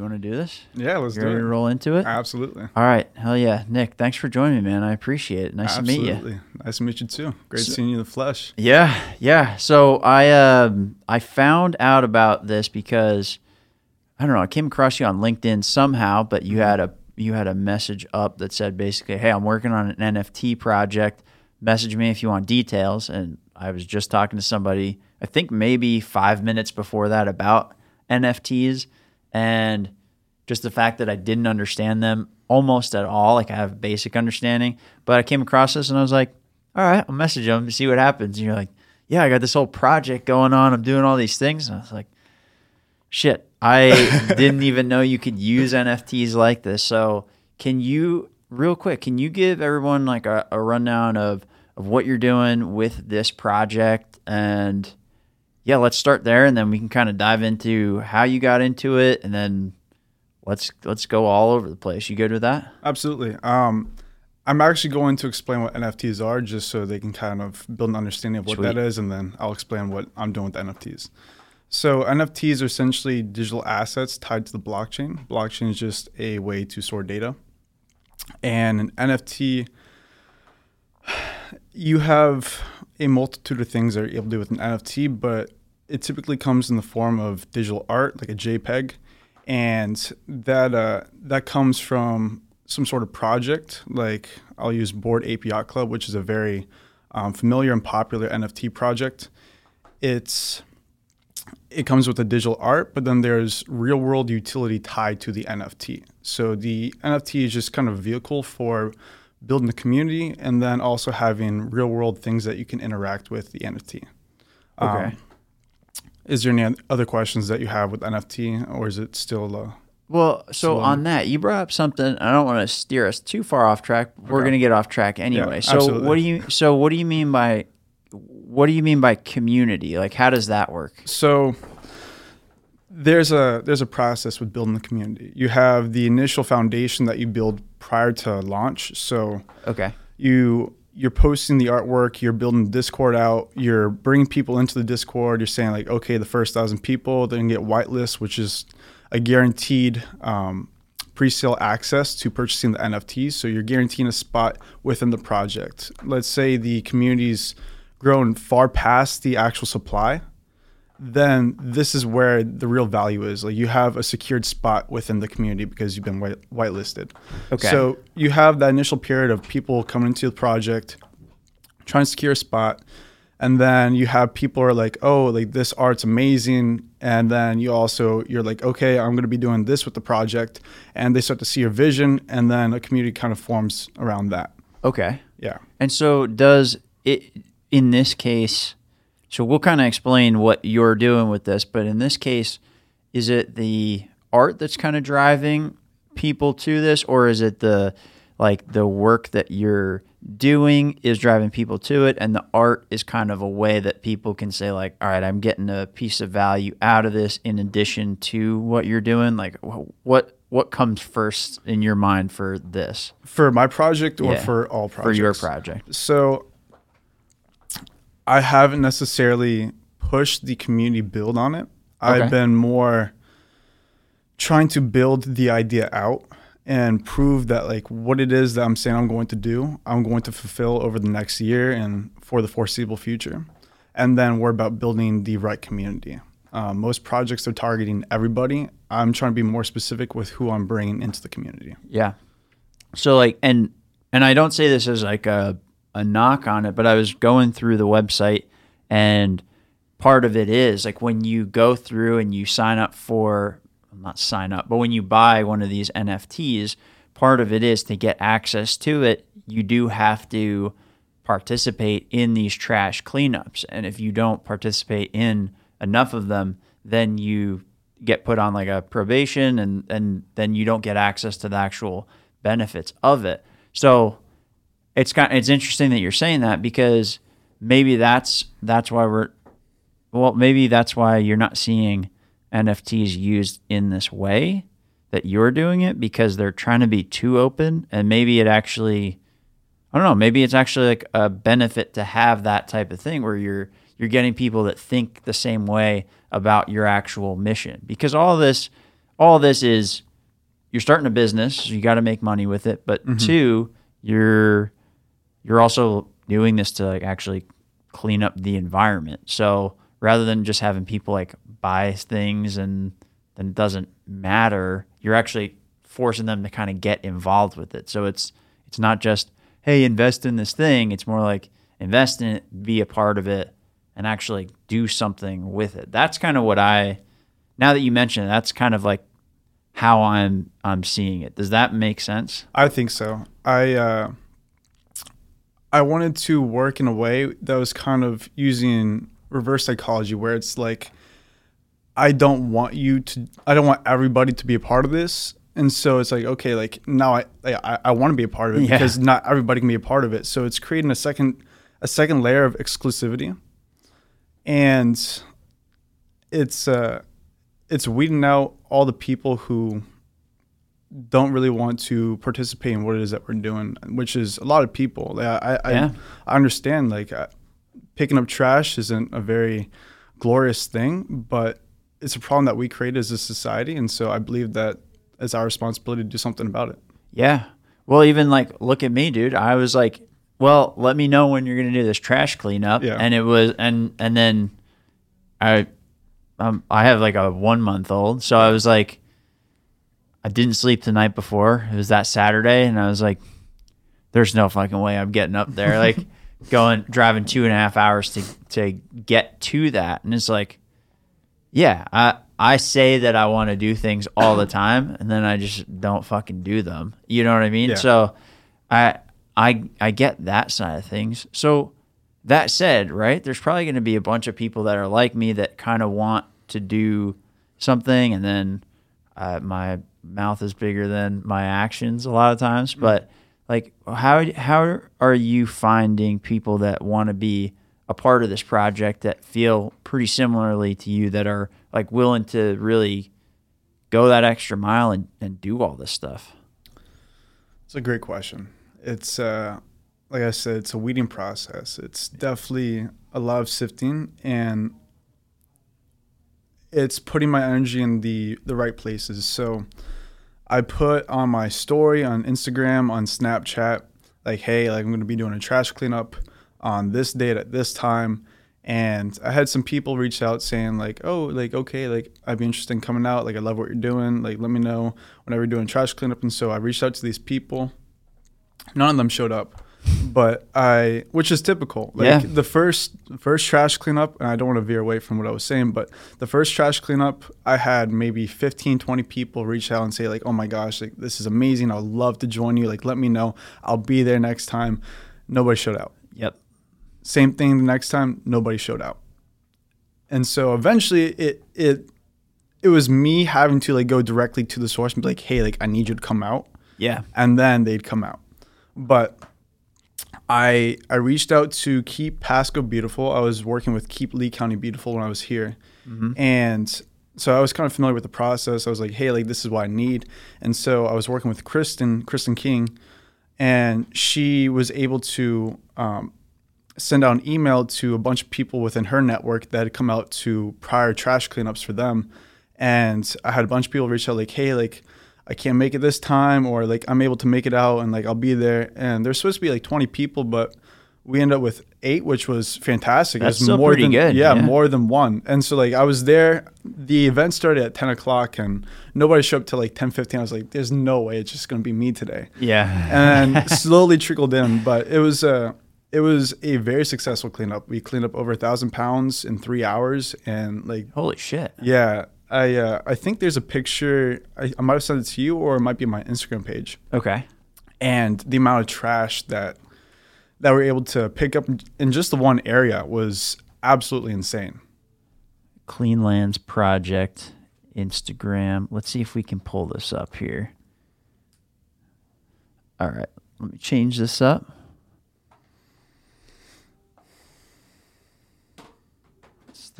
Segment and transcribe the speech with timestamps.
[0.00, 0.62] You want to do this?
[0.72, 1.40] Yeah, let's You do ready it.
[1.42, 2.06] to roll into it?
[2.06, 2.62] Absolutely.
[2.74, 3.06] All right.
[3.16, 3.64] Hell yeah.
[3.68, 4.82] Nick, thanks for joining me, man.
[4.82, 5.54] I appreciate it.
[5.54, 6.12] Nice to meet you.
[6.12, 6.40] Absolutely.
[6.64, 7.34] Nice to meet you too.
[7.50, 8.54] Great So- seeing you in the flesh.
[8.56, 9.56] Yeah, yeah.
[9.56, 13.40] So I um I found out about this because
[14.18, 17.34] I don't know, I came across you on LinkedIn somehow, but you had a you
[17.34, 21.22] had a message up that said basically, "Hey, I'm working on an NFT project.
[21.60, 25.50] Message me if you want details." And I was just talking to somebody, I think
[25.50, 27.74] maybe 5 minutes before that about
[28.08, 28.86] NFTs
[29.32, 29.90] and
[30.46, 33.76] just the fact that I didn't understand them almost at all, like I have a
[33.76, 36.34] basic understanding, but I came across this and I was like,
[36.74, 38.36] all right, I'll message them to see what happens.
[38.36, 38.70] And you're like,
[39.08, 40.72] yeah, I got this whole project going on.
[40.72, 41.68] I'm doing all these things.
[41.68, 42.06] And I was like,
[43.08, 43.90] shit, I
[44.36, 46.82] didn't even know you could use NFTs like this.
[46.82, 47.26] So
[47.58, 51.44] can you, real quick, can you give everyone like a, a rundown of,
[51.76, 54.18] of what you're doing with this project?
[54.26, 54.92] And
[55.64, 58.60] yeah, let's start there and then we can kind of dive into how you got
[58.60, 59.72] into it and then
[60.46, 62.08] let's let's go all over the place.
[62.10, 62.72] You good with that?
[62.84, 63.36] Absolutely.
[63.42, 63.92] Um,
[64.46, 67.90] I'm actually going to explain what NFTs are just so they can kind of build
[67.90, 68.66] an understanding of what Sweet.
[68.66, 71.10] that is, and then I'll explain what I'm doing with NFTs.
[71.68, 75.28] So, NFTs are essentially digital assets tied to the blockchain.
[75.28, 77.36] Blockchain is just a way to store data.
[78.42, 79.68] And an NFT,
[81.72, 82.60] you have
[83.00, 85.50] a multitude of things that you're able to do with an NFT, but
[85.88, 88.92] it typically comes in the form of digital art, like a JPEG,
[89.46, 93.82] and that uh, that comes from some sort of project.
[93.88, 96.68] Like I'll use Bored Ape Yacht Club, which is a very
[97.10, 99.30] um, familiar and popular NFT project.
[100.00, 100.62] It's
[101.70, 105.44] it comes with a digital art, but then there's real world utility tied to the
[105.44, 106.04] NFT.
[106.22, 108.92] So the NFT is just kind of a vehicle for
[109.44, 113.52] building the community and then also having real world things that you can interact with
[113.52, 114.04] the NFT.
[114.80, 115.04] Okay.
[115.04, 115.16] Um,
[116.26, 119.56] is there any other questions that you have with NFT, or is it still?
[119.56, 119.70] Uh,
[120.08, 122.16] Well, so um, on that, you brought up something.
[122.18, 124.12] I don't want to steer us too far off track.
[124.16, 124.42] We're Okay.
[124.44, 125.60] going to get off track anyway.
[125.60, 126.06] so absolutely.
[126.08, 127.64] what do you so what do you mean by
[128.12, 129.98] what do you mean by community?
[129.98, 130.92] Like how does that work?
[131.04, 131.54] So
[133.02, 135.32] there's a there's a process with building the community.
[135.34, 138.96] You have the initial foundation that you build prior to launch.
[138.98, 139.94] So Okay.
[140.16, 145.40] you you're posting the artwork, you're building Discord out, you're bringing people into the Discord.
[145.40, 148.66] You're saying like, okay, the first thousand people, they're gonna get whitelist, which is
[149.10, 150.68] a guaranteed um,
[151.14, 153.32] pre-sale access to purchasing the NFTs.
[153.32, 155.90] So you're guaranteeing a spot within the project.
[156.04, 157.54] Let's say the community's
[157.98, 160.20] grown far past the actual supply
[161.02, 163.42] then this is where the real value is.
[163.42, 167.12] Like you have a secured spot within the community because you've been white, whitelisted.
[167.50, 167.68] Okay.
[167.68, 170.98] So you have that initial period of people coming into the project,
[171.86, 172.82] trying to secure a spot,
[173.40, 177.72] and then you have people are like, oh, like this art's amazing, and then you
[177.72, 180.60] also you're like, okay, I'm going to be doing this with the project,
[180.94, 184.28] and they start to see your vision, and then a community kind of forms around
[184.28, 184.52] that.
[184.84, 185.22] Okay.
[185.38, 185.58] Yeah.
[185.80, 187.32] And so does it
[187.70, 188.74] in this case
[189.30, 192.58] so we'll kind of explain what you're doing with this, but in this case
[193.12, 195.76] is it the art that's kind of driving
[196.14, 197.94] people to this or is it the
[198.38, 200.02] like the work that you're
[200.36, 204.02] doing is driving people to it and the art is kind of a way that
[204.02, 207.38] people can say like all right i'm getting a piece of value out of this
[207.42, 209.56] in addition to what you're doing like
[210.02, 214.44] what what comes first in your mind for this For my project or Yeah.
[214.44, 215.04] for all projects?
[215.04, 216.46] for your project So
[218.30, 221.66] I haven't necessarily pushed the community build on it.
[222.00, 222.22] Okay.
[222.22, 223.12] I've been more
[224.38, 226.22] trying to build the idea out
[226.64, 230.04] and prove that like what it is that I'm saying I'm going to do, I'm
[230.04, 233.46] going to fulfill over the next year and for the foreseeable future.
[233.96, 236.20] And then we're about building the right community.
[236.52, 238.68] Um, most projects are targeting everybody.
[238.92, 241.74] I'm trying to be more specific with who I'm bringing into the community.
[241.88, 242.12] Yeah.
[242.94, 243.72] So like and
[244.12, 245.58] and I don't say this as like a
[245.94, 248.44] a knock on it, but I was going through the website
[248.88, 249.42] and
[249.98, 253.60] part of it is like when you go through and you sign up for
[254.00, 256.76] not sign up, but when you buy one of these NFTs,
[257.14, 260.72] part of it is to get access to it, you do have to
[261.24, 263.64] participate in these trash cleanups.
[263.68, 267.62] And if you don't participate in enough of them, then you
[268.04, 271.56] get put on like a probation and, and then you don't get access to the
[271.56, 272.08] actual
[272.42, 273.44] benefits of it.
[273.72, 274.18] So
[274.96, 277.18] it's kind it's interesting that you're saying that because
[277.60, 279.30] maybe that's that's why we're
[280.12, 282.10] well maybe that's why you're not seeing
[282.52, 284.66] NFTs used in this way
[285.10, 289.18] that you're doing it because they're trying to be too open and maybe it actually
[289.92, 293.22] I don't know, maybe it's actually like a benefit to have that type of thing
[293.22, 298.14] where you're you're getting people that think the same way about your actual mission because
[298.14, 298.70] all this
[299.18, 300.02] all this is
[300.70, 302.86] you're starting a business, so you got to make money with it.
[302.86, 303.16] But mm-hmm.
[303.16, 304.72] two, you're
[305.42, 307.44] you're also doing this to like actually
[307.92, 309.22] clean up the environment.
[309.26, 312.92] So rather than just having people like buy things and
[313.34, 317.88] then it doesn't matter, you're actually forcing them to kind of get involved with it.
[317.88, 318.32] So it's
[318.66, 319.30] it's not just
[319.62, 320.92] hey invest in this thing.
[320.92, 323.54] It's more like invest in it, be a part of it,
[323.96, 325.90] and actually do something with it.
[325.90, 327.00] That's kind of what I.
[327.58, 329.02] Now that you mention it, that's kind of like
[329.72, 331.34] how I'm I'm seeing it.
[331.34, 332.44] Does that make sense?
[332.54, 333.24] I think so.
[333.44, 334.12] I uh,
[335.72, 340.34] I wanted to work in a way that was kind of using reverse psychology, where
[340.34, 340.90] it's like
[341.96, 345.34] I don't want you to, I don't want everybody to be a part of this,
[345.54, 348.50] and so it's like okay, like now I I, I want to be a part
[348.54, 348.76] of it Yeah.
[348.78, 350.26] because not everybody can be a part of it.
[350.26, 351.42] So it's creating a second
[351.80, 353.36] a second layer of exclusivity,
[354.46, 355.22] and
[356.32, 357.02] it's uh
[357.68, 359.82] it's weeding out all the people who
[361.08, 364.44] don't really want to participate in what it is that we're doing, which is a
[364.44, 365.12] lot of people.
[365.14, 365.90] Like, I, I, Yeah.
[366.26, 367.28] I understand like uh,
[367.94, 369.70] picking up trash isn't a very
[370.18, 371.60] glorious thing, but
[372.00, 374.78] it's a problem that we create as a society, and so I believe that
[375.20, 376.78] it's our responsibility to do something about it.
[377.12, 377.44] Yeah.
[377.86, 379.34] Well, even like look at me, dude.
[379.34, 380.00] I was like,
[380.38, 382.82] well, let me know when you're gonna do this trash cleanup.
[382.82, 382.96] Yeah.
[382.98, 384.50] And it was and and then
[385.40, 385.66] I
[386.38, 389.00] um I have like a one month old, so I was like
[390.22, 391.68] I didn't sleep the night before.
[391.72, 393.20] It was that Saturday and I was like,
[394.12, 395.78] There's no fucking way I'm getting up there.
[395.78, 395.98] Like
[396.50, 400.04] going driving two and a half hours to to get to that.
[400.04, 400.60] And it's like
[401.52, 405.24] yeah, I I say that I want to do things all the time, and then
[405.24, 406.94] I just don't fucking do them.
[407.06, 407.70] You know what I mean?
[407.70, 407.76] Yeah.
[407.76, 408.14] So,
[408.70, 408.98] I
[409.36, 411.26] I I get that side of things.
[411.32, 411.72] So
[412.24, 413.22] that said, right?
[413.22, 415.82] There's probably going to be a bunch of people that are like me that kind
[415.82, 417.16] of want to do
[417.58, 418.64] something, and then
[419.16, 422.74] uh, my mouth is bigger than my actions a lot of times.
[422.74, 423.10] But
[423.48, 427.52] like, how how are you finding people that want to be
[427.88, 432.24] a part of this project that feel pretty similarly to you that are like willing
[432.24, 433.10] to really
[433.90, 436.36] go that extra mile and, and do all this stuff?
[437.64, 438.48] It's a great question.
[438.82, 439.58] It's uh,
[440.08, 441.78] like I said, it's a weeding process.
[441.78, 444.74] It's definitely a lot of sifting, and
[446.72, 449.24] it's putting my energy in the the right places.
[449.24, 449.66] So
[450.50, 453.82] I put on my story on Instagram, on Snapchat,
[454.24, 456.16] like, hey, like I'm gonna be doing a trash cleanup
[456.60, 458.26] on this date at this time.
[458.64, 462.44] And I had some people reach out saying like, oh, like okay, like I'd be
[462.44, 463.24] interested in coming out.
[463.24, 464.22] Like I love what you're doing.
[464.22, 466.22] Like let me know whenever you're doing trash cleanup.
[466.22, 467.72] And so I reached out to these people.
[468.74, 469.62] None of them showed up,
[470.12, 471.92] but I, which is typical.
[471.94, 472.18] Like Yeah.
[472.18, 475.30] the first first trash cleanup, and I don't want to veer away from what I
[475.30, 475.88] was saying, but
[476.18, 480.22] the first trash cleanup, I had maybe 15, 20 people reach out and say like,
[480.26, 481.70] oh my gosh, like this is amazing.
[481.70, 482.66] I'd love to join you.
[482.66, 483.34] Like let me know.
[483.62, 484.80] I'll be there next time.
[485.28, 485.92] Nobody showed out.
[486.14, 486.36] Yep.
[487.02, 488.98] Same thing the next time, nobody showed out.
[490.10, 491.88] And so eventually it it
[492.62, 495.42] it was me having to like go directly to the source and be like, hey,
[495.42, 496.46] like I need you to come out.
[496.78, 497.02] Yeah.
[497.14, 498.20] And then they'd come out.
[498.76, 499.18] But
[500.30, 503.10] I I reached out to Keep Pasco Beautiful.
[503.10, 505.56] I was working with Keep Lee County Beautiful when I was here.
[506.16, 506.82] And
[507.16, 508.66] so I was kind of familiar with the process.
[508.66, 510.06] I was like, hey, like this is what I need.
[510.40, 512.78] And so I was working with Kristen, Kristen King,
[513.38, 516.12] and she was able to um,
[516.78, 519.90] send out an email to a bunch of people within her network that had come
[519.90, 522.08] out to prior trash cleanups for them.
[522.56, 524.82] And I had a bunch of people reach out like, hey, like
[525.26, 527.92] I can't make it this time, or like I'm able to make it out and
[527.92, 528.70] like I'll be there.
[528.76, 530.56] And there's supposed to be like 20 people, but
[531.04, 533.20] we ended up with eight, which was fantastic.
[533.22, 534.42] That's it was still more pretty than good, Yeah, yeah.
[534.42, 535.22] more than one.
[535.26, 536.46] And so like I was there.
[536.64, 540.18] The event started at 10 o'clock, and nobody showed up till like 10, 15.
[540.18, 542.66] I was like, there's no way it's just gonna be me today Yeah.
[542.90, 544.62] and slowly trickled in.
[544.62, 545.54] But it was a
[545.92, 547.68] it was a very successful cleanup.
[547.68, 551.52] We cleaned up over a thousand pounds in three hours, and like Holy shit.
[551.62, 554.22] yeah, I uh, I think there's a picture.
[554.36, 556.78] I, I might have sent it to you, or it might be my Instagram page.
[556.92, 557.26] Okay.
[557.80, 559.56] And the amount of trash that
[560.40, 561.46] that we're able to pick up
[561.78, 564.60] in just the one area was absolutely insane.
[565.66, 567.32] Clean Lands Project
[567.76, 568.68] Instagram.
[568.70, 570.54] Let's see if we can pull this up here.
[572.78, 573.08] All right.
[573.38, 574.59] Let me change this up.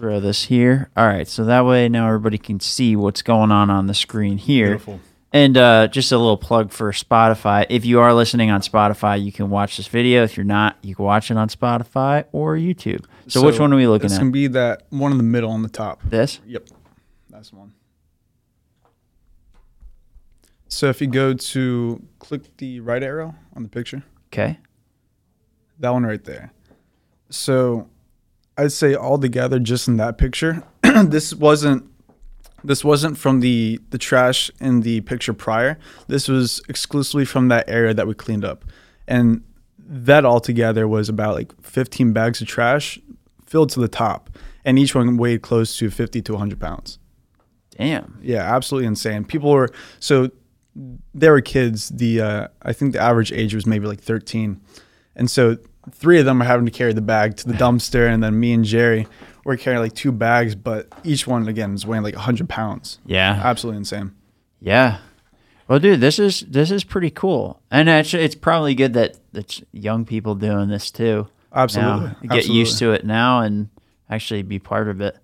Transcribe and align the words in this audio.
Throw 0.01 0.19
this 0.19 0.45
here. 0.45 0.91
All 0.97 1.07
right. 1.07 1.29
So 1.29 1.45
that 1.45 1.65
way 1.67 1.89
now 1.89 2.07
everybody 2.07 2.39
can 2.39 2.59
see 2.59 2.97
what's 2.97 3.21
going 3.23 3.53
on 3.53 3.71
on 3.71 3.87
the 3.87 3.95
screen 3.95 4.39
here. 4.39 4.69
Beautiful. 4.69 5.01
And 5.33 5.57
uh, 5.57 5.87
just 5.89 6.11
a 6.11 6.19
little 6.19 6.37
plug 6.39 6.73
for 6.73 6.91
Spotify. 6.91 7.65
If 7.69 7.85
you 7.85 8.01
are 8.01 8.13
listening 8.13 8.51
on 8.51 8.63
Spotify, 8.63 9.23
you 9.23 9.31
can 9.31 9.49
watch 9.49 9.77
this 9.77 9.87
video. 9.87 10.25
If 10.25 10.37
you're 10.37 10.43
not, 10.43 10.77
you 10.83 10.97
can 10.97 11.05
watch 11.05 11.31
it 11.31 11.37
on 11.37 11.49
Spotify 11.49 12.25
or 12.33 12.57
YouTube. 12.57 13.05
So, 13.29 13.45
which 13.45 13.61
one 13.61 13.73
are 13.73 13.77
we 13.77 13.87
looking 13.87 14.07
It's 14.07 14.15
at? 14.15 14.17
It's 14.17 14.21
gonna 14.21 14.33
be 14.33 14.49
that 14.49 14.87
one 14.91 15.13
in 15.13 15.19
the 15.19 15.23
middle 15.25 15.53
on 15.53 15.63
the 15.63 15.69
top. 15.69 16.01
this? 16.03 16.41
Yep, 16.47 16.69
that's 17.29 17.53
one. 17.53 17.75
So 20.67 20.89
if 20.89 21.01
you 21.01 21.07
go 21.09 21.35
to 21.35 22.03
click 22.21 22.57
the 22.57 22.81
right 22.81 23.03
arrow 23.03 23.35
on 23.55 23.63
the 23.63 23.69
picture, 23.69 24.03
Okay. 24.33 24.59
that 25.79 25.91
one 25.91 26.05
right 26.05 26.23
there. 26.25 26.53
So 27.29 27.89
I'd 28.61 28.73
say 28.73 28.95
all 28.95 29.19
together, 29.19 29.59
just 29.59 29.89
in 29.89 29.97
that 29.97 30.19
picture, 30.19 30.63
this 30.83 31.33
wasn't 31.35 31.91
this 32.63 32.85
wasn't 32.85 33.17
from 33.17 33.41
the 33.41 33.81
the 33.89 33.97
trash 33.97 34.51
in 34.61 34.83
the 34.83 35.01
picture 35.01 35.33
prior. 35.33 35.79
This 36.09 36.29
was 36.29 36.61
exclusively 36.69 37.25
from 37.25 37.49
that 37.49 37.71
area 37.71 37.95
that 37.95 38.07
we 38.07 38.13
cleaned 38.13 38.45
up, 38.45 38.67
and 39.09 39.43
that 39.79 40.27
altogether 40.27 40.87
was 40.87 41.09
about 41.09 41.37
like 41.37 41.59
15 41.63 42.13
bags 42.13 42.43
of 42.43 42.49
trash 42.49 43.01
filled 43.47 43.71
to 43.71 43.81
the 43.81 43.89
top, 43.89 44.29
and 44.63 44.79
each 44.79 44.95
one 44.95 45.17
weighed 45.17 45.41
close 45.41 45.79
to 45.79 45.89
50 45.89 46.21
to 46.21 46.33
100 46.33 46.61
pounds. 46.61 46.99
Damn. 47.71 48.19
Yeah, 48.23 48.43
absolutely 48.43 48.89
insane. 48.89 49.25
People 49.25 49.53
were 49.53 49.71
so 50.01 50.31
they 51.15 51.31
were 51.31 51.41
kids. 51.41 51.89
The 51.89 52.21
uh, 52.21 52.49
I 52.61 52.75
think 52.75 52.93
the 52.93 53.01
average 53.01 53.33
age 53.33 53.55
was 53.55 53.65
maybe 53.65 53.87
like 53.87 54.01
13, 54.01 54.61
and 55.17 55.31
so 55.31 55.57
three 55.93 56.19
of 56.19 56.25
them 56.25 56.43
are 56.43 56.45
having 56.45 56.67
to 56.67 56.73
carry 56.73 56.93
the 56.93 57.01
bag 57.01 57.37
to 57.39 57.49
the 57.49 57.55
dumpster, 57.65 58.09
and 58.13 58.23
then 58.23 58.39
me 58.39 58.53
and 58.53 58.65
Jerry 58.65 59.07
were 59.45 59.57
carrying 59.57 59.83
like 59.83 59.95
two 59.95 60.13
bags, 60.13 60.55
but 60.55 60.89
each 61.05 61.27
one 61.27 61.49
again 61.49 61.75
is 61.75 61.87
weighing 61.87 62.03
like 62.03 62.15
100 62.15 62.49
pounds. 62.49 62.99
Yeah. 63.07 63.41
Absolutely 63.43 63.79
insane. 63.79 64.13
Yeah. 64.61 64.99
Well, 65.69 65.79
dude, 65.79 66.01
this 66.01 66.19
is 66.19 66.41
this 66.41 66.73
is 66.73 66.83
pretty 66.83 67.11
cool, 67.11 67.63
and 67.71 67.89
actually, 67.89 68.25
it's 68.25 68.35
probably 68.35 68.75
good 68.75 68.95
that 68.95 69.17
that's 69.33 69.63
young 69.71 70.05
people 70.05 70.35
doing 70.35 70.69
this 70.69 70.91
too. 70.91 71.29
Absolutely. 71.55 72.11
now. 72.23 72.35
Get 72.35 72.49
used 72.49 72.79
to 72.81 72.91
it 72.91 73.05
now 73.05 73.41
and 73.41 73.69
actually 74.09 74.43
be 74.43 74.59
part 74.59 74.89
of 74.89 75.01
it. 75.01 75.17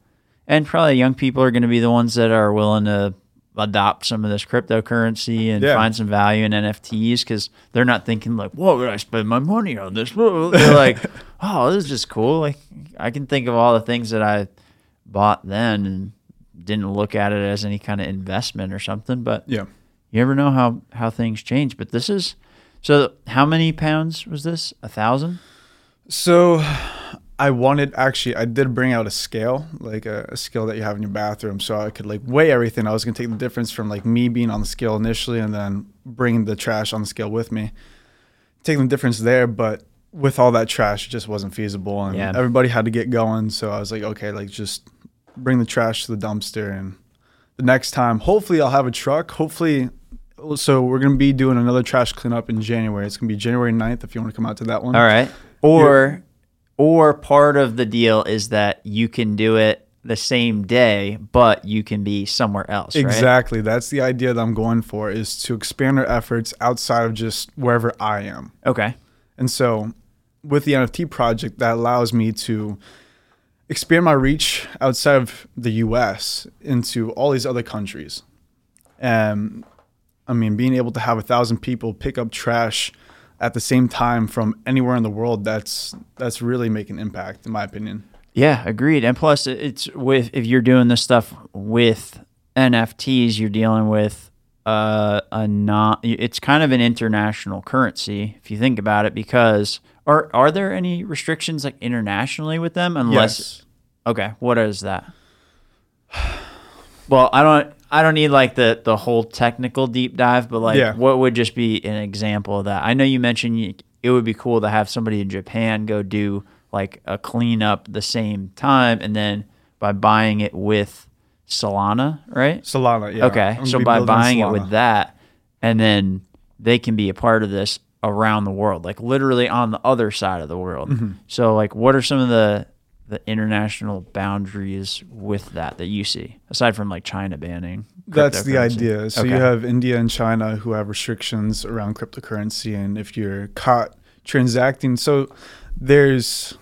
And 0.47 0.65
probably 0.65 0.95
young 0.95 1.15
people 1.15 1.43
are 1.43 1.51
going 1.51 1.63
to 1.63 1.69
be 1.69 1.81
the 1.81 1.91
ones 1.91 2.15
that 2.15 2.31
are 2.31 2.53
willing 2.53 2.85
to 2.85 3.15
adopt 3.57 4.05
some 4.07 4.25
of 4.25 4.31
this 4.31 4.45
cryptocurrency 4.45 5.49
and 5.49 5.63
Yeah. 5.63 5.75
find 5.77 5.95
some 5.97 6.07
value 6.09 6.45
in 6.45 6.53
NFTs 6.53 7.21
because 7.21 7.51
they're 7.73 7.85
not 7.85 8.05
thinking 8.05 8.37
like, 8.37 8.53
"What 8.53 8.77
would 8.77 8.89
I 8.89 8.97
spend 8.97 9.29
my 9.29 9.39
money 9.39 9.79
on 9.79 9.95
this?" 9.95 10.11
They're 10.13 10.75
like, 10.75 10.99
"Oh, 11.41 11.71
this 11.73 11.85
is 11.85 11.91
just 11.91 12.09
cool." 12.09 12.41
Like 12.41 12.59
I 12.99 13.11
can 13.11 13.27
think 13.27 13.49
of 13.49 13.55
all 13.55 13.73
the 13.75 13.81
things 13.81 14.11
that 14.11 14.23
I 14.23 14.49
bought 15.07 15.47
then 15.47 15.87
and 15.87 16.13
didn't 16.65 16.93
look 16.93 17.15
at 17.15 17.33
it 17.33 17.37
as 17.37 17.65
any 17.65 17.79
kind 17.79 18.01
of 18.01 18.07
investment 18.09 18.73
or 18.73 18.79
something, 18.79 19.23
but 19.23 19.45
Yeah. 19.47 19.63
you 20.11 20.21
never 20.21 20.35
know 20.35 20.51
how 20.51 20.83
how 20.93 21.11
things 21.11 21.43
change. 21.43 21.77
But 21.77 21.91
this 21.93 22.11
is 22.11 22.35
so. 22.83 23.13
How 23.29 23.47
many 23.47 23.73
pounds 23.73 24.27
was 24.27 24.43
this? 24.45 24.75
A 24.83 24.89
thousand? 24.89 25.39
So 26.09 26.63
I 27.38 27.50
wanted 27.50 27.93
actually 27.97 28.35
I 28.37 28.47
did 28.47 28.75
bring 28.75 28.93
out 28.93 29.07
a 29.07 29.11
scale, 29.11 29.66
like 29.78 30.07
a, 30.07 30.26
a 30.31 30.37
scale 30.37 30.64
that 30.66 30.76
you 30.76 30.83
have 30.83 30.97
in 30.97 31.02
your 31.02 31.11
bathroom, 31.11 31.61
so 31.61 31.78
I 31.78 31.90
could 31.90 32.07
like 32.07 32.23
weigh 32.25 32.50
everything. 32.50 32.87
I 32.87 32.93
was 32.93 33.05
gonna 33.05 33.14
take 33.16 33.28
the 33.28 33.37
difference 33.37 33.71
from 33.71 33.88
like 33.90 34.07
me 34.07 34.28
being 34.28 34.50
on 34.50 34.61
the 34.61 34.66
scale 34.66 34.97
initially 34.97 35.38
and 35.38 35.52
then 35.55 35.87
bringing 36.07 36.47
the 36.47 36.57
trash 36.57 36.93
on 36.95 37.02
the 37.02 37.07
scale 37.07 37.31
with 37.31 37.52
me. 37.52 37.73
Taking 38.64 38.85
the 38.85 38.88
difference 38.88 39.19
there, 39.19 39.47
but 39.47 39.83
with 40.12 40.38
all 40.38 40.50
that 40.52 40.66
trash 40.69 41.07
it 41.07 41.11
just 41.11 41.28
wasn't 41.28 41.55
feasible 41.55 42.02
and 42.07 42.16
Yeah. 42.16 42.33
everybody 42.35 42.71
had 42.71 42.87
to 42.87 42.90
get 42.90 43.11
going. 43.11 43.50
So 43.50 43.71
I 43.71 43.81
was 43.81 43.93
like, 43.93 44.02
okay, 44.02 44.31
like 44.33 44.49
just 44.49 44.88
bring 45.37 45.59
the 45.59 45.66
trash 45.66 46.07
to 46.07 46.16
the 46.16 46.26
dumpster 46.26 46.73
and 46.78 46.95
the 47.59 47.62
next 47.64 47.90
time 47.90 48.21
hopefully 48.21 48.62
I'll 48.62 48.71
have 48.71 48.87
a 48.87 48.90
truck. 48.90 49.33
Hopefully 49.33 49.90
so 50.55 50.83
we're 50.83 51.00
gonna 51.00 51.16
be 51.16 51.35
doing 51.35 51.59
another 51.59 51.83
trash 51.83 52.14
cleanup 52.14 52.49
in 52.49 52.62
January. 52.62 53.05
It's 53.07 53.19
gonna 53.19 53.28
be 53.28 53.37
January 53.37 53.73
9th 53.73 54.05
if 54.05 54.14
you 54.14 54.23
want 54.23 54.33
to 54.33 54.37
come 54.37 54.47
out 54.47 54.57
to 54.57 54.64
that 54.64 54.83
one. 54.83 54.97
All 54.97 55.02
right. 55.02 55.31
Or 55.61 56.23
or 56.76 57.14
part 57.14 57.56
of 57.56 57.76
the 57.76 57.87
deal 57.87 58.23
is 58.25 58.50
that 58.50 58.80
you 58.85 59.09
can 59.09 59.37
do 59.37 59.56
it 59.56 59.87
the 60.04 60.16
same 60.16 60.66
day, 60.66 61.18
but 61.33 61.64
you 61.64 61.83
can 61.83 62.04
be 62.04 62.25
somewhere 62.25 62.71
else. 62.71 62.95
Right? 62.95 63.04
Exactly. 63.04 63.61
That's 63.61 63.90
the 63.90 64.00
idea 64.00 64.33
that 64.33 64.40
I'm 64.40 64.54
going 64.54 64.83
for 64.83 65.11
is 65.11 65.40
to 65.42 65.54
expand 65.54 65.99
our 65.99 66.06
efforts 66.06 66.54
outside 66.61 67.04
of 67.04 67.14
just 67.14 67.50
wherever 67.56 67.92
I 67.99 68.23
am. 68.23 68.52
Okay. 68.64 68.95
And 69.37 69.50
so 69.50 69.92
with 70.45 70.64
the 70.64 70.73
NFT 70.73 71.11
project 71.11 71.59
that 71.59 71.73
allows 71.73 72.12
me 72.12 72.30
to 72.33 72.78
expand 73.68 74.04
my 74.04 74.12
reach 74.12 74.66
outside 74.80 75.16
of 75.16 75.49
the 75.56 75.73
US 75.73 76.47
into 76.61 77.11
all 77.12 77.33
these 77.33 77.47
other 77.47 77.62
countries. 77.62 78.23
And 78.99 79.64
I 80.28 80.33
mean 80.33 80.56
being 80.56 80.75
able 80.75 80.92
to 80.92 81.00
have 81.00 81.18
a 81.18 81.23
thousand 81.23 81.59
people 81.59 81.92
pick 81.92 82.16
up 82.16 82.30
trash 82.30 82.92
at 83.40 83.55
the 83.55 83.61
same 83.61 83.88
time 83.88 84.26
from 84.26 84.61
anywhere 84.66 84.97
in 84.97 85.02
the 85.02 85.11
world 85.11 85.45
that's 85.45 85.95
that's 86.16 86.40
really 86.40 86.69
making 86.69 86.99
impact 86.99 87.47
in 87.47 87.52
my 87.52 87.64
opinion. 87.64 88.05
Yeah, 88.33 88.62
agreed. 88.66 89.05
And 89.05 89.16
plus, 89.16 89.47
it's 89.47 89.88
with 89.95 90.31
if 90.33 90.45
you're 90.45 90.61
doing 90.61 90.88
this 90.88 91.02
stuff 91.02 91.35
with 91.55 92.21
NFTs, 92.55 93.38
you're 93.38 93.49
dealing 93.49 93.88
with 93.88 94.31
uh, 94.66 95.23
a 95.33 95.49
not. 95.49 96.00
It's 96.02 96.38
kind 96.38 96.62
of 96.62 96.71
an 96.71 96.81
international 96.81 97.62
currency 97.62 98.37
if 98.43 98.50
you 98.50 98.59
think 98.59 98.78
about 98.78 99.07
it. 99.07 99.14
Because 99.14 99.81
are 100.07 100.31
are 100.35 100.50
there 100.50 100.73
any 100.73 101.02
restrictions 101.02 101.64
like 101.64 101.76
internationally 101.81 102.59
with 102.59 102.75
them? 102.75 102.97
Unless 102.97 103.38
Yes. 103.38 103.62
Okay, 104.07 104.35
what 104.38 104.59
is 104.59 104.81
that? 104.81 105.11
Well, 107.09 107.31
I 107.33 107.45
don't 107.45 107.73
I 107.90 108.02
don't 108.02 108.14
need 108.14 108.28
like 108.28 108.55
the 108.55 108.81
the 108.83 108.97
whole 108.97 109.25
technical 109.25 109.87
deep 109.87 110.16
dive, 110.16 110.49
but 110.49 110.61
like 110.61 110.78
Yeah. 110.78 110.95
what 110.95 111.19
would 111.19 111.35
just 111.35 111.55
be 111.55 111.85
an 111.85 111.97
example 111.97 112.59
of 112.59 112.64
that? 112.64 112.83
I 112.85 112.95
know 112.95 113.05
you 113.05 113.21
mentioned 113.21 113.61
you, 113.61 113.75
it 114.02 114.11
would 114.11 114.25
be 114.25 114.35
cool 114.35 114.61
to 114.61 114.69
have 114.69 114.88
somebody 114.88 115.21
in 115.21 115.28
Japan 115.28 115.87
go 115.87 116.02
do 116.02 116.45
like 116.73 117.00
a 117.07 117.16
cleanup 117.19 117.87
the 117.90 118.02
same 118.02 118.50
time 118.57 118.99
and 119.00 119.14
then 119.14 119.45
by 119.78 119.93
buying 119.93 120.40
it 120.40 120.55
with 120.55 121.09
Solana, 121.49 122.21
right? 122.28 122.62
Solana, 122.62 123.14
yeah. 123.14 123.26
okay. 123.26 123.59
So 123.64 123.78
by 123.83 124.00
buying 124.00 124.40
it 124.40 124.50
with 124.50 124.71
that 124.71 125.19
and 125.62 125.78
then 125.78 126.23
they 126.59 126.78
can 126.78 126.97
be 126.97 127.09
a 127.09 127.14
part 127.14 127.43
of 127.43 127.50
this 127.50 127.78
around 128.02 128.45
the 128.45 128.50
world, 128.50 128.85
like 128.85 129.00
literally 129.00 129.49
on 129.49 129.71
the 129.71 129.81
other 129.85 130.11
side 130.11 130.43
of 130.43 130.49
the 130.49 130.59
world. 130.59 130.90
Mm-hmm. 130.90 131.12
So 131.28 131.55
like 131.55 131.75
what 131.75 131.95
are 131.95 132.02
some 132.02 132.19
of 132.19 132.28
the 132.28 132.66
the 133.09 133.21
international 133.27 134.01
boundaries 134.01 135.05
with 135.09 135.51
that 135.53 135.79
that 135.79 135.87
you 135.87 136.05
see 136.05 136.39
aside 136.51 136.75
from 136.75 136.89
like 136.89 137.05
China 137.05 137.39
banning? 137.39 137.87
That's 138.07 138.43
the 138.43 138.59
idea. 138.59 139.11
So 139.11 139.25
you 139.25 139.35
have 139.35 139.65
India 139.65 139.99
and 139.99 140.11
China 140.11 140.57
who 140.57 140.73
have 140.73 140.89
restrictions 140.89 141.65
around 141.65 141.97
cryptocurrency, 141.97 142.75
and 142.75 142.99
if 142.99 143.17
you're 143.17 143.49
caught 143.49 143.97
transacting, 144.25 144.97
so 144.97 145.29
there's. 145.77 146.57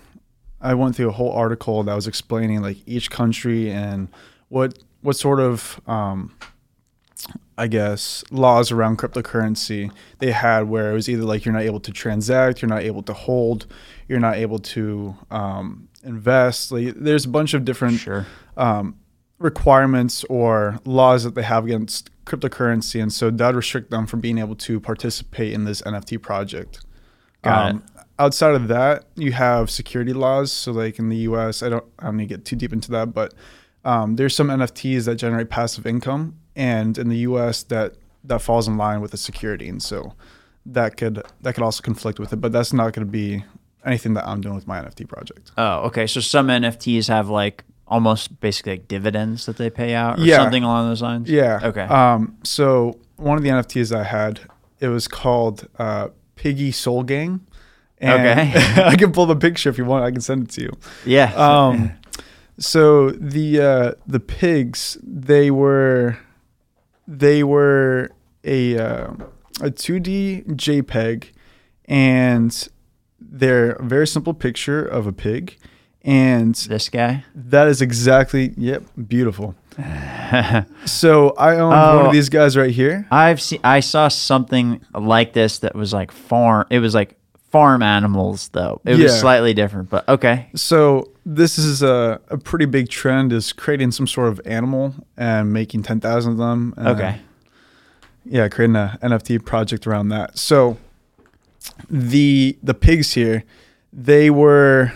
I 0.61 0.73
went 0.73 0.97
through 0.97 1.11
a 1.11 1.13
whole 1.13 1.33
article 1.33 1.83
that 1.83 1.95
was 1.95 2.07
explaining 2.07 2.63
like 2.63 2.79
each 2.87 3.11
country 3.11 3.71
and 3.71 4.09
what 4.49 4.79
what 5.03 5.15
sort 5.15 5.39
of 5.39 5.79
um, 5.87 6.35
I 7.57 7.67
guess 7.69 8.25
laws 8.31 8.73
around 8.73 8.99
cryptocurrency 8.99 9.93
they 10.19 10.33
had 10.33 10.69
where 10.69 10.91
it 10.91 10.95
was 10.95 11.09
either 11.09 11.23
like 11.23 11.45
you're 11.45 11.55
not 11.55 11.63
able 11.63 11.81
to 11.81 11.93
transact, 11.93 12.63
you're 12.63 12.69
not 12.69 12.83
able 12.83 13.03
to 13.05 13.13
hold, 13.13 13.67
you're 14.09 14.21
not 14.21 14.37
able 14.37 14.59
to 14.59 15.15
um, 15.31 15.89
invest. 16.05 16.73
Like 16.73 16.95
there's 16.97 17.25
a 17.25 17.29
bunch 17.29 17.55
of 17.55 17.65
different 17.65 17.99
Sure. 18.01 18.27
um, 18.57 18.97
requirements 19.39 20.25
or 20.25 20.79
laws 20.85 21.25
that 21.25 21.35
they 21.35 21.43
have 21.43 21.65
against 21.65 22.11
cryptocurrency, 22.25 23.03
and 23.03 23.13
so 23.13 23.31
that 23.31 23.55
restrict 23.55 23.91
them 23.91 24.07
from 24.07 24.21
being 24.21 24.39
able 24.39 24.55
to 24.57 24.81
participate 24.81 25.53
in 25.53 25.65
this 25.65 25.83
NFT 25.83 26.21
project. 26.21 26.81
It. 27.45 27.77
Outside 28.19 28.55
of 28.55 28.69
that, 28.69 29.05
you 29.17 29.33
have 29.33 29.71
security 29.71 30.13
laws. 30.13 30.53
So, 30.53 30.71
like 30.73 30.99
in 30.99 31.09
the 31.09 31.17
U.S., 31.29 31.63
I 31.63 31.69
don't, 31.69 31.85
I 31.99 32.05
don't 32.07 32.17
need 32.17 32.29
to 32.29 32.37
get 32.37 32.45
too 32.45 32.57
deep 32.57 32.73
into 32.73 32.91
that, 32.93 33.13
but 33.13 33.35
um, 33.85 34.17
there's 34.17 34.35
some 34.35 34.49
NFTs 34.49 35.05
that 35.07 35.17
generate 35.17 35.51
passive 35.51 35.85
income, 35.85 36.39
and 36.55 36.97
in 36.97 37.09
the 37.09 37.19
U.S. 37.19 37.65
that 37.65 37.95
that 38.23 38.41
falls 38.41 38.67
in 38.69 38.77
line 38.77 39.01
with 39.01 39.11
the 39.11 39.17
security, 39.17 39.69
and 39.69 39.83
so 39.83 40.15
that 40.65 40.97
could 40.97 41.23
that 41.43 41.55
could 41.55 41.65
also 41.65 41.83
conflict 41.83 42.19
with 42.19 42.33
it. 42.33 42.37
But 42.37 42.53
that's 42.53 42.73
not 42.73 42.93
going 42.93 43.07
to 43.07 43.13
be 43.13 43.45
anything 43.85 44.15
that 44.15 44.27
I'm 44.27 44.41
doing 44.41 44.55
with 44.55 44.67
my 44.67 44.81
NFT 44.81 45.09
project. 45.09 45.53
Oh, 45.59 45.81
okay. 45.87 46.07
So 46.07 46.21
some 46.21 46.49
NFTs 46.49 47.09
have 47.09 47.29
like 47.29 47.65
almost 47.87 48.41
basically 48.41 48.73
like 48.73 48.89
dividends 48.89 49.47
that 49.47 49.57
they 49.59 49.69
pay 49.71 49.95
out 49.95 50.19
or 50.19 50.23
Yeah. 50.23 50.37
something 50.39 50.63
along 50.65 50.89
those 50.89 51.03
lines. 51.03 51.29
Yeah. 51.31 51.61
Okay. 51.63 51.83
Um, 51.83 52.37
so 52.43 52.99
one 53.17 53.37
of 53.37 53.43
the 53.45 53.51
NFTs 53.51 53.95
I 53.95 54.05
had, 54.05 54.41
it 54.81 54.89
was 54.89 55.07
called 55.07 55.69
uh, 55.79 56.09
Piggy 56.37 56.73
Sol 56.73 57.03
Gang. 57.03 57.47
And 57.99 58.13
Okay. 58.23 58.53
I 58.85 58.97
can 58.97 59.13
pull 59.13 59.27
the 59.27 59.37
picture 59.37 59.69
if 59.71 59.79
you 59.79 59.85
want. 59.85 60.05
I 60.05 60.11
can 60.11 60.21
send 60.21 60.45
it 60.45 60.51
to 60.53 60.63
you. 60.63 60.71
yeah. 61.07 61.33
Um, 61.35 61.93
so 62.59 63.11
the 63.11 63.61
uh, 63.61 63.93
the 64.07 64.21
pigs, 64.21 64.97
they 65.03 65.51
were 65.51 66.19
they 67.09 67.43
were 67.43 68.11
a 68.45 68.79
uh, 68.79 69.13
a 69.61 69.71
2D 69.71 70.45
JPEG, 70.55 71.31
and 71.87 72.69
they're 73.39 73.73
a 73.73 73.83
very 73.85 74.07
simple 74.07 74.35
picture 74.35 74.85
of 74.85 75.07
a 75.07 75.13
pig, 75.13 75.57
and 76.03 76.55
this 76.55 76.89
guy. 76.89 77.25
that 77.35 77.67
is 77.69 77.81
exactly 77.83 78.53
yep, 78.57 78.83
beautiful. 79.09 79.55
So 80.87 81.31
I 81.39 81.57
own 81.57 81.71
one 81.71 81.79
Oh. 81.79 82.07
of 82.07 82.13
these 82.13 82.29
guys 82.29 82.57
right 82.57 82.71
here. 82.71 83.07
I've 83.11 83.41
seen. 83.41 83.61
I 83.65 83.81
saw 83.81 84.09
something 84.09 84.81
like 84.95 85.33
this 85.33 85.59
that 85.61 85.75
was 85.75 85.93
like 85.93 86.11
farm. 86.13 86.67
It 86.71 86.79
was 86.81 86.95
like 86.95 87.17
farm 87.51 87.83
animals, 87.83 88.49
though. 88.49 88.81
It 88.85 88.99
was 88.99 89.19
slightly 89.19 89.55
different, 89.55 89.91
but 89.91 90.09
okay. 90.09 90.49
So 90.57 91.11
this 91.27 91.59
is 91.59 91.83
a, 91.83 92.21
a 92.29 92.39
pretty 92.39 92.65
big 92.67 92.89
trend 92.89 93.33
is 93.33 93.53
creating 93.53 93.93
some 93.93 94.07
sort 94.07 94.29
of 94.29 94.41
animal 94.45 94.95
and 95.17 95.53
making 95.53 95.83
10,000 95.85 96.33
of 96.33 96.39
them. 96.39 96.75
Okay. 96.79 97.21
yeah, 98.25 98.49
creating 98.49 98.77
a 98.77 98.99
NFT 99.03 99.45
project 99.45 99.87
around 99.87 100.09
that. 100.09 100.37
So 100.39 100.77
the 101.89 102.59
the 102.63 102.75
pigs 102.75 103.15
here, 103.15 103.45
they 103.93 104.31
were 104.31 104.93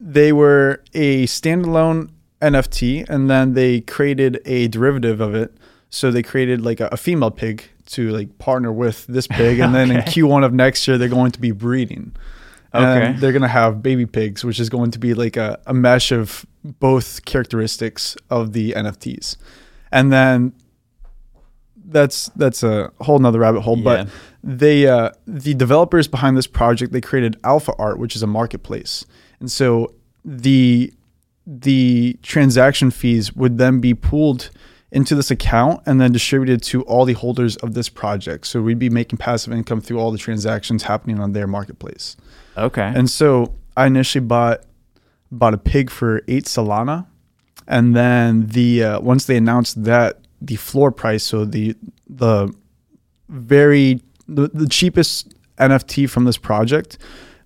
they 0.00 0.32
were 0.32 0.82
a 0.94 1.26
standalone 1.26 2.10
NFT, 2.40 3.08
and 3.08 3.30
then 3.30 3.54
they 3.54 3.80
created 3.80 4.40
a 4.44 4.68
derivative 4.68 5.20
of 5.20 5.34
it. 5.34 5.54
So 5.90 6.10
they 6.10 6.22
created 6.22 6.60
like 6.60 6.80
a, 6.80 6.88
a 6.92 6.96
female 6.96 7.30
pig 7.30 7.64
to 7.86 8.10
like 8.10 8.38
partner 8.38 8.72
with 8.72 9.06
this 9.06 9.26
pig, 9.26 9.60
and 9.60 9.74
then 9.74 9.90
in 9.90 9.96
Q1 10.02 10.44
of 10.44 10.52
next 10.52 10.86
year 10.86 10.98
they're 10.98 11.08
going 11.08 11.32
to 11.32 11.40
be 11.40 11.52
breeding. 11.52 12.14
Okay. 12.74 13.06
And 13.06 13.18
they're 13.20 13.32
gonna 13.32 13.48
have 13.48 13.82
baby 13.82 14.04
pigs, 14.04 14.44
which 14.44 14.60
is 14.60 14.68
going 14.68 14.90
to 14.90 14.98
be 14.98 15.14
like 15.14 15.36
a, 15.36 15.58
a 15.66 15.72
mesh 15.72 16.12
of 16.12 16.44
both 16.62 17.24
characteristics 17.24 18.16
of 18.28 18.52
the 18.52 18.72
NFTs, 18.72 19.36
and 19.92 20.12
then 20.12 20.52
that's 21.86 22.28
that's 22.36 22.62
a 22.62 22.92
whole 23.00 23.18
nother 23.18 23.38
rabbit 23.38 23.60
hole. 23.62 23.76
But 23.76 24.06
Yeah. 24.06 24.12
They 24.46 24.86
uh, 24.86 25.10
the 25.26 25.54
developers 25.54 26.06
behind 26.06 26.36
this 26.36 26.46
project 26.46 26.92
they 26.92 27.00
created 27.00 27.36
Alpha 27.42 27.72
Art, 27.78 27.98
which 27.98 28.14
is 28.14 28.22
a 28.22 28.28
marketplace, 28.28 29.04
and 29.40 29.50
so 29.50 29.92
the 30.24 30.92
the 31.44 32.16
transaction 32.22 32.90
fees 32.92 33.34
would 33.34 33.58
then 33.58 33.80
be 33.80 33.92
pooled 33.92 34.50
into 34.92 35.16
this 35.16 35.32
account 35.32 35.82
and 35.84 36.00
then 36.00 36.12
distributed 36.12 36.62
to 36.62 36.82
all 36.82 37.04
the 37.04 37.12
holders 37.12 37.56
of 37.56 37.74
this 37.74 37.88
project. 37.88 38.46
So 38.46 38.62
we'd 38.62 38.78
be 38.78 38.88
making 38.88 39.18
passive 39.18 39.52
income 39.52 39.80
through 39.80 39.98
all 39.98 40.12
the 40.12 40.18
transactions 40.18 40.84
happening 40.84 41.18
on 41.18 41.32
their 41.32 41.48
marketplace. 41.48 42.16
Okay. 42.56 42.92
And 42.94 43.10
so 43.10 43.54
I 43.76 43.86
initially 43.86 44.24
bought 44.24 44.62
bought 45.32 45.54
a 45.54 45.58
pig 45.58 45.90
for 45.90 46.22
eight 46.28 46.44
Solana, 46.44 47.06
and 47.66 47.96
then 47.96 48.46
the 48.46 48.84
uh, 48.84 49.00
once 49.00 49.24
they 49.24 49.36
announced 49.36 49.82
that 49.84 50.20
the 50.40 50.54
floor 50.56 50.92
price, 50.92 51.24
so 51.24 51.44
the 51.44 51.74
the 52.08 52.54
very 53.28 54.00
the, 54.28 54.48
the 54.48 54.68
cheapest 54.68 55.34
NFT 55.58 56.08
from 56.08 56.24
this 56.24 56.36
project, 56.38 56.98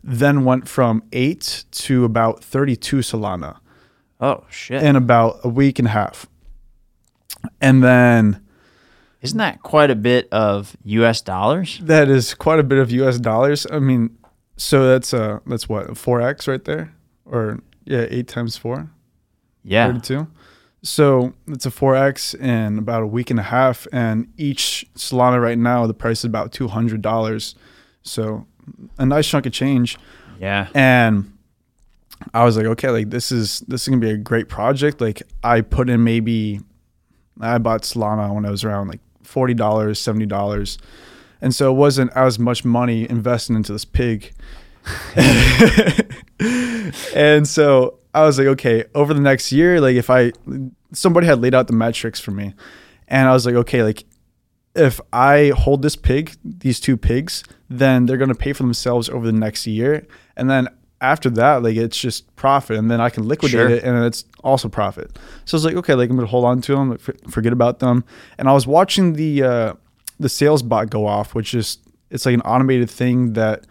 then 0.02 0.44
went 0.44 0.68
from 0.68 1.02
eight 1.12 1.64
to 1.72 2.04
about 2.04 2.42
thirty 2.42 2.76
two 2.76 2.98
Solana 2.98 3.58
oh 4.20 4.44
shit. 4.50 4.82
in 4.82 4.96
about 4.96 5.40
a 5.44 5.48
week 5.48 5.78
and 5.78 5.88
a 5.88 5.90
half, 5.92 6.26
and 7.60 7.82
then. 7.82 8.42
Isn't 9.22 9.36
that 9.36 9.62
quite 9.62 9.90
a 9.90 9.94
bit 9.94 10.28
of 10.32 10.74
U.S. 10.84 11.20
dollars? 11.20 11.78
That 11.82 12.08
is 12.08 12.32
quite 12.32 12.58
a 12.58 12.62
bit 12.62 12.78
of 12.78 12.90
U.S. 12.90 13.18
dollars. 13.18 13.66
I 13.70 13.78
mean, 13.78 14.16
so 14.56 14.88
that's 14.88 15.12
uh 15.12 15.40
that's 15.46 15.68
what 15.68 15.98
four 15.98 16.22
x 16.22 16.48
right 16.48 16.64
there, 16.64 16.94
or 17.26 17.60
yeah, 17.84 18.06
eight 18.08 18.28
times 18.28 18.56
four, 18.56 18.90
Yeah. 19.62 19.88
32. 19.88 20.26
So 20.82 21.34
it's 21.46 21.66
a 21.66 21.70
four 21.70 21.94
x 21.94 22.32
in 22.34 22.78
about 22.78 23.02
a 23.02 23.06
week 23.06 23.30
and 23.30 23.38
a 23.38 23.42
half, 23.44 23.86
and 23.92 24.32
each 24.38 24.86
Solana 24.96 25.40
right 25.42 25.58
now 25.58 25.86
the 25.86 25.94
price 25.94 26.20
is 26.20 26.24
about 26.24 26.52
two 26.52 26.68
hundred 26.68 27.02
dollars. 27.02 27.54
So 28.02 28.46
a 28.98 29.04
nice 29.04 29.28
chunk 29.28 29.44
of 29.46 29.52
change, 29.52 29.98
Yeah. 30.40 30.68
and 30.74 31.36
I 32.32 32.44
was 32.44 32.56
like, 32.56 32.66
okay, 32.66 32.88
like 32.90 33.10
this 33.10 33.30
is 33.30 33.60
this 33.68 33.82
is 33.82 33.88
gonna 33.88 34.00
be 34.00 34.10
a 34.10 34.16
great 34.16 34.48
project. 34.48 35.00
Like 35.02 35.22
I 35.42 35.60
put 35.60 35.90
in 35.90 36.02
maybe 36.02 36.60
I 37.40 37.58
bought 37.58 37.82
Solana 37.82 38.34
when 38.34 38.46
I 38.46 38.50
was 38.50 38.64
around 38.64 38.88
like 38.88 39.00
forty 39.22 39.52
dollars, 39.54 39.98
seventy 39.98 40.26
dollars, 40.26 40.78
and 41.42 41.54
so 41.54 41.70
it 41.70 41.76
wasn't 41.76 42.10
as 42.14 42.38
much 42.38 42.64
money 42.64 43.08
invested 43.08 43.54
into 43.54 43.72
this 43.72 43.84
pig. 43.84 44.32
and 47.14 47.46
so 47.46 47.98
I 48.14 48.24
was 48.24 48.38
like, 48.38 48.48
okay, 48.48 48.84
over 48.94 49.14
the 49.14 49.20
next 49.20 49.52
year, 49.52 49.80
like 49.80 49.96
if 49.96 50.10
I 50.10 50.32
somebody 50.92 51.26
had 51.26 51.40
laid 51.40 51.54
out 51.54 51.66
the 51.66 51.72
metrics 51.72 52.20
for 52.20 52.30
me, 52.30 52.54
and 53.08 53.28
I 53.28 53.32
was 53.32 53.46
like, 53.46 53.54
okay, 53.54 53.82
like 53.82 54.04
if 54.74 55.00
I 55.12 55.52
hold 55.56 55.82
this 55.82 55.96
pig, 55.96 56.36
these 56.44 56.78
two 56.80 56.96
pigs, 56.96 57.42
then 57.68 58.06
they're 58.06 58.16
gonna 58.16 58.34
pay 58.34 58.52
for 58.52 58.62
themselves 58.62 59.08
over 59.08 59.26
the 59.26 59.32
next 59.32 59.66
year, 59.66 60.06
and 60.36 60.48
then 60.50 60.68
after 61.02 61.30
that, 61.30 61.62
like 61.62 61.76
it's 61.76 61.98
just 61.98 62.34
profit, 62.36 62.76
and 62.76 62.90
then 62.90 63.00
I 63.00 63.08
can 63.10 63.26
liquidate 63.26 63.52
Sure. 63.52 63.68
it, 63.70 63.82
and 63.84 64.04
it's 64.04 64.24
also 64.44 64.68
profit. 64.68 65.18
So 65.46 65.54
I 65.54 65.56
was 65.56 65.64
like, 65.64 65.76
okay, 65.76 65.94
like 65.94 66.10
I'm 66.10 66.16
gonna 66.16 66.28
hold 66.28 66.44
on 66.44 66.60
to 66.62 66.74
them, 66.76 66.90
like, 66.90 67.00
forget 67.30 67.52
about 67.52 67.78
them, 67.78 68.04
and 68.38 68.48
I 68.48 68.52
was 68.52 68.66
watching 68.66 69.14
the 69.14 69.42
uh, 69.42 69.74
the 70.18 70.28
sales 70.28 70.62
bot 70.62 70.90
go 70.90 71.06
off, 71.06 71.34
which 71.34 71.54
is 71.54 71.78
it's 72.10 72.26
like 72.26 72.34
an 72.34 72.42
automated 72.42 72.90
thing 72.90 73.32
that 73.34 73.64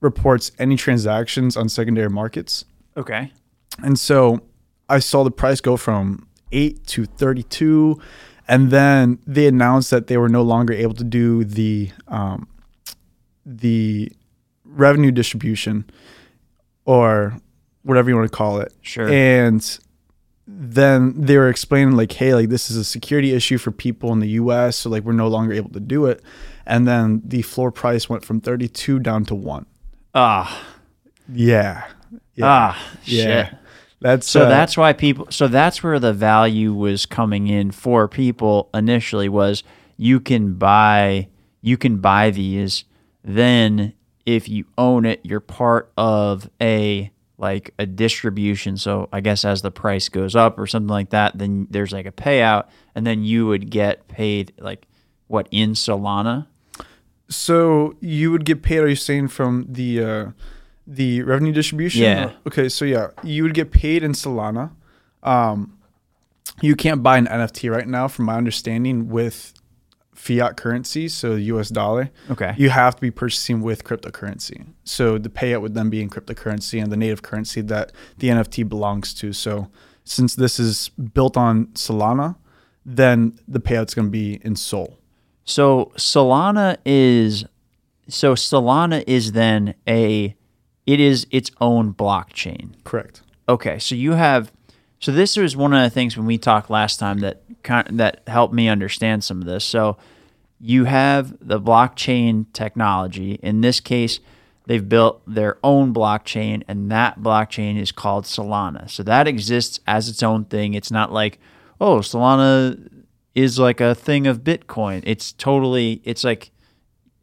reports 0.00 0.52
any 0.58 0.76
transactions 0.76 1.56
on 1.56 1.68
secondary 1.68 2.10
markets. 2.10 2.64
Okay. 2.96 3.32
And 3.82 3.98
so 3.98 4.40
I 4.88 4.98
saw 5.00 5.24
the 5.24 5.30
price 5.30 5.60
go 5.60 5.76
from 5.76 6.26
8 6.54 6.86
to 6.86 7.04
32 7.04 8.00
and 8.46 8.70
then 8.70 9.18
they 9.26 9.46
announced 9.46 9.90
that 9.90 10.06
they 10.06 10.16
were 10.16 10.28
no 10.28 10.42
longer 10.42 10.72
able 10.72 10.94
to 10.94 11.04
do 11.04 11.44
the 11.44 11.90
um, 12.08 12.48
the 13.46 14.12
revenue 14.64 15.10
distribution 15.10 15.88
or 16.84 17.38
whatever 17.82 18.10
you 18.10 18.16
want 18.16 18.30
to 18.30 18.36
call 18.36 18.60
it. 18.60 18.72
Sure. 18.82 19.08
And 19.08 19.78
then 20.46 21.14
they 21.18 21.38
were 21.38 21.48
explaining 21.48 21.96
like, 21.96 22.12
hey, 22.12 22.34
like 22.34 22.48
this 22.48 22.70
is 22.70 22.76
a 22.76 22.84
security 22.84 23.32
issue 23.32 23.56
for 23.56 23.70
people 23.70 24.12
in 24.12 24.20
the 24.20 24.28
US, 24.30 24.76
so 24.76 24.90
like 24.90 25.04
we're 25.04 25.12
no 25.12 25.28
longer 25.28 25.52
able 25.54 25.70
to 25.70 25.80
do 25.80 26.06
it. 26.06 26.22
And 26.66 26.86
then 26.86 27.22
the 27.24 27.42
floor 27.42 27.70
price 27.70 28.08
went 28.08 28.24
from 28.24 28.40
32 28.40 28.98
down 28.98 29.24
to 29.26 29.34
1. 29.34 29.66
Ah. 30.14 30.64
Yeah. 31.32 31.86
Yeah. 32.34 32.46
Ah. 32.46 32.88
yeah. 33.04 33.24
Shit. 33.24 33.58
That's 34.04 34.28
So 34.28 34.42
uh, 34.42 34.48
that's 34.50 34.76
why 34.76 34.92
people. 34.92 35.28
So 35.30 35.48
that's 35.48 35.82
where 35.82 35.98
the 35.98 36.12
value 36.12 36.74
was 36.74 37.06
coming 37.06 37.46
in 37.48 37.70
for 37.70 38.06
people 38.06 38.68
initially 38.74 39.30
was 39.30 39.62
you 39.96 40.20
can 40.20 40.56
buy 40.56 41.28
you 41.62 41.78
can 41.78 41.96
buy 41.96 42.28
these. 42.28 42.84
Then 43.22 43.94
if 44.26 44.46
you 44.46 44.66
own 44.76 45.06
it, 45.06 45.20
you're 45.22 45.40
part 45.40 45.90
of 45.96 46.50
a 46.60 47.10
like 47.38 47.72
a 47.78 47.86
distribution. 47.86 48.76
So 48.76 49.08
I 49.10 49.22
guess 49.22 49.42
as 49.42 49.62
the 49.62 49.70
price 49.70 50.10
goes 50.10 50.36
up 50.36 50.58
or 50.58 50.66
something 50.66 50.86
like 50.86 51.08
that, 51.08 51.38
then 51.38 51.66
there's 51.70 51.92
like 51.92 52.04
a 52.04 52.12
payout, 52.12 52.68
and 52.94 53.06
then 53.06 53.24
you 53.24 53.46
would 53.46 53.70
get 53.70 54.06
paid 54.06 54.52
like 54.58 54.86
what 55.28 55.48
in 55.50 55.72
Solana. 55.72 56.46
So 57.30 57.96
you 58.00 58.32
would 58.32 58.44
get 58.44 58.62
paid? 58.62 58.80
Are 58.80 58.88
you 58.88 58.96
saying 58.96 59.28
from 59.28 59.64
the 59.66 60.04
uh, 60.04 60.26
the 60.86 61.22
revenue 61.22 61.52
distribution? 61.52 62.02
Yeah. 62.02 62.32
Okay. 62.46 62.68
So 62.68 62.84
yeah, 62.84 63.08
you 63.22 63.42
would 63.42 63.54
get 63.54 63.70
paid 63.70 64.02
in 64.02 64.12
Solana. 64.12 64.72
Um, 65.22 65.78
you 66.60 66.76
can't 66.76 67.02
buy 67.02 67.18
an 67.18 67.26
NFT 67.26 67.70
right 67.70 67.88
now, 67.88 68.06
from 68.06 68.26
my 68.26 68.36
understanding, 68.36 69.08
with 69.08 69.54
fiat 70.14 70.56
currency, 70.56 71.08
so 71.08 71.34
the 71.34 71.42
U.S. 71.42 71.68
dollar. 71.68 72.10
Okay. 72.30 72.54
You 72.56 72.70
have 72.70 72.94
to 72.96 73.00
be 73.00 73.10
purchasing 73.10 73.60
with 73.60 73.84
cryptocurrency. 73.84 74.66
So 74.84 75.18
the 75.18 75.28
payout 75.28 75.60
would 75.60 75.74
then 75.74 75.90
be 75.90 76.00
in 76.00 76.08
cryptocurrency 76.08 76.82
and 76.82 76.90
the 76.92 76.96
native 76.96 77.22
currency 77.22 77.60
that 77.62 77.92
the 78.18 78.28
NFT 78.28 78.68
belongs 78.68 79.12
to. 79.14 79.32
So 79.32 79.68
since 80.04 80.34
this 80.34 80.60
is 80.60 80.90
built 80.90 81.36
on 81.36 81.66
Solana, 81.68 82.36
then 82.86 83.38
the 83.48 83.60
payout's 83.60 83.94
going 83.94 84.06
to 84.06 84.12
be 84.12 84.40
in 84.42 84.56
Sol. 84.56 84.98
So 85.44 85.92
Solana 85.96 86.78
is 86.84 87.44
so 88.08 88.34
Solana 88.34 89.02
is 89.06 89.32
then 89.32 89.74
a 89.88 90.36
it 90.86 91.00
is 91.00 91.26
its 91.30 91.50
own 91.60 91.94
blockchain. 91.94 92.74
Correct. 92.84 93.22
Okay, 93.48 93.78
so 93.78 93.94
you 93.94 94.12
have 94.12 94.52
so 95.04 95.12
this 95.12 95.36
was 95.36 95.54
one 95.54 95.74
of 95.74 95.82
the 95.82 95.90
things 95.90 96.16
when 96.16 96.24
we 96.24 96.38
talked 96.38 96.70
last 96.70 96.98
time 96.98 97.18
that 97.18 97.42
kind 97.62 98.00
that 98.00 98.22
helped 98.26 98.54
me 98.54 98.68
understand 98.68 99.22
some 99.22 99.40
of 99.40 99.46
this. 99.46 99.64
So 99.64 99.98
you 100.58 100.84
have 100.84 101.36
the 101.46 101.60
blockchain 101.60 102.46
technology. 102.54 103.38
In 103.42 103.60
this 103.60 103.80
case, 103.80 104.20
they've 104.66 104.88
built 104.88 105.20
their 105.26 105.58
own 105.62 105.92
blockchain 105.92 106.62
and 106.68 106.90
that 106.90 107.20
blockchain 107.20 107.78
is 107.78 107.92
called 107.92 108.24
Solana. 108.24 108.88
So 108.88 109.02
that 109.02 109.28
exists 109.28 109.78
as 109.86 110.08
its 110.08 110.22
own 110.22 110.46
thing. 110.46 110.72
It's 110.72 110.90
not 110.90 111.12
like, 111.12 111.38
oh, 111.82 111.98
Solana 111.98 113.04
is 113.34 113.58
like 113.58 113.82
a 113.82 113.94
thing 113.94 114.26
of 114.26 114.42
Bitcoin. 114.42 115.02
It's 115.04 115.32
totally 115.32 116.00
it's 116.04 116.24
like 116.24 116.50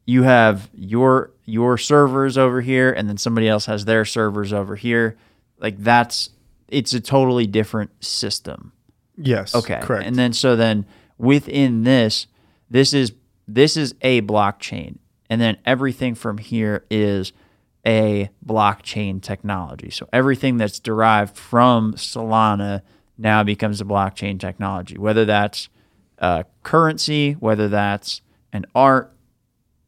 you 0.06 0.22
have 0.24 0.70
your 0.76 1.32
your 1.52 1.78
servers 1.78 2.38
over 2.38 2.62
here 2.62 2.92
and 2.92 3.10
then 3.10 3.18
somebody 3.18 3.48
else 3.48 3.66
has 3.66 3.86
their 3.86 4.06
servers 4.06 4.54
over 4.54 4.76
here. 4.76 5.18
Like 5.60 5.78
that's 5.78 6.30
it's 6.68 6.94
a 6.94 7.02
totally 7.02 7.46
different 7.46 7.92
system. 8.04 8.72
Yes. 9.18 9.54
Okay. 9.54 9.80
Correct. 9.82 10.08
And 10.08 10.16
then 10.16 10.34
so 10.34 10.56
then 10.56 10.86
within 11.18 11.84
this, 11.84 12.28
this 12.70 12.94
is 12.94 13.12
this 13.48 13.76
is 13.76 13.94
a 14.02 14.22
blockchain. 14.22 14.98
And 15.30 15.40
then 15.42 15.58
everything 15.66 16.16
from 16.16 16.38
here 16.38 16.86
is 16.90 17.34
a 17.86 18.30
blockchain 18.46 19.22
technology. 19.22 19.90
So 19.90 20.08
everything 20.14 20.58
that's 20.58 20.80
derived 20.80 21.36
from 21.36 21.94
Solana 21.94 22.82
now 23.18 23.44
becomes 23.44 23.82
a 23.82 23.86
blockchain 23.86 24.40
technology, 24.40 24.98
whether 24.98 25.26
that's 25.26 25.70
uh, 26.20 26.44
currency, 26.64 27.34
whether 27.34 27.68
that's 27.68 28.22
an 28.54 28.66
art, 28.76 29.14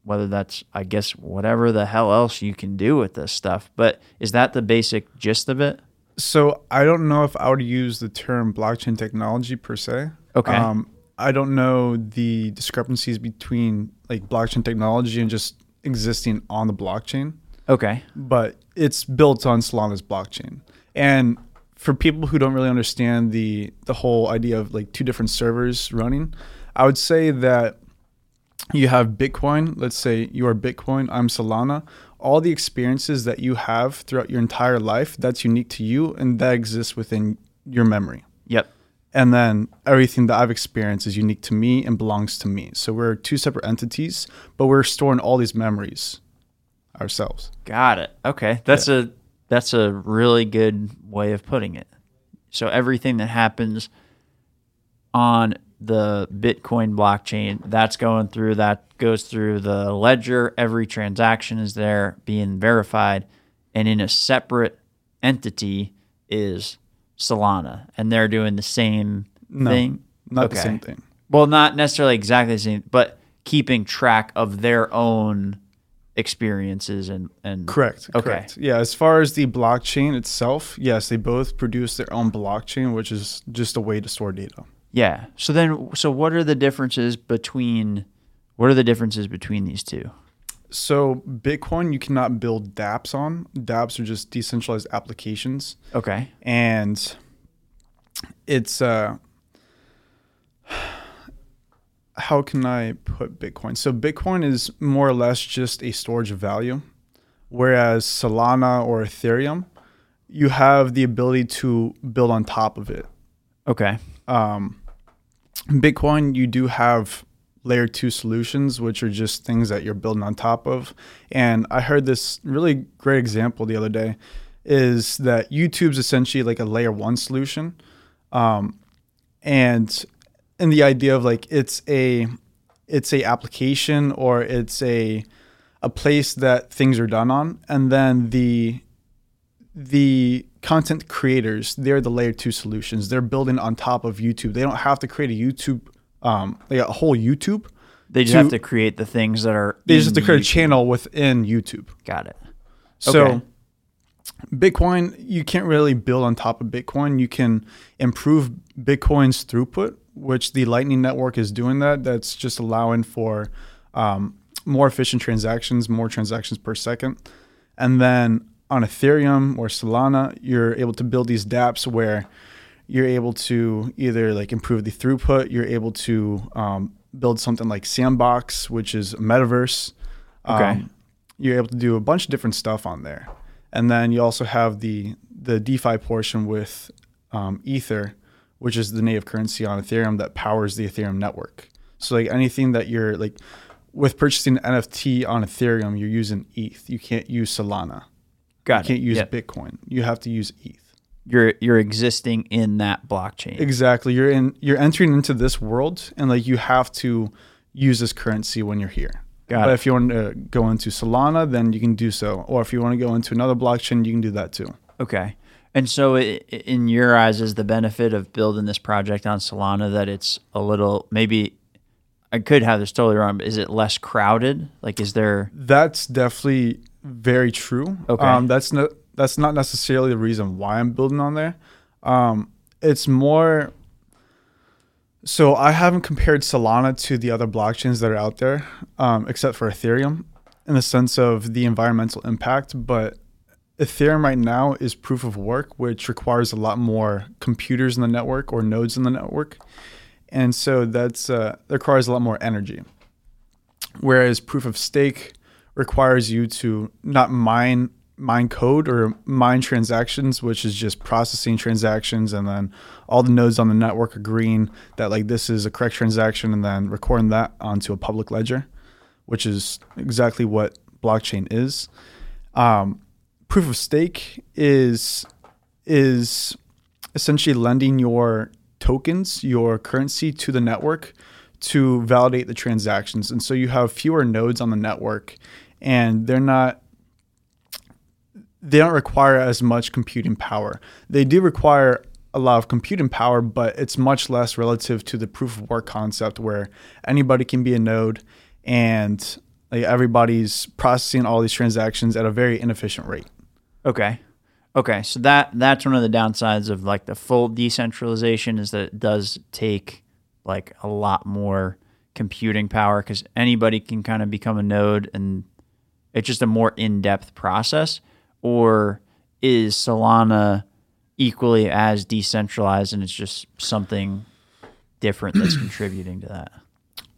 whether 0.04 0.26
that's, 0.26 0.62
I 0.72 0.84
guess, 0.84 1.12
whatever 1.12 1.72
the 1.72 1.86
hell 1.86 2.12
else 2.12 2.42
you 2.42 2.54
can 2.54 2.76
do 2.76 2.96
with 2.96 3.14
this 3.14 3.32
stuff. 3.32 3.70
But 3.76 4.00
is 4.20 4.32
that 4.32 4.52
the 4.52 4.62
basic 4.62 5.16
gist 5.16 5.48
of 5.48 5.60
it? 5.60 5.80
So 6.16 6.62
I 6.70 6.84
don't 6.84 7.08
know 7.08 7.24
if 7.24 7.36
I 7.36 7.50
would 7.50 7.62
use 7.62 7.98
the 7.98 8.08
term 8.08 8.54
blockchain 8.54 8.96
technology 8.96 9.56
per 9.56 9.76
se. 9.76 10.10
Okay. 10.36 10.54
Um, 10.54 10.88
I 11.18 11.32
don't 11.32 11.54
know 11.54 11.96
the 11.96 12.50
discrepancies 12.52 13.18
between 13.18 13.92
like 14.08 14.28
blockchain 14.28 14.64
technology 14.64 15.20
and 15.20 15.30
just 15.30 15.56
existing 15.84 16.42
on 16.50 16.66
the 16.66 16.74
blockchain, 16.74 17.34
Okay. 17.68 18.02
but 18.16 18.56
it's 18.76 19.04
built 19.04 19.46
on 19.46 19.60
Solana's 19.60 20.02
blockchain. 20.02 20.60
And 20.94 21.38
for 21.76 21.94
people 21.94 22.26
who 22.28 22.38
don't 22.38 22.52
really 22.52 22.68
understand 22.68 23.32
the 23.32 23.72
the 23.86 23.92
whole 23.94 24.28
idea 24.28 24.58
of 24.58 24.72
like 24.74 24.92
two 24.92 25.04
different 25.04 25.30
servers 25.30 25.92
running, 25.92 26.34
I 26.76 26.86
would 26.86 26.98
say 26.98 27.30
that 27.30 27.78
you 28.72 28.88
have 28.88 29.08
Bitcoin. 29.08 29.74
Let's 29.76 29.96
say 29.96 30.28
you 30.32 30.46
are 30.46 30.54
Bitcoin, 30.54 31.08
I'm 31.10 31.28
Solana. 31.28 31.86
All 32.18 32.40
the 32.40 32.50
experiences 32.50 33.24
that 33.24 33.40
you 33.40 33.54
have 33.54 33.96
throughout 33.96 34.30
your 34.30 34.40
entire 34.40 34.80
life, 34.80 35.16
that's 35.16 35.44
unique 35.44 35.68
to 35.70 35.84
you 35.84 36.14
and 36.14 36.38
that 36.38 36.54
exists 36.54 36.96
within 36.96 37.36
your 37.66 37.84
memory. 37.84 38.24
Yep. 38.46 38.72
And 39.12 39.32
then 39.32 39.68
everything 39.86 40.26
that 40.26 40.40
I've 40.40 40.50
experienced 40.50 41.06
is 41.06 41.16
unique 41.16 41.42
to 41.42 41.54
me 41.54 41.84
and 41.84 41.96
belongs 41.96 42.38
to 42.38 42.48
me. 42.48 42.70
So 42.74 42.92
we're 42.92 43.14
two 43.14 43.36
separate 43.36 43.64
entities, 43.64 44.26
but 44.56 44.66
we're 44.66 44.82
storing 44.82 45.20
all 45.20 45.36
these 45.36 45.54
memories 45.54 46.20
ourselves. 47.00 47.52
Got 47.64 47.98
it. 47.98 48.10
Okay. 48.24 48.60
That's 48.64 48.88
a 48.88 49.10
that's 49.48 49.74
a 49.74 49.92
really 49.92 50.44
good 50.44 50.90
way 51.08 51.32
of 51.32 51.44
putting 51.44 51.74
it. 51.74 51.86
So 52.50 52.68
everything 52.68 53.18
that 53.18 53.26
happens 53.26 53.88
on 55.12 55.54
the 55.80 56.28
Bitcoin 56.32 56.94
blockchain, 56.94 57.60
that's 57.66 57.96
going 57.96 58.28
through 58.28 58.56
that 58.56 58.84
goes 58.98 59.24
through 59.24 59.60
the 59.60 59.92
ledger, 59.92 60.54
every 60.56 60.86
transaction 60.86 61.58
is 61.58 61.74
there 61.74 62.16
being 62.24 62.58
verified 62.58 63.26
and 63.74 63.88
in 63.88 64.00
a 64.00 64.08
separate 64.08 64.78
entity 65.22 65.92
is 66.28 66.78
Solana 67.18 67.88
and 67.96 68.10
they're 68.10 68.28
doing 68.28 68.56
the 68.56 68.62
same 68.62 69.26
No, 69.48 69.70
thing. 69.70 70.04
Not 70.30 70.50
the 70.50 70.56
same 70.56 70.78
thing. 70.78 71.02
Well, 71.30 71.46
not 71.46 71.76
necessarily 71.76 72.14
exactly 72.14 72.54
the 72.54 72.60
same, 72.60 72.84
but 72.90 73.18
keeping 73.44 73.84
track 73.84 74.32
of 74.34 74.62
their 74.62 74.92
own 74.92 75.58
experiences 76.16 77.08
and 77.08 77.28
and 77.42 77.66
Correct. 77.66 78.08
Okay. 78.14 78.22
Correct. 78.22 78.56
Yeah. 78.56 78.78
As 78.78 78.94
far 78.94 79.20
as 79.20 79.32
the 79.34 79.46
blockchain 79.46 80.16
itself, 80.16 80.78
yes, 80.80 81.08
they 81.08 81.16
both 81.16 81.56
produce 81.56 81.96
their 81.96 82.12
own 82.12 82.30
blockchain, 82.30 82.94
which 82.94 83.10
is 83.10 83.42
just 83.50 83.76
a 83.76 83.80
way 83.80 84.00
to 84.00 84.08
store 84.08 84.32
data. 84.32 84.64
Yeah. 84.94 85.26
So 85.36 85.52
then, 85.52 85.90
so 85.94 86.08
what 86.10 86.32
are 86.32 86.44
the 86.44 86.54
differences 86.54 87.16
between 87.16 88.04
what 88.54 88.70
are 88.70 88.74
the 88.74 88.84
differences 88.84 89.26
between 89.26 89.64
these 89.64 89.82
two? 89.82 90.12
So 90.70 91.16
Bitcoin, 91.28 91.92
you 91.92 91.98
cannot 91.98 92.38
build 92.38 92.76
dApps 92.76 93.12
on. 93.12 93.46
dApps 93.56 93.98
are 93.98 94.04
just 94.04 94.30
decentralized 94.30 94.86
applications. 94.92 95.76
Okay. 95.94 96.30
and 96.42 97.16
it's 98.46 98.80
uh 98.80 99.16
how 102.16 102.40
can 102.42 102.64
I 102.64 102.92
put 102.92 103.40
Bitcoin? 103.40 103.76
So 103.76 103.92
Bitcoin 103.92 104.44
is 104.44 104.70
more 104.78 105.08
or 105.08 105.12
less 105.12 105.40
just 105.40 105.82
a 105.82 105.90
storage 105.90 106.30
of 106.30 106.38
value, 106.38 106.80
whereas 107.48 108.06
Solana 108.06 108.86
or 108.86 109.02
Ethereum, 109.02 109.64
you 110.28 110.50
have 110.50 110.94
the 110.94 111.02
ability 111.02 111.46
to 111.46 111.94
build 112.12 112.30
on 112.30 112.44
top 112.44 112.78
of 112.78 112.88
it. 112.88 113.06
Okay. 113.66 113.98
Um, 114.28 114.80
Bitcoin, 115.68 116.34
you 116.34 116.46
do 116.46 116.66
have 116.66 117.24
layer 117.62 117.88
two 117.88 118.10
solutions, 118.10 118.80
which 118.80 119.02
are 119.02 119.08
just 119.08 119.44
things 119.44 119.70
that 119.70 119.82
you're 119.82 119.94
building 119.94 120.22
on 120.22 120.34
top 120.34 120.66
of. 120.66 120.94
And 121.32 121.66
I 121.70 121.80
heard 121.80 122.06
this 122.06 122.40
really 122.44 122.86
great 122.98 123.18
example 123.18 123.64
the 123.66 123.76
other 123.76 123.88
day 123.88 124.16
is 124.64 125.18
that 125.18 125.50
YouTube's 125.50 125.98
essentially 125.98 126.42
like 126.42 126.60
a 126.60 126.64
layer 126.64 126.92
one 126.92 127.16
solution. 127.16 127.74
Um, 128.32 128.78
and 129.42 130.04
and 130.58 130.72
the 130.72 130.82
idea 130.82 131.14
of 131.14 131.24
like 131.24 131.46
it's 131.50 131.82
a 131.88 132.26
it's 132.86 133.12
a 133.12 133.24
application 133.24 134.12
or 134.12 134.42
it's 134.42 134.82
a 134.82 135.24
a 135.82 135.90
place 135.90 136.34
that 136.34 136.72
things 136.72 136.98
are 136.98 137.06
done 137.06 137.30
on 137.30 137.60
and 137.68 137.92
then 137.92 138.30
the 138.30 138.80
the 139.74 140.46
content 140.72 141.06
creators 141.08 141.74
they're 141.76 142.00
the 142.00 142.10
layer 142.18 142.32
two 142.32 142.50
solutions 142.50 143.08
they're 143.10 143.28
building 143.34 143.58
on 143.58 143.74
top 143.76 144.04
of 144.04 144.16
youtube 144.18 144.52
they 144.54 144.62
don't 144.62 144.76
have 144.88 144.98
to 144.98 145.06
create 145.06 145.30
a 145.30 145.38
youtube 145.44 145.80
um 146.22 146.58
like 146.70 146.80
a 146.80 146.92
whole 147.00 147.14
youtube 147.16 147.62
They 148.10 148.22
just 148.24 148.32
To- 148.32 148.38
have 148.38 148.48
to 148.50 148.58
create 148.58 148.96
the 148.96 149.06
things 149.06 149.42
that 149.44 149.54
are. 149.54 149.76
they 149.86 149.96
just 149.96 150.08
have 150.08 150.14
to 150.14 150.22
create 150.22 150.40
a 150.40 150.44
channel 150.44 150.86
within 150.94 151.44
youtube 151.44 151.86
Got 152.04 152.26
it. 152.32 152.36
so 152.98 153.26
Okay. 153.26 153.40
Bitcoin, 154.54 155.14
you 155.18 155.44
can't 155.44 155.66
really 155.66 155.94
build 155.94 156.24
on 156.24 156.34
top 156.34 156.60
of 156.60 156.68
Bitcoin. 156.68 157.18
You 157.20 157.28
can 157.28 157.64
improve 157.98 158.50
Bitcoin's 158.78 159.44
throughput, 159.44 159.96
which 160.14 160.52
the 160.52 160.64
Lightning 160.64 161.00
Network 161.02 161.36
is 161.38 161.52
doing 161.52 161.78
that. 161.80 162.04
That's 162.04 162.34
just 162.34 162.58
allowing 162.58 163.02
for 163.04 163.50
um, 163.94 164.34
more 164.64 164.86
efficient 164.86 165.20
transactions, 165.22 165.88
more 165.88 166.08
transactions 166.08 166.58
per 166.58 166.74
second. 166.74 167.16
And 167.76 168.00
then 168.00 168.46
on 168.70 168.82
Ethereum 168.82 169.58
or 169.58 169.68
Solana, 169.68 170.36
you're 170.40 170.74
able 170.74 170.92
to 170.94 171.04
build 171.04 171.28
these 171.28 171.44
dApps 171.44 171.86
where 171.86 172.26
you're 172.86 173.06
able 173.06 173.32
to 173.32 173.92
either 173.96 174.34
like 174.34 174.52
improve 174.52 174.84
the 174.84 174.90
throughput, 174.90 175.50
you're 175.50 175.66
able 175.66 175.92
to 175.92 176.50
um, 176.54 176.94
build 177.18 177.40
something 177.40 177.68
like 177.68 177.86
Sandbox, 177.86 178.68
which 178.68 178.94
is 178.94 179.14
a 179.14 179.18
metaverse. 179.18 179.92
Okay. 180.46 180.64
Um, 180.64 180.90
you're 181.38 181.56
able 181.56 181.68
to 181.68 181.76
do 181.76 181.96
a 181.96 182.00
bunch 182.00 182.24
of 182.24 182.30
different 182.30 182.54
stuff 182.54 182.86
on 182.86 183.02
there. 183.02 183.28
And 183.72 183.90
then 183.90 184.12
you 184.12 184.22
also 184.22 184.44
have 184.44 184.80
the 184.80 185.16
the 185.30 185.60
DeFi 185.60 185.98
portion 185.98 186.46
with 186.46 186.90
um, 187.32 187.60
Ether, 187.64 188.14
which 188.58 188.76
is 188.76 188.92
the 188.92 189.02
native 189.02 189.24
currency 189.24 189.66
on 189.66 189.82
Ethereum 189.82 190.16
that 190.18 190.34
powers 190.34 190.76
the 190.76 190.86
Ethereum 190.86 191.16
network. 191.16 191.68
So 191.98 192.14
like 192.14 192.28
anything 192.28 192.72
that 192.72 192.88
you're 192.88 193.16
like 193.16 193.36
with 193.92 194.16
purchasing 194.16 194.58
an 194.58 194.74
NFT 194.74 195.26
on 195.28 195.44
Ethereum, 195.44 195.98
you're 195.98 196.08
using 196.08 196.46
ETH. 196.54 196.88
You 196.88 196.98
can't 196.98 197.28
use 197.28 197.56
Solana. 197.56 198.04
Got 198.64 198.84
You 198.88 198.94
can't 198.94 199.00
it. 199.00 199.02
use 199.06 199.16
Yep. 199.18 199.30
Bitcoin. 199.32 199.78
You 199.88 200.02
have 200.02 200.20
to 200.20 200.30
use 200.30 200.52
ETH. 200.62 200.78
You're 201.26 201.54
you're 201.60 201.78
existing 201.78 202.42
in 202.50 202.78
that 202.78 203.08
blockchain. 203.08 203.58
Exactly. 203.60 204.12
You're 204.12 204.30
in 204.30 204.56
you're 204.60 204.78
entering 204.78 205.12
into 205.14 205.32
this 205.34 205.60
world 205.60 206.12
and 206.16 206.28
like 206.28 206.46
you 206.46 206.56
have 206.58 206.92
to 206.92 207.32
use 207.72 207.98
this 208.00 208.12
currency 208.12 208.62
when 208.62 208.78
you're 208.80 208.88
here. 208.90 209.22
Got 209.48 209.64
but 209.64 209.70
it. 209.70 209.74
if 209.74 209.86
you 209.86 209.92
want 209.92 210.10
to 210.10 210.34
go 210.34 210.68
into 210.70 210.90
Solana, 210.90 211.50
then 211.50 211.72
you 211.72 211.80
can 211.80 211.94
do 211.94 212.10
so. 212.10 212.42
Or 212.48 212.60
if 212.62 212.72
you 212.72 212.80
want 212.80 212.92
to 212.92 212.96
go 213.06 213.14
into 213.14 213.34
another 213.34 213.54
blockchain, 213.54 214.04
you 214.04 214.12
can 214.12 214.20
do 214.20 214.30
that 214.32 214.52
too. 214.52 214.74
Okay. 215.00 215.36
And 215.74 215.90
so, 215.90 216.14
i- 216.16 216.40
i- 216.52 216.56
in 216.66 216.86
your 216.88 217.16
eyes, 217.16 217.40
is 217.40 217.54
the 217.56 217.64
benefit 217.64 218.14
of 218.14 218.32
building 218.32 218.64
this 218.66 218.78
project 218.78 219.26
on 219.26 219.40
Solana 219.40 219.92
that 219.92 220.08
it's 220.08 220.38
a 220.54 220.60
little 220.62 221.06
maybe 221.10 221.54
I 222.32 222.38
could 222.38 222.62
have 222.62 222.80
this 222.80 222.92
totally 222.92 223.16
wrong, 223.16 223.38
but 223.38 223.46
is 223.46 223.56
it 223.58 223.70
less 223.70 223.96
crowded? 223.98 224.68
Like, 224.82 225.00
is 225.00 225.12
there? 225.14 225.50
That's 225.54 226.06
definitely 226.06 226.80
very 227.04 227.52
true. 227.52 227.98
Okay. 228.08 228.24
Um, 228.24 228.46
that's 228.46 228.72
not 228.72 228.90
that's 229.14 229.38
not 229.38 229.54
necessarily 229.54 230.10
the 230.10 230.18
reason 230.18 230.58
why 230.58 230.80
I'm 230.80 230.92
building 230.92 231.20
on 231.20 231.34
there. 231.34 231.56
Um, 232.02 232.50
it's 232.82 233.06
more. 233.06 233.72
So 235.24 235.54
I 235.54 235.70
haven't 235.70 236.02
compared 236.02 236.42
Solana 236.42 236.98
to 237.02 237.16
the 237.16 237.30
other 237.30 237.46
blockchains 237.46 238.00
that 238.00 238.10
are 238.10 238.16
out 238.16 238.38
there, 238.38 238.66
um, 238.98 239.26
except 239.26 239.56
for 239.56 239.70
Ethereum, 239.70 240.24
in 240.66 240.74
the 240.74 240.82
sense 240.82 241.18
of 241.18 241.54
the 241.54 241.64
environmental 241.64 242.20
impact. 242.22 242.86
But 242.86 243.16
Ethereum 243.78 244.22
right 244.22 244.36
now 244.36 244.74
is 244.80 244.94
proof 244.94 245.24
of 245.24 245.36
work, 245.36 245.78
which 245.78 246.08
requires 246.08 246.52
a 246.52 246.56
lot 246.56 246.78
more 246.78 247.26
computers 247.40 247.96
in 247.96 248.02
the 248.02 248.08
network 248.08 248.52
or 248.52 248.62
nodes 248.62 248.96
in 248.96 249.02
the 249.02 249.10
network, 249.10 249.58
and 250.30 250.54
so 250.54 250.84
that's 250.84 251.30
uh, 251.30 251.56
that 251.68 251.74
requires 251.74 252.06
a 252.06 252.12
lot 252.12 252.22
more 252.22 252.38
energy. 252.42 252.82
Whereas 254.00 254.40
proof 254.40 254.66
of 254.66 254.76
stake 254.76 255.32
requires 255.74 256.30
you 256.30 256.46
to 256.46 256.90
not 257.02 257.30
mine 257.30 257.90
mine 258.16 258.48
code 258.48 258.88
or 258.88 259.12
mine 259.24 259.60
transactions, 259.60 260.42
which 260.42 260.64
is 260.64 260.74
just 260.74 261.00
processing 261.00 261.56
transactions 261.56 262.32
and 262.32 262.46
then 262.46 262.72
all 263.08 263.22
the 263.22 263.30
nodes 263.30 263.58
on 263.58 263.68
the 263.68 263.74
network 263.74 264.14
agreeing 264.14 264.70
that 264.96 265.10
like 265.10 265.26
this 265.26 265.50
is 265.50 265.66
a 265.66 265.70
correct 265.70 265.96
transaction 265.96 266.52
and 266.52 266.64
then 266.64 266.88
recording 266.88 267.28
that 267.28 267.52
onto 267.60 267.92
a 267.92 267.96
public 267.96 268.30
ledger, 268.30 268.66
which 269.26 269.46
is 269.46 269.80
exactly 269.96 270.44
what 270.44 270.78
blockchain 271.02 271.48
is. 271.52 271.88
Um, 272.54 273.00
proof 273.48 273.68
of 273.68 273.76
stake 273.76 274.44
is 274.54 275.26
is 275.86 276.56
essentially 277.14 277.54
lending 277.54 277.98
your 277.98 278.50
tokens, 278.78 279.42
your 279.44 279.78
currency 279.78 280.32
to 280.32 280.52
the 280.52 280.60
network 280.60 281.12
to 281.60 282.02
validate 282.02 282.46
the 282.46 282.54
transactions. 282.54 283.30
And 283.30 283.42
so 283.42 283.54
you 283.54 283.68
have 283.68 283.92
fewer 283.92 284.24
nodes 284.24 284.60
on 284.60 284.70
the 284.70 284.76
network 284.76 285.36
and 285.84 286.26
they're 286.26 286.40
not 286.40 286.80
they 288.60 288.78
don't 288.78 288.94
require 288.94 289.36
as 289.36 289.62
much 289.62 289.92
computing 289.92 290.34
power. 290.34 290.80
They 291.10 291.26
do 291.26 291.42
require 291.42 292.02
a 292.32 292.38
lot 292.38 292.56
of 292.56 292.66
computing 292.66 293.10
power, 293.10 293.42
but 293.42 293.78
it's 293.78 293.98
much 293.98 294.30
less 294.30 294.56
relative 294.56 295.04
to 295.04 295.18
the 295.18 295.26
proof 295.26 295.58
of 295.58 295.68
work 295.68 295.84
concept 295.84 296.40
where 296.40 296.70
anybody 297.06 297.44
can 297.44 297.62
be 297.62 297.74
a 297.74 297.78
node 297.78 298.22
and 298.64 299.38
like 299.70 299.82
everybody's 299.82 300.64
processing 300.78 301.26
all 301.26 301.42
these 301.42 301.52
transactions 301.52 302.16
at 302.16 302.24
a 302.24 302.30
very 302.30 302.58
inefficient 302.58 303.06
rate. 303.06 303.26
Okay. 303.84 304.18
Okay. 304.74 305.02
So 305.02 305.20
that 305.20 305.50
that's 305.52 305.84
one 305.84 305.94
of 305.94 306.00
the 306.02 306.08
downsides 306.08 306.70
of 306.70 306.82
like 306.84 307.04
the 307.04 307.14
full 307.14 307.48
decentralization 307.48 308.58
is 308.58 308.70
that 308.70 308.80
it 308.80 308.98
does 308.98 309.38
take 309.52 310.02
like 310.46 310.74
a 310.82 310.88
lot 310.88 311.26
more 311.26 311.76
computing 312.14 312.68
power 312.68 313.02
because 313.02 313.24
anybody 313.36 313.78
can 313.78 314.02
kind 314.02 314.22
of 314.22 314.30
become 314.30 314.56
a 314.56 314.62
node 314.62 315.10
and 315.12 315.44
it's 316.14 316.26
just 316.26 316.42
a 316.42 316.46
more 316.46 316.72
in-depth 316.76 317.34
process 317.34 318.00
or 318.42 319.00
is 319.42 319.74
solana 319.74 320.64
equally 321.18 321.68
as 321.70 322.04
decentralized 322.04 322.92
and 322.92 323.02
it's 323.02 323.12
just 323.12 323.46
something 323.58 324.24
different 325.00 325.36
that's 325.36 325.56
contributing 325.64 326.20
to 326.20 326.26
that 326.26 326.52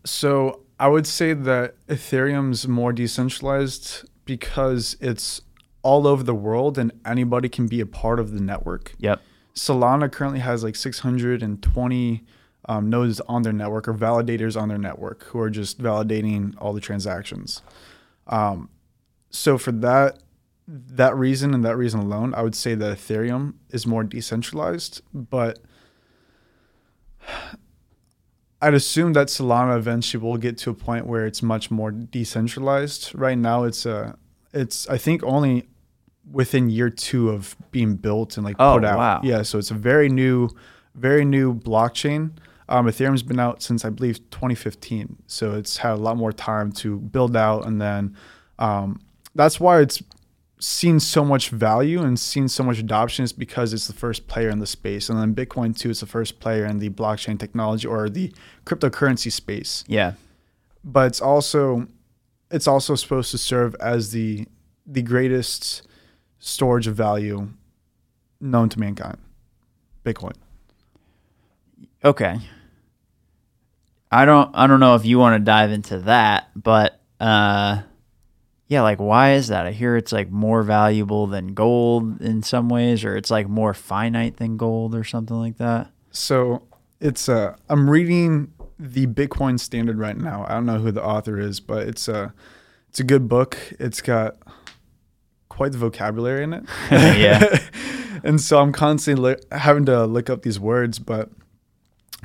So 0.05 0.61
I 0.79 0.89
would 0.89 1.07
say 1.07 1.33
that 1.33 1.75
Ethereum's 1.87 2.69
more 2.69 2.93
decentralized 2.93 4.09
because 4.25 4.97
it's 5.01 5.41
all 5.83 6.07
over 6.07 6.23
the 6.23 6.35
world 6.35 6.77
and 6.79 6.93
anybody 7.05 7.49
can 7.49 7.67
be 7.67 7.81
a 7.81 7.87
part 7.87 8.19
of 8.19 8.33
the 8.33 8.41
network. 8.41 8.95
yep 8.99 9.21
Solana 9.57 10.13
currently 10.13 10.41
has 10.41 10.63
like 10.63 10.77
620 10.77 12.25
um, 12.69 12.91
nodes 12.91 13.21
on 13.21 13.43
their 13.43 13.53
network 13.53 13.89
or 13.89 13.95
validators 13.95 14.61
on 14.61 14.69
their 14.69 14.79
network 14.79 15.25
who 15.25 15.41
are 15.41 15.51
just 15.51 15.81
validating 15.81 16.55
all 16.59 16.73
the 16.73 16.81
transactions. 16.81 17.63
Um, 18.27 18.69
so 19.37 19.59
for 19.59 19.73
that 19.73 20.19
that 20.69 21.15
reason 21.15 21.55
and 21.55 21.65
that 21.65 21.77
reason 21.77 22.01
alone, 22.01 22.35
I 22.35 22.43
would 22.43 22.55
say 22.57 22.75
that 22.75 22.99
Ethereum 22.99 23.55
is 23.71 23.87
more 23.87 24.03
decentralized, 24.03 25.01
but 25.15 25.61
I'd 28.61 28.75
assume 28.75 29.13
that 29.13 29.29
Solana 29.29 29.77
eventually 29.77 30.23
will 30.23 30.39
get 30.39 30.57
to 30.59 30.71
a 30.71 30.75
point 30.75 31.07
where 31.07 31.27
it's 31.27 31.43
much 31.43 31.71
more 31.71 31.91
decentralized. 31.93 33.15
Right 33.15 33.37
now, 33.39 33.65
it's 33.65 33.85
a, 33.85 34.17
it's 34.53 34.89
I 34.89 34.97
think 34.99 35.23
only 35.23 35.69
within 36.33 36.71
year 36.71 36.91
two 36.91 37.31
of 37.31 37.55
being 37.71 37.95
built 37.97 38.37
and 38.37 38.45
like 38.45 38.57
Oh, 38.59 38.75
put 38.75 38.85
out. 38.85 38.99
wow. 38.99 39.21
Yeah, 39.23 39.43
so 39.43 39.59
it's 39.59 39.71
a 39.71 39.75
very 39.75 40.09
new, 40.09 40.49
very 40.95 41.25
new 41.25 41.55
blockchain. 41.55 42.31
Um, 42.69 42.87
Ethereum's 42.87 43.23
been 43.23 43.39
out 43.39 43.63
since 43.63 43.85
I 43.85 43.91
believe 43.91 44.19
2015, 44.31 45.17
so 45.29 45.53
it's 45.53 45.77
had 45.77 45.93
a 45.93 45.97
lot 45.97 46.17
more 46.17 46.33
time 46.33 46.73
to 46.73 46.99
build 46.99 47.37
out, 47.37 47.67
and 47.67 47.81
then 47.81 48.17
um, 48.59 48.99
that's 49.37 49.61
why 49.61 49.81
it's 49.81 50.03
seen 50.59 50.99
so 50.99 51.23
much 51.25 51.51
value 51.51 52.03
and 52.03 52.19
seen 52.19 52.49
so 52.49 52.65
much 52.65 52.79
adoption 52.79 53.25
is 53.25 53.33
because 53.33 53.75
it's 53.75 53.87
the 53.87 53.93
first 53.93 54.27
player 54.27 54.49
in 54.49 54.59
the 54.59 54.67
space, 54.67 55.09
and 55.11 55.19
then 55.19 55.35
Bitcoin 55.35 55.77
too 55.77 55.91
is 55.91 56.01
the 56.01 56.07
first 56.07 56.41
player 56.41 56.65
in 56.65 56.79
the 56.79 56.89
blockchain 56.89 57.39
technology 57.39 57.87
or 57.87 58.09
the 58.09 58.33
cryptocurrency 58.65 59.31
space. 59.31 59.85
yeah 59.87 60.15
But 60.83 61.09
it's 61.09 61.21
also 61.21 61.89
it's 62.51 62.67
also 62.67 62.95
supposed 62.95 63.31
to 63.33 63.39
serve 63.39 63.75
as 63.81 64.13
the 64.13 64.47
the 64.87 65.03
greatest 65.03 65.87
storage 66.39 66.87
of 66.87 66.95
value 66.95 67.51
known 68.41 68.69
to 68.69 68.79
mankind, 68.81 69.19
Bitcoin. 70.05 70.35
Okay. 72.05 72.39
I 74.11 74.25
don't 74.25 74.51
I 74.55 74.67
don't 74.67 74.81
know 74.81 74.95
if 74.95 75.05
you 75.05 75.19
want 75.19 75.41
to 75.41 75.45
dive 75.45 75.71
into 75.71 75.99
that, 76.01 76.49
but 76.55 77.01
uh 77.21 77.83
yeah, 78.69 78.83
like 78.83 78.99
why 78.99 79.35
is 79.35 79.49
that? 79.49 79.67
I 79.67 79.73
hear 79.73 79.97
it's 79.97 80.13
like 80.13 80.31
more 80.31 80.63
valuable 80.63 81.27
than 81.27 81.55
gold 81.55 82.21
in 82.21 82.43
some 82.43 82.69
ways 82.69 83.05
or 83.05 83.17
it's 83.17 83.31
like 83.31 83.49
more 83.49 83.75
finite 83.75 84.39
than 84.39 84.57
gold 84.57 84.95
or 84.95 85.05
something 85.05 85.37
like 85.37 85.59
that. 85.59 85.91
So 86.11 86.63
it's 87.01 87.29
uh 87.29 87.57
I'm 87.69 87.89
reading 87.89 88.53
the 88.79 89.07
Bitcoin 89.07 89.59
Standard 89.61 89.99
right 89.99 90.17
now. 90.17 90.45
I 90.49 90.55
don't 90.55 90.67
know 90.67 90.79
who 90.79 90.91
the 90.91 91.05
author 91.05 91.39
is, 91.39 91.61
but 91.61 91.87
it's 91.87 92.09
a 92.09 92.35
it's 92.89 92.99
a 92.99 93.05
good 93.05 93.29
book. 93.29 93.57
It's 93.79 94.01
got 94.01 94.37
quite 95.49 95.73
the 95.73 95.79
vocabulary 95.79 96.43
in 96.45 96.53
it. 96.53 96.65
Yeah. 96.91 97.59
and 98.25 98.41
so 98.41 98.59
I'm 98.59 98.73
constantly 98.73 99.35
li- 99.35 99.43
having 99.53 99.85
to 99.87 100.07
look 100.07 100.29
up 100.29 100.43
these 100.43 100.59
words, 100.59 100.99
but 100.99 101.31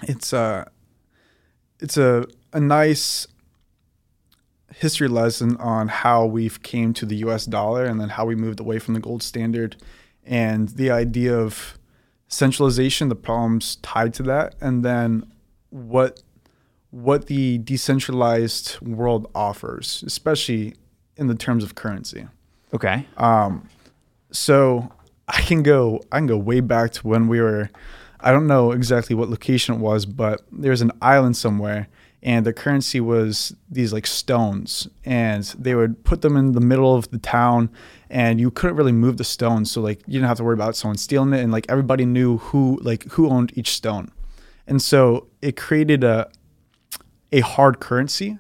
it's 0.04 0.34
uh 0.34 0.66
it's 1.80 1.98
a 1.98 2.26
a 2.54 2.60
nice 2.60 3.28
history 4.74 5.08
lesson 5.08 5.58
on 5.58 5.88
how 5.88 6.26
we've 6.26 6.62
came 6.64 6.94
to 6.94 7.06
the 7.06 7.18
US 7.18 7.46
dollar 7.46 7.86
and 7.86 8.00
then 8.00 8.10
how 8.10 8.26
we 8.26 8.36
moved 8.36 8.60
away 8.60 8.80
from 8.80 8.94
the 8.94 9.00
gold 9.00 9.24
standard 9.24 9.76
and 10.26 10.70
the 10.70 10.90
idea 10.92 11.38
of 11.38 11.78
centralization, 12.28 13.10
the 13.10 13.16
problems 13.16 13.76
tied 13.78 14.14
to 14.16 14.24
that, 14.24 14.56
and 14.62 14.84
then 14.84 15.32
what 15.70 16.22
what 16.90 17.28
the 17.28 17.58
decentralized 17.60 18.80
world 18.82 19.30
offers, 19.34 20.04
especially 20.06 20.76
in 21.16 21.28
the 21.28 21.36
terms 21.36 21.64
of 21.64 21.74
currency. 21.76 22.28
Okay. 22.74 23.08
Um, 23.16 23.70
so 24.32 24.92
I 25.28 25.42
can 25.42 25.64
go 25.64 26.02
I 26.12 26.18
can 26.18 26.28
go 26.28 26.38
way 26.38 26.60
back 26.60 26.92
to 26.94 27.08
when 27.08 27.28
we 27.28 27.42
were 27.42 27.70
I 28.20 28.32
don't 28.32 28.48
know 28.48 28.72
exactly 28.72 29.16
what 29.16 29.30
location 29.30 29.76
it 29.76 29.80
was, 29.80 30.06
but 30.06 30.42
there's 30.52 30.82
an 30.82 30.92
island 31.02 31.36
somewhere 31.36 31.88
and 32.24 32.46
the 32.46 32.54
currency 32.54 33.00
was 33.00 33.56
these 33.70 33.92
like 33.92 34.06
stones 34.06 34.88
and 35.06 35.44
they 35.58 35.74
would 35.74 36.04
put 36.04 36.22
them 36.22 36.38
in 36.38 36.52
the 36.52 36.62
middle 36.62 36.96
of 36.96 37.10
the 37.10 37.18
town 37.18 37.70
and 38.10 38.40
you 38.40 38.52
couldn't 38.52 38.76
really 38.76 38.92
move 38.92 39.18
the 39.18 39.24
stones 39.24 39.72
so 39.72 39.82
like 39.82 40.02
you 40.06 40.14
didn't 40.14 40.28
have 40.28 40.38
to 40.38 40.44
worry 40.44 40.54
about 40.54 40.76
someone 40.76 40.98
stealing 40.98 41.34
it 41.34 41.40
and 41.40 41.52
like 41.52 41.66
everybody 41.70 42.06
knew 42.06 42.38
who 42.38 42.80
like 42.84 43.04
who 43.12 43.30
owned 43.30 43.52
each 43.58 43.70
stone. 43.70 44.12
And 44.68 44.82
so 44.82 45.28
it 45.42 45.58
created 45.58 46.04
a 46.04 46.30
a 47.32 47.40
hard 47.40 47.80
currency 47.80 48.38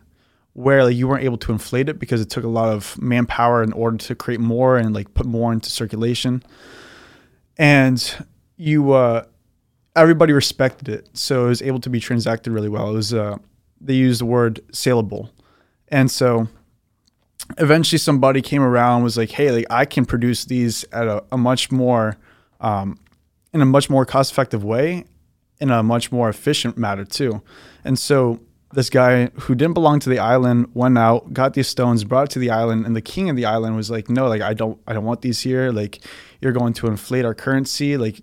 where 0.53 0.83
like 0.83 0.95
you 0.95 1.07
weren't 1.07 1.23
able 1.23 1.37
to 1.37 1.51
inflate 1.51 1.89
it 1.89 1.97
because 1.97 2.21
it 2.21 2.29
took 2.29 2.43
a 2.43 2.49
lot 2.49 2.69
of 2.69 3.01
manpower 3.01 3.63
in 3.63 3.71
order 3.73 3.97
to 3.97 4.13
create 4.13 4.39
more 4.39 4.77
and 4.77 4.93
like 4.93 5.13
put 5.13 5.25
more 5.25 5.51
into 5.53 5.69
circulation. 5.69 6.43
And 7.57 8.25
you 8.57 8.91
uh 8.91 9.25
everybody 9.95 10.33
respected 10.33 10.87
it. 10.87 11.09
So 11.13 11.45
it 11.45 11.49
was 11.49 11.61
able 11.61 11.79
to 11.79 11.89
be 11.89 11.99
transacted 11.99 12.51
really 12.51 12.69
well. 12.69 12.89
It 12.89 12.93
was 12.93 13.13
uh 13.13 13.37
they 13.83 13.95
used 13.95 14.21
the 14.21 14.25
word 14.25 14.61
saleable. 14.71 15.31
And 15.87 16.09
so 16.09 16.47
eventually 17.57 17.99
somebody 17.99 18.41
came 18.41 18.61
around 18.61 18.97
and 18.97 19.03
was 19.03 19.17
like, 19.17 19.31
hey, 19.31 19.51
like 19.51 19.65
I 19.69 19.85
can 19.85 20.05
produce 20.05 20.45
these 20.45 20.85
at 20.91 21.07
a, 21.07 21.23
a 21.31 21.37
much 21.37 21.71
more 21.71 22.17
um 22.59 22.99
in 23.53 23.61
a 23.61 23.65
much 23.65 23.89
more 23.89 24.05
cost 24.05 24.31
effective 24.31 24.63
way 24.63 25.05
in 25.59 25.69
a 25.69 25.83
much 25.83 26.11
more 26.11 26.27
efficient 26.27 26.77
matter 26.77 27.05
too. 27.05 27.41
And 27.85 27.97
so 27.97 28.39
this 28.73 28.89
guy 28.89 29.25
who 29.41 29.55
didn't 29.55 29.73
belong 29.73 29.99
to 29.99 30.09
the 30.09 30.19
island 30.19 30.71
went 30.73 30.97
out, 30.97 31.33
got 31.33 31.53
these 31.53 31.67
stones, 31.67 32.03
brought 32.03 32.25
it 32.25 32.31
to 32.31 32.39
the 32.39 32.49
island, 32.49 32.85
and 32.85 32.95
the 32.95 33.01
king 33.01 33.29
of 33.29 33.35
the 33.35 33.45
island 33.45 33.75
was 33.75 33.91
like, 33.91 34.09
"No, 34.09 34.27
like 34.27 34.41
I 34.41 34.53
don't, 34.53 34.79
I 34.87 34.93
don't 34.93 35.05
want 35.05 35.21
these 35.21 35.41
here. 35.41 35.71
Like 35.71 35.99
you're 36.41 36.51
going 36.51 36.73
to 36.73 36.87
inflate 36.87 37.25
our 37.25 37.35
currency. 37.35 37.97
Like 37.97 38.21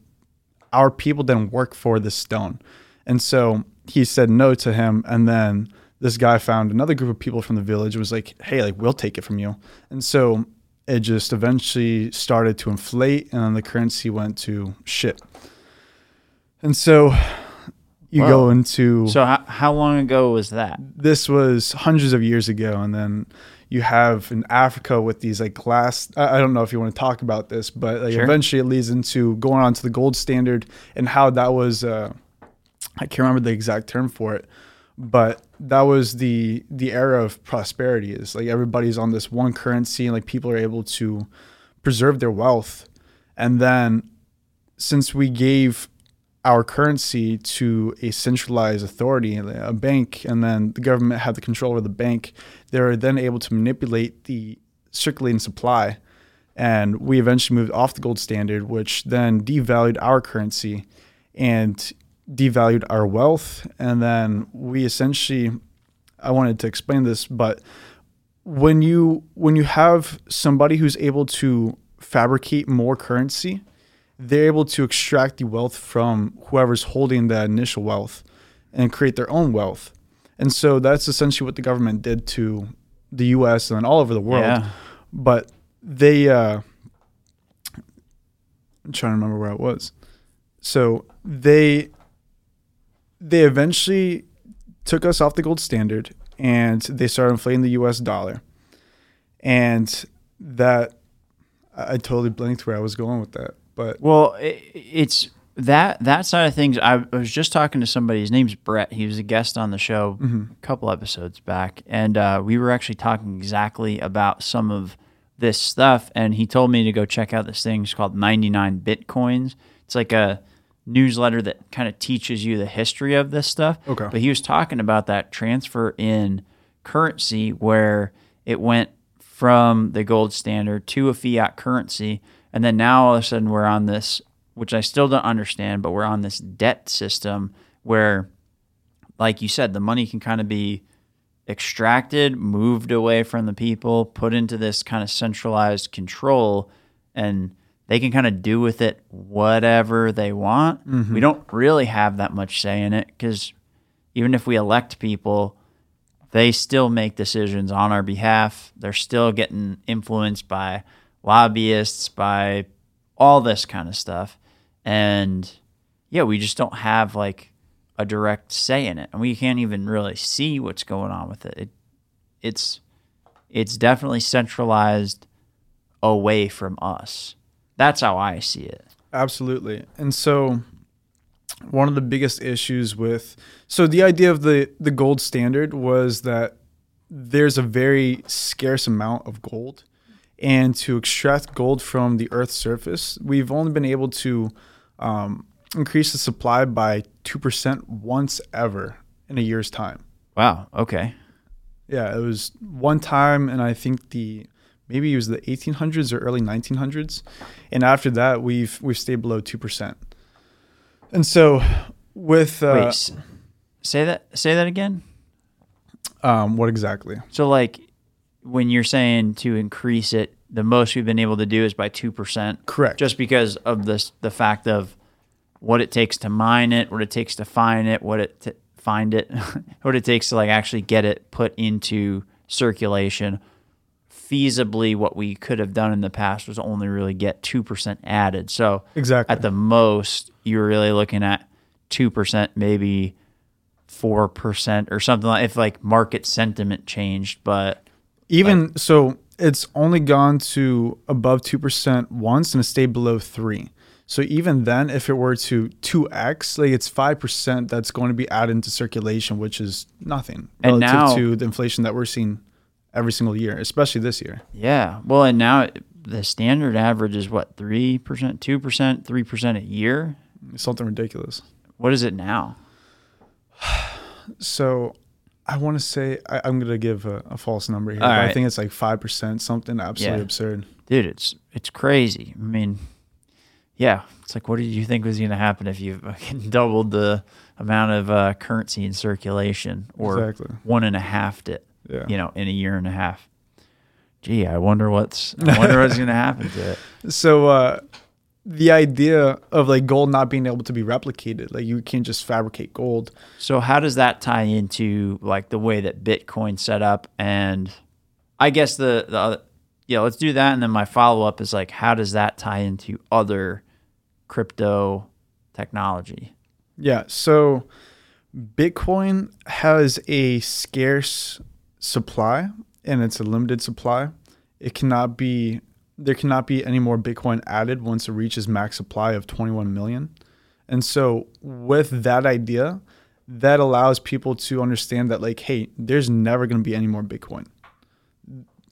our 0.72 0.90
people 0.90 1.22
didn't 1.22 1.52
work 1.52 1.74
for 1.74 2.00
this 2.00 2.14
stone." 2.14 2.60
And 3.06 3.22
so 3.22 3.64
he 3.88 4.04
said 4.04 4.30
no 4.30 4.54
to 4.54 4.72
him, 4.72 5.04
and 5.06 5.28
then 5.28 5.72
this 6.00 6.16
guy 6.16 6.38
found 6.38 6.70
another 6.70 6.94
group 6.94 7.10
of 7.10 7.18
people 7.18 7.42
from 7.42 7.56
the 7.56 7.62
village 7.62 7.94
and 7.94 8.00
was 8.00 8.12
like, 8.12 8.34
"Hey, 8.42 8.62
like 8.62 8.74
we'll 8.76 8.92
take 8.92 9.18
it 9.18 9.22
from 9.24 9.38
you." 9.38 9.56
And 9.90 10.04
so 10.04 10.44
it 10.86 11.00
just 11.00 11.32
eventually 11.32 12.10
started 12.12 12.56
to 12.58 12.70
inflate, 12.70 13.32
and 13.32 13.42
then 13.42 13.54
the 13.54 13.62
currency 13.62 14.08
went 14.10 14.38
to 14.38 14.74
shit. 14.84 15.20
And 16.62 16.76
so 16.76 17.14
you 18.10 18.22
go 18.26 18.50
into 18.50 19.06
So 19.08 19.24
how, 19.24 19.44
how 19.46 19.72
long 19.72 19.98
ago 19.98 20.32
was 20.32 20.50
that? 20.50 20.80
this 20.96 21.28
was 21.28 21.72
hundreds 21.72 22.12
of 22.12 22.22
years 22.22 22.48
ago 22.48 22.80
and 22.80 22.94
then 22.94 23.26
you 23.68 23.82
have 23.82 24.32
in 24.32 24.44
africa 24.48 24.98
with 25.00 25.20
these 25.20 25.42
like 25.42 25.52
glass 25.52 26.08
i 26.16 26.36
I 26.36 26.38
don't 26.40 26.54
know 26.54 26.62
if 26.62 26.72
you 26.72 26.80
want 26.80 26.94
to 26.94 26.98
talk 26.98 27.20
about 27.20 27.50
this 27.50 27.68
but 27.68 28.00
like 28.00 28.14
Sure. 28.14 28.24
eventually 28.24 28.60
it 28.60 28.64
leads 28.64 28.88
into 28.88 29.36
going 29.36 29.62
on 29.62 29.74
to 29.74 29.82
the 29.82 29.90
gold 29.90 30.16
standard 30.16 30.64
and 30.96 31.06
how 31.06 31.28
that 31.30 31.52
was 31.52 31.84
uh, 31.84 32.14
i 32.98 33.06
can't 33.06 33.20
remember 33.20 33.40
the 33.40 33.50
exact 33.50 33.86
term 33.88 34.08
for 34.08 34.34
it 34.34 34.44
but 34.96 35.42
that 35.60 35.82
was 35.82 36.16
the 36.16 36.64
the 36.70 36.92
era 36.92 37.22
of 37.22 37.42
prosperity 37.44 38.12
is 38.12 38.34
like 38.34 38.46
everybody's 38.46 38.98
on 38.98 39.10
this 39.10 39.30
one 39.30 39.52
currency 39.52 40.06
and 40.06 40.14
like 40.14 40.26
people 40.26 40.50
are 40.50 40.56
able 40.56 40.82
to 40.82 41.26
preserve 41.82 42.20
their 42.20 42.30
wealth 42.30 42.88
and 43.36 43.60
then 43.60 44.02
since 44.76 45.14
we 45.14 45.28
gave 45.28 45.88
our 46.44 46.64
currency 46.64 47.36
to 47.36 47.94
a 48.00 48.10
centralized 48.10 48.84
authority, 48.84 49.36
a 49.36 49.72
bank, 49.72 50.24
and 50.24 50.42
then 50.42 50.72
the 50.72 50.80
government 50.80 51.20
had 51.20 51.34
the 51.34 51.40
control 51.40 51.72
over 51.72 51.80
the 51.80 51.88
bank, 51.88 52.32
they 52.70 52.80
were 52.80 52.96
then 52.96 53.18
able 53.18 53.38
to 53.38 53.52
manipulate 53.52 54.24
the 54.24 54.58
circulating 54.90 55.40
supply. 55.40 55.98
And 56.56 57.00
we 57.00 57.18
eventually 57.20 57.56
moved 57.56 57.72
off 57.72 57.94
the 57.94 58.00
gold 58.00 58.18
standard, 58.18 58.64
which 58.64 59.04
then 59.04 59.42
devalued 59.42 59.98
our 60.00 60.20
currency 60.20 60.86
and 61.34 61.92
devalued 62.32 62.84
our 62.90 63.06
wealth. 63.06 63.66
And 63.78 64.02
then 64.02 64.46
we 64.52 64.84
essentially, 64.84 65.50
I 66.18 66.30
wanted 66.30 66.58
to 66.60 66.66
explain 66.66 67.04
this, 67.04 67.26
but 67.26 67.60
when 68.44 68.80
you 68.80 69.24
when 69.34 69.56
you 69.56 69.64
have 69.64 70.20
somebody 70.28 70.76
who's 70.76 70.96
able 70.96 71.26
to 71.26 71.76
fabricate 72.00 72.66
more 72.66 72.96
currency, 72.96 73.60
they're 74.18 74.46
able 74.46 74.64
to 74.64 74.84
extract 74.84 75.36
the 75.36 75.44
wealth 75.44 75.76
from 75.76 76.38
whoever's 76.46 76.84
holding 76.84 77.28
that 77.28 77.44
initial 77.44 77.82
wealth 77.82 78.24
and 78.72 78.92
create 78.92 79.16
their 79.16 79.30
own 79.30 79.52
wealth. 79.52 79.92
And 80.38 80.52
so 80.52 80.78
that's 80.78 81.08
essentially 81.08 81.44
what 81.44 81.56
the 81.56 81.62
government 81.62 82.00
did 82.00 82.26
to 82.28 82.68
the 83.12 83.26
US 83.26 83.70
and 83.70 83.78
then 83.78 83.84
all 83.84 84.00
over 84.00 84.14
the 84.14 84.20
world. 84.20 84.44
Yeah. 84.44 84.70
But 85.12 85.50
they 85.82 86.28
uh 86.28 86.60
I'm 88.84 88.92
trying 88.92 89.12
to 89.12 89.14
remember 89.16 89.38
where 89.38 89.50
it 89.50 89.60
was. 89.60 89.92
So 90.62 91.04
they 91.22 91.90
they 93.20 93.42
eventually 93.42 94.24
took 94.84 95.04
us 95.04 95.20
off 95.20 95.34
the 95.34 95.42
gold 95.42 95.60
standard 95.60 96.14
and 96.38 96.82
they 96.82 97.08
started 97.08 97.32
inflating 97.32 97.62
the 97.62 97.70
US 97.70 97.98
dollar. 97.98 98.42
And 99.40 100.04
that 100.40 100.94
I 101.76 101.96
totally 101.96 102.30
blinked 102.30 102.66
where 102.66 102.76
I 102.76 102.80
was 102.80 102.94
going 102.96 103.20
with 103.20 103.32
that. 103.32 103.54
But 103.74 104.00
Well, 104.00 104.34
i 104.36 104.60
it's 104.74 105.30
that 105.56 106.02
that 106.04 106.24
side 106.24 106.46
of 106.46 106.54
things. 106.54 106.78
I 106.78 106.96
was 107.12 107.30
just 107.30 107.52
talking 107.52 107.80
to 107.80 107.86
somebody. 107.86 108.20
His 108.20 108.30
name's 108.30 108.54
Brett. 108.54 108.92
He 108.92 109.06
was 109.06 109.18
a 109.18 109.22
guest 109.24 109.58
on 109.58 109.70
the 109.72 109.78
show 109.78 110.16
a 110.52 110.66
couple 110.66 110.90
episodes 110.90 111.40
back, 111.40 111.82
and 111.86 112.16
uh, 112.16 112.40
we 112.44 112.58
were 112.58 112.70
actually 112.70 112.94
talking 112.94 113.36
exactly 113.36 113.98
about 113.98 114.42
some 114.42 114.70
of 114.70 114.96
this 115.36 115.58
stuff. 115.58 116.10
And 116.14 116.34
he 116.34 116.46
told 116.46 116.70
me 116.70 116.84
to 116.84 116.92
go 116.92 117.04
check 117.04 117.32
out 117.32 117.46
this 117.46 117.62
thing. 117.62 117.82
It's 117.82 117.94
called 117.94 118.16
99 118.16 118.80
Bitcoins. 118.80 119.56
It's 119.84 119.96
like 119.96 120.12
a 120.12 120.42
newsletter 120.88 121.42
that 121.42 121.70
kind 121.70 121.88
of 121.88 121.98
teaches 121.98 122.44
you 122.44 122.56
the 122.58 122.66
history 122.66 123.14
of 123.14 123.30
this 123.30 123.46
stuff. 123.46 123.78
Okay. 123.86 124.08
But 124.10 124.20
he 124.20 124.28
was 124.28 124.40
talking 124.40 124.80
about 124.80 125.06
that 125.06 125.30
transfer 125.30 125.94
in 125.98 126.42
currency 126.82 127.50
where 127.50 128.12
it 128.46 128.60
went 128.60 128.90
from 129.20 129.92
the 129.92 130.02
gold 130.02 130.32
standard 130.32 130.86
to 130.88 131.08
a 131.08 131.14
fiat 131.14 131.56
currency. 131.56 132.20
And 132.52 132.64
then 132.64 132.76
now 132.76 133.06
all 133.06 133.14
of 133.14 133.20
a 133.20 133.24
sudden 133.24 133.50
we're 133.50 133.66
on 133.66 133.86
this, 133.86 134.22
which 134.54 134.74
I 134.74 134.80
still 134.80 135.06
don't 135.06 135.24
understand, 135.24 135.82
but 135.82 135.92
we're 135.92 136.04
on 136.04 136.22
this 136.22 136.38
debt 136.38 136.88
system 136.88 137.54
where, 137.82 138.30
like 139.18 139.42
you 139.42 139.48
said, 139.48 139.72
the 139.72 139.80
money 139.80 140.06
can 140.06 140.18
kind 140.18 140.40
of 140.40 140.48
be 140.48 140.82
extracted, 141.48 142.36
moved 142.36 142.90
away 142.90 143.22
from 143.22 143.46
the 143.46 143.52
people, 143.52 144.04
put 144.04 144.34
into 144.34 144.56
this 144.56 144.82
kind 144.82 145.02
of 145.02 145.10
centralized 145.10 145.92
control, 145.92 146.70
and 147.14 147.54
they 147.88 147.98
can 147.98 148.12
kind 148.12 148.26
of 148.26 148.42
do 148.42 148.60
with 148.60 148.80
it 148.80 149.00
whatever 149.08 150.12
they 150.12 150.32
want. 150.32 150.86
Mm-hmm. 150.88 151.14
We 151.14 151.20
don't 151.20 151.44
really 151.50 151.86
have 151.86 152.18
that 152.18 152.32
much 152.32 152.60
say 152.60 152.82
in 152.82 152.92
it 152.92 153.06
because 153.08 153.52
even 154.14 154.34
if 154.34 154.46
we 154.46 154.56
elect 154.56 154.98
people, 154.98 155.56
they 156.30 156.52
still 156.52 156.90
make 156.90 157.16
decisions 157.16 157.72
on 157.72 157.90
our 157.90 158.02
behalf. 158.02 158.72
They're 158.76 158.92
still 158.92 159.32
getting 159.32 159.78
influenced 159.86 160.46
by 160.46 160.84
lobbyists, 161.22 162.10
by 162.10 162.66
all 163.16 163.40
this 163.40 163.64
kind 163.64 163.88
of 163.88 163.96
stuff. 163.96 164.38
And 164.84 165.50
yeah, 166.10 166.22
we 166.24 166.38
just 166.38 166.58
don't 166.58 166.74
have 166.74 167.14
like 167.14 167.52
a 167.98 168.04
direct 168.04 168.52
say 168.52 168.86
in 168.86 168.98
it. 168.98 169.08
And 169.12 169.20
we 169.20 169.34
can't 169.34 169.58
even 169.58 169.88
really 169.88 170.14
see 170.14 170.60
what's 170.60 170.84
going 170.84 171.10
on 171.10 171.28
with 171.28 171.46
it. 171.46 171.54
it 171.56 171.68
it's 172.42 172.80
it's 173.50 173.78
definitely 173.78 174.20
centralized 174.20 175.26
away 176.02 176.48
from 176.48 176.78
us. 176.82 177.34
That's 177.78 178.02
how 178.02 178.18
I 178.18 178.40
see 178.40 178.64
it. 178.64 178.84
Absolutely. 179.14 179.86
And 179.96 180.14
so 180.14 180.60
one 181.70 181.88
of 181.88 181.94
the 181.94 182.00
biggest 182.02 182.42
issues 182.42 182.94
with 182.94 183.34
so 183.66 183.86
the 183.86 184.02
idea 184.02 184.30
of 184.30 184.42
the 184.42 184.70
the 184.78 184.90
gold 184.92 185.20
standard 185.20 185.72
was 185.74 186.22
that 186.22 186.56
there's 187.10 187.56
a 187.58 187.62
very 187.62 188.22
scarce 188.26 188.86
amount 188.86 189.26
of 189.26 189.40
gold 189.42 189.82
and 190.38 190.74
to 190.76 190.96
extract 190.96 191.54
gold 191.54 191.82
from 191.82 192.16
the 192.18 192.28
earth's 192.30 192.54
surface 192.54 193.18
we've 193.24 193.50
only 193.50 193.72
been 193.72 193.84
able 193.84 194.08
to 194.08 194.50
um, 195.00 195.46
increase 195.74 196.12
the 196.12 196.18
supply 196.18 196.64
by 196.64 197.02
2% 197.24 197.88
once 197.88 198.40
ever 198.52 198.98
in 199.28 199.36
a 199.38 199.40
year's 199.40 199.70
time 199.70 200.04
Wow. 200.36 200.68
Okay. 200.72 201.14
yeah 201.88 202.14
it 202.16 202.20
was 202.20 202.52
one 202.60 203.00
time 203.00 203.48
and 203.48 203.60
i 203.60 203.72
think 203.74 204.10
the 204.10 204.46
maybe 204.88 205.12
it 205.12 205.16
was 205.16 205.28
the 205.28 205.40
1800s 205.42 206.12
or 206.12 206.18
early 206.18 206.40
1900s 206.40 207.22
and 207.72 207.82
after 207.84 208.10
that 208.10 208.42
we've 208.42 208.78
we've 208.82 208.98
stayed 208.98 209.20
below 209.22 209.40
2% 209.40 209.94
and 211.12 211.24
so 211.26 211.62
with 212.14 212.62
uh, 212.62 212.86
s- 212.88 213.12
say 213.82 214.04
that. 214.04 214.26
Say 214.36 214.54
that 214.54 214.66
again. 214.66 215.02
um, 216.22 216.56
what 216.56 216.68
exactly 216.68 217.16
So 217.30 217.48
like 217.48 217.80
when 218.42 218.70
you're 218.70 218.84
saying 218.84 219.34
to 219.36 219.54
increase 219.56 220.12
it, 220.12 220.34
the 220.50 220.62
most 220.64 220.94
we've 220.96 221.04
been 221.04 221.18
able 221.18 221.36
to 221.36 221.46
do 221.46 221.64
is 221.64 221.74
by 221.74 221.88
two 221.88 222.10
percent. 222.10 222.64
correct 222.66 222.98
Just 222.98 223.18
because 223.18 223.56
of 223.56 223.84
this, 223.86 224.12
the 224.22 224.30
fact 224.30 224.66
of 224.66 224.96
what 225.60 225.80
it 225.80 225.90
takes 225.90 226.16
to 226.18 226.28
mine 226.28 226.72
it, 226.72 226.90
what 226.90 227.02
it 227.02 227.10
takes 227.10 227.34
to 227.36 227.44
find 227.44 227.86
it, 227.88 228.02
what 228.02 228.20
it 228.20 228.40
to 228.40 228.54
find 228.76 229.12
it, 229.14 229.30
what 229.82 229.94
it 229.94 230.04
takes 230.04 230.30
to 230.30 230.36
like 230.36 230.48
actually 230.50 230.80
get 230.82 231.04
it 231.04 231.30
put 231.30 231.52
into 231.56 232.24
circulation. 232.46 233.40
Feasibly, 234.28 234.94
what 234.94 235.16
we 235.16 235.34
could 235.34 235.58
have 235.58 235.72
done 235.72 235.92
in 235.92 236.00
the 236.00 236.10
past 236.10 236.48
was 236.48 236.58
only 236.58 236.86
really 236.88 237.14
get 237.14 237.42
two 237.42 237.62
percent 237.62 238.00
added. 238.04 238.50
So 238.50 238.82
exactly 238.94 239.32
at 239.32 239.42
the 239.42 239.50
most, 239.50 240.30
you're 240.44 240.66
really 240.66 240.92
looking 240.92 241.22
at 241.22 241.48
two 241.88 242.10
percent, 242.10 242.52
maybe 242.54 243.14
four 243.86 244.28
percent 244.28 244.88
or 244.90 245.00
something 245.00 245.28
like 245.28 245.44
if 245.44 245.56
like 245.56 245.82
market 245.82 246.26
sentiment 246.26 246.86
changed. 246.86 247.40
But 247.42 247.88
Even 248.28 248.76
so, 248.76 249.16
it's 249.38 249.66
only 249.74 250.00
gone 250.00 250.38
to 250.40 250.98
above 251.08 251.42
2% 251.42 252.10
once 252.10 252.54
and 252.54 252.60
it 252.60 252.64
stayed 252.64 252.92
below 252.92 253.18
3. 253.20 253.68
So 254.04 254.22
even 254.22 254.64
then, 254.64 254.90
if 254.90 255.08
it 255.08 255.14
were 255.14 255.36
to 255.36 255.68
2x, 255.80 256.58
like 256.58 256.70
it's 256.70 256.90
5% 256.90 257.68
that's 257.68 257.90
going 257.90 258.08
to 258.08 258.14
be 258.14 258.28
added 258.30 258.52
into 258.52 258.70
circulation, 258.70 259.38
which 259.38 259.60
is 259.60 259.86
nothing 260.00 260.48
And 260.62 260.80
relative 260.80 260.92
now- 260.92 261.14
to 261.14 261.36
the 261.36 261.44
inflation 261.44 261.84
that 261.84 261.94
we're 261.94 262.04
seeing 262.04 262.40
every 262.94 263.12
single 263.12 263.36
year, 263.36 263.56
especially 263.58 264.00
this 264.00 264.20
year. 264.20 264.42
yeah, 264.52 265.00
well, 265.04 265.24
and 265.24 265.38
now 265.38 265.68
the 266.00 266.24
standard 266.24 266.74
average 266.76 267.14
is 267.16 267.28
what 267.28 267.56
three 267.56 267.98
percent, 267.98 268.40
two 268.40 268.58
percent, 268.58 269.06
three 269.06 269.22
percent 269.24 269.58
a 269.58 269.62
year. 269.62 270.16
It's 270.54 270.62
something 270.62 270.86
ridiculous. 270.86 271.42
What 271.76 271.92
is 271.92 272.02
it 272.02 272.14
now? 272.14 272.56
So 274.38 274.94
I 275.46 275.56
want 275.56 275.78
to 275.78 275.84
say, 275.84 276.18
I, 276.28 276.42
I'm 276.44 276.58
going 276.58 276.70
to 276.70 276.78
give 276.78 277.06
a, 277.06 277.22
a 277.30 277.38
false 277.38 277.68
number 277.70 277.92
here. 277.92 278.00
But 278.00 278.10
I 278.10 278.30
think 278.32 278.46
it's 278.46 278.58
like 278.58 278.68
5%, 278.68 279.40
something 279.40 279.80
absolutely 279.80 280.18
Yeah. 280.18 280.22
absurd. 280.22 280.66
Dude, 280.86 281.06
it's 281.06 281.34
it's 281.52 281.70
crazy. 281.70 282.34
I 282.38 282.42
mean, 282.42 282.78
yeah, 283.76 284.02
it's 284.22 284.34
like 284.34 284.48
what 284.48 284.56
did 284.56 284.66
you 284.66 284.84
think 284.84 285.04
was 285.04 285.18
going 285.18 285.30
to 285.30 285.36
happen 285.36 285.66
if 285.66 285.80
you 285.80 286.00
doubled 286.48 286.90
the 286.90 287.24
amount 287.58 287.92
of 287.92 288.10
uh, 288.10 288.34
currency 288.34 288.84
in 288.84 288.92
circulation, 288.92 289.90
or 289.98 290.18
Exactly. 290.30 290.56
one 290.62 290.84
and 290.84 290.94
a 290.96 291.00
half 291.00 291.46
it? 291.48 291.66
Yeah. 291.88 292.04
you 292.08 292.16
know, 292.16 292.32
in 292.34 292.48
a 292.48 292.52
year 292.52 292.76
and 292.76 292.86
a 292.86 292.90
half. 292.90 293.28
Gee, 294.22 294.46
I 294.46 294.58
wonder 294.58 294.90
what's 294.90 295.34
I 295.44 295.58
wonder 295.58 295.80
what's 295.80 295.96
going 295.96 296.08
to 296.08 296.14
happen 296.14 296.50
to 296.50 296.72
it. 296.72 296.78
So 297.08 297.46
uh, 297.46 297.80
the 298.44 298.72
idea 298.72 299.38
of 299.52 299.68
like 299.68 299.86
gold 299.86 300.10
not 300.10 300.28
being 300.28 300.46
able 300.46 300.64
to 300.64 300.72
be 300.72 300.82
replicated, 300.82 301.54
like 301.54 301.64
you 301.64 301.80
can't 301.82 302.04
just 302.04 302.24
fabricate 302.24 302.72
gold. 302.74 303.12
So 303.38 303.60
how 303.60 303.78
does 303.78 303.94
that 303.94 304.20
tie 304.20 304.42
into 304.42 305.18
like 305.22 305.50
the 305.50 305.58
way 305.58 305.80
that 305.82 306.02
Bitcoin 306.02 306.58
set 306.58 306.82
up? 306.82 307.08
And 307.18 307.70
I 308.40 308.50
guess 308.50 308.76
the 308.76 309.06
the 309.08 309.18
other, 309.18 309.42
yeah, 309.86 310.00
let's 310.00 310.16
do 310.16 310.32
that. 310.32 310.52
And 310.52 310.62
then 310.62 310.70
my 310.70 310.84
follow 310.84 311.26
up 311.26 311.40
is 311.40 311.52
like, 311.52 311.70
how 311.70 311.94
does 311.94 312.12
that 312.12 312.36
tie 312.36 312.60
into 312.60 312.98
other 313.12 313.62
crypto 314.26 315.06
technology? 315.54 316.34
Yeah. 316.76 317.04
So 317.06 317.64
Bitcoin 318.36 319.30
has 319.46 319.98
a 320.08 320.40
scarce 320.40 321.40
supply 321.78 322.50
and 322.84 323.02
it's 323.02 323.20
a 323.20 323.24
limited 323.24 323.60
supply. 323.60 324.08
It 324.60 324.74
cannot 324.74 325.16
be 325.16 325.60
there 326.00 326.14
cannot 326.14 326.46
be 326.46 326.64
any 326.64 326.78
more 326.78 326.96
Bitcoin 326.96 327.42
added 327.46 327.82
once 327.82 328.08
it 328.08 328.12
reaches 328.12 328.46
max 328.46 328.76
supply 328.76 329.14
of 329.14 329.26
21 329.26 329.74
million. 329.74 330.10
And 330.68 330.84
so 330.84 331.26
with 331.40 332.04
that 332.04 332.24
idea, 332.24 332.80
that 333.26 333.58
allows 333.58 333.98
people 333.98 334.36
to 334.36 334.62
understand 334.62 335.10
that 335.10 335.20
like, 335.20 335.40
hey, 335.40 335.68
there's 335.76 336.08
never 336.08 336.46
gonna 336.46 336.62
be 336.62 336.74
any 336.74 336.86
more 336.86 337.02
Bitcoin. 337.02 337.46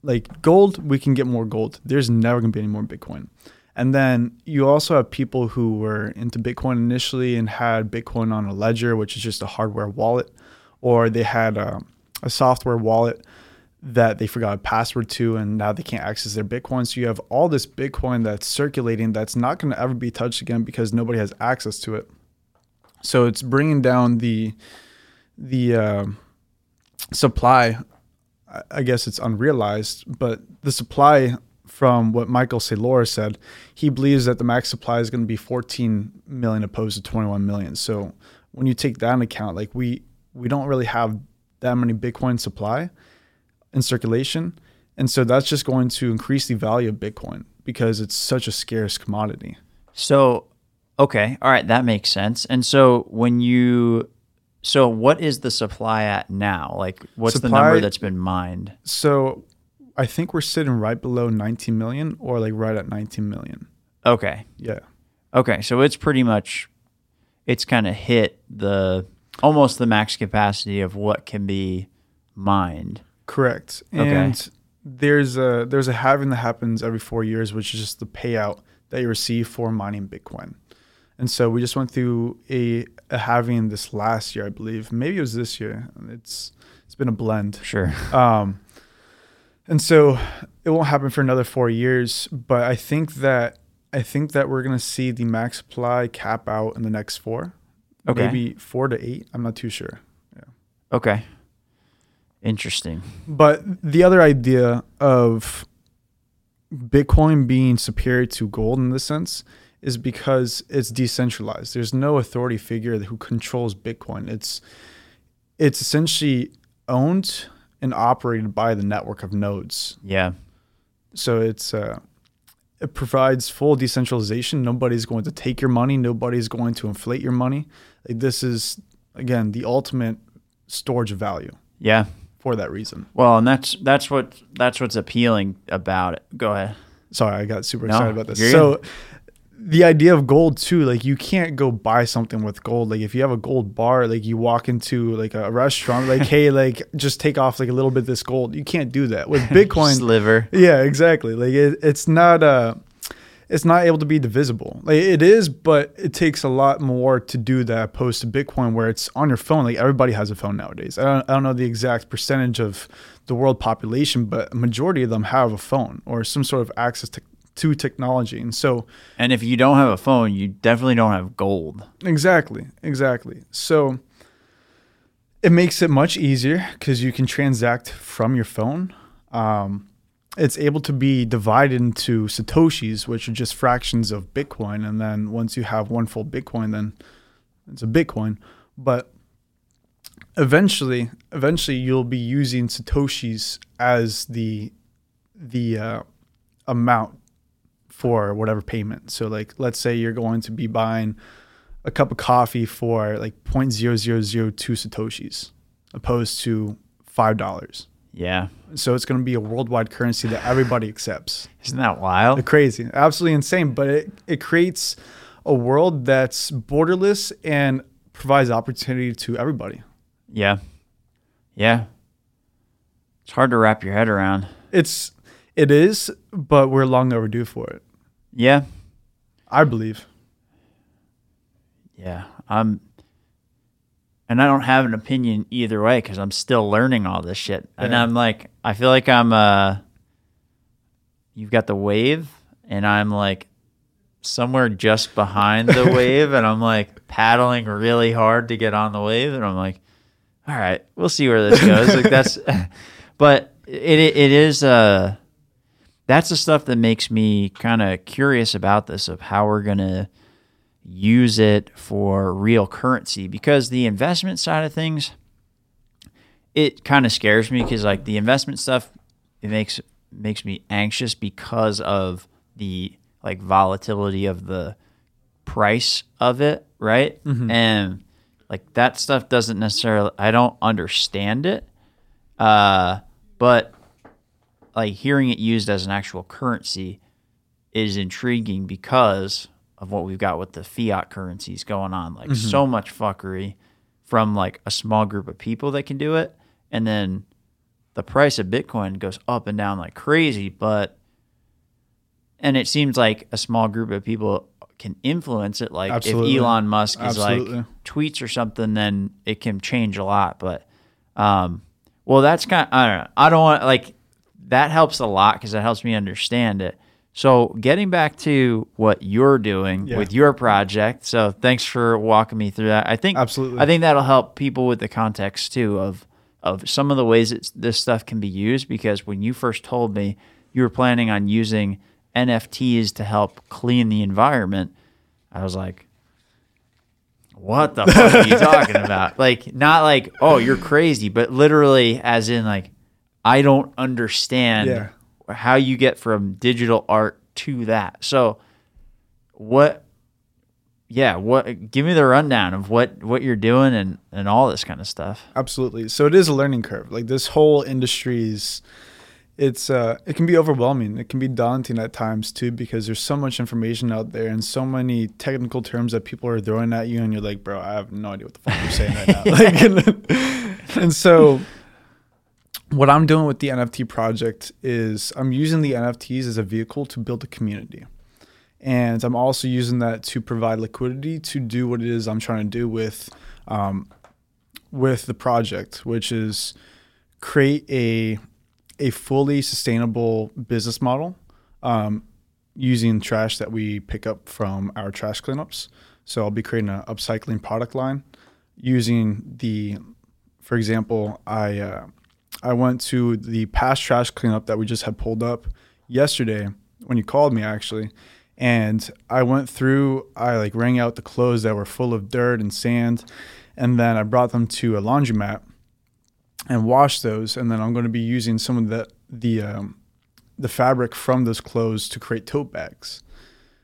Like 0.03 0.41
gold, 0.41 0.89
we 0.89 0.99
can 0.99 1.13
get 1.13 1.27
more 1.27 1.45
gold. 1.45 1.81
There's 1.83 2.09
never 2.09 2.39
gonna 2.39 2.51
be 2.51 2.59
any 2.59 2.69
more 2.69 2.83
Bitcoin. 2.83 3.27
And 3.75 3.93
then 3.93 4.39
you 4.45 4.67
also 4.67 4.95
have 4.95 5.11
people 5.11 5.49
who 5.49 5.77
were 5.77 6.07
into 6.11 6.39
Bitcoin 6.39 6.77
initially 6.77 7.35
and 7.35 7.47
had 7.47 7.91
Bitcoin 7.91 8.33
on 8.33 8.45
a 8.45 8.53
ledger, 8.53 8.95
which 8.95 9.15
is 9.15 9.21
just 9.21 9.43
a 9.43 9.45
hardware 9.45 9.87
wallet, 9.87 10.31
or 10.81 11.11
they 11.11 11.21
had 11.21 11.57
a, 11.57 11.81
a 12.23 12.29
software 12.29 12.77
wallet 12.77 13.25
that 13.81 14.17
they 14.17 14.27
forgot 14.27 14.55
a 14.55 14.57
password 14.57 15.07
to 15.07 15.37
and 15.37 15.57
now 15.57 15.71
they 15.71 15.83
can't 15.83 16.03
access 16.03 16.33
their 16.33 16.43
Bitcoin. 16.43 16.85
So 16.87 16.99
you 16.99 17.07
have 17.07 17.19
all 17.29 17.47
this 17.47 17.65
Bitcoin 17.65 18.23
that's 18.23 18.47
circulating 18.47 19.13
that's 19.13 19.35
not 19.35 19.59
going 19.59 19.71
to 19.71 19.79
ever 19.79 19.93
be 19.93 20.11
touched 20.11 20.41
again 20.41 20.63
because 20.63 20.93
nobody 20.93 21.19
has 21.19 21.31
access 21.39 21.79
to 21.81 21.95
it. 21.95 22.09
So 23.01 23.25
it's 23.25 23.41
bringing 23.41 23.81
down 23.81 24.17
the 24.17 24.53
the 25.37 25.75
uh, 25.75 26.05
supply. 27.13 27.77
I- 28.71 28.81
guess 28.81 29.07
it's 29.07 29.19
unrealized, 29.19 30.05
but 30.17 30.41
the 30.63 30.71
supply 30.71 31.35
from 31.65 32.13
what 32.13 32.29
Michael 32.29 32.59
Saylor 32.59 33.07
said, 33.07 33.37
he 33.75 33.89
believes 33.89 34.25
that 34.25 34.37
the 34.37 34.43
max 34.45 34.69
supply 34.69 34.99
is 34.99 35.09
going 35.09 35.21
to 35.21 35.27
be 35.27 35.35
14 35.35 36.11
million 36.25 36.63
opposed 36.63 36.95
to 36.95 37.03
21 37.03 37.45
million. 37.45 37.75
So 37.75 38.13
when 38.53 38.65
you 38.65 38.73
take 38.73 38.99
that 38.99 39.13
into 39.13 39.25
account, 39.25 39.55
like 39.55 39.75
we 39.75 40.01
we 40.33 40.47
don't 40.47 40.67
really 40.67 40.85
have 40.85 41.19
that 41.59 41.75
many 41.75 41.93
Bitcoin 41.93 42.39
supply 42.39 42.89
in 43.73 43.81
circulation, 43.81 44.57
and 44.95 45.09
so 45.09 45.23
that's 45.23 45.47
just 45.47 45.65
going 45.65 45.89
to 45.89 46.11
increase 46.11 46.47
the 46.47 46.55
value 46.55 46.89
of 46.89 46.95
Bitcoin 46.95 47.45
because 47.63 47.99
it's 47.99 48.15
such 48.15 48.47
a 48.47 48.51
scarce 48.51 48.97
commodity. 48.97 49.57
So, 49.93 50.47
okay, 50.97 51.37
all 51.41 51.51
right, 51.51 51.67
that 51.67 51.83
makes 51.85 52.09
sense. 52.09 52.45
And 52.45 52.65
so 52.65 53.05
when 53.09 53.39
you 53.39 54.09
So 54.61 54.89
what 54.89 55.21
is 55.21 55.39
the 55.39 55.51
supply 55.51 56.03
at 56.03 56.29
now? 56.29 56.75
Like 56.77 57.05
what's 57.15 57.39
the 57.39 57.49
number 57.49 57.79
that's 57.79 57.97
been 57.97 58.17
mined? 58.17 58.73
So 58.83 59.45
I 59.95 60.05
think 60.05 60.33
we're 60.33 60.41
sitting 60.41 60.73
right 60.73 61.01
below 61.01 61.29
19 61.29 61.77
million 61.77 62.17
or 62.19 62.39
like 62.39 62.53
right 62.53 62.75
at 62.75 62.89
19 62.89 63.29
million. 63.29 63.67
Okay. 64.05 64.45
Yeah. 64.57 64.79
Okay. 65.33 65.61
So 65.61 65.81
it's 65.81 65.95
pretty 65.95 66.23
much 66.23 66.69
it's 67.45 67.63
kind 67.65 67.87
of 67.87 67.95
hit 67.95 68.41
the 68.49 69.05
almost 69.43 69.77
the 69.77 69.85
max 69.85 70.15
capacity 70.15 70.81
of 70.81 70.95
what 70.95 71.25
can 71.25 71.45
be 71.45 71.87
mined. 72.35 73.01
Correct. 73.25 73.83
Okay. 73.93 74.09
And 74.09 74.49
there's 74.83 75.37
a 75.37 75.65
there's 75.67 75.87
a 75.87 75.93
halving 75.93 76.29
that 76.29 76.37
happens 76.37 76.81
every 76.81 76.99
four 76.99 77.23
years, 77.23 77.53
which 77.53 77.73
is 77.73 77.79
just 77.79 77.99
the 77.99 78.05
payout 78.05 78.59
that 78.89 79.01
you 79.01 79.07
receive 79.07 79.47
for 79.47 79.71
mining 79.71 80.07
Bitcoin. 80.07 80.55
And 81.17 81.29
so 81.29 81.49
we 81.49 81.61
just 81.61 81.75
went 81.75 81.89
through 81.89 82.37
a, 82.49 82.85
a 83.09 83.17
halving 83.17 83.69
this 83.69 83.93
last 83.93 84.35
year, 84.35 84.45
I 84.45 84.49
believe. 84.49 84.91
Maybe 84.91 85.17
it 85.17 85.21
was 85.21 85.33
this 85.33 85.59
year. 85.59 85.89
It's 86.09 86.51
it's 86.85 86.95
been 86.95 87.07
a 87.07 87.13
blend. 87.13 87.59
Sure. 87.63 87.93
Um, 88.13 88.59
and 89.67 89.81
so 89.81 90.17
it 90.63 90.69
won't 90.69 90.87
happen 90.87 91.09
for 91.09 91.21
another 91.21 91.43
four 91.43 91.69
years, 91.69 92.27
but 92.27 92.63
I 92.63 92.75
think 92.75 93.15
that 93.15 93.57
I 93.91 94.01
think 94.01 94.31
that 94.31 94.47
we're 94.47 94.61
gonna 94.63 94.79
see 94.79 95.11
the 95.11 95.25
max 95.25 95.57
supply 95.57 96.07
cap 96.07 96.47
out 96.47 96.75
in 96.75 96.83
the 96.83 96.89
next 96.89 97.17
four, 97.17 97.53
Okay. 98.07 98.25
maybe 98.25 98.53
four 98.53 98.87
to 98.87 99.03
eight. 99.03 99.27
I'm 99.33 99.43
not 99.43 99.55
too 99.55 99.69
sure. 99.69 99.99
Okay. 100.91 101.23
Interesting. 102.41 103.01
But 103.27 103.61
the 103.83 104.03
other 104.03 104.21
idea 104.21 104.83
of 105.01 105.65
Bitcoin 106.73 107.47
being 107.47 107.77
superior 107.77 108.25
to 108.25 108.47
gold 108.47 108.79
in 108.79 108.91
this 108.91 109.03
sense 109.03 109.43
is 109.81 109.97
because 109.97 110.63
it's 110.69 110.89
decentralized. 110.89 111.73
There's 111.73 111.93
no 111.93 112.17
authority 112.17 112.57
figure 112.57 112.97
who 112.99 113.17
controls 113.17 113.75
Bitcoin. 113.75 114.29
It's 114.29 114.61
it's 115.57 115.81
essentially 115.81 116.51
owned 116.87 117.45
and 117.81 117.93
operated 117.93 118.53
by 118.55 118.75
the 118.75 118.83
network 118.83 119.23
of 119.23 119.33
nodes. 119.33 119.97
Yeah. 120.03 120.33
So 121.13 121.41
it's 121.41 121.73
uh, 121.73 121.99
it 122.79 122.93
provides 122.93 123.49
full 123.49 123.75
decentralization. 123.75 124.61
Nobody's 124.61 125.05
going 125.05 125.23
to 125.23 125.31
take 125.31 125.61
your 125.61 125.69
money. 125.69 125.97
Nobody's 125.97 126.47
going 126.47 126.75
to 126.75 126.87
inflate 126.87 127.21
your 127.21 127.31
money. 127.31 127.67
Like 128.07 128.19
this 128.19 128.43
is 128.43 128.79
again 129.15 129.51
the 129.51 129.65
ultimate 129.65 130.17
storage 130.67 131.11
of 131.11 131.17
value 131.19 131.51
Yeah. 131.79 132.05
for 132.39 132.55
that 132.55 132.71
reason. 132.71 133.05
Well, 133.13 133.37
and 133.37 133.47
that's 133.47 133.75
that's 133.81 134.09
what 134.09 134.33
that's 134.57 134.79
what's 134.79 134.95
appealing 134.95 135.55
about 135.69 136.13
it. 136.13 136.23
Go 136.37 136.53
ahead. 136.53 136.75
Sorry, 137.11 137.35
I 137.35 137.45
got 137.45 137.65
super 137.65 137.87
No, 137.87 137.95
excited 137.95 138.11
about 138.13 138.27
this. 138.27 138.51
So 138.51 138.81
the 139.59 139.83
idea 139.83 140.13
of 140.13 140.27
gold 140.27 140.57
too, 140.57 140.83
like 140.85 141.03
you 141.03 141.15
can't 141.15 141.55
go 141.55 141.71
buy 141.71 142.05
something 142.05 142.43
with 142.43 142.61
gold. 142.63 142.89
Like 142.91 143.01
if 143.01 143.15
you 143.15 143.21
have 143.21 143.31
a 143.31 143.37
gold 143.37 143.73
bar, 143.73 144.07
like 144.07 144.23
you 144.23 144.37
walk 144.37 144.69
into 144.69 145.15
like 145.15 145.33
a 145.33 145.51
restaurant, 145.51 146.07
like 146.07 146.21
hey, 146.33 146.51
like 146.51 146.83
just 146.95 147.19
take 147.19 147.37
off 147.37 147.59
like 147.59 147.69
a 147.69 147.73
little 147.73 147.89
bit 147.91 148.01
of 148.01 148.05
this 148.05 148.21
gold. 148.23 148.55
You 148.55 148.63
can't 148.63 148.91
do 148.91 149.07
that 149.07 149.29
with 149.29 149.41
Bitcoin. 149.49 149.95
Sliver. 149.95 150.47
yeah, 150.51 150.83
exactly. 150.83 151.33
Like 151.33 151.53
it, 151.53 151.79
it's 151.81 152.07
not 152.07 152.43
uh 152.43 152.75
it's 153.49 153.63
not 153.63 153.85
able 153.85 153.97
to 153.97 154.05
be 154.05 154.19
divisible. 154.19 154.81
Like 154.83 154.97
it 154.97 155.21
is, 155.21 155.47
but 155.49 155.93
it 155.97 156.13
takes 156.13 156.43
a 156.43 156.49
lot 156.49 156.81
more 156.81 157.19
to 157.19 157.37
do 157.37 157.63
that 157.63 157.83
opposed 157.83 158.21
to 158.21 158.27
Bitcoin 158.27 158.73
where 158.73 158.89
it's 158.89 159.09
on 159.15 159.29
your 159.29 159.37
phone. 159.37 159.63
Like 159.63 159.77
everybody 159.77 160.13
has 160.13 160.29
a 160.29 160.35
phone 160.35 160.57
nowadays. 160.57 160.97
I 160.97 161.03
don't, 161.03 161.29
I 161.29 161.33
don't 161.33 161.43
know 161.43 161.53
the 161.53 161.65
exact 161.65 162.09
percentage 162.09 162.59
of 162.59 162.87
the 163.27 163.35
world 163.35 163.59
population, 163.59 164.25
but 164.25 164.51
a 164.53 164.55
majority 164.55 165.03
of 165.03 165.09
them 165.09 165.23
have 165.23 165.51
a 165.53 165.57
phone 165.57 166.01
or 166.05 166.23
some 166.23 166.43
sort 166.43 166.61
of 166.61 166.71
access 166.75 167.09
to, 167.09 167.21
to 167.55 167.73
technology. 167.73 168.39
And 168.39 168.53
so 168.53 168.85
And 169.17 169.31
if 169.31 169.41
you 169.43 169.55
don't 169.55 169.77
have 169.77 169.89
a 169.89 169.97
phone, 169.97 170.33
you 170.33 170.49
definitely 170.49 170.95
don't 170.95 171.11
have 171.11 171.37
gold. 171.37 171.83
Exactly, 172.03 172.67
exactly. 172.83 173.43
So 173.51 173.99
it 175.41 175.51
makes 175.51 175.81
it 175.81 175.89
much 175.89 176.17
easier 176.17 176.67
because 176.73 177.01
you 177.01 177.13
can 177.13 177.25
transact 177.25 177.89
from 177.89 178.35
your 178.35 178.45
phone. 178.45 178.93
Um, 179.31 179.87
it's 180.37 180.57
able 180.57 180.79
to 180.81 180.93
be 180.93 181.25
divided 181.25 181.81
into 181.81 182.25
satoshis, 182.25 183.07
which 183.07 183.27
are 183.27 183.33
just 183.33 183.55
fractions 183.55 184.11
of 184.11 184.33
Bitcoin, 184.33 184.87
and 184.87 185.01
then 185.01 185.31
once 185.31 185.57
you 185.57 185.63
have 185.63 185.89
one 185.89 186.05
full 186.05 186.25
Bitcoin, 186.25 186.71
then 186.71 186.93
it's 187.71 187.83
a 187.83 187.87
Bitcoin. 187.87 188.37
But 188.77 189.11
eventually, 190.37 191.09
eventually, 191.31 191.77
you'll 191.77 192.03
be 192.03 192.17
using 192.17 192.67
satoshis 192.67 193.59
as 193.79 194.25
the 194.25 194.71
the 195.35 195.77
uh, 195.77 196.03
amount 196.67 197.19
for 197.89 198.33
whatever 198.33 198.61
payment. 198.61 199.11
So, 199.11 199.27
like, 199.27 199.55
let's 199.57 199.79
say 199.79 199.95
you're 199.95 200.11
going 200.11 200.41
to 200.41 200.51
be 200.51 200.67
buying 200.67 201.15
a 201.83 201.91
cup 201.91 202.11
of 202.11 202.17
coffee 202.17 202.65
for 202.65 203.17
like 203.17 203.43
0.0002 203.45 204.53
satoshis 204.53 205.51
opposed 205.93 206.41
to 206.41 206.77
$5. 207.17 207.87
Yeah. 208.17 208.47
So 208.73 208.95
it's 208.95 209.05
going 209.05 209.19
to 209.19 209.23
be 209.23 209.35
a 209.35 209.39
worldwide 209.39 209.91
currency 209.91 210.27
that 210.29 210.43
everybody 210.43 210.89
accepts. 210.89 211.47
Isn't 211.63 211.77
that 211.77 212.01
wild? 212.01 212.43
Crazy, 212.45 212.89
absolutely 212.93 213.33
insane, 213.35 213.73
but 213.73 213.87
it, 213.87 214.11
it 214.25 214.41
creates 214.41 214.95
a 215.45 215.53
world 215.53 216.05
that's 216.05 216.49
borderless 216.49 217.31
and 217.43 217.83
provides 218.13 218.49
opportunity 218.49 219.13
to 219.13 219.37
everybody. 219.37 219.83
Yeah. 220.33 220.57
Yeah. 221.55 221.85
It's 223.23 223.33
hard 223.33 223.51
to 223.51 223.57
wrap 223.57 223.83
your 223.83 223.93
head 223.93 224.09
around. 224.09 224.47
It's 224.71 225.11
it 225.55 225.69
is, 225.69 226.09
but 226.31 226.69
we're 226.69 226.85
long 226.85 227.13
overdue 227.13 227.45
for 227.45 227.67
it. 227.67 227.83
Yeah. 228.33 228.63
I 229.47 229.63
believe. 229.63 230.07
Yeah. 231.95 232.25
I'm 232.49 232.81
and 234.29 234.41
I 234.41 234.45
don't 234.45 234.61
have 234.61 234.85
an 234.85 234.93
opinion 234.93 235.45
either 235.49 235.81
way 235.81 236.01
cuz 236.01 236.17
I'm 236.17 236.31
still 236.31 236.69
learning 236.69 237.05
all 237.05 237.21
this 237.21 237.37
shit. 237.37 237.69
And 237.77 237.95
I'm 237.95 238.13
like 238.13 238.49
I 238.63 238.73
feel 238.73 238.89
like 238.89 239.09
I'm 239.09 239.31
uh 239.33 239.77
you've 241.33 241.51
got 241.51 241.67
the 241.67 241.75
wave 241.75 242.27
and 242.67 242.85
I'm 242.85 243.09
like 243.09 243.47
somewhere 244.21 244.69
just 244.69 245.15
behind 245.15 245.69
the 245.69 245.85
wave 245.95 246.33
and 246.33 246.45
I'm 246.45 246.61
like 246.61 247.07
paddling 247.07 247.65
really 247.65 248.11
hard 248.11 248.49
to 248.49 248.57
get 248.57 248.73
on 248.73 248.91
the 248.91 249.01
wave 249.01 249.33
and 249.33 249.45
I'm 249.45 249.55
like 249.55 249.79
all 250.47 250.55
right, 250.55 250.81
we'll 250.95 251.09
see 251.09 251.27
where 251.27 251.49
this 251.49 251.59
goes. 251.59 251.93
like 251.93 252.09
that's 252.09 252.37
but 253.17 253.53
it 253.67 253.99
it, 253.99 254.31
is 254.31 254.63
uh 254.63 255.15
that's 256.07 256.29
the 256.29 256.37
stuff 256.37 256.65
that 256.65 256.77
makes 256.77 257.11
me 257.11 257.49
kind 257.49 257.81
of 257.81 258.05
curious 258.05 258.55
about 258.55 258.87
this 258.87 259.09
of 259.09 259.19
how 259.19 259.45
we're 259.45 259.61
going 259.61 259.77
to 259.77 260.07
use 260.87 261.37
it 261.37 261.69
for 261.77 262.33
real 262.33 262.65
currency 262.65 263.27
because 263.27 263.69
the 263.69 263.85
investment 263.85 264.39
side 264.39 264.63
of 264.63 264.73
things 264.73 265.11
it 266.55 266.83
kind 266.83 267.05
of 267.05 267.11
scares 267.11 267.51
me 267.51 267.61
because 267.61 267.83
like 267.83 268.05
the 268.05 268.17
investment 268.17 268.57
stuff 268.57 268.89
it 269.41 269.49
makes 269.49 269.81
makes 270.11 270.45
me 270.45 270.63
anxious 270.69 271.13
because 271.13 271.81
of 271.81 272.27
the 272.55 272.93
like 273.21 273.41
volatility 273.41 274.25
of 274.25 274.45
the 274.47 274.75
price 275.45 276.03
of 276.19 276.39
it 276.41 276.65
right? 276.79 277.19
And 277.51 278.03
like 278.49 278.73
that 278.73 278.99
stuff 278.99 279.27
doesn't 279.29 279.59
necessarily 279.59 280.11
i 280.17 280.31
don't 280.31 280.55
understand 280.61 281.45
it 281.45 281.67
uh 282.39 282.99
but 283.37 283.73
like 284.75 284.93
hearing 284.93 285.29
it 285.29 285.39
used 285.39 285.69
as 285.69 285.85
an 285.85 285.91
actual 285.91 286.23
currency 286.23 286.99
is 287.73 287.97
intriguing 287.97 288.65
because 288.65 289.47
of 289.77 289.91
what 289.91 290.03
we've 290.03 290.17
got 290.17 290.39
with 290.39 290.53
the 290.53 290.63
fiat 290.63 291.09
currencies 291.09 291.63
going 291.63 291.93
on. 291.93 292.15
Like 292.15 292.35
so 292.35 292.65
much 292.65 292.97
fuckery 292.97 293.55
from 294.03 294.35
like 294.35 294.61
a 294.65 294.71
small 294.71 295.05
group 295.05 295.27
of 295.27 295.37
people 295.37 295.71
that 295.71 295.83
can 295.83 295.97
do 295.97 296.15
it, 296.15 296.35
and 296.71 296.85
then 296.87 297.25
the 297.93 298.03
price 298.03 298.39
of 298.39 298.47
Bitcoin 298.47 298.99
goes 298.99 299.19
up 299.27 299.47
and 299.47 299.57
down 299.57 299.77
like 299.77 299.93
crazy. 299.93 300.49
But 300.49 300.97
and 302.39 302.55
it 302.57 302.67
seems 302.67 302.97
like 302.97 303.27
a 303.31 303.37
small 303.37 303.67
group 303.67 303.91
of 303.91 304.03
people 304.03 304.49
can 304.77 304.95
influence 305.03 305.61
it. 305.61 305.71
Like 305.71 305.91
Absolutely. 305.91 306.35
if 306.35 306.41
Elon 306.41 306.67
Musk 306.67 306.99
is 306.99 307.17
Absolutely. 307.17 307.57
like 307.57 307.65
tweets 307.83 308.21
or 308.21 308.27
something, 308.27 308.73
then 308.73 309.11
it 309.25 309.41
can 309.41 309.59
change 309.59 309.97
a 309.97 310.03
lot. 310.03 310.39
But 310.39 310.67
um, 311.15 311.61
well, 312.05 312.21
that's 312.21 312.45
kind. 312.45 312.67
I 312.71 312.87
don't 312.87 312.97
know. 312.97 313.07
I 313.17 313.29
don't 313.29 313.43
want 313.43 313.63
like 313.63 313.93
that 314.47 314.71
helps 314.71 314.99
a 314.99 315.05
lot 315.05 315.35
because 315.35 315.53
it 315.53 315.61
helps 315.61 315.83
me 315.83 315.93
understand 315.93 316.61
it. 316.61 316.77
So 317.17 317.47
getting 317.59 317.89
back 317.89 318.15
to 318.17 318.67
what 318.75 319.01
you're 319.01 319.39
doing 319.39 319.87
Yeah. 319.87 319.97
with 319.97 320.13
your 320.13 320.33
project. 320.33 321.03
So 321.03 321.31
thanks 321.31 321.65
for 321.65 321.97
walking 321.97 322.37
me 322.37 322.51
through 322.51 322.67
that. 322.67 322.87
I 322.87 322.95
think 322.95 323.17
Absolutely. 323.17 323.59
I 323.59 323.65
think 323.65 323.81
that'll 323.81 324.03
help 324.03 324.35
people 324.35 324.67
with 324.67 324.77
the 324.77 324.87
context 324.87 325.51
too 325.51 325.79
of 325.79 326.05
of 326.43 326.69
some 326.69 326.91
of 326.91 326.97
the 326.97 327.03
ways 327.03 327.31
that 327.31 327.49
this 327.55 327.79
stuff 327.79 328.05
can 328.05 328.19
be 328.19 328.27
used 328.27 328.67
because 328.67 329.07
when 329.07 329.23
you 329.23 329.33
first 329.33 329.63
told 329.63 329.95
me 329.95 330.15
you 330.53 330.61
were 330.61 330.69
planning 330.69 331.09
on 331.09 331.27
using 331.27 331.79
NFTs 332.15 332.93
to 332.93 333.03
help 333.03 333.41
clean 333.49 333.89
the 333.89 334.03
environment, 334.03 334.75
I 335.31 335.41
was 335.43 335.55
like, 335.55 335.87
what 337.33 337.73
the 337.73 337.87
fuck 337.87 338.13
are 338.13 338.27
you 338.27 338.37
talking 338.39 338.75
about? 338.75 339.17
Like, 339.17 339.55
not 339.55 339.81
like, 339.81 340.13
oh, 340.21 340.37
you're 340.37 340.55
crazy, 340.55 341.09
but 341.09 341.31
literally, 341.31 341.99
as 342.03 342.29
in, 342.29 342.45
like, 342.45 342.69
I 343.25 343.41
don't 343.41 343.73
understand 343.75 344.69
Yeah. 344.69 344.89
How 345.35 345.55
you 345.55 345.77
get 345.77 345.97
from 345.97 346.33
digital 346.33 346.85
art 346.87 347.19
to 347.35 347.65
that. 347.65 348.03
So, 348.03 348.37
what 349.33 349.83
yeah, 350.89 351.17
what 351.17 351.69
give 351.69 351.85
me 351.85 351.93
the 351.93 352.05
rundown 352.05 352.53
of 352.53 352.69
what 352.69 353.03
what 353.03 353.21
you're 353.21 353.35
doing 353.35 353.73
and 353.73 353.97
and 354.11 354.29
all 354.29 354.49
this 354.49 354.63
kind 354.63 354.79
of 354.79 354.87
stuff. 354.87 355.23
Absolutely. 355.35 355.89
So 355.89 356.05
it 356.05 356.15
is 356.15 356.27
a 356.27 356.33
learning 356.33 356.61
curve. 356.61 356.91
Like 356.91 357.07
this 357.07 357.27
whole 357.27 357.61
industry 357.61 358.29
is 358.29 358.61
it's 359.37 359.69
uh 359.69 359.97
it 360.05 360.15
can 360.15 360.25
be 360.25 360.37
overwhelming. 360.37 360.97
It 360.97 361.09
can 361.09 361.19
be 361.19 361.27
daunting 361.27 361.77
at 361.77 361.91
times 361.91 362.31
too 362.31 362.51
because 362.51 362.85
there's 362.85 363.01
so 363.01 363.17
much 363.17 363.39
information 363.39 363.91
out 363.91 364.13
there 364.13 364.27
and 364.27 364.43
so 364.43 364.65
many 364.65 365.07
technical 365.07 365.61
terms 365.61 365.91
that 365.91 366.05
people 366.05 366.29
are 366.29 366.39
throwing 366.39 366.71
at 366.71 366.87
you 366.87 367.03
and 367.03 367.11
you're 367.11 367.21
like, 367.21 367.43
"Bro, 367.43 367.59
I 367.59 367.73
have 367.73 367.91
no 367.91 368.11
idea 368.11 368.27
what 368.27 368.33
the 368.35 368.39
fuck 368.39 368.61
you're 368.61 368.71
saying 368.71 368.95
right 368.95 369.07
now." 369.07 369.23
like 369.31 369.61
and, 369.61 370.77
and 370.83 370.93
so 370.93 371.41
what 372.69 372.89
I'm 372.89 373.05
doing 373.05 373.25
with 373.25 373.39
the 373.39 373.49
NFT 373.49 373.87
project 373.87 374.51
is 374.61 375.13
I'm 375.15 375.31
using 375.31 375.61
the 375.61 375.73
NFTs 375.73 376.27
as 376.27 376.37
a 376.37 376.43
vehicle 376.43 376.85
to 376.87 376.99
build 376.99 377.23
a 377.23 377.27
community. 377.27 377.85
And 378.59 379.03
I'm 379.03 379.15
also 379.15 379.47
using 379.47 379.79
that 379.79 380.03
to 380.03 380.19
provide 380.19 380.59
liquidity 380.59 381.19
to 381.19 381.39
do 381.39 381.67
what 381.67 381.81
it 381.81 381.87
is 381.87 382.07
I'm 382.07 382.19
trying 382.19 382.49
to 382.49 382.57
do 382.57 382.67
with 382.67 383.09
um, 383.47 383.87
with 384.71 385.05
the 385.05 385.13
project, 385.13 385.85
which 385.85 386.11
is 386.11 386.53
create 387.21 387.69
a 387.69 388.19
a 388.79 388.89
fully 388.89 389.41
sustainable 389.41 390.27
business 390.47 390.81
model 390.81 391.15
um, 391.63 392.03
using 392.55 392.99
trash 392.99 393.37
that 393.37 393.51
we 393.51 393.79
pick 393.79 394.05
up 394.05 394.27
from 394.27 394.71
our 394.75 394.91
trash 394.91 395.21
cleanups. 395.21 395.69
So 396.05 396.23
I'll 396.23 396.31
be 396.31 396.43
creating 396.43 396.69
an 396.69 396.81
upcycling 396.83 397.41
product 397.41 397.75
line 397.75 398.03
using 398.55 399.23
the, 399.37 399.77
for 400.41 400.57
example, 400.57 401.21
I 401.27 401.59
uh, 401.59 401.87
I 402.43 402.53
went 402.53 402.81
to 402.81 403.17
the 403.17 403.47
past 403.47 403.81
trash 403.81 404.11
cleanup 404.11 404.45
that 404.45 404.57
we 404.57 404.65
just 404.65 404.83
had 404.83 404.97
pulled 404.97 405.23
up 405.23 405.47
yesterday 405.87 406.49
when 406.85 406.97
you 406.97 407.03
called 407.03 407.33
me 407.33 407.43
actually. 407.43 407.89
And 408.37 408.89
I 409.09 409.23
went 409.23 409.49
through, 409.49 410.07
I 410.15 410.37
like 410.37 410.53
wring 410.53 410.77
out 410.77 410.95
the 410.95 411.01
clothes 411.01 411.43
that 411.43 411.55
were 411.55 411.65
full 411.65 411.93
of 411.93 412.09
dirt 412.09 412.39
and 412.39 412.53
sand. 412.53 413.03
And 413.55 413.79
then 413.79 413.97
I 413.97 414.03
brought 414.03 414.31
them 414.31 414.45
to 414.47 414.77
a 414.77 414.81
laundromat 414.81 415.41
and 416.47 416.63
washed 416.63 417.01
those. 417.01 417.35
And 417.35 417.51
then 417.51 417.59
I'm 417.59 417.73
going 417.73 417.85
to 417.85 417.89
be 417.89 417.99
using 417.99 418.37
some 418.37 418.57
of 418.57 418.69
the, 418.69 418.87
the, 419.09 419.41
um, 419.41 419.79
the 420.37 420.47
fabric 420.47 420.93
from 420.93 421.25
those 421.25 421.41
clothes 421.41 421.89
to 421.89 421.99
create 421.99 422.27
tote 422.27 422.51
bags. 422.51 423.01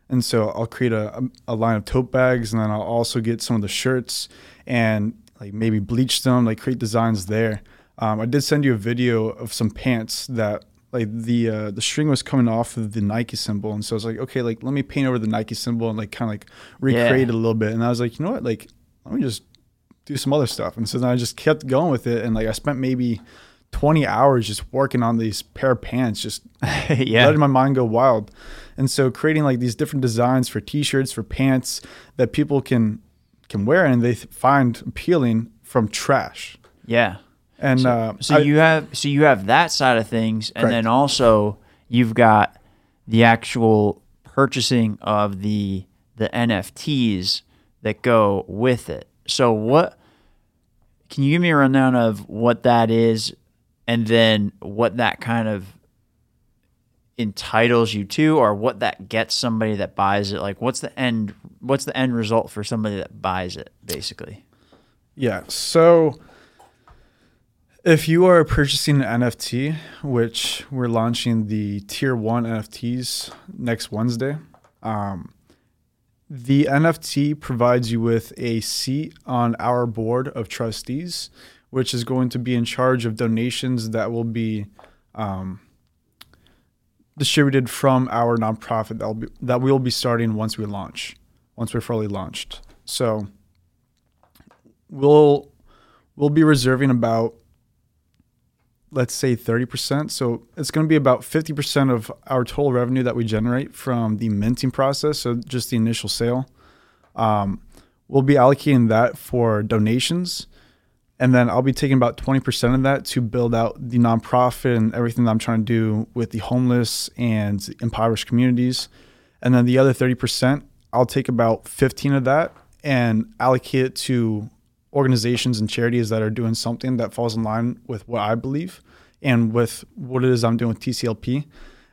And 0.09 0.25
so 0.25 0.49
I'll 0.49 0.65
create 0.65 0.93
a, 0.93 1.29
a 1.47 1.55
line 1.55 1.75
of 1.75 1.85
tote 1.85 2.11
bags 2.11 2.51
and 2.51 2.61
then 2.61 2.71
I'll 2.71 2.81
also 2.81 3.19
get 3.19 3.41
some 3.41 3.55
of 3.55 3.61
the 3.61 3.67
shirts 3.67 4.27
and 4.65 5.13
like 5.39 5.53
maybe 5.53 5.79
bleach 5.79 6.23
them, 6.23 6.45
like 6.45 6.59
create 6.59 6.79
designs 6.79 7.27
there. 7.27 7.61
Um, 7.97 8.19
I 8.19 8.25
did 8.25 8.41
send 8.41 8.65
you 8.65 8.73
a 8.73 8.77
video 8.77 9.29
of 9.29 9.53
some 9.53 9.69
pants 9.69 10.27
that 10.27 10.65
like 10.91 11.07
the 11.11 11.49
uh, 11.49 11.71
the 11.71 11.81
string 11.81 12.07
was 12.07 12.21
coming 12.21 12.47
off 12.47 12.77
of 12.77 12.93
the 12.93 13.01
Nike 13.01 13.35
symbol, 13.35 13.73
and 13.73 13.83
so 13.83 13.95
I 13.95 13.97
was 13.97 14.05
like, 14.05 14.17
okay, 14.17 14.41
like 14.41 14.63
let 14.63 14.73
me 14.73 14.83
paint 14.83 15.07
over 15.07 15.19
the 15.19 15.27
Nike 15.27 15.55
symbol 15.55 15.89
and 15.89 15.97
like 15.97 16.11
kind 16.11 16.29
of 16.29 16.33
like 16.33 16.45
recreate 16.79 17.11
yeah. 17.11 17.17
it 17.17 17.29
a 17.29 17.37
little 17.37 17.53
bit. 17.55 17.73
And 17.73 17.83
I 17.83 17.89
was 17.89 17.99
like, 17.99 18.19
you 18.19 18.25
know 18.25 18.31
what, 18.31 18.43
like 18.43 18.67
let 19.05 19.15
me 19.15 19.21
just 19.21 19.43
do 20.05 20.17
some 20.17 20.33
other 20.33 20.47
stuff. 20.47 20.77
And 20.77 20.87
so 20.87 20.99
then 20.99 21.09
I 21.09 21.15
just 21.15 21.35
kept 21.35 21.67
going 21.67 21.91
with 21.91 22.07
it, 22.07 22.23
and 22.23 22.35
like 22.35 22.47
I 22.47 22.51
spent 22.51 22.79
maybe 22.79 23.21
20 23.71 24.05
hours 24.05 24.47
just 24.47 24.71
working 24.71 25.03
on 25.03 25.17
these 25.17 25.41
pair 25.41 25.71
of 25.71 25.81
pants, 25.81 26.21
just 26.21 26.43
yeah. 26.89 27.25
letting 27.25 27.39
my 27.39 27.47
mind 27.47 27.75
go 27.75 27.83
wild. 27.83 28.31
And 28.77 28.89
so 28.89 29.11
creating 29.11 29.43
like 29.43 29.59
these 29.59 29.75
different 29.75 30.01
designs 30.01 30.47
for 30.47 30.61
t-shirts, 30.61 31.11
for 31.11 31.23
pants 31.23 31.81
that 32.15 32.31
people 32.31 32.61
can 32.61 33.01
can 33.49 33.65
wear 33.65 33.85
and 33.85 34.01
they 34.01 34.15
find 34.15 34.81
appealing 34.87 35.51
from 35.61 35.87
trash. 35.87 36.57
Yeah. 36.85 37.17
And 37.63 37.79
so, 37.79 37.89
uh, 37.89 38.13
so 38.19 38.35
I, 38.35 38.39
you 38.39 38.57
have 38.57 38.95
so 38.95 39.07
you 39.07 39.23
have 39.23 39.45
that 39.45 39.71
side 39.71 39.97
of 39.97 40.07
things, 40.07 40.49
and 40.49 40.63
correct. 40.63 40.71
then 40.71 40.85
also 40.85 41.57
you've 41.87 42.13
got 42.13 42.61
the 43.07 43.23
actual 43.23 44.01
purchasing 44.23 44.97
of 45.01 45.41
the 45.41 45.85
the 46.17 46.29
NFTs 46.29 47.41
that 47.81 48.01
go 48.01 48.43
with 48.49 48.89
it. 48.89 49.07
So 49.27 49.53
what 49.53 49.97
can 51.09 51.23
you 51.23 51.31
give 51.31 51.41
me 51.41 51.51
a 51.51 51.55
rundown 51.55 51.95
of 51.95 52.27
what 52.27 52.63
that 52.63 52.91
is 52.91 53.33
and 53.87 54.07
then 54.07 54.51
what 54.59 54.97
that 54.97 55.21
kind 55.21 55.47
of 55.47 55.65
entitles 57.17 57.93
you 57.93 58.03
to 58.03 58.37
or 58.39 58.53
what 58.55 58.79
that 58.79 59.07
gets 59.07 59.35
somebody 59.35 59.75
that 59.75 59.95
buys 59.95 60.31
it 60.31 60.41
like 60.41 60.59
what's 60.59 60.79
the 60.79 60.99
end 60.99 61.31
what's 61.59 61.85
the 61.85 61.95
end 61.95 62.15
result 62.15 62.49
for 62.49 62.63
somebody 62.63 62.97
that 62.97 63.21
buys 63.21 63.55
it 63.55 63.71
basically 63.85 64.43
yeah 65.15 65.43
so 65.47 66.19
if 67.83 68.07
you 68.07 68.25
are 68.25 68.45
purchasing 68.45 69.01
an 69.01 69.21
NFT, 69.21 69.75
which 70.01 70.65
we're 70.71 70.87
launching 70.87 71.47
the 71.47 71.81
tier 71.81 72.15
one 72.15 72.45
NFTs 72.45 73.33
next 73.57 73.91
Wednesday, 73.91 74.37
um, 74.81 75.33
the 76.29 76.65
NFT 76.69 77.39
provides 77.39 77.91
you 77.91 77.99
with 77.99 78.31
a 78.37 78.61
seat 78.61 79.13
on 79.25 79.55
our 79.59 79.85
board 79.85 80.29
of 80.29 80.47
trustees, 80.47 81.29
which 81.71 81.93
is 81.93 82.05
going 82.05 82.29
to 82.29 82.39
be 82.39 82.55
in 82.55 82.63
charge 82.63 83.05
of 83.05 83.17
donations 83.17 83.89
that 83.89 84.11
will 84.11 84.23
be 84.23 84.65
um, 85.13 85.59
distributed 87.17 87.69
from 87.69 88.07
our 88.11 88.37
nonprofit 88.37 88.99
that 88.99 89.05
will 89.05 89.13
be, 89.13 89.27
that 89.41 89.59
we 89.59 89.71
will 89.71 89.79
be 89.79 89.91
starting 89.91 90.35
once 90.35 90.57
we 90.57 90.65
launch, 90.65 91.17
once 91.57 91.73
we're 91.73 91.81
fully 91.81 92.07
launched. 92.07 92.61
So 92.85 93.27
we'll 94.89 95.51
we'll 96.15 96.29
be 96.29 96.43
reserving 96.43 96.89
about 96.89 97.35
let's 98.93 99.13
say 99.13 99.35
30%. 99.35 100.11
So 100.11 100.43
it's 100.55 100.71
going 100.71 100.85
to 100.85 100.89
be 100.89 100.95
about 100.95 101.21
50% 101.21 101.91
of 101.91 102.11
our 102.27 102.43
total 102.43 102.71
revenue 102.71 103.03
that 103.03 103.15
we 103.15 103.25
generate 103.25 103.73
from 103.73 104.17
the 104.17 104.29
minting 104.29 104.71
process. 104.71 105.19
So 105.19 105.35
just 105.35 105.69
the 105.69 105.77
initial 105.77 106.09
sale. 106.09 106.47
Um, 107.15 107.61
we'll 108.07 108.21
be 108.21 108.35
allocating 108.35 108.89
that 108.89 109.17
for 109.17 109.63
donations. 109.63 110.47
And 111.19 111.33
then 111.33 111.49
I'll 111.49 111.61
be 111.61 111.73
taking 111.73 111.97
about 111.97 112.17
20% 112.17 112.75
of 112.75 112.83
that 112.83 113.05
to 113.05 113.21
build 113.21 113.53
out 113.53 113.75
the 113.77 113.97
nonprofit 113.97 114.75
and 114.75 114.93
everything 114.93 115.25
that 115.25 115.31
I'm 115.31 115.39
trying 115.39 115.59
to 115.59 115.65
do 115.65 116.07
with 116.13 116.31
the 116.31 116.39
homeless 116.39 117.09
and 117.17 117.75
impoverished 117.81 118.27
communities. 118.27 118.89
And 119.41 119.53
then 119.53 119.65
the 119.65 119.77
other 119.77 119.93
30%, 119.93 120.63
I'll 120.91 121.05
take 121.05 121.29
about 121.29 121.67
15 121.67 122.13
of 122.13 122.23
that 122.25 122.53
and 122.83 123.33
allocate 123.39 123.85
it 123.85 123.95
to 123.95 124.49
organizations 124.93 125.59
and 125.59 125.69
charities 125.69 126.09
that 126.09 126.21
are 126.21 126.29
doing 126.29 126.53
something 126.53 126.97
that 126.97 127.13
falls 127.13 127.35
in 127.35 127.43
line 127.43 127.79
with 127.87 128.07
what 128.07 128.21
I 128.21 128.35
believe 128.35 128.81
and 129.21 129.51
with 129.51 129.83
what 129.95 130.23
it 130.23 130.29
is 130.29 130.43
I'm 130.43 130.57
doing 130.57 130.69
with 130.69 130.79
TCLP. 130.79 131.45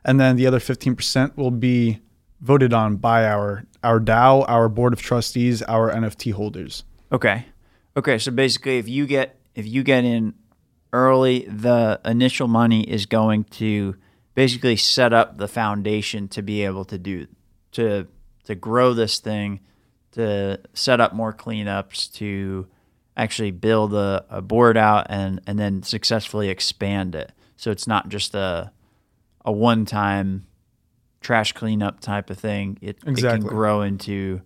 And 0.05 0.21
then 0.21 0.37
the 0.37 0.47
other 0.47 0.59
15% 0.59 1.37
will 1.37 1.51
be 1.51 2.01
voted 2.41 2.73
on 2.73 2.97
by 2.97 3.27
our 3.27 3.65
our 3.83 3.99
DAO, 3.99 4.45
our 4.49 4.69
board 4.69 4.93
of 4.93 5.01
trustees, 5.01 5.63
our 5.63 5.91
NFT 5.91 6.33
holders. 6.33 6.85
Okay. 7.11 7.47
Okay, 7.97 8.19
so 8.19 8.31
basically 8.31 8.79
if 8.79 8.89
you 8.89 9.07
get 9.07 9.41
if 9.55 9.67
you 9.67 9.83
get 9.83 10.05
in 10.05 10.35
early, 10.93 11.47
the 11.49 12.01
initial 12.05 12.49
money 12.49 12.83
is 12.83 13.07
going 13.07 13.45
to 13.45 13.97
basically 14.35 14.77
set 14.77 15.13
up 15.13 15.39
the 15.39 15.49
foundation 15.49 16.29
to 16.29 16.43
be 16.43 16.65
able 16.65 16.85
to 16.85 16.99
do 16.99 17.27
to 17.73 18.07
to 18.45 18.55
grow 18.55 18.95
this 18.95 19.19
thing, 19.19 19.61
to 20.13 20.59
set 20.75 21.01
up 21.01 21.13
more 21.15 21.33
cleanups, 21.33 22.13
to 22.15 22.67
actually 23.17 23.51
build 23.51 23.95
a, 23.95 24.25
a 24.31 24.43
board 24.43 24.77
out 24.77 25.07
and 25.09 25.41
and 25.47 25.59
then 25.59 25.83
successfully 25.83 26.49
expand 26.49 27.15
it. 27.15 27.33
So 27.57 27.71
it's 27.71 27.87
not 27.87 28.09
just 28.09 28.35
a 28.35 28.73
a 29.45 29.53
one 29.53 29.85
time 29.85 30.47
trash 31.21 31.53
cleanup 31.53 32.01
type 32.01 32.31
of 32.31 32.39
thing. 32.39 32.79
It, 32.81 32.99
exactly. 33.07 33.39
it 33.39 33.41
can 33.41 33.49
grow 33.49 33.83
into 33.83 34.41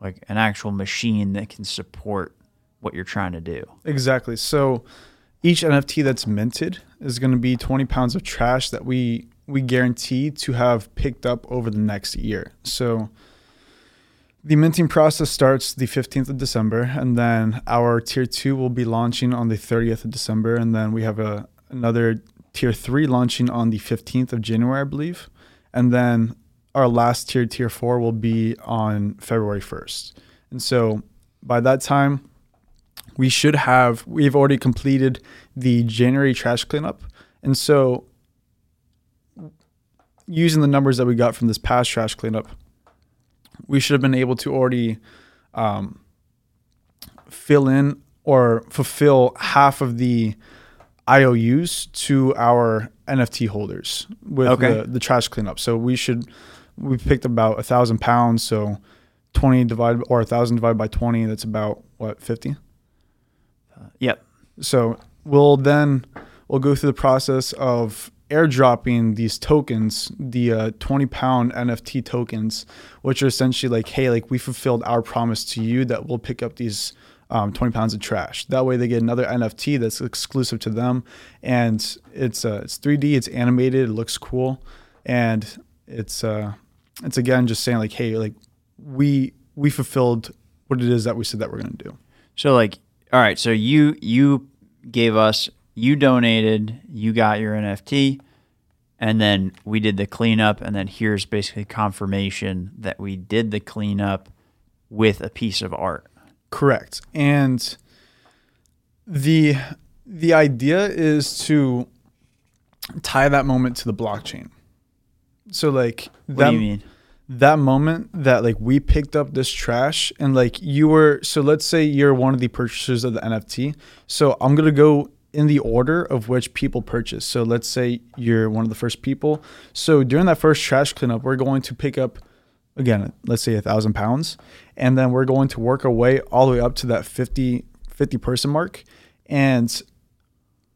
like 0.00 0.22
an 0.28 0.36
actual 0.36 0.72
machine 0.72 1.32
that 1.34 1.48
can 1.48 1.64
support 1.64 2.34
what 2.80 2.94
you're 2.94 3.04
trying 3.04 3.32
to 3.32 3.40
do. 3.40 3.64
Exactly. 3.84 4.36
So 4.36 4.84
each 5.42 5.62
NFT 5.62 6.04
that's 6.04 6.26
minted 6.26 6.78
is 7.00 7.18
going 7.18 7.30
to 7.30 7.36
be 7.36 7.56
20 7.56 7.84
pounds 7.84 8.14
of 8.14 8.22
trash 8.22 8.70
that 8.70 8.84
we 8.84 9.28
we 9.46 9.62
guarantee 9.62 10.30
to 10.30 10.52
have 10.52 10.92
picked 10.96 11.24
up 11.24 11.50
over 11.50 11.70
the 11.70 11.78
next 11.78 12.16
year. 12.16 12.52
So 12.64 13.10
the 14.46 14.54
minting 14.54 14.86
process 14.86 15.28
starts 15.28 15.74
the 15.74 15.86
15th 15.86 16.28
of 16.28 16.38
December, 16.38 16.82
and 16.82 17.18
then 17.18 17.60
our 17.66 18.00
tier 18.00 18.26
two 18.26 18.54
will 18.54 18.70
be 18.70 18.84
launching 18.84 19.34
on 19.34 19.48
the 19.48 19.56
30th 19.56 20.04
of 20.04 20.12
December, 20.12 20.54
and 20.54 20.72
then 20.72 20.92
we 20.92 21.02
have 21.02 21.18
a 21.18 21.48
another 21.68 22.22
tier 22.52 22.72
three 22.72 23.08
launching 23.08 23.50
on 23.50 23.70
the 23.70 23.78
15th 23.80 24.32
of 24.32 24.40
January, 24.40 24.82
I 24.82 24.84
believe, 24.84 25.28
and 25.74 25.92
then 25.92 26.36
our 26.76 26.86
last 26.86 27.28
tier, 27.28 27.44
tier 27.44 27.68
four, 27.68 27.98
will 27.98 28.12
be 28.12 28.54
on 28.64 29.14
February 29.14 29.60
1st. 29.60 30.12
And 30.52 30.62
so 30.62 31.02
by 31.42 31.58
that 31.58 31.80
time, 31.80 32.30
we 33.16 33.28
should 33.28 33.56
have 33.56 34.06
we've 34.06 34.36
already 34.36 34.58
completed 34.58 35.20
the 35.56 35.82
January 35.82 36.34
trash 36.34 36.62
cleanup, 36.62 37.02
and 37.42 37.58
so 37.58 38.04
using 40.28 40.60
the 40.60 40.68
numbers 40.68 40.98
that 40.98 41.06
we 41.06 41.16
got 41.16 41.34
from 41.34 41.48
this 41.48 41.58
past 41.58 41.90
trash 41.90 42.14
cleanup 42.14 42.46
we 43.66 43.80
should 43.80 43.94
have 43.94 44.00
been 44.00 44.14
able 44.14 44.36
to 44.36 44.54
already 44.54 44.98
um, 45.54 46.00
fill 47.28 47.68
in 47.68 48.00
or 48.24 48.64
fulfill 48.70 49.32
half 49.38 49.80
of 49.80 49.98
the 49.98 50.34
IOUs 51.08 51.86
to 51.86 52.34
our 52.36 52.90
NFT 53.06 53.48
holders 53.48 54.06
with 54.28 54.48
okay. 54.48 54.80
the, 54.80 54.86
the 54.86 55.00
trash 55.00 55.28
cleanup. 55.28 55.60
So 55.60 55.76
we 55.76 55.96
should 55.96 56.28
we 56.76 56.98
picked 56.98 57.24
about 57.24 57.58
a 57.58 57.62
thousand 57.62 58.00
pounds. 58.00 58.42
So 58.42 58.78
20 59.36 59.64
divided 59.64 60.02
or 60.08 60.20
a 60.20 60.22
1000 60.22 60.56
divided 60.56 60.78
by 60.78 60.88
20 60.88 61.26
that's 61.26 61.44
about 61.44 61.84
what 61.98 62.20
50 62.20 62.56
Yep. 64.00 64.24
so 64.60 64.98
we'll 65.24 65.58
then 65.58 66.06
we'll 66.48 66.58
go 66.58 66.74
through 66.74 66.88
the 66.88 66.94
process 66.94 67.52
of 67.54 68.10
airdropping 68.30 69.16
these 69.16 69.38
tokens 69.38 70.10
the 70.18 70.52
uh, 70.52 70.70
20 70.80 71.06
pound 71.06 71.52
nft 71.52 72.04
tokens 72.04 72.66
which 73.02 73.22
are 73.22 73.28
essentially 73.28 73.70
like 73.70 73.88
hey 73.88 74.10
like 74.10 74.30
we 74.30 74.38
fulfilled 74.38 74.82
our 74.84 75.00
promise 75.00 75.44
to 75.44 75.62
you 75.62 75.84
that 75.84 76.06
we'll 76.06 76.18
pick 76.18 76.42
up 76.42 76.56
these 76.56 76.92
um, 77.30 77.52
20 77.52 77.72
pounds 77.72 77.94
of 77.94 78.00
trash 78.00 78.44
that 78.46 78.64
way 78.64 78.76
they 78.76 78.88
get 78.88 79.00
another 79.02 79.24
nft 79.24 79.78
that's 79.78 80.00
exclusive 80.00 80.58
to 80.58 80.70
them 80.70 81.04
and 81.42 81.98
it's 82.12 82.44
uh, 82.44 82.60
it's 82.64 82.78
3d 82.78 83.14
it's 83.14 83.28
animated 83.28 83.88
it 83.88 83.92
looks 83.92 84.18
cool 84.18 84.60
and 85.04 85.62
it's 85.86 86.24
uh 86.24 86.52
it's 87.04 87.16
again 87.16 87.46
just 87.46 87.62
saying 87.62 87.78
like 87.78 87.92
hey 87.92 88.16
like 88.16 88.34
we 88.78 89.32
we 89.54 89.70
fulfilled 89.70 90.32
what 90.68 90.80
it 90.80 90.88
is 90.88 91.04
that 91.04 91.16
we 91.16 91.24
said 91.24 91.40
that 91.40 91.50
we're 91.50 91.60
going 91.60 91.76
to 91.76 91.84
do 91.84 91.98
So 92.36 92.54
like, 92.54 92.78
all 93.12 93.20
right. 93.20 93.38
So 93.38 93.50
you 93.50 93.96
you 94.00 94.48
gave 94.90 95.16
us 95.16 95.48
you 95.76 95.94
donated, 95.94 96.80
you 96.90 97.12
got 97.12 97.38
your 97.38 97.54
NFT, 97.54 98.18
and 98.98 99.20
then 99.20 99.52
we 99.64 99.78
did 99.78 99.98
the 99.98 100.06
cleanup, 100.06 100.62
and 100.62 100.74
then 100.74 100.86
here's 100.86 101.26
basically 101.26 101.66
confirmation 101.66 102.72
that 102.78 102.98
we 102.98 103.14
did 103.14 103.50
the 103.50 103.60
cleanup 103.60 104.30
with 104.88 105.20
a 105.20 105.28
piece 105.28 105.60
of 105.60 105.74
art. 105.74 106.06
Correct. 106.50 107.02
And 107.14 107.76
the 109.06 109.56
the 110.06 110.32
idea 110.32 110.86
is 110.86 111.38
to 111.40 111.86
tie 113.02 113.28
that 113.28 113.44
moment 113.44 113.76
to 113.78 113.84
the 113.84 113.94
blockchain. 113.94 114.48
So 115.50 115.68
like 115.68 116.08
What 116.26 116.38
that 116.38 116.50
do 116.50 116.54
you 116.54 116.60
mean? 116.60 116.82
that 117.28 117.58
moment 117.58 118.08
that 118.14 118.42
like 118.42 118.56
we 118.60 118.80
picked 118.80 119.14
up 119.14 119.34
this 119.34 119.50
trash 119.50 120.12
and 120.18 120.34
like 120.34 120.62
you 120.62 120.88
were 120.88 121.20
so 121.22 121.40
let's 121.42 121.66
say 121.66 121.82
you're 121.82 122.14
one 122.14 122.32
of 122.32 122.40
the 122.40 122.48
purchasers 122.48 123.04
of 123.04 123.12
the 123.12 123.20
NFT. 123.20 123.74
So 124.06 124.36
I'm 124.40 124.54
going 124.54 124.66
to 124.66 124.72
go 124.72 125.10
in 125.36 125.46
the 125.46 125.58
order 125.58 126.02
of 126.02 126.30
which 126.30 126.54
people 126.54 126.80
purchase. 126.80 127.22
So 127.22 127.42
let's 127.42 127.68
say 127.68 128.00
you're 128.16 128.48
one 128.48 128.64
of 128.64 128.70
the 128.70 128.74
first 128.74 129.02
people. 129.02 129.42
So 129.74 130.02
during 130.02 130.24
that 130.26 130.38
first 130.38 130.62
trash 130.62 130.94
cleanup, 130.94 131.22
we're 131.22 131.36
going 131.36 131.60
to 131.62 131.74
pick 131.74 131.98
up 131.98 132.18
again, 132.74 133.12
let's 133.26 133.42
say 133.42 133.54
a 133.54 133.60
thousand 133.60 133.92
pounds, 133.92 134.38
and 134.78 134.96
then 134.96 135.10
we're 135.10 135.26
going 135.26 135.48
to 135.48 135.60
work 135.60 135.84
our 135.84 135.90
way 135.90 136.20
all 136.32 136.46
the 136.46 136.52
way 136.52 136.60
up 136.60 136.74
to 136.76 136.86
that 136.86 137.04
50, 137.04 137.66
50 137.90 138.16
person 138.16 138.50
mark. 138.50 138.82
And 139.26 139.82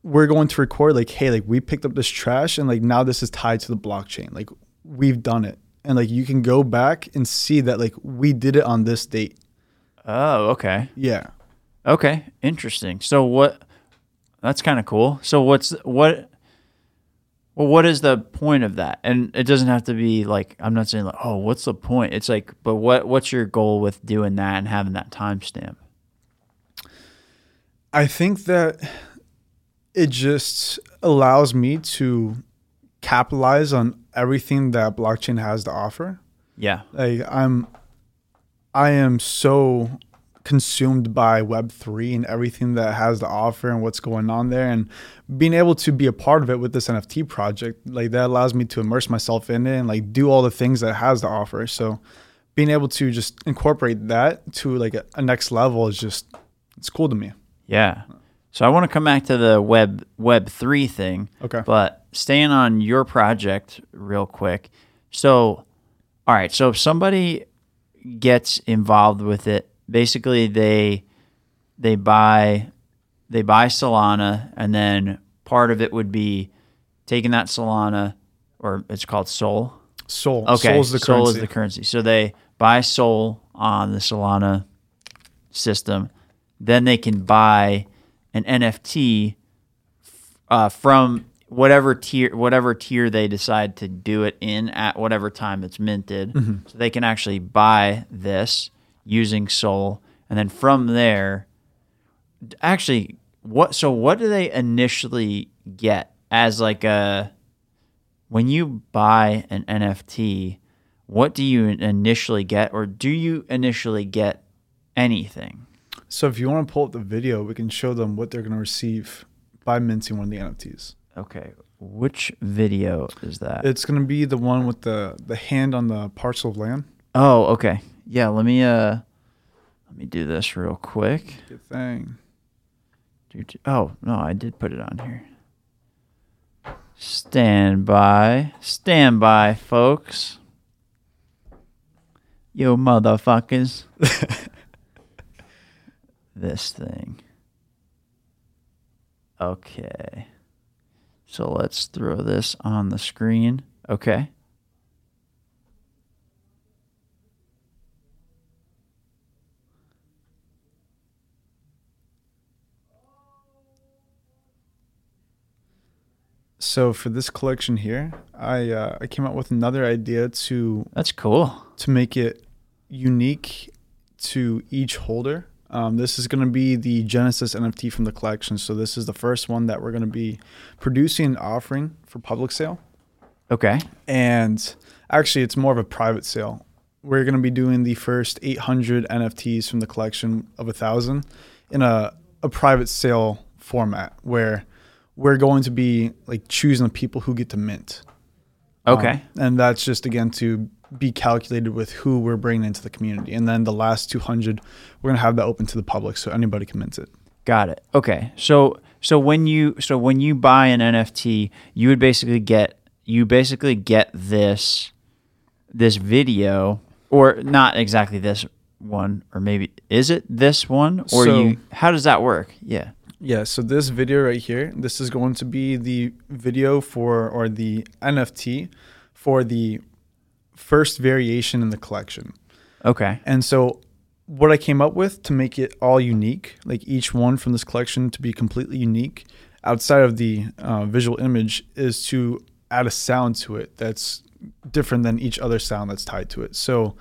we're 0.03 0.27
going 0.27 0.49
to 0.49 0.61
record 0.61 0.95
like, 0.95 1.09
hey, 1.09 1.31
like 1.31 1.45
we 1.47 1.61
picked 1.61 1.87
up 1.87 1.95
this 1.95 2.09
trash 2.09 2.59
and 2.59 2.69
like 2.69 2.83
now 2.83 3.03
this 3.03 3.23
is 3.23 3.31
tied 3.31 3.61
to 3.61 3.69
the 3.69 3.79
blockchain. 3.79 4.31
Like 4.33 4.51
we've 4.85 5.23
done 5.23 5.47
it. 5.47 5.59
And 5.85 5.97
like 5.97 6.11
you 6.11 6.27
can 6.27 6.43
go 6.43 6.63
back 6.63 7.09
and 7.15 7.27
see 7.27 7.63
that 7.63 7.81
like 7.81 7.95
we 8.03 8.35
did 8.35 8.57
it 8.57 8.65
on 8.65 8.85
this 8.85 9.07
date. 9.07 9.39
Oh, 10.05 10.51
okay. 10.51 10.91
Yeah. 10.95 11.29
Okay, 11.87 12.27
interesting. 12.43 13.01
So 13.01 13.25
what? 13.25 13.63
That's 14.43 14.63
kind 14.63 14.79
of 14.79 14.87
cool. 14.87 15.21
So 15.23 15.43
what's 15.43 15.71
what? 15.85 16.31
Well, 17.55 17.67
what 17.67 17.85
is 17.85 18.01
the 18.01 18.19
point 18.19 18.65
of 18.65 18.77
that? 18.77 19.01
And 19.03 19.35
it 19.35 19.45
doesn't 19.45 19.69
have 19.69 19.85
to 19.85 19.95
be 19.95 20.25
like 20.25 20.57
I'm 20.61 20.73
not 20.75 20.89
saying 20.89 21.05
like, 21.05 21.17
oh, 21.23 21.37
what's 21.37 21.65
the 21.65 21.75
point? 21.75 22.15
It's 22.15 22.29
like, 22.29 22.55
but 22.63 22.77
what 22.77 23.07
what's 23.07 23.33
your 23.33 23.45
goal 23.45 23.81
with 23.81 24.05
doing 24.05 24.37
that 24.37 24.57
and 24.57 24.69
having 24.69 24.95
that 24.95 25.11
timestamp? 25.11 25.77
I 27.93 28.07
think 28.07 28.45
that 28.45 28.81
it 29.95 30.11
just 30.11 30.79
allows 31.03 31.55
me 31.55 31.79
to 31.79 32.37
capitalize 33.01 33.73
on 33.73 33.99
everything 34.15 34.71
that 34.71 34.97
blockchain 34.97 35.41
has 35.41 35.65
to 35.65 35.71
offer. 35.71 36.21
Yeah. 36.57 36.83
Like 36.93 37.23
I'm 37.29 37.67
I 38.75 38.91
am 38.91 39.19
so 39.19 39.99
consumed 40.45 41.13
by 41.15 41.43
web3 41.43 42.15
and 42.15 42.27
everything 42.27 42.75
that 42.75 42.95
has 42.95 43.21
to 43.21 43.27
offer 43.27 43.69
and 43.69 43.83
what's 43.83 44.01
going 44.01 44.31
on 44.31 44.49
there 44.51 44.71
and 44.71 44.89
being 45.37 45.53
able 45.53 45.75
to 45.75 45.93
be 45.93 46.07
a 46.07 46.13
part 46.13 46.43
of 46.43 46.51
it 46.51 46.59
with 46.59 46.73
this 46.73 46.89
NFT 46.89 47.29
project 47.29 47.87
like 47.87 48.11
that 48.13 48.27
allows 48.27 48.55
me 48.55 48.65
to 48.67 48.81
immerse 48.81 49.11
myself 49.11 49.51
in 49.51 49.67
it 49.67 49.79
and 49.79 49.87
like 49.87 50.13
do 50.13 50.31
all 50.31 50.43
the 50.43 50.51
things 50.51 50.81
that 50.81 50.91
it 50.91 50.95
has 50.95 51.21
to 51.21 51.29
offer. 51.29 51.67
So 51.67 52.01
being 52.55 52.71
able 52.71 52.89
to 52.89 53.11
just 53.11 53.39
incorporate 53.47 54.09
that 54.09 54.53
to 54.55 54.77
like 54.77 54.95
a, 54.95 55.05
a 55.15 55.23
next 55.23 55.53
level 55.53 55.87
is 55.89 55.99
just 55.99 56.27
it's 56.77 56.91
cool 56.91 57.09
to 57.09 57.15
me. 57.15 57.33
Yeah. 57.67 58.03
So 58.51 58.65
I 58.65 58.69
want 58.69 58.85
to 58.85 58.89
come 58.89 59.05
back 59.05 59.25
to 59.27 59.37
the 59.37 59.61
web 59.63 60.05
web 60.17 60.49
3 60.49 60.87
thing. 60.87 61.29
Okay. 61.43 61.63
But 61.65 62.05
staying 62.13 62.51
on 62.51 62.81
your 62.81 63.05
project 63.05 63.81
real 63.93 64.27
quick. 64.27 64.71
So 65.11 65.65
all 66.27 66.35
right, 66.35 66.53
so 66.53 66.69
if 66.69 66.79
somebody 66.79 67.47
gets 68.19 68.59
involved 68.61 69.21
with 69.21 69.47
it, 69.47 69.70
basically 69.91 70.47
they 70.47 71.05
they 71.79 71.97
buy 71.97 72.71
they 73.29 73.43
buy 73.43 73.67
Solana 73.67 74.53
and 74.57 74.75
then 74.75 75.19
part 75.45 75.71
of 75.71 75.81
it 75.81 75.93
would 75.93 76.13
be 76.13 76.51
taking 77.07 77.33
that 77.33 77.47
Solana 77.47 78.15
or 78.59 78.85
it's 78.89 79.05
called 79.05 79.29
Sol. 79.29 79.75
Soul. 80.07 80.45
Okay. 80.49 80.69
Sol 80.69 80.81
is 80.81 80.91
the 80.91 80.99
Sol 80.99 81.17
currency. 81.17 81.31
is 81.31 81.41
the 81.41 81.47
currency. 81.47 81.83
So 81.85 82.03
they 82.03 82.35
buy 82.59 82.81
Sol 82.81 83.43
on 83.55 83.93
the 83.93 83.99
Solana 83.99 84.65
system. 85.51 86.11
Then 86.59 86.85
they 86.85 86.99
can 86.99 87.23
buy 87.23 87.87
an 88.35 88.45
NFT 88.45 89.37
uh, 90.49 90.69
from 90.69 91.27
whatever 91.49 91.95
tier 91.95 92.37
whatever 92.37 92.75
tier 92.75 93.11
they 93.11 93.27
decide 93.27 93.77
to 93.77 93.89
do 93.89 94.23
it 94.25 94.37
in 94.41 94.69
at 94.69 94.97
whatever 94.99 95.31
time 95.31 95.65
it's 95.65 95.79
minted. 95.81 96.33
So 96.67 96.79
they 96.79 96.91
can 96.91 97.03
actually 97.03 97.39
buy 97.39 98.05
this 98.11 98.71
using 99.11 99.49
Sol, 99.49 100.01
and 100.29 100.39
then 100.39 100.49
from 100.49 100.87
there, 100.87 101.49
actually, 102.63 103.17
what? 103.43 103.75
So 103.75 103.91
what 103.91 104.19
do 104.19 104.29
they 104.29 104.51
initially 104.51 105.51
get 105.77 106.15
as 106.31 106.61
like 106.61 106.85
a 106.85 107.33
when 108.29 108.49
you 108.49 108.83
buy 108.93 109.45
an 109.51 109.65
NFT? 109.65 110.59
What 111.07 111.35
do 111.35 111.43
you 111.43 111.67
initially 111.67 112.45
get, 112.45 112.73
or 112.73 112.87
do 112.87 113.11
you 113.11 113.45
initially 113.49 114.05
get 114.05 114.45
anything? 114.97 115.67
So 116.09 116.29
if 116.29 116.39
you 116.39 116.49
want 116.49 116.69
to 116.69 116.73
pull 116.73 116.85
up 116.85 116.93
the 116.93 117.01
video, 117.01 117.43
we 117.43 117.55
can 117.55 117.69
show 117.69 117.95
them 117.95 118.15
what 118.15 118.31
they're 118.31 118.43
going 118.43 118.53
to 118.53 118.59
receive 118.59 119.25
by 119.65 119.81
minting 119.81 120.19
one 120.19 120.27
of 120.27 120.31
the 120.31 120.37
NFTs. 120.37 120.95
Okay, 121.17 121.53
which 121.81 122.33
video 122.41 123.09
is 123.23 123.41
that? 123.41 123.65
It's 123.65 123.85
going 123.85 124.01
to 124.01 124.07
be 124.07 124.25
the 124.25 124.39
one 124.39 124.69
with 124.69 124.83
the 124.83 125.17
the 125.27 125.35
hand 125.35 125.75
on 125.75 125.89
the 125.89 126.11
parcel 126.11 126.53
of 126.53 126.57
land. 126.57 126.85
oh, 127.17 127.47
okay. 127.47 127.81
Yeah, 128.13 128.27
let 128.27 128.45
me 128.45 128.61
uh 128.61 128.97
let 129.89 129.97
me 129.97 130.05
do 130.05 130.27
this 130.27 130.57
real 130.57 130.75
quick. 130.75 131.37
Good 131.49 131.63
thing. 131.63 132.19
Oh, 133.65 133.93
no, 134.03 134.17
I 134.17 134.33
did 134.33 134.59
put 134.59 134.73
it 134.73 134.81
on 134.81 134.99
here. 134.99 135.25
Stand 136.97 137.85
by. 137.85 138.53
Stand 138.59 139.21
by, 139.21 139.55
folks. 139.55 140.39
Yo, 142.53 142.77
motherfuckers. 142.77 143.85
this 146.35 146.73
thing. 146.73 147.21
Okay. 149.41 150.27
So 151.27 151.49
let's 151.49 151.87
throw 151.87 152.17
this 152.17 152.57
on 152.63 152.89
the 152.89 152.99
screen. 152.99 153.63
Okay. 153.89 154.31
So 166.71 166.93
for 166.93 167.09
this 167.09 167.31
collection 167.31 167.79
here, 167.79 168.13
I 168.33 168.71
uh, 168.71 168.99
I 169.01 169.09
came 169.09 169.27
up 169.27 169.35
with 169.35 169.51
another 169.51 169.85
idea 169.85 170.29
to 170.29 170.89
That's 170.93 171.11
cool. 171.11 171.67
to 171.79 171.91
make 171.91 172.17
it 172.17 172.45
unique 172.89 173.71
to 174.31 174.63
each 174.71 174.97
holder. 174.99 175.49
Um, 175.71 175.97
this 175.97 176.17
is 176.17 176.29
going 176.29 176.45
to 176.45 176.51
be 176.51 176.77
the 176.77 177.03
Genesis 177.03 177.57
NFT 177.57 177.93
from 177.93 178.05
the 178.05 178.13
collection. 178.13 178.57
So 178.57 178.77
this 178.77 178.97
is 178.97 179.07
the 179.07 179.13
first 179.13 179.49
one 179.49 179.67
that 179.67 179.83
we're 179.83 179.91
going 179.91 180.03
to 180.03 180.07
be 180.25 180.39
producing 180.79 181.27
and 181.27 181.39
offering 181.39 181.97
for 182.07 182.21
public 182.21 182.53
sale. 182.53 182.79
Okay. 183.51 183.81
and 184.07 184.77
actually 185.11 185.43
it's 185.43 185.57
more 185.57 185.73
of 185.73 185.79
a 185.79 185.83
private 185.83 186.25
sale 186.25 186.65
we're 187.03 187.25
going 187.25 187.35
to 187.35 187.41
be 187.41 187.51
doing 187.51 187.83
the 187.83 187.97
first 187.97 188.39
800 188.43 189.09
nfts 189.11 189.69
from 189.69 189.81
the 189.81 189.89
collection 189.89 190.47
of 190.57 190.69
a 190.69 190.73
thousand 190.73 191.27
in 191.73 191.83
a, 191.83 192.13
a 192.45 192.49
private 192.49 192.89
sale 192.89 193.45
format 193.59 194.13
where 194.23 194.65
we're 195.21 195.37
going 195.37 195.63
to 195.63 195.71
be 195.71 196.13
like 196.27 196.43
choosing 196.49 196.87
the 196.87 196.93
people 196.93 197.21
who 197.21 197.35
get 197.35 197.49
to 197.51 197.57
mint 197.57 198.03
Okay. 198.87 199.11
Um, 199.11 199.21
and 199.39 199.59
that's 199.59 199.85
just 199.85 200.07
again 200.07 200.31
to 200.33 200.69
be 200.97 201.13
calculated 201.13 201.71
with 201.71 201.93
who 201.93 202.19
we're 202.19 202.39
bringing 202.39 202.65
into 202.67 202.83
the 202.83 202.91
community 202.91 203.33
and 203.35 203.47
then 203.47 203.65
the 203.65 203.73
last 203.73 204.11
200 204.11 204.61
we're 205.03 205.09
going 205.11 205.17
to 205.17 205.23
have 205.23 205.37
that 205.37 205.45
open 205.45 205.67
to 205.67 205.77
the 205.77 205.83
public 205.83 206.17
so 206.17 206.31
anybody 206.31 206.65
can 206.67 206.79
mint 206.81 206.99
it 206.99 207.09
Got 207.45 207.69
it. 207.71 207.83
Okay. 207.95 208.33
So 208.37 208.79
so 209.01 209.19
when 209.19 209.47
you 209.47 209.75
so 209.81 209.97
when 209.97 210.21
you 210.21 210.35
buy 210.35 210.67
an 210.67 210.81
NFT, 210.81 211.51
you 211.75 211.89
would 211.89 211.99
basically 211.99 212.39
get 212.41 212.79
you 213.05 213.25
basically 213.27 213.75
get 213.75 214.11
this 214.13 214.93
this 215.73 215.97
video 215.97 216.81
or 217.09 217.43
not 217.43 217.77
exactly 217.77 218.19
this 218.19 218.45
one, 218.79 219.25
or 219.35 219.41
maybe 219.41 219.73
is 219.89 220.11
it 220.11 220.25
this 220.29 220.69
one, 220.69 221.01
or 221.13 221.25
So- 221.25 221.41
you? 221.43 221.57
How 221.73 221.91
does 221.91 222.05
that 222.05 222.23
work? 222.23 222.55
Yeah. 222.63 222.91
Yeah, 223.21 223.45
so 223.45 223.61
this 223.61 223.91
video 223.91 224.23
right 224.23 224.39
here, 224.39 224.73
this 224.75 225.01
is 225.01 225.11
going 225.11 225.35
to 225.35 225.45
be 225.45 225.77
the 225.77 226.13
video 226.31 226.81
for 226.81 227.29
or 227.29 227.51
the 227.51 227.87
NFT 228.01 228.71
for 229.13 229.45
the 229.45 229.81
first 230.57 230.99
variation 230.99 231.61
in 231.61 231.69
the 231.69 231.77
collection. 231.77 232.33
Okay. 232.85 233.21
And 233.27 233.45
so 233.45 233.81
what 234.25 234.51
I 234.51 234.57
came 234.57 234.81
up 234.81 234.95
with 234.95 235.23
to 235.25 235.33
make 235.35 235.59
it 235.59 235.75
all 235.83 236.01
unique, 236.01 236.57
like 236.65 236.87
each 236.87 237.13
one 237.13 237.37
from 237.37 237.53
this 237.53 237.65
collection 237.65 238.11
to 238.11 238.23
be 238.23 238.33
completely 238.33 238.79
unique 238.79 239.27
outside 239.65 240.03
of 240.03 240.17
the 240.17 240.47
uh, 240.59 240.87
visual 240.87 241.21
image 241.21 241.65
is 241.77 242.07
to 242.07 242.43
add 242.71 242.87
a 242.87 242.91
sound 242.91 243.37
to 243.37 243.57
it 243.57 243.77
that's 243.77 244.23
different 244.71 245.03
than 245.03 245.19
each 245.19 245.39
other 245.39 245.59
sound 245.59 245.91
that's 245.91 246.05
tied 246.05 246.31
to 246.31 246.43
it. 246.43 246.57
So 246.57 246.97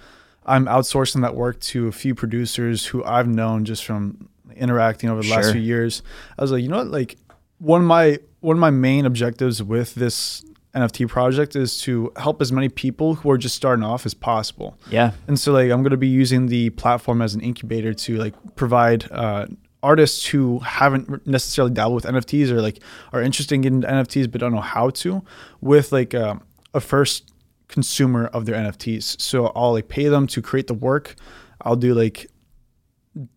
I'm 0.46 0.66
outsourcing 0.66 1.22
that 1.22 1.36
work 1.36 1.60
to 1.62 1.88
a 1.88 1.92
few 1.92 2.16
producers 2.16 2.88
who 2.88 3.04
I've 3.04 3.28
known 3.28 3.66
just 3.66 3.86
from 3.86 4.29
interacting 4.56 5.10
over 5.10 5.22
the 5.22 5.30
last 5.30 5.52
few 5.52 5.62
years. 5.62 6.02
I 6.38 6.42
was 6.42 6.52
like, 6.52 6.64
you 6.64 6.70
know 6.70 6.78
what, 6.78 6.88
like 6.88 7.18
one 7.60 7.82
of 7.82 7.88
my 7.88 8.20
one 8.40 8.56
of 8.56 8.62
my 8.62 8.70
main 8.70 9.06
objectives 9.06 9.62
with 9.62 9.96
this 9.96 10.44
NFT 10.76 11.08
project 11.08 11.56
is 11.56 11.80
to 11.82 12.12
help 12.16 12.42
as 12.42 12.52
many 12.52 12.70
people 12.70 13.16
who 13.16 13.32
are 13.32 13.38
just 13.38 13.56
starting 13.56 13.84
off 13.84 14.06
as 14.06 14.14
possible. 14.14 14.78
Yeah. 14.90 15.12
And 15.28 15.40
so 15.40 15.54
like 15.54 15.72
I'm 15.72 15.82
going 15.82 15.92
to 15.92 15.98
be 15.98 16.08
using 16.08 16.48
the 16.48 16.70
platform 16.72 17.22
as 17.22 17.34
an 17.34 17.42
incubator 17.42 17.94
to 17.94 18.18
like 18.18 18.34
provide 18.56 19.12
uh, 19.12 19.48
artists 19.82 20.26
who 20.28 20.60
haven't 20.60 21.26
necessarily 21.26 21.74
dabbled 21.74 21.96
with 21.96 22.06
NFTs 22.06 22.50
or 22.50 22.62
like 22.62 22.80
are 23.14 23.22
interested 23.22 23.66
in 23.66 23.82
NFTs 23.82 24.32
but 24.32 24.42
don't 24.42 24.54
know 24.54 24.62
how 24.62 24.90
to 24.92 25.24
with 25.62 25.92
like 25.92 26.14
uh, 26.14 26.36
a 26.74 26.80
first 26.80 27.32
consumer 27.68 28.28
of 28.28 28.46
their 28.46 28.56
NFTs. 28.56 29.20
So 29.22 29.48
I'll 29.56 29.74
like 29.74 29.88
pay 29.88 30.08
them 30.08 30.28
to 30.28 30.42
create 30.42 30.68
the 30.68 30.74
work. 30.74 31.16
I'll 31.62 31.76
do 31.76 31.94
like 31.94 32.28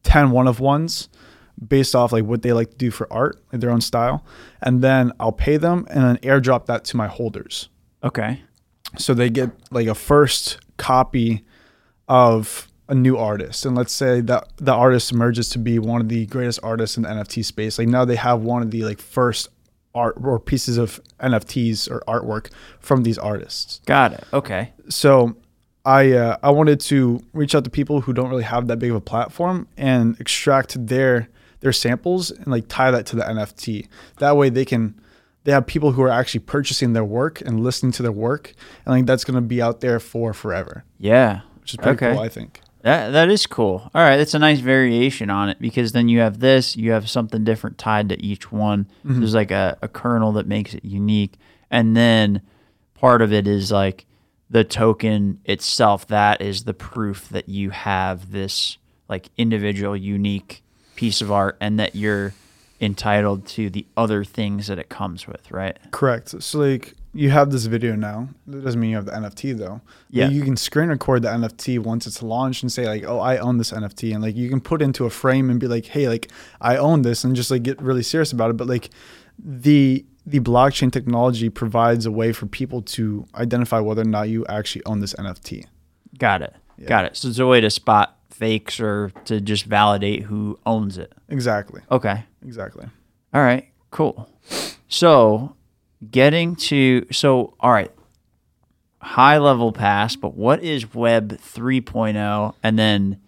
10 0.03 0.31
one 0.31 0.47
of 0.49 0.61
ones 0.61 1.09
based 1.69 1.95
off 1.95 2.13
like 2.13 2.25
what 2.25 2.43
they 2.43 2.53
like 2.53 2.71
to 2.71 2.77
do 2.77 2.91
for 2.91 3.11
art, 3.13 3.41
like 3.53 3.61
their 3.61 3.71
own 3.71 3.81
style. 3.81 4.25
And 4.63 4.83
then 4.83 5.13
I'll 5.21 5.33
pay 5.33 5.57
them 5.57 5.87
and 5.91 6.03
then 6.05 6.17
airdrop 6.19 6.67
that 6.67 6.85
to 6.87 6.97
my 6.97 7.07
holders 7.07 7.69
Okay. 8.03 8.43
so 8.99 9.15
they 9.15 9.31
get 9.31 9.51
like 9.71 9.87
a 9.87 9.95
first 9.95 10.59
copy 10.77 11.45
of 12.09 12.69
a 12.89 12.95
new 12.95 13.17
artist 13.17 13.65
and 13.65 13.77
let's 13.77 13.93
say 13.93 14.21
that 14.21 14.49
the 14.57 14.73
artist 14.73 15.13
emerges 15.13 15.49
to 15.51 15.59
be 15.59 15.79
one 15.79 16.01
of 16.01 16.09
the 16.09 16.27
greatest 16.27 16.59
artists 16.63 16.97
in 16.97 17.05
the 17.05 17.09
nft 17.09 17.45
space 17.45 17.79
like 17.79 17.87
now 17.89 18.05
they 18.05 18.17
have 18.17 18.41
one 18.43 18.61
of 18.61 18.71
the 18.73 18.83
like 18.83 19.01
first 19.01 19.49
art 19.95 20.17
or 20.23 20.39
pieces 20.41 20.77
of 20.79 21.01
nfts 21.21 21.89
or 21.89 22.01
artwork 22.09 22.51
from 22.81 23.05
these 23.05 23.17
artists 23.19 23.81
Got 23.87 24.15
it. 24.15 24.25
Okay. 24.33 24.73
so 24.89 25.37
I 25.85 26.13
uh, 26.13 26.37
I 26.43 26.51
wanted 26.51 26.81
to 26.81 27.21
reach 27.33 27.55
out 27.55 27.65
to 27.65 27.71
people 27.71 28.03
who 28.03 28.13
don't 28.13 28.31
really 28.31 28.45
have 28.45 28.69
that 28.69 28.79
big 28.79 28.91
of 28.91 28.97
a 28.97 29.01
platform 29.01 29.67
and 29.77 30.19
extract 30.21 30.87
their 30.87 31.29
their 31.61 31.73
samples 31.73 32.31
and 32.31 32.47
like 32.49 32.67
tie 32.69 32.91
that 32.91 33.07
to 33.07 33.17
the 33.17 33.23
NFT. 33.23 33.89
That 34.19 34.37
way 34.37 34.49
they 34.49 34.65
can 34.65 34.95
they 35.45 35.51
have 35.53 35.67
people 35.67 35.93
who 35.93 36.03
are 36.03 36.09
actually 36.09 36.41
purchasing 36.41 36.93
their 36.93 37.05
work 37.05 37.41
and 37.41 37.65
listening 37.65 37.91
to 37.93 38.03
their 38.03 38.13
work 38.13 38.53
and 38.87 38.95
like 38.95 39.07
that's 39.07 39.25
going 39.25 39.35
to 39.35 39.41
be 39.41 39.61
out 39.61 39.81
there 39.81 39.99
for 39.99 40.33
forever, 40.33 40.85
Yeah. 40.99 41.41
which 41.61 41.73
is 41.73 41.77
pretty 41.79 41.91
Okay. 42.05 42.13
cool 42.15 42.23
I 42.23 42.29
think. 42.29 42.61
That 42.83 43.11
that 43.11 43.29
is 43.29 43.47
cool. 43.47 43.91
All 43.95 44.03
right, 44.03 44.17
that's 44.17 44.35
a 44.35 44.39
nice 44.41 44.59
variation 44.61 45.31
on 45.31 45.49
it 45.49 45.59
because 45.61 45.93
then 45.93 46.09
you 46.09 46.19
have 46.21 46.39
this, 46.41 46.77
you 46.77 46.91
have 46.93 47.09
something 47.11 47.43
different 47.45 47.79
tied 47.79 48.09
to 48.11 48.21
each 48.25 48.51
one. 48.53 48.85
Mm-hmm. 49.05 49.19
There's 49.21 49.35
like 49.35 49.51
a, 49.53 49.79
a 49.83 49.89
kernel 49.89 50.33
that 50.33 50.47
makes 50.49 50.75
it 50.75 50.85
unique, 50.85 51.35
and 51.71 51.97
then 51.97 52.41
part 52.95 53.23
of 53.23 53.33
it 53.33 53.47
is 53.47 53.71
like 53.71 54.05
the 54.53 54.65
token 54.65 55.41
itself. 55.47 56.07
That 56.07 56.41
is 56.41 56.65
the 56.65 56.75
proof 56.75 57.29
that 57.31 57.49
you 57.49 57.71
have 57.71 58.31
this 58.31 58.79
like 59.09 59.31
individual, 59.37 59.97
unique 59.97 60.63
piece 60.95 61.21
of 61.21 61.33
art, 61.33 61.57
and 61.61 61.81
that 61.81 61.97
you're 61.97 62.35
entitled 62.81 63.47
to 63.47 63.71
the 63.71 63.87
other 63.97 64.25
things 64.25 64.67
that 64.67 64.79
it 64.79 64.89
comes 64.89 65.27
with. 65.27 65.51
Right? 65.51 65.77
Correct. 65.91 66.43
So 66.43 66.59
like 66.59 66.95
you 67.15 67.31
have 67.31 67.51
this 67.51 67.65
video 67.65 67.97
now. 67.97 68.29
That 68.47 68.63
doesn't 68.63 68.79
mean 68.79 68.91
you 68.91 68.97
have 68.97 69.07
the 69.07 69.13
NFT 69.13 69.57
though. 69.57 69.81
Yeah. 70.11 70.29
You 70.29 70.43
can 70.43 70.57
screen 70.57 70.91
record 70.91 71.23
the 71.23 71.29
NFT 71.29 71.79
once 71.79 72.07
it's 72.07 72.23
launched 72.23 72.63
and 72.63 72.71
say 72.71 72.87
like, 72.87 73.05
"Oh, 73.05 73.21
I 73.21 73.39
own 73.39 73.57
this 73.57 73.73
NFT," 73.73 74.13
and 74.13 74.23
like 74.23 74.37
you 74.37 74.51
can 74.51 74.61
put 74.61 74.83
into 74.83 75.07
a 75.07 75.11
frame 75.11 75.49
and 75.49 75.59
be 75.59 75.67
like, 75.67 75.87
"Hey, 75.87 76.09
like 76.09 76.31
I 76.61 76.77
own 76.77 77.03
this," 77.03 77.25
and 77.25 77.35
just 77.35 77.51
like 77.51 77.63
get 77.63 77.81
really 77.81 78.03
serious 78.03 78.33
about 78.33 78.51
it. 78.51 78.59
But 78.59 78.67
like 78.67 78.91
the 79.39 80.05
the 80.25 80.41
blockchain 80.41 80.93
technology 80.93 81.49
provides 81.49 82.07
a 82.07 82.11
way 82.11 82.33
for 82.33 82.47
people 82.47 82.83
to 82.83 83.27
identify 83.35 83.81
whether 83.81 84.03
or 84.03 84.07
not 84.07 84.29
you 84.29 84.47
actually 84.47 84.85
own 84.85 85.01
this 85.01 85.15
NFT. 85.15 85.67
Got 86.19 86.43
it. 86.43 86.55
Yeah. 86.79 86.89
Got 86.89 87.05
it. 87.07 87.17
So 87.17 87.29
it's 87.29 87.39
a 87.39 87.47
way 87.47 87.61
to 87.61 87.71
spot 87.71 88.19
fakes 88.31 88.81
or 88.81 89.13
to 89.25 89.41
just 89.41 89.65
validate 89.65 90.23
who 90.23 90.59
owns 90.67 90.99
it. 90.99 91.13
Exactly. 91.29 91.83
Okay. 91.91 92.25
Exactly. 92.45 92.87
All 93.35 93.43
right, 93.43 93.69
cool. 93.91 94.29
So, 94.89 95.57
getting 96.11 96.55
to 96.57 97.07
so 97.11 97.55
all 97.61 97.73
right, 97.73 97.91
high 99.01 99.39
level 99.39 99.73
pass, 99.73 100.17
but 100.17 100.37
what 100.37 100.63
is 100.63 100.95
Web 100.95 101.39
3.0 101.39 102.55
and 102.63 102.79
then 102.79 103.19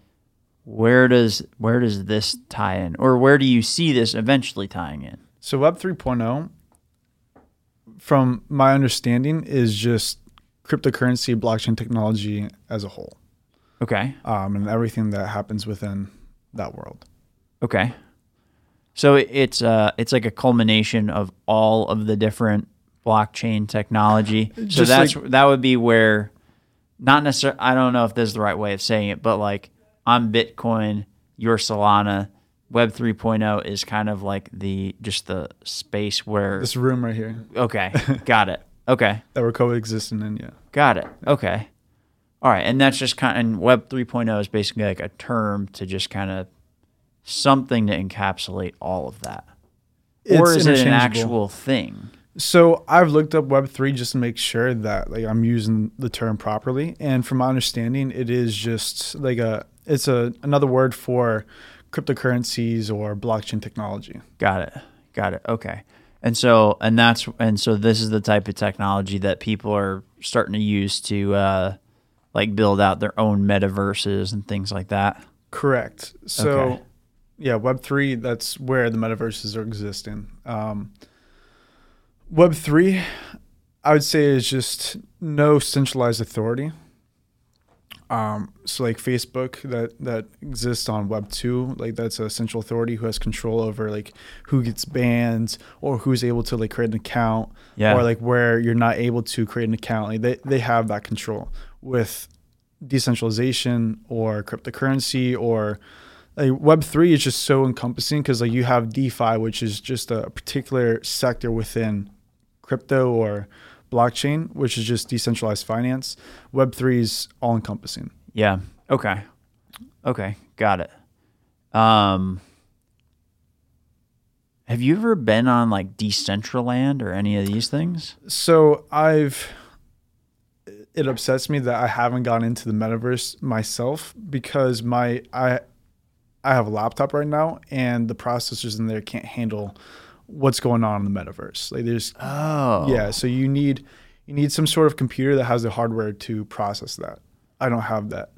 where 0.63 1.07
does 1.07 1.41
where 1.57 1.79
does 1.79 2.05
this 2.05 2.37
tie 2.49 2.77
in 2.77 2.95
or 2.97 3.17
where 3.17 3.37
do 3.37 3.45
you 3.45 3.61
see 3.61 3.93
this 3.93 4.13
eventually 4.13 4.67
tying 4.67 5.01
in? 5.01 5.17
So 5.39 5.57
Web 5.57 5.79
3.0, 5.79 6.49
from 8.05 8.43
my 8.49 8.73
understanding, 8.75 9.43
is 9.45 9.75
just 9.75 10.19
cryptocurrency, 10.63 11.33
blockchain 11.35 11.75
technology 11.75 12.47
as 12.69 12.83
a 12.83 12.87
whole. 12.89 13.17
Okay. 13.81 14.13
um, 14.23 14.55
and 14.55 14.67
everything 14.67 15.09
that 15.09 15.25
happens 15.27 15.65
within 15.65 16.09
that 16.53 16.75
world. 16.75 17.03
Okay. 17.63 17.93
So 18.93 19.15
it's 19.15 19.61
uh 19.63 19.91
it's 19.97 20.11
like 20.13 20.25
a 20.25 20.31
culmination 20.31 21.09
of 21.09 21.31
all 21.47 21.87
of 21.89 22.05
the 22.05 22.15
different 22.15 22.67
blockchain 23.05 23.67
technology. 23.67 24.51
So 24.55 24.65
Just 24.65 24.89
that's 24.89 25.15
like- 25.15 25.31
that 25.31 25.43
would 25.45 25.61
be 25.61 25.75
where 25.75 26.31
not 26.99 27.23
necessarily 27.23 27.59
I 27.59 27.73
don't 27.73 27.91
know 27.91 28.05
if 28.05 28.13
this 28.13 28.29
is 28.29 28.33
the 28.35 28.41
right 28.41 28.57
way 28.57 28.73
of 28.73 28.81
saying 28.83 29.09
it, 29.09 29.21
but 29.23 29.37
like 29.37 29.71
I'm 30.05 30.31
Bitcoin, 30.31 31.05
you're 31.37 31.57
Solana, 31.57 32.29
Web 32.69 32.91
3.0 32.91 33.65
is 33.65 33.83
kind 33.83 34.09
of 34.09 34.23
like 34.23 34.49
the 34.51 34.95
just 35.01 35.27
the 35.27 35.49
space 35.63 36.25
where 36.25 36.59
This 36.59 36.75
room 36.75 37.05
right 37.05 37.15
here 37.15 37.35
okay, 37.55 37.93
got 38.25 38.49
it. 38.49 38.61
Okay. 38.87 39.21
that 39.33 39.41
we're 39.41 39.51
coexisting 39.51 40.21
in, 40.21 40.37
yeah. 40.37 40.51
Got 40.71 40.97
it. 40.97 41.07
Okay. 41.25 41.69
All 42.41 42.51
right, 42.51 42.61
and 42.61 42.79
that's 42.79 42.97
just 42.97 43.17
kind 43.17 43.37
of 43.37 43.39
and 43.39 43.59
Web 43.59 43.89
3.0 43.89 44.39
is 44.41 44.47
basically 44.47 44.83
like 44.83 44.99
a 44.99 45.09
term 45.09 45.67
to 45.69 45.85
just 45.85 46.09
kind 46.09 46.29
of 46.29 46.47
something 47.23 47.87
to 47.87 47.97
encapsulate 47.97 48.73
all 48.79 49.07
of 49.07 49.21
that. 49.21 49.45
or 50.29 50.55
is 50.55 50.67
it 50.67 50.79
an 50.79 50.89
actual 50.89 51.47
thing? 51.47 52.09
So 52.37 52.83
I've 52.87 53.09
looked 53.11 53.33
up 53.33 53.45
Web 53.45 53.69
three 53.69 53.93
just 53.93 54.11
to 54.11 54.17
make 54.17 54.37
sure 54.37 54.73
that 54.73 55.09
like 55.09 55.23
I'm 55.23 55.43
using 55.43 55.91
the 55.97 56.09
term 56.09 56.37
properly, 56.37 56.95
and 56.99 57.25
from 57.25 57.37
my 57.39 57.47
understanding, 57.47 58.11
it 58.11 58.29
is 58.29 58.55
just 58.55 59.15
like 59.15 59.37
a 59.37 59.65
it's 59.85 60.07
a 60.07 60.33
another 60.43 60.67
word 60.67 60.93
for 60.93 61.45
cryptocurrencies 61.95 62.93
or 62.93 63.15
blockchain 63.15 63.61
technology. 63.61 64.19
Got 64.37 64.61
it. 64.63 64.73
Got 65.13 65.33
it. 65.33 65.41
Okay. 65.47 65.83
And 66.21 66.35
so 66.37 66.77
and 66.81 66.97
that's 66.97 67.27
and 67.39 67.59
so 67.59 67.75
this 67.75 68.01
is 68.01 68.09
the 68.09 68.19
type 68.21 68.47
of 68.47 68.55
technology 68.55 69.17
that 69.19 69.39
people 69.39 69.71
are 69.75 70.03
starting 70.21 70.53
to 70.53 70.59
use 70.59 70.99
to 71.01 71.33
uh 71.35 71.77
like 72.33 72.55
build 72.55 72.81
out 72.81 72.99
their 72.99 73.17
own 73.19 73.43
metaverses 73.43 74.33
and 74.33 74.45
things 74.45 74.71
like 74.71 74.89
that. 74.89 75.23
Correct. 75.51 76.15
So, 76.25 76.49
Okay. 76.59 76.81
yeah, 77.37 77.55
Web 77.55 77.81
three. 77.81 78.15
That's 78.15 78.59
where 78.59 78.89
the 78.89 78.97
metaverses 78.97 79.55
are 79.55 79.61
existing. 79.61 80.27
Um, 80.45 80.91
Web 82.29 82.53
three, 82.55 83.01
I 83.85 83.93
would 83.93 84.03
say, 84.03 84.25
is 84.25 84.49
just 84.49 84.97
no 85.21 85.59
centralized 85.59 86.19
authority. 86.19 86.71
Um, 88.09 88.53
so, 88.65 88.83
like 88.83 88.97
Facebook, 88.97 89.61
that 89.63 89.99
that 89.99 90.25
exists 90.41 90.87
on 90.87 91.07
Web 91.09 91.29
two, 91.31 91.73
like 91.79 91.95
that's 91.95 92.19
a 92.19 92.29
central 92.29 92.61
authority 92.61 92.95
who 92.95 93.07
has 93.07 93.17
control 93.17 93.59
over 93.61 93.89
like 93.89 94.13
who 94.49 94.61
gets 94.61 94.85
banned 94.85 95.57
or 95.81 95.97
who's 95.97 96.23
able 96.23 96.43
to 96.43 96.55
like 96.55 96.69
create 96.71 96.91
an 96.91 96.95
account 96.97 97.49
Yeah. 97.75 97.95
or 97.95 98.03
like 98.03 98.19
where 98.19 98.59
you're 98.59 98.75
not 98.75 98.97
able 98.97 99.23
to 99.23 99.45
create 99.47 99.67
an 99.67 99.73
account. 99.73 100.09
Like 100.09 100.21
they, 100.21 100.37
they 100.45 100.59
have 100.59 100.87
that 100.89 101.03
control 101.03 101.51
with 101.81 102.27
decentralization 102.85 103.99
or 104.09 104.43
cryptocurrency 104.43 105.37
or 105.39 105.79
like 106.35 106.51
web 106.59 106.83
3 106.83 107.13
is 107.13 107.23
just 107.23 107.43
so 107.43 107.65
encompassing 107.65 108.21
because 108.21 108.41
like 108.41 108.51
you 108.51 108.63
have 108.63 108.91
defi 108.93 109.37
which 109.37 109.63
is 109.63 109.79
just 109.79 110.11
a 110.11 110.29
particular 110.31 111.01
sector 111.03 111.51
within 111.51 112.09
crypto 112.61 113.11
or 113.11 113.47
blockchain 113.95 114.53
which 114.53 114.77
is 114.77 114.83
just 114.85 115.07
decentralized 115.09 115.65
finance 115.65 116.17
web 116.51 116.75
3 116.75 116.99
is 116.99 117.27
all 117.41 117.55
encompassing 117.55 118.11
Yeah. 118.33 118.59
Okay. 118.89 119.21
Okay. 120.03 120.35
Got 120.57 120.79
it. 120.81 120.91
Um 121.73 122.41
Have 124.67 124.81
you 124.81 124.95
ever 124.97 125.15
been 125.15 125.47
on 125.47 125.69
like 125.69 125.95
Decentraland 125.97 127.01
or 127.01 127.11
any 127.11 127.37
of 127.37 127.45
these 127.45 127.67
things? 127.69 128.15
so 128.27 128.85
i've 128.91 129.37
it 130.93 131.07
upsets 131.07 131.49
me 131.49 131.59
that 131.59 131.75
I 131.75 131.87
haven't 131.87 132.23
gone 132.23 132.43
into 132.43 132.63
the 132.71 132.73
metaverse 132.73 133.41
myself 133.41 134.13
because 134.29 134.81
my 134.81 135.21
I 135.33 135.59
I 136.43 136.53
have 136.53 136.67
a 136.67 136.69
laptop 136.69 137.13
right 137.13 137.27
now 137.27 137.59
and 137.69 138.07
the 138.07 138.15
processors 138.15 138.79
in 138.79 138.87
there 138.87 139.01
can't 139.01 139.25
handle 139.25 139.75
what's 140.27 140.59
going 140.59 140.83
on 140.83 141.05
in 141.05 141.13
the 141.13 141.19
metaverse. 141.19 141.71
Like 141.71 141.85
there's 141.85 142.13
Oh. 142.19 142.87
yeah, 142.89 143.11
so 143.11 143.27
you 143.27 143.47
need 143.47 143.85
you 144.25 144.33
need 144.33 144.51
some 144.51 144.67
sort 144.67 144.87
of 144.87 144.97
computer 144.97 145.35
that 145.35 145.45
has 145.45 145.63
the 145.63 145.69
hardware 145.69 146.11
to 146.11 146.45
process 146.45 146.95
that. 146.97 147.19
I 147.59 147.69
don't 147.69 147.81
have 147.81 148.09
that. 148.09 148.31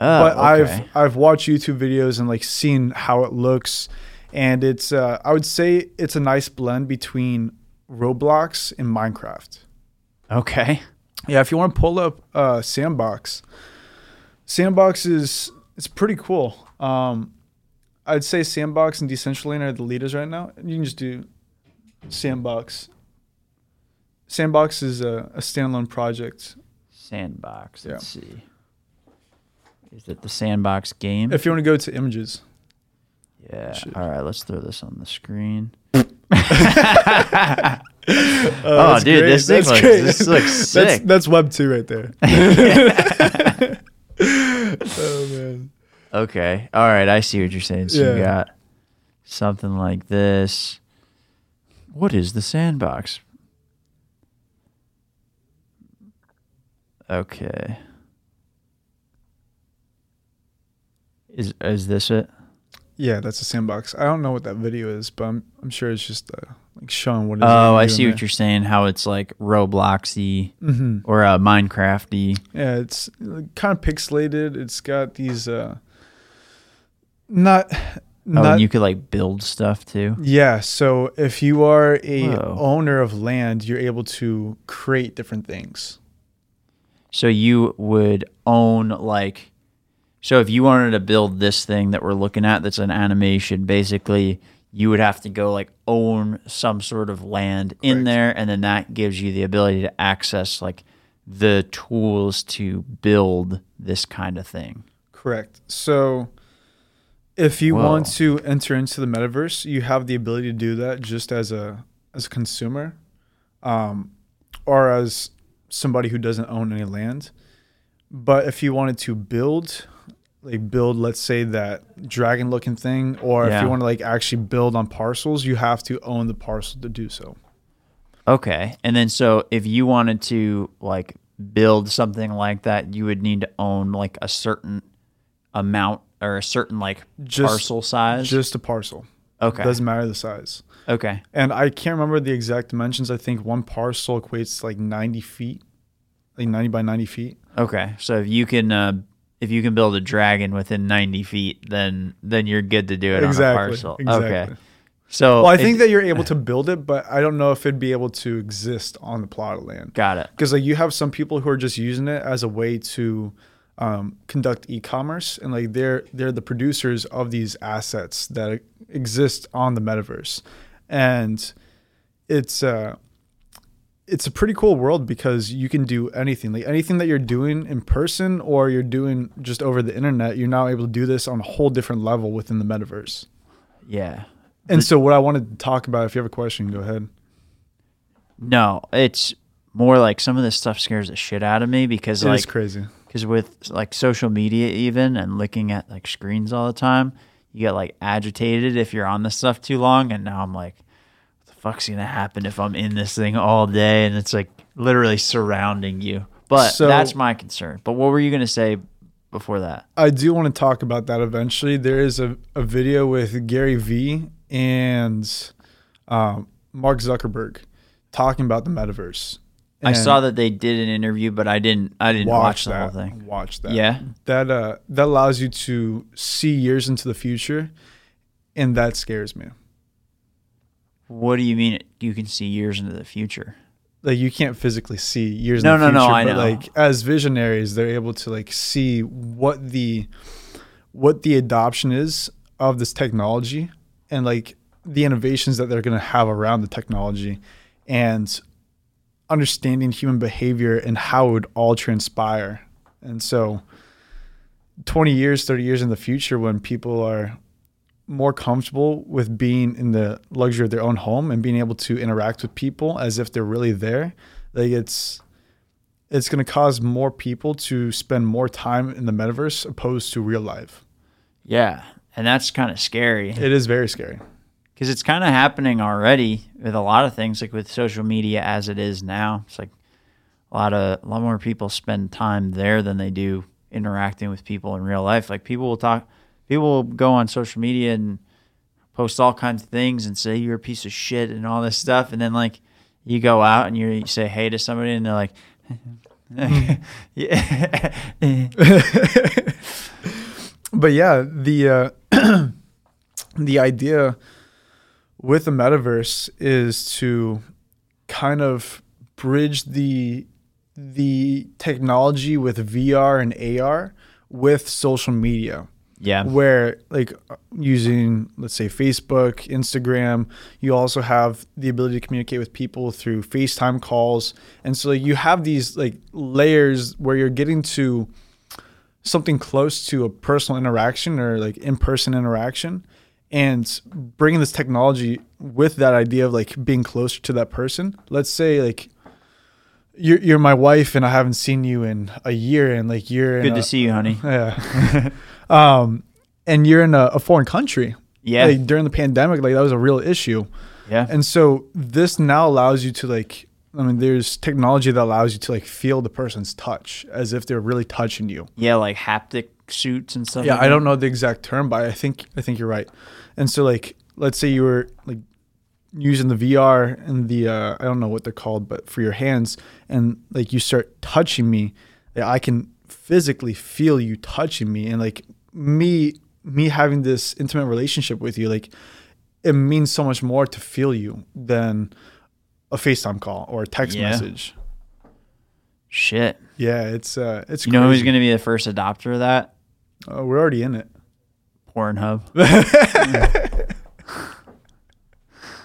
Oh, 0.00 0.22
but 0.24 0.36
I've. 0.38 0.84
I've 0.94 1.16
watched 1.16 1.48
YouTube 1.48 1.78
videos 1.78 2.18
and 2.18 2.28
like 2.28 2.42
seen 2.44 2.90
how 2.90 3.24
it 3.24 3.32
looks 3.32 3.88
and 4.34 4.64
it's 4.64 4.92
uh, 4.92 5.18
I 5.24 5.32
would 5.32 5.46
say 5.46 5.90
it's 5.96 6.16
a 6.16 6.20
nice 6.20 6.48
blend 6.48 6.88
between 6.88 7.52
Roblox 7.90 8.72
and 8.76 8.88
Minecraft. 8.88 9.60
Okay. 10.30 10.82
Yeah, 11.28 11.40
if 11.40 11.50
you 11.52 11.56
want 11.56 11.74
to 11.74 11.80
pull 11.80 11.98
up 11.98 12.20
uh, 12.34 12.60
Sandbox, 12.60 13.42
Sandbox 14.44 15.06
is 15.06 15.52
it's 15.76 15.86
pretty 15.86 16.16
cool. 16.16 16.68
Um, 16.80 17.32
I'd 18.06 18.24
say 18.24 18.42
Sandbox 18.42 19.00
and 19.00 19.08
Decentraland 19.08 19.60
are 19.60 19.72
the 19.72 19.84
leaders 19.84 20.14
right 20.14 20.28
now. 20.28 20.50
You 20.56 20.74
can 20.76 20.84
just 20.84 20.98
do 20.98 21.24
Sandbox. 22.08 22.88
Sandbox 24.26 24.82
is 24.82 25.00
a, 25.00 25.30
a 25.34 25.38
standalone 25.40 25.88
project. 25.88 26.56
Sandbox. 26.90 27.84
Let's 27.86 28.06
see. 28.06 28.42
Is 29.94 30.08
it 30.08 30.22
the 30.22 30.28
Sandbox 30.28 30.92
game? 30.94 31.32
If 31.32 31.44
you 31.44 31.52
want 31.52 31.58
to 31.60 31.62
go 31.70 31.76
to 31.76 31.94
images, 31.94 32.42
yeah. 33.52 33.72
Shit. 33.72 33.94
All 33.96 34.08
right. 34.08 34.20
Let's 34.22 34.42
throw 34.42 34.58
this 34.60 34.82
on 34.82 34.96
the 34.98 35.06
screen. 35.06 35.72
oh, 35.94 36.02
Oh, 38.66 38.92
that's 38.92 39.04
dude, 39.04 39.20
great. 39.20 39.30
this 39.30 39.46
thing 39.46 39.56
That's 39.62 39.68
looks- 39.68 39.80
great. 39.80 40.00
this 40.00 40.26
looks 40.26 40.44
That's, 40.72 40.92
sick. 40.94 41.02
that's 41.04 41.28
Web 41.28 41.50
two 41.50 41.70
right 41.70 41.86
there. 41.86 42.10
oh 44.20 45.26
man. 45.30 45.70
Okay. 46.12 46.68
All 46.72 46.86
right. 46.88 47.08
I 47.08 47.20
see 47.20 47.40
what 47.42 47.50
you're 47.52 47.60
saying. 47.60 47.88
So 47.90 48.14
you 48.16 48.22
got 48.22 48.50
something 49.24 49.76
like 49.76 50.06
this. 50.08 50.80
What 51.94 52.12
is 52.12 52.32
the 52.32 52.42
sandbox? 52.42 53.20
Okay. 57.08 57.78
Is 61.28 61.54
is 61.60 61.86
this 61.88 62.10
it? 62.10 62.28
Yeah, 62.96 63.20
that's 63.20 63.40
a 63.40 63.44
sandbox. 63.44 63.94
I 63.96 64.04
don't 64.04 64.22
know 64.22 64.30
what 64.32 64.44
that 64.44 64.56
video 64.56 64.88
is, 64.88 65.10
but 65.10 65.24
I'm 65.24 65.44
I'm 65.62 65.70
sure 65.70 65.90
it's 65.90 66.04
just 66.06 66.30
uh, 66.32 66.52
like 66.80 66.90
showing 66.90 67.28
what. 67.28 67.40
Oh, 67.42 67.76
I 67.76 67.86
see 67.86 68.08
what 68.08 68.20
you're 68.20 68.28
saying. 68.28 68.62
How 68.64 68.86
it's 68.86 69.04
like 69.06 69.36
Robloxy 69.38 70.52
Mm-hmm. 70.62 70.98
or 71.04 71.24
uh, 71.24 71.38
Minecrafty. 71.38 72.38
Yeah, 72.52 72.76
it's 72.76 73.10
kind 73.54 73.76
of 73.76 73.80
pixelated. 73.80 74.56
It's 74.56 74.80
got 74.80 75.14
these 75.14 75.48
uh, 75.48 75.78
not 77.28 77.72
Oh, 78.26 78.30
not 78.32 78.46
and 78.52 78.60
you 78.60 78.68
could 78.68 78.80
like 78.80 79.10
build 79.10 79.42
stuff 79.42 79.84
too. 79.84 80.16
yeah. 80.20 80.60
So 80.60 81.12
if 81.16 81.42
you 81.42 81.62
are 81.64 82.00
a 82.02 82.28
Whoa. 82.28 82.56
owner 82.58 83.00
of 83.00 83.12
land, 83.12 83.64
you're 83.64 83.78
able 83.78 84.04
to 84.04 84.56
create 84.66 85.14
different 85.14 85.46
things. 85.46 85.98
So 87.10 87.26
you 87.28 87.74
would 87.76 88.24
own 88.46 88.88
like 88.88 89.52
so 90.20 90.40
if 90.40 90.48
you 90.48 90.62
wanted 90.62 90.92
to 90.92 91.00
build 91.00 91.38
this 91.38 91.66
thing 91.66 91.90
that 91.90 92.02
we're 92.02 92.14
looking 92.14 92.46
at 92.46 92.62
that's 92.62 92.78
an 92.78 92.90
animation, 92.90 93.66
basically 93.66 94.40
you 94.72 94.88
would 94.90 95.00
have 95.00 95.20
to 95.20 95.28
go 95.28 95.52
like 95.52 95.70
own 95.86 96.40
some 96.46 96.80
sort 96.80 97.10
of 97.10 97.22
land 97.22 97.74
in 97.82 98.04
there 98.04 98.36
and 98.36 98.48
then 98.48 98.62
that 98.62 98.94
gives 98.94 99.20
you 99.20 99.32
the 99.32 99.42
ability 99.42 99.82
to 99.82 100.00
access 100.00 100.62
like 100.62 100.82
the 101.26 101.62
tools 101.70 102.42
to 102.42 102.82
build 102.82 103.60
this 103.78 104.06
kind 104.06 104.38
of 104.38 104.46
thing. 104.46 104.82
Correct. 105.12 105.60
So 105.68 106.28
if 107.36 107.60
you 107.60 107.74
Whoa. 107.74 107.84
want 107.84 108.06
to 108.14 108.38
enter 108.40 108.74
into 108.74 109.00
the 109.00 109.06
metaverse, 109.06 109.64
you 109.64 109.82
have 109.82 110.06
the 110.06 110.14
ability 110.14 110.48
to 110.48 110.52
do 110.52 110.74
that 110.76 111.00
just 111.00 111.32
as 111.32 111.52
a 111.52 111.84
as 112.14 112.26
a 112.26 112.30
consumer, 112.30 112.96
um, 113.62 114.12
or 114.66 114.90
as 114.90 115.30
somebody 115.68 116.08
who 116.08 116.18
doesn't 116.18 116.48
own 116.48 116.72
any 116.72 116.84
land. 116.84 117.30
But 118.10 118.46
if 118.46 118.62
you 118.62 118.72
wanted 118.72 118.98
to 118.98 119.16
build, 119.16 119.88
like 120.42 120.70
build, 120.70 120.96
let's 120.96 121.18
say 121.18 121.42
that 121.42 122.08
dragon 122.08 122.50
looking 122.50 122.76
thing, 122.76 123.18
or 123.18 123.48
if 123.48 123.60
you 123.60 123.68
want 123.68 123.80
to 123.80 123.84
like 123.84 124.00
actually 124.00 124.42
build 124.42 124.76
on 124.76 124.86
parcels, 124.86 125.44
you 125.44 125.56
have 125.56 125.82
to 125.84 125.98
own 126.00 126.28
the 126.28 126.34
parcel 126.34 126.80
to 126.82 126.88
do 126.88 127.08
so. 127.08 127.36
Okay. 128.28 128.76
And 128.84 128.94
then 128.94 129.08
so 129.08 129.46
if 129.50 129.66
you 129.66 129.86
wanted 129.86 130.22
to 130.22 130.70
like 130.80 131.16
build 131.52 131.90
something 131.90 132.30
like 132.30 132.62
that, 132.62 132.94
you 132.94 133.04
would 133.06 133.22
need 133.22 133.40
to 133.40 133.50
own 133.58 133.90
like 133.92 134.16
a 134.22 134.28
certain 134.28 134.82
amount 135.52 136.00
or 136.24 136.36
a 136.36 136.42
certain 136.42 136.78
like 136.78 137.02
Just- 137.22 137.48
parcel 137.48 137.82
size. 137.82 138.28
Just 138.28 138.54
a 138.54 138.58
parcel. 138.58 139.06
okay. 139.42 139.62
Doesn't 139.62 139.84
matter 139.84 140.06
the 140.06 140.14
size. 140.14 140.62
okay. 140.88 141.22
And 141.32 141.52
I 141.52 141.70
can't 141.70 141.94
remember 141.96 142.20
the 142.20 142.32
exact 142.32 142.68
dimensions. 142.70 143.10
I 143.10 143.16
think 143.16 143.44
one 143.44 143.62
parcel 143.62 144.20
equates 144.20 144.60
to 144.60 144.66
like 144.66 144.78
90 144.78 145.20
feet, 145.20 145.62
like 146.38 146.48
90 146.48 146.68
by 146.68 146.82
90 146.82 147.06
feet. 147.06 147.38
Okay, 147.56 147.94
so 147.98 148.18
if 148.18 148.26
you 148.26 148.46
can 148.46 148.72
uh, 148.72 148.92
if 149.40 149.50
you 149.50 149.62
can 149.62 149.74
build 149.74 149.94
a 149.94 150.00
dragon 150.00 150.52
within 150.54 150.86
ninety 150.88 151.22
feet, 151.22 151.68
then 151.70 152.14
then 152.22 152.46
you're 152.48 152.62
good 152.62 152.88
to 152.88 152.96
do 152.96 153.14
it 153.14 153.22
exactly. 153.22 153.44
on 153.44 153.52
a 153.52 153.68
parcel. 153.68 153.96
Exactly. 154.00 154.26
Okay, 154.26 154.52
so 155.08 155.42
Well, 155.42 155.46
I 155.52 155.54
it- 155.54 155.58
think 155.58 155.78
that 155.78 155.88
you're 155.88 156.02
able 156.02 156.24
to 156.24 156.34
build 156.34 156.68
it, 156.68 156.84
but 156.84 157.04
I 157.08 157.20
don't 157.20 157.38
know 157.38 157.52
if 157.52 157.64
it'd 157.64 157.78
be 157.78 157.92
able 157.92 158.10
to 158.10 158.38
exist 158.38 158.96
on 159.00 159.20
the 159.20 159.26
plot 159.28 159.58
of 159.58 159.64
land. 159.64 159.94
got 159.94 160.18
it. 160.18 160.28
Because 160.32 160.52
like 160.52 160.64
you 160.64 160.74
have 160.74 160.92
some 160.92 161.10
people 161.12 161.40
who 161.40 161.48
are 161.50 161.56
just 161.56 161.78
using 161.78 162.08
it 162.08 162.22
as 162.24 162.42
a 162.42 162.48
way 162.48 162.78
to 162.78 163.32
um, 163.78 164.16
conduct 164.26 164.66
e-commerce, 164.68 165.38
and 165.38 165.52
like 165.52 165.72
they're 165.72 166.04
they're 166.12 166.32
the 166.32 166.42
producers 166.42 167.04
of 167.06 167.30
these 167.30 167.56
assets 167.60 168.26
that 168.28 168.60
exist 168.88 169.46
on 169.52 169.74
the 169.74 169.80
metaverse, 169.80 170.42
and 170.88 171.52
it's 172.28 172.62
uh 172.62 172.96
it's 174.06 174.26
a 174.26 174.30
pretty 174.30 174.52
cool 174.52 174.76
world 174.76 175.06
because 175.06 175.50
you 175.52 175.68
can 175.68 175.84
do 175.84 176.10
anything. 176.10 176.52
Like 176.52 176.66
anything 176.66 176.98
that 176.98 177.06
you're 177.06 177.18
doing 177.18 177.66
in 177.66 177.80
person 177.80 178.40
or 178.40 178.68
you're 178.68 178.82
doing 178.82 179.30
just 179.40 179.62
over 179.62 179.82
the 179.82 179.96
internet 179.96 180.36
you're 180.36 180.46
now 180.46 180.66
able 180.68 180.84
to 180.84 180.90
do 180.90 181.06
this 181.06 181.26
on 181.26 181.40
a 181.40 181.42
whole 181.42 181.70
different 181.70 182.02
level 182.02 182.30
within 182.30 182.58
the 182.58 182.64
metaverse. 182.64 183.26
Yeah. 183.88 184.24
and 184.68 184.82
so 184.82 184.98
what 184.98 185.12
i 185.12 185.18
wanted 185.18 185.50
to 185.50 185.56
talk 185.56 185.88
about 185.88 186.06
if 186.06 186.14
you 186.14 186.18
have 186.20 186.26
a 186.26 186.30
question 186.30 186.68
go 186.70 186.80
ahead. 186.80 187.08
No, 188.38 188.82
it's 188.92 189.34
more 189.72 189.98
like 189.98 190.20
some 190.20 190.36
of 190.36 190.42
this 190.42 190.56
stuff 190.56 190.78
scares 190.78 191.08
the 191.08 191.16
shit 191.16 191.42
out 191.42 191.62
of 191.62 191.68
me 191.68 191.86
because 191.86 192.22
It 192.22 192.30
is 192.32 192.44
like 192.44 192.48
crazy 192.50 192.84
because 193.14 193.24
with 193.24 193.70
like 193.70 193.94
social 193.94 194.28
media 194.28 194.66
even 194.70 195.16
and 195.16 195.38
looking 195.38 195.70
at 195.70 195.88
like 195.88 196.04
screens 196.04 196.52
all 196.52 196.66
the 196.66 196.72
time, 196.72 197.12
you 197.52 197.60
get 197.60 197.70
like 197.70 197.94
agitated 198.02 198.76
if 198.76 198.92
you're 198.92 199.06
on 199.06 199.22
this 199.22 199.36
stuff 199.36 199.60
too 199.60 199.78
long. 199.78 200.10
And 200.10 200.24
now 200.24 200.42
I'm 200.42 200.52
like, 200.52 200.74
what 201.46 201.54
the 201.54 201.60
fuck's 201.60 201.88
gonna 201.88 202.04
happen 202.04 202.44
if 202.44 202.58
I'm 202.58 202.74
in 202.74 202.96
this 202.96 203.14
thing 203.14 203.36
all 203.36 203.68
day 203.68 204.06
and 204.06 204.16
it's 204.16 204.34
like 204.34 204.50
literally 204.74 205.16
surrounding 205.16 206.00
you? 206.00 206.26
But 206.48 206.70
So- 206.70 206.88
that's 206.88 207.14
my 207.14 207.34
concern. 207.34 207.80
But 207.84 207.92
what 207.92 208.10
were 208.10 208.18
you 208.18 208.32
gonna 208.32 208.48
say 208.48 208.78
before 209.30 209.60
that? 209.60 209.86
I 209.96 210.10
do 210.10 210.34
want 210.34 210.52
to 210.52 210.58
talk 210.58 210.82
about 210.82 211.06
that 211.06 211.20
eventually. 211.20 211.76
There 211.76 212.00
is 212.00 212.18
a, 212.18 212.36
a 212.56 212.62
video 212.62 213.06
with 213.06 213.46
Gary 213.46 213.76
Vee 213.76 214.28
and 214.50 215.52
um, 216.08 216.48
Mark 216.72 216.98
Zuckerberg 216.98 217.58
talking 218.10 218.44
about 218.44 218.64
the 218.64 218.72
metaverse. 218.72 219.38
I 219.84 219.92
saw 219.92 220.20
that 220.20 220.36
they 220.36 220.50
did 220.50 220.80
an 220.80 220.88
interview, 220.88 221.30
but 221.30 221.46
I 221.48 221.58
didn't. 221.58 221.94
I 222.00 222.12
didn't 222.12 222.28
watch, 222.28 222.64
the 222.64 222.70
that. 222.70 222.92
whole 222.92 223.02
thing. 223.02 223.26
Watch 223.26 223.60
that. 223.62 223.72
Yeah. 223.72 224.00
That 224.24 224.50
uh 224.50 224.76
that 224.88 225.04
allows 225.04 225.40
you 225.40 225.48
to 225.48 226.06
see 226.14 226.52
years 226.52 226.88
into 226.88 227.06
the 227.08 227.14
future, 227.14 227.70
and 228.56 228.76
that 228.76 228.96
scares 228.96 229.34
me. 229.36 229.46
What 231.08 231.36
do 231.36 231.42
you 231.42 231.56
mean? 231.56 231.80
You 232.00 232.14
can 232.14 232.26
see 232.26 232.46
years 232.46 232.80
into 232.80 232.92
the 232.92 233.04
future? 233.04 233.56
Like 234.02 234.18
you 234.18 234.30
can't 234.30 234.56
physically 234.56 234.98
see 234.98 235.28
years 235.28 235.64
No, 235.64 235.74
in 235.74 235.80
the 235.80 235.90
no, 235.90 235.92
no, 235.92 236.00
future, 236.06 236.14
I 236.14 236.24
know. 236.24 236.36
like 236.36 236.68
as 236.76 237.02
visionaries, 237.02 237.74
they're 237.74 237.88
able 237.88 238.12
to 238.14 238.30
like 238.30 238.52
see 238.52 239.02
what 239.02 239.70
the 239.70 240.06
what 240.92 241.22
the 241.22 241.36
adoption 241.36 241.90
is 241.92 242.30
of 242.60 242.78
this 242.78 242.92
technology 242.92 243.70
and 244.10 244.24
like 244.24 244.56
the 244.86 245.04
innovations 245.04 245.56
that 245.56 245.66
they're 245.68 245.82
going 245.82 245.98
to 245.98 246.04
have 246.04 246.28
around 246.28 246.60
the 246.60 246.68
technology 246.68 247.40
and 247.86 248.40
understanding 249.30 249.90
human 249.90 250.18
behavior 250.18 250.76
and 250.78 250.96
how 250.96 251.28
it 251.28 251.32
would 251.32 251.46
all 251.54 251.74
transpire. 251.74 252.60
And 253.02 253.22
so 253.22 253.62
20 254.84 255.12
years, 255.12 255.44
30 255.44 255.62
years 255.62 255.82
in 255.82 255.90
the 255.90 255.96
future 255.96 256.38
when 256.38 256.60
people 256.60 257.02
are 257.02 257.38
more 258.06 258.32
comfortable 258.32 259.02
with 259.04 259.38
being 259.38 259.76
in 259.76 259.92
the 259.92 260.20
luxury 260.30 260.64
of 260.64 260.70
their 260.70 260.82
own 260.82 260.96
home 260.96 261.30
and 261.30 261.42
being 261.42 261.56
able 261.56 261.74
to 261.74 261.98
interact 261.98 262.42
with 262.42 262.54
people 262.54 262.98
as 262.98 263.18
if 263.18 263.32
they're 263.32 263.44
really 263.44 263.72
there, 263.72 264.14
like 264.52 264.70
it's 264.70 265.20
it's 266.10 266.28
going 266.28 266.44
to 266.44 266.50
cause 266.50 266.80
more 266.80 267.10
people 267.10 267.54
to 267.54 267.90
spend 267.90 268.26
more 268.26 268.48
time 268.48 268.90
in 268.90 269.06
the 269.06 269.12
metaverse 269.12 269.66
opposed 269.66 270.12
to 270.12 270.20
real 270.20 270.40
life. 270.40 270.84
Yeah, 271.44 271.82
and 272.14 272.26
that's 272.26 272.50
kind 272.50 272.70
of 272.70 272.78
scary 272.78 273.30
It 273.30 273.52
is 273.52 273.66
very 273.66 273.88
scary. 273.88 274.20
Because 274.84 274.92
it's 274.92 275.02
kind 275.02 275.24
of 275.24 275.30
happening 275.30 275.80
already 275.80 276.44
with 276.60 276.74
a 276.74 276.80
lot 276.82 277.06
of 277.06 277.14
things, 277.14 277.40
like 277.40 277.54
with 277.54 277.72
social 277.72 278.04
media 278.04 278.42
as 278.42 278.68
it 278.68 278.78
is 278.78 279.02
now. 279.02 279.42
It's 279.46 279.58
like 279.58 279.70
a 280.52 280.56
lot 280.58 280.74
of 280.74 281.02
a 281.02 281.08
lot 281.08 281.22
more 281.22 281.38
people 281.38 281.70
spend 281.70 282.12
time 282.12 282.50
there 282.50 282.82
than 282.82 282.98
they 282.98 283.08
do 283.08 283.46
interacting 283.72 284.28
with 284.28 284.44
people 284.44 284.76
in 284.76 284.82
real 284.82 285.02
life. 285.02 285.30
Like 285.30 285.42
people 285.42 285.66
will 285.66 285.78
talk, 285.78 286.06
people 286.50 286.64
will 286.64 286.82
go 286.82 287.14
on 287.14 287.28
social 287.28 287.62
media 287.62 287.94
and 287.94 288.18
post 288.92 289.18
all 289.18 289.32
kinds 289.32 289.62
of 289.62 289.70
things 289.70 290.04
and 290.04 290.18
say 290.18 290.36
you're 290.36 290.56
a 290.56 290.58
piece 290.58 290.84
of 290.84 290.92
shit 290.92 291.30
and 291.30 291.46
all 291.46 291.62
this 291.62 291.78
stuff, 291.78 292.12
and 292.12 292.20
then 292.20 292.34
like 292.34 292.60
you 293.06 293.20
go 293.20 293.40
out 293.40 293.66
and 293.66 293.78
you 293.78 294.04
say 294.04 294.28
hey 294.28 294.50
to 294.50 294.58
somebody 294.58 294.92
and 294.92 295.06
they're 295.06 295.14
like. 295.14 295.32
but 300.74 300.92
yeah, 300.92 301.24
the 301.26 301.68
uh, 301.68 301.90
the 303.36 303.58
idea 303.58 304.16
with 305.24 305.46
the 305.46 305.50
metaverse 305.50 306.28
is 306.38 306.92
to 306.96 307.42
kind 308.08 308.42
of 308.42 308.82
bridge 309.16 309.64
the 309.64 310.26
the 310.76 311.48
technology 311.58 312.36
with 312.36 312.58
VR 312.68 313.22
and 313.22 313.60
AR 313.60 313.94
with 314.28 314.68
social 314.68 315.14
media. 315.14 315.66
Yeah. 315.98 316.24
Where 316.24 316.76
like 316.90 317.14
using 317.52 318.30
let's 318.36 318.52
say 318.52 318.68
Facebook, 318.68 319.48
Instagram, 319.48 320.26
you 320.60 320.74
also 320.74 321.00
have 321.00 321.46
the 321.56 321.70
ability 321.70 322.00
to 322.00 322.06
communicate 322.06 322.38
with 322.38 322.52
people 322.52 322.92
through 322.92 323.22
FaceTime 323.22 323.80
calls. 323.80 324.34
And 324.62 324.76
so 324.76 324.90
you 324.90 325.14
have 325.14 325.44
these 325.44 325.74
like 325.74 325.94
layers 326.12 326.98
where 326.98 327.16
you're 327.16 327.30
getting 327.30 327.62
to 327.62 328.08
something 329.04 329.38
close 329.38 329.86
to 329.86 330.04
a 330.04 330.10
personal 330.10 330.58
interaction 330.58 331.18
or 331.18 331.38
like 331.38 331.56
in-person 331.58 332.12
interaction 332.12 332.84
and 333.30 333.80
bringing 333.84 334.40
this 334.40 334.52
technology 334.52 335.20
with 335.38 335.76
that 335.76 335.94
idea 335.94 336.26
of 336.26 336.32
like 336.32 336.62
being 336.64 336.82
closer 336.82 337.20
to 337.22 337.32
that 337.34 337.50
person. 337.50 337.96
Let's 338.10 338.30
say 338.30 338.62
like 338.62 338.88
you're 339.96 340.18
you're 340.18 340.38
my 340.38 340.54
wife 340.54 340.94
and 340.94 341.04
I 341.04 341.10
haven't 341.10 341.34
seen 341.34 341.64
you 341.64 341.82
in 341.82 342.10
a 342.24 342.32
year 342.32 342.74
and 342.74 342.88
like 342.88 343.10
you're 343.10 343.42
good 343.42 343.54
to 343.54 343.60
a, 343.60 343.62
see 343.62 343.82
you, 343.82 343.92
honey. 343.92 344.18
Yeah. 344.24 345.10
um, 345.50 346.04
and 346.46 346.66
you're 346.66 346.82
in 346.82 346.94
a, 346.94 347.06
a 347.06 347.18
foreign 347.18 347.46
country. 347.46 347.94
Yeah. 348.22 348.46
Like 348.46 348.66
during 348.66 348.84
the 348.84 348.90
pandemic, 348.90 349.42
like 349.42 349.54
that 349.54 349.60
was 349.60 349.72
a 349.72 349.78
real 349.78 349.98
issue. 349.98 350.46
Yeah. 350.90 351.06
And 351.08 351.24
so 351.24 351.66
this 351.74 352.18
now 352.18 352.48
allows 352.48 352.84
you 352.84 352.92
to 352.92 353.06
like 353.06 353.48
I 353.76 353.82
mean, 353.82 353.98
there's 353.98 354.36
technology 354.36 354.92
that 354.92 355.02
allows 355.02 355.32
you 355.32 355.40
to 355.40 355.52
like 355.52 355.64
feel 355.64 356.00
the 356.00 356.10
person's 356.10 356.54
touch 356.54 357.04
as 357.10 357.32
if 357.32 357.46
they're 357.46 357.60
really 357.60 357.84
touching 357.84 358.28
you. 358.28 358.46
Yeah, 358.56 358.76
like 358.76 358.96
haptic 358.96 359.48
suits 359.68 360.16
and 360.16 360.26
stuff. 360.26 360.44
Yeah, 360.44 360.54
like 360.54 360.62
I 360.64 360.68
don't 360.68 360.84
know 360.84 360.96
the 360.96 361.06
exact 361.06 361.42
term, 361.42 361.68
but 361.68 361.84
I 361.84 361.92
think 361.92 362.26
I 362.36 362.40
think 362.40 362.58
you're 362.58 362.68
right. 362.68 362.88
And 363.36 363.48
so 363.50 363.64
like 363.64 363.96
let's 364.16 364.38
say 364.38 364.48
you 364.48 364.62
were 364.62 364.88
like 365.06 365.18
using 365.96 366.28
the 366.28 366.34
VR 366.36 366.98
and 367.08 367.28
the 367.28 367.48
uh, 367.48 367.76
I 367.80 367.84
don't 367.84 368.00
know 368.00 368.08
what 368.08 368.24
they're 368.24 368.32
called, 368.32 368.68
but 368.68 368.88
for 368.90 369.00
your 369.02 369.12
hands, 369.12 369.56
and 369.88 370.22
like 370.32 370.52
you 370.52 370.58
start 370.58 371.00
touching 371.02 371.50
me, 371.50 371.72
I 372.16 372.38
can 372.38 372.70
physically 372.88 373.54
feel 373.54 374.00
you 374.00 374.16
touching 374.16 374.72
me, 374.72 374.86
and 374.88 375.00
like 375.00 375.22
me 375.52 376.14
me 376.42 376.68
having 376.68 377.02
this 377.02 377.34
intimate 377.38 377.66
relationship 377.66 378.20
with 378.20 378.36
you, 378.36 378.48
like 378.48 378.68
it 379.42 379.52
means 379.54 379.90
so 379.90 380.04
much 380.04 380.22
more 380.22 380.46
to 380.46 380.60
feel 380.60 380.94
you 380.94 381.24
than 381.34 381.92
a 382.72 382.76
FaceTime 382.76 383.20
call 383.20 383.46
or 383.48 383.62
a 383.62 383.66
text 383.66 383.96
Yeah. 383.96 384.10
message. 384.10 384.54
Shit. 385.88 386.40
Yeah, 386.56 386.88
it's 386.88 387.16
uh, 387.16 387.44
it's 387.48 387.66
You 387.66 387.72
know 387.72 387.88
who's 387.88 388.02
going 388.02 388.14
to 388.14 388.20
be 388.20 388.30
the 388.32 388.38
first 388.38 388.66
adopter 388.66 389.12
of 389.12 389.20
that? 389.20 389.53
Uh, 390.08 390.24
we're 390.24 390.38
already 390.38 390.62
in 390.62 390.74
it. 390.74 390.88
Pornhub. 391.74 392.22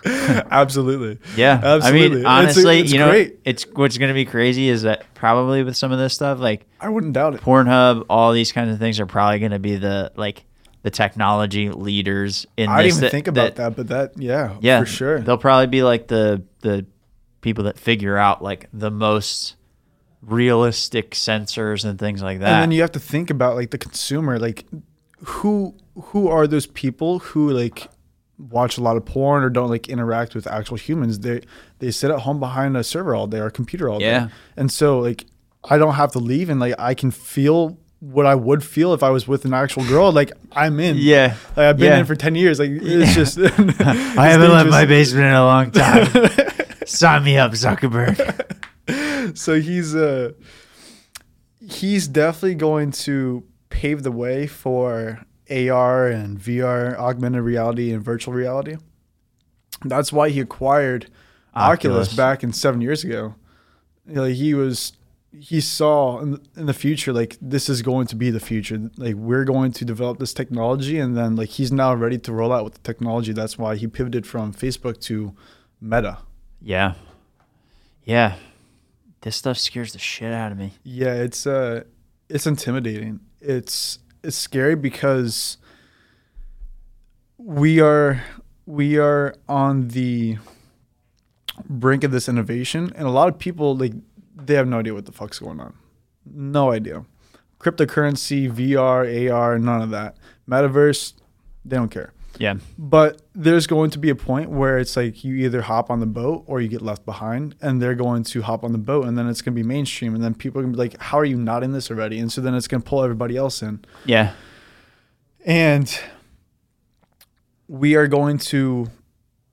Absolutely. 0.06 1.20
Yeah. 1.36 1.60
I 1.62 1.76
Absolutely. 1.76 2.18
mean, 2.18 2.26
honestly, 2.26 2.80
it's 2.80 2.92
you 2.92 3.00
know, 3.00 3.10
great. 3.10 3.40
it's 3.44 3.66
what's 3.74 3.98
going 3.98 4.08
to 4.10 4.14
be 4.14 4.26
crazy 4.26 4.70
is 4.70 4.84
that 4.84 5.04
probably 5.14 5.64
with 5.64 5.76
some 5.76 5.92
of 5.92 6.00
this 6.00 6.14
stuff, 6.14 6.40
like 6.40 6.66
I 6.80 6.90
wouldn't 6.90 7.14
doubt 7.14 7.36
it. 7.36 7.42
Pornhub, 7.42 8.06
all 8.10 8.32
these 8.32 8.52
kinds 8.52 8.74
of 8.74 8.80
things 8.80 9.00
are 9.00 9.06
probably 9.06 9.40
going 9.40 9.52
to 9.52 9.60
be 9.60 9.76
the 9.76 10.12
like 10.16 10.46
the 10.84 10.90
technology 10.90 11.70
leaders 11.70 12.48
in 12.56 12.70
I 12.70 12.84
this. 12.84 12.94
didn't 12.96 13.04
even 13.06 13.12
think 13.12 13.28
about 13.28 13.56
that, 13.56 13.76
but 13.76 13.88
that 13.90 14.18
yeah, 14.18 14.58
Yeah, 14.62 14.80
for 14.80 14.86
sure. 14.86 15.20
They'll 15.20 15.38
probably 15.38 15.68
be 15.68 15.84
like 15.84 16.08
the 16.08 16.44
the 16.62 16.86
people 17.42 17.66
that 17.66 17.78
figure 17.78 18.18
out 18.18 18.42
like 18.42 18.70
the 18.74 18.92
most 18.92 19.56
realistic 20.22 21.12
sensors 21.12 21.86
and 21.86 21.98
things 22.00 22.22
like 22.22 22.40
that. 22.40 22.48
And 22.50 22.62
then 22.64 22.72
you 22.72 22.82
have 22.82 22.92
to 22.94 23.00
think 23.00 23.30
about 23.30 23.56
like 23.56 23.72
the 23.72 23.78
consumer, 23.78 24.40
like 24.40 24.66
who 25.24 25.76
who 25.96 26.28
are 26.28 26.48
those 26.48 26.66
people 26.66 27.20
who 27.20 27.50
like 27.52 27.88
watch 28.38 28.78
a 28.78 28.82
lot 28.82 28.96
of 28.96 29.04
porn 29.06 29.44
or 29.44 29.50
don't 29.50 29.70
like 29.70 29.90
interact 29.90 30.36
with 30.36 30.48
actual 30.48 30.78
humans? 30.78 31.20
They 31.20 31.42
they 31.80 31.92
sit 31.92 32.12
at 32.12 32.20
home 32.20 32.40
behind 32.40 32.76
a 32.78 32.84
server 32.84 33.16
all 33.16 33.28
day 33.28 33.40
or 33.40 33.48
a 33.48 33.52
computer 33.52 33.90
all 33.90 34.02
Yeah. 34.02 34.26
day. 34.28 34.32
And 34.58 34.72
so 34.72 35.00
like 35.00 35.26
I 35.64 35.78
don't 35.78 35.96
have 35.96 36.12
to 36.14 36.20
leave 36.20 36.50
and 36.50 36.60
like 36.60 36.76
I 36.80 36.94
can 36.94 37.12
feel 37.12 37.78
what 38.02 38.26
I 38.26 38.34
would 38.34 38.64
feel 38.64 38.94
if 38.94 39.04
I 39.04 39.10
was 39.10 39.28
with 39.28 39.44
an 39.44 39.54
actual 39.54 39.84
girl. 39.86 40.12
Like 40.14 40.32
I'm 40.54 40.80
in. 40.80 40.96
yeah, 40.98 41.36
Like 41.58 41.66
I've 41.66 41.78
been 41.78 41.92
Yeah. 41.92 42.00
in 42.00 42.06
for 42.06 42.16
ten 42.16 42.36
years. 42.36 42.60
Like 42.60 42.70
it's 42.72 43.14
just 43.14 43.38
I 43.82 44.28
haven't 44.28 44.52
left 44.52 44.70
my 44.70 44.86
basement 44.86 45.26
in 45.26 45.34
a 45.34 45.44
long 45.46 45.72
time. 45.72 46.08
Sign 46.86 47.24
me 47.26 47.38
up, 47.38 47.52
Zuckerberg. 47.52 48.56
so 49.36 49.60
he's 49.60 49.96
uh 49.96 50.32
he's 51.60 52.08
definitely 52.08 52.56
going 52.56 52.92
to 52.92 53.44
pave 53.70 54.04
the 54.04 54.12
way 54.12 54.48
for 54.48 55.26
AR 55.50 56.08
and 56.08 56.40
VR, 56.40 56.98
augmented 56.98 57.42
reality 57.42 57.92
and 57.92 58.04
virtual 58.04 58.34
reality. 58.34 58.78
That's 59.84 60.12
why 60.14 60.30
he 60.30 60.40
acquired 60.40 61.10
Oculus, 61.56 62.08
Oculus. 62.10 62.14
back 62.14 62.44
in 62.44 62.54
seven 62.54 62.82
years 62.82 63.04
ago. 63.04 63.36
Know, 64.06 64.26
he 64.26 64.54
was 64.54 64.94
he 65.38 65.62
saw 65.62 66.20
in 66.20 66.32
the, 66.32 66.42
in 66.58 66.66
the 66.66 66.74
future 66.74 67.14
like 67.14 67.38
this 67.40 67.70
is 67.70 67.82
going 67.82 68.08
to 68.08 68.16
be 68.16 68.32
the 68.32 68.40
future. 68.40 68.90
Like 68.98 69.16
we're 69.16 69.46
going 69.46 69.72
to 69.74 69.86
develop 69.86 70.20
this 70.20 70.34
technology, 70.34 70.98
and 70.98 71.16
then 71.16 71.36
like 71.36 71.50
he's 71.50 71.72
now 71.72 71.94
ready 71.94 72.18
to 72.20 72.34
roll 72.34 72.52
out 72.52 72.64
with 72.64 72.74
the 72.74 72.80
technology. 72.82 73.34
That's 73.34 73.58
why 73.58 73.76
he 73.76 73.88
pivoted 73.88 74.26
from 74.26 74.54
Facebook 74.54 75.00
to 75.02 75.36
Meta. 75.82 76.20
Yeah, 76.62 76.96
yeah. 78.04 78.36
This 79.22 79.36
stuff 79.36 79.58
scares 79.58 79.94
the 79.94 80.00
shit 80.00 80.32
out 80.32 80.52
of 80.52 80.58
me. 80.58 80.74
Yeah, 80.84 81.14
it's 81.14 81.46
uh 81.46 81.84
it's 82.30 82.48
intimidating. 82.48 83.20
It's 83.42 84.00
it's 84.24 84.38
scary 84.38 84.76
because 84.76 85.58
we 87.38 87.80
are 87.80 88.24
we 88.66 88.98
are 88.98 89.36
on 89.48 89.90
the 89.90 90.38
brink 91.68 92.04
of 92.04 92.12
this 92.12 92.30
innovation 92.30 92.92
and 92.96 93.08
a 93.08 93.12
lot 93.12 93.28
of 93.28 93.38
people 93.38 93.76
like 93.76 93.94
they 94.36 94.54
have 94.56 94.68
no 94.68 94.80
idea 94.80 94.94
what 94.94 95.06
the 95.06 95.12
fuck's 95.12 95.40
going 95.40 95.60
on. 95.60 95.74
No 96.26 96.72
idea. 96.72 97.06
Cryptocurrency, 97.60 98.50
VR, 98.50 99.32
AR, 99.34 99.60
none 99.60 99.82
of 99.82 99.90
that. 99.90 100.16
Metaverse, 100.48 101.14
they 101.66 101.76
don't 101.76 101.90
care. 101.90 102.14
Yeah, 102.40 102.56
But 102.78 103.22
there's 103.36 103.68
going 103.68 103.90
to 103.92 104.00
be 104.00 104.10
a 104.10 104.16
point 104.16 104.50
where 104.50 104.80
it's 104.80 104.96
like 104.96 105.26
you 105.26 105.36
either 105.36 105.62
hop 105.62 105.92
on 105.92 106.00
the 106.00 106.06
boat 106.06 106.46
or 106.48 106.62
you 106.62 106.70
get 106.70 106.82
left 106.82 107.06
behind, 107.06 107.54
and 107.62 107.82
they're 107.82 107.96
going 107.96 108.24
to 108.24 108.42
hop 108.42 108.64
on 108.64 108.72
the 108.72 108.78
boat, 108.78 109.06
and 109.06 109.18
then 109.18 109.28
it's 109.28 109.42
going 109.42 109.54
to 109.54 109.62
be 109.62 109.68
mainstream, 109.68 110.16
and 110.16 110.24
then 110.24 110.34
people 110.34 110.60
are 110.60 110.64
going 110.64 110.72
to 110.74 110.78
be 110.78 110.84
like, 110.84 110.98
"How 111.02 111.20
are 111.20 111.26
you 111.26 111.36
not 111.36 111.64
in 111.64 111.74
this 111.74 111.92
already?" 111.92 112.18
And 112.18 112.32
so 112.32 112.40
then 112.40 112.56
it's 112.56 112.68
going 112.68 112.82
to 112.82 112.90
pull 112.90 113.04
everybody 113.04 113.36
else 113.36 113.62
in, 113.62 113.84
yeah, 114.06 114.32
and 115.46 116.00
we 117.68 117.96
are 117.96 118.08
going 118.08 118.38
to, 118.38 118.88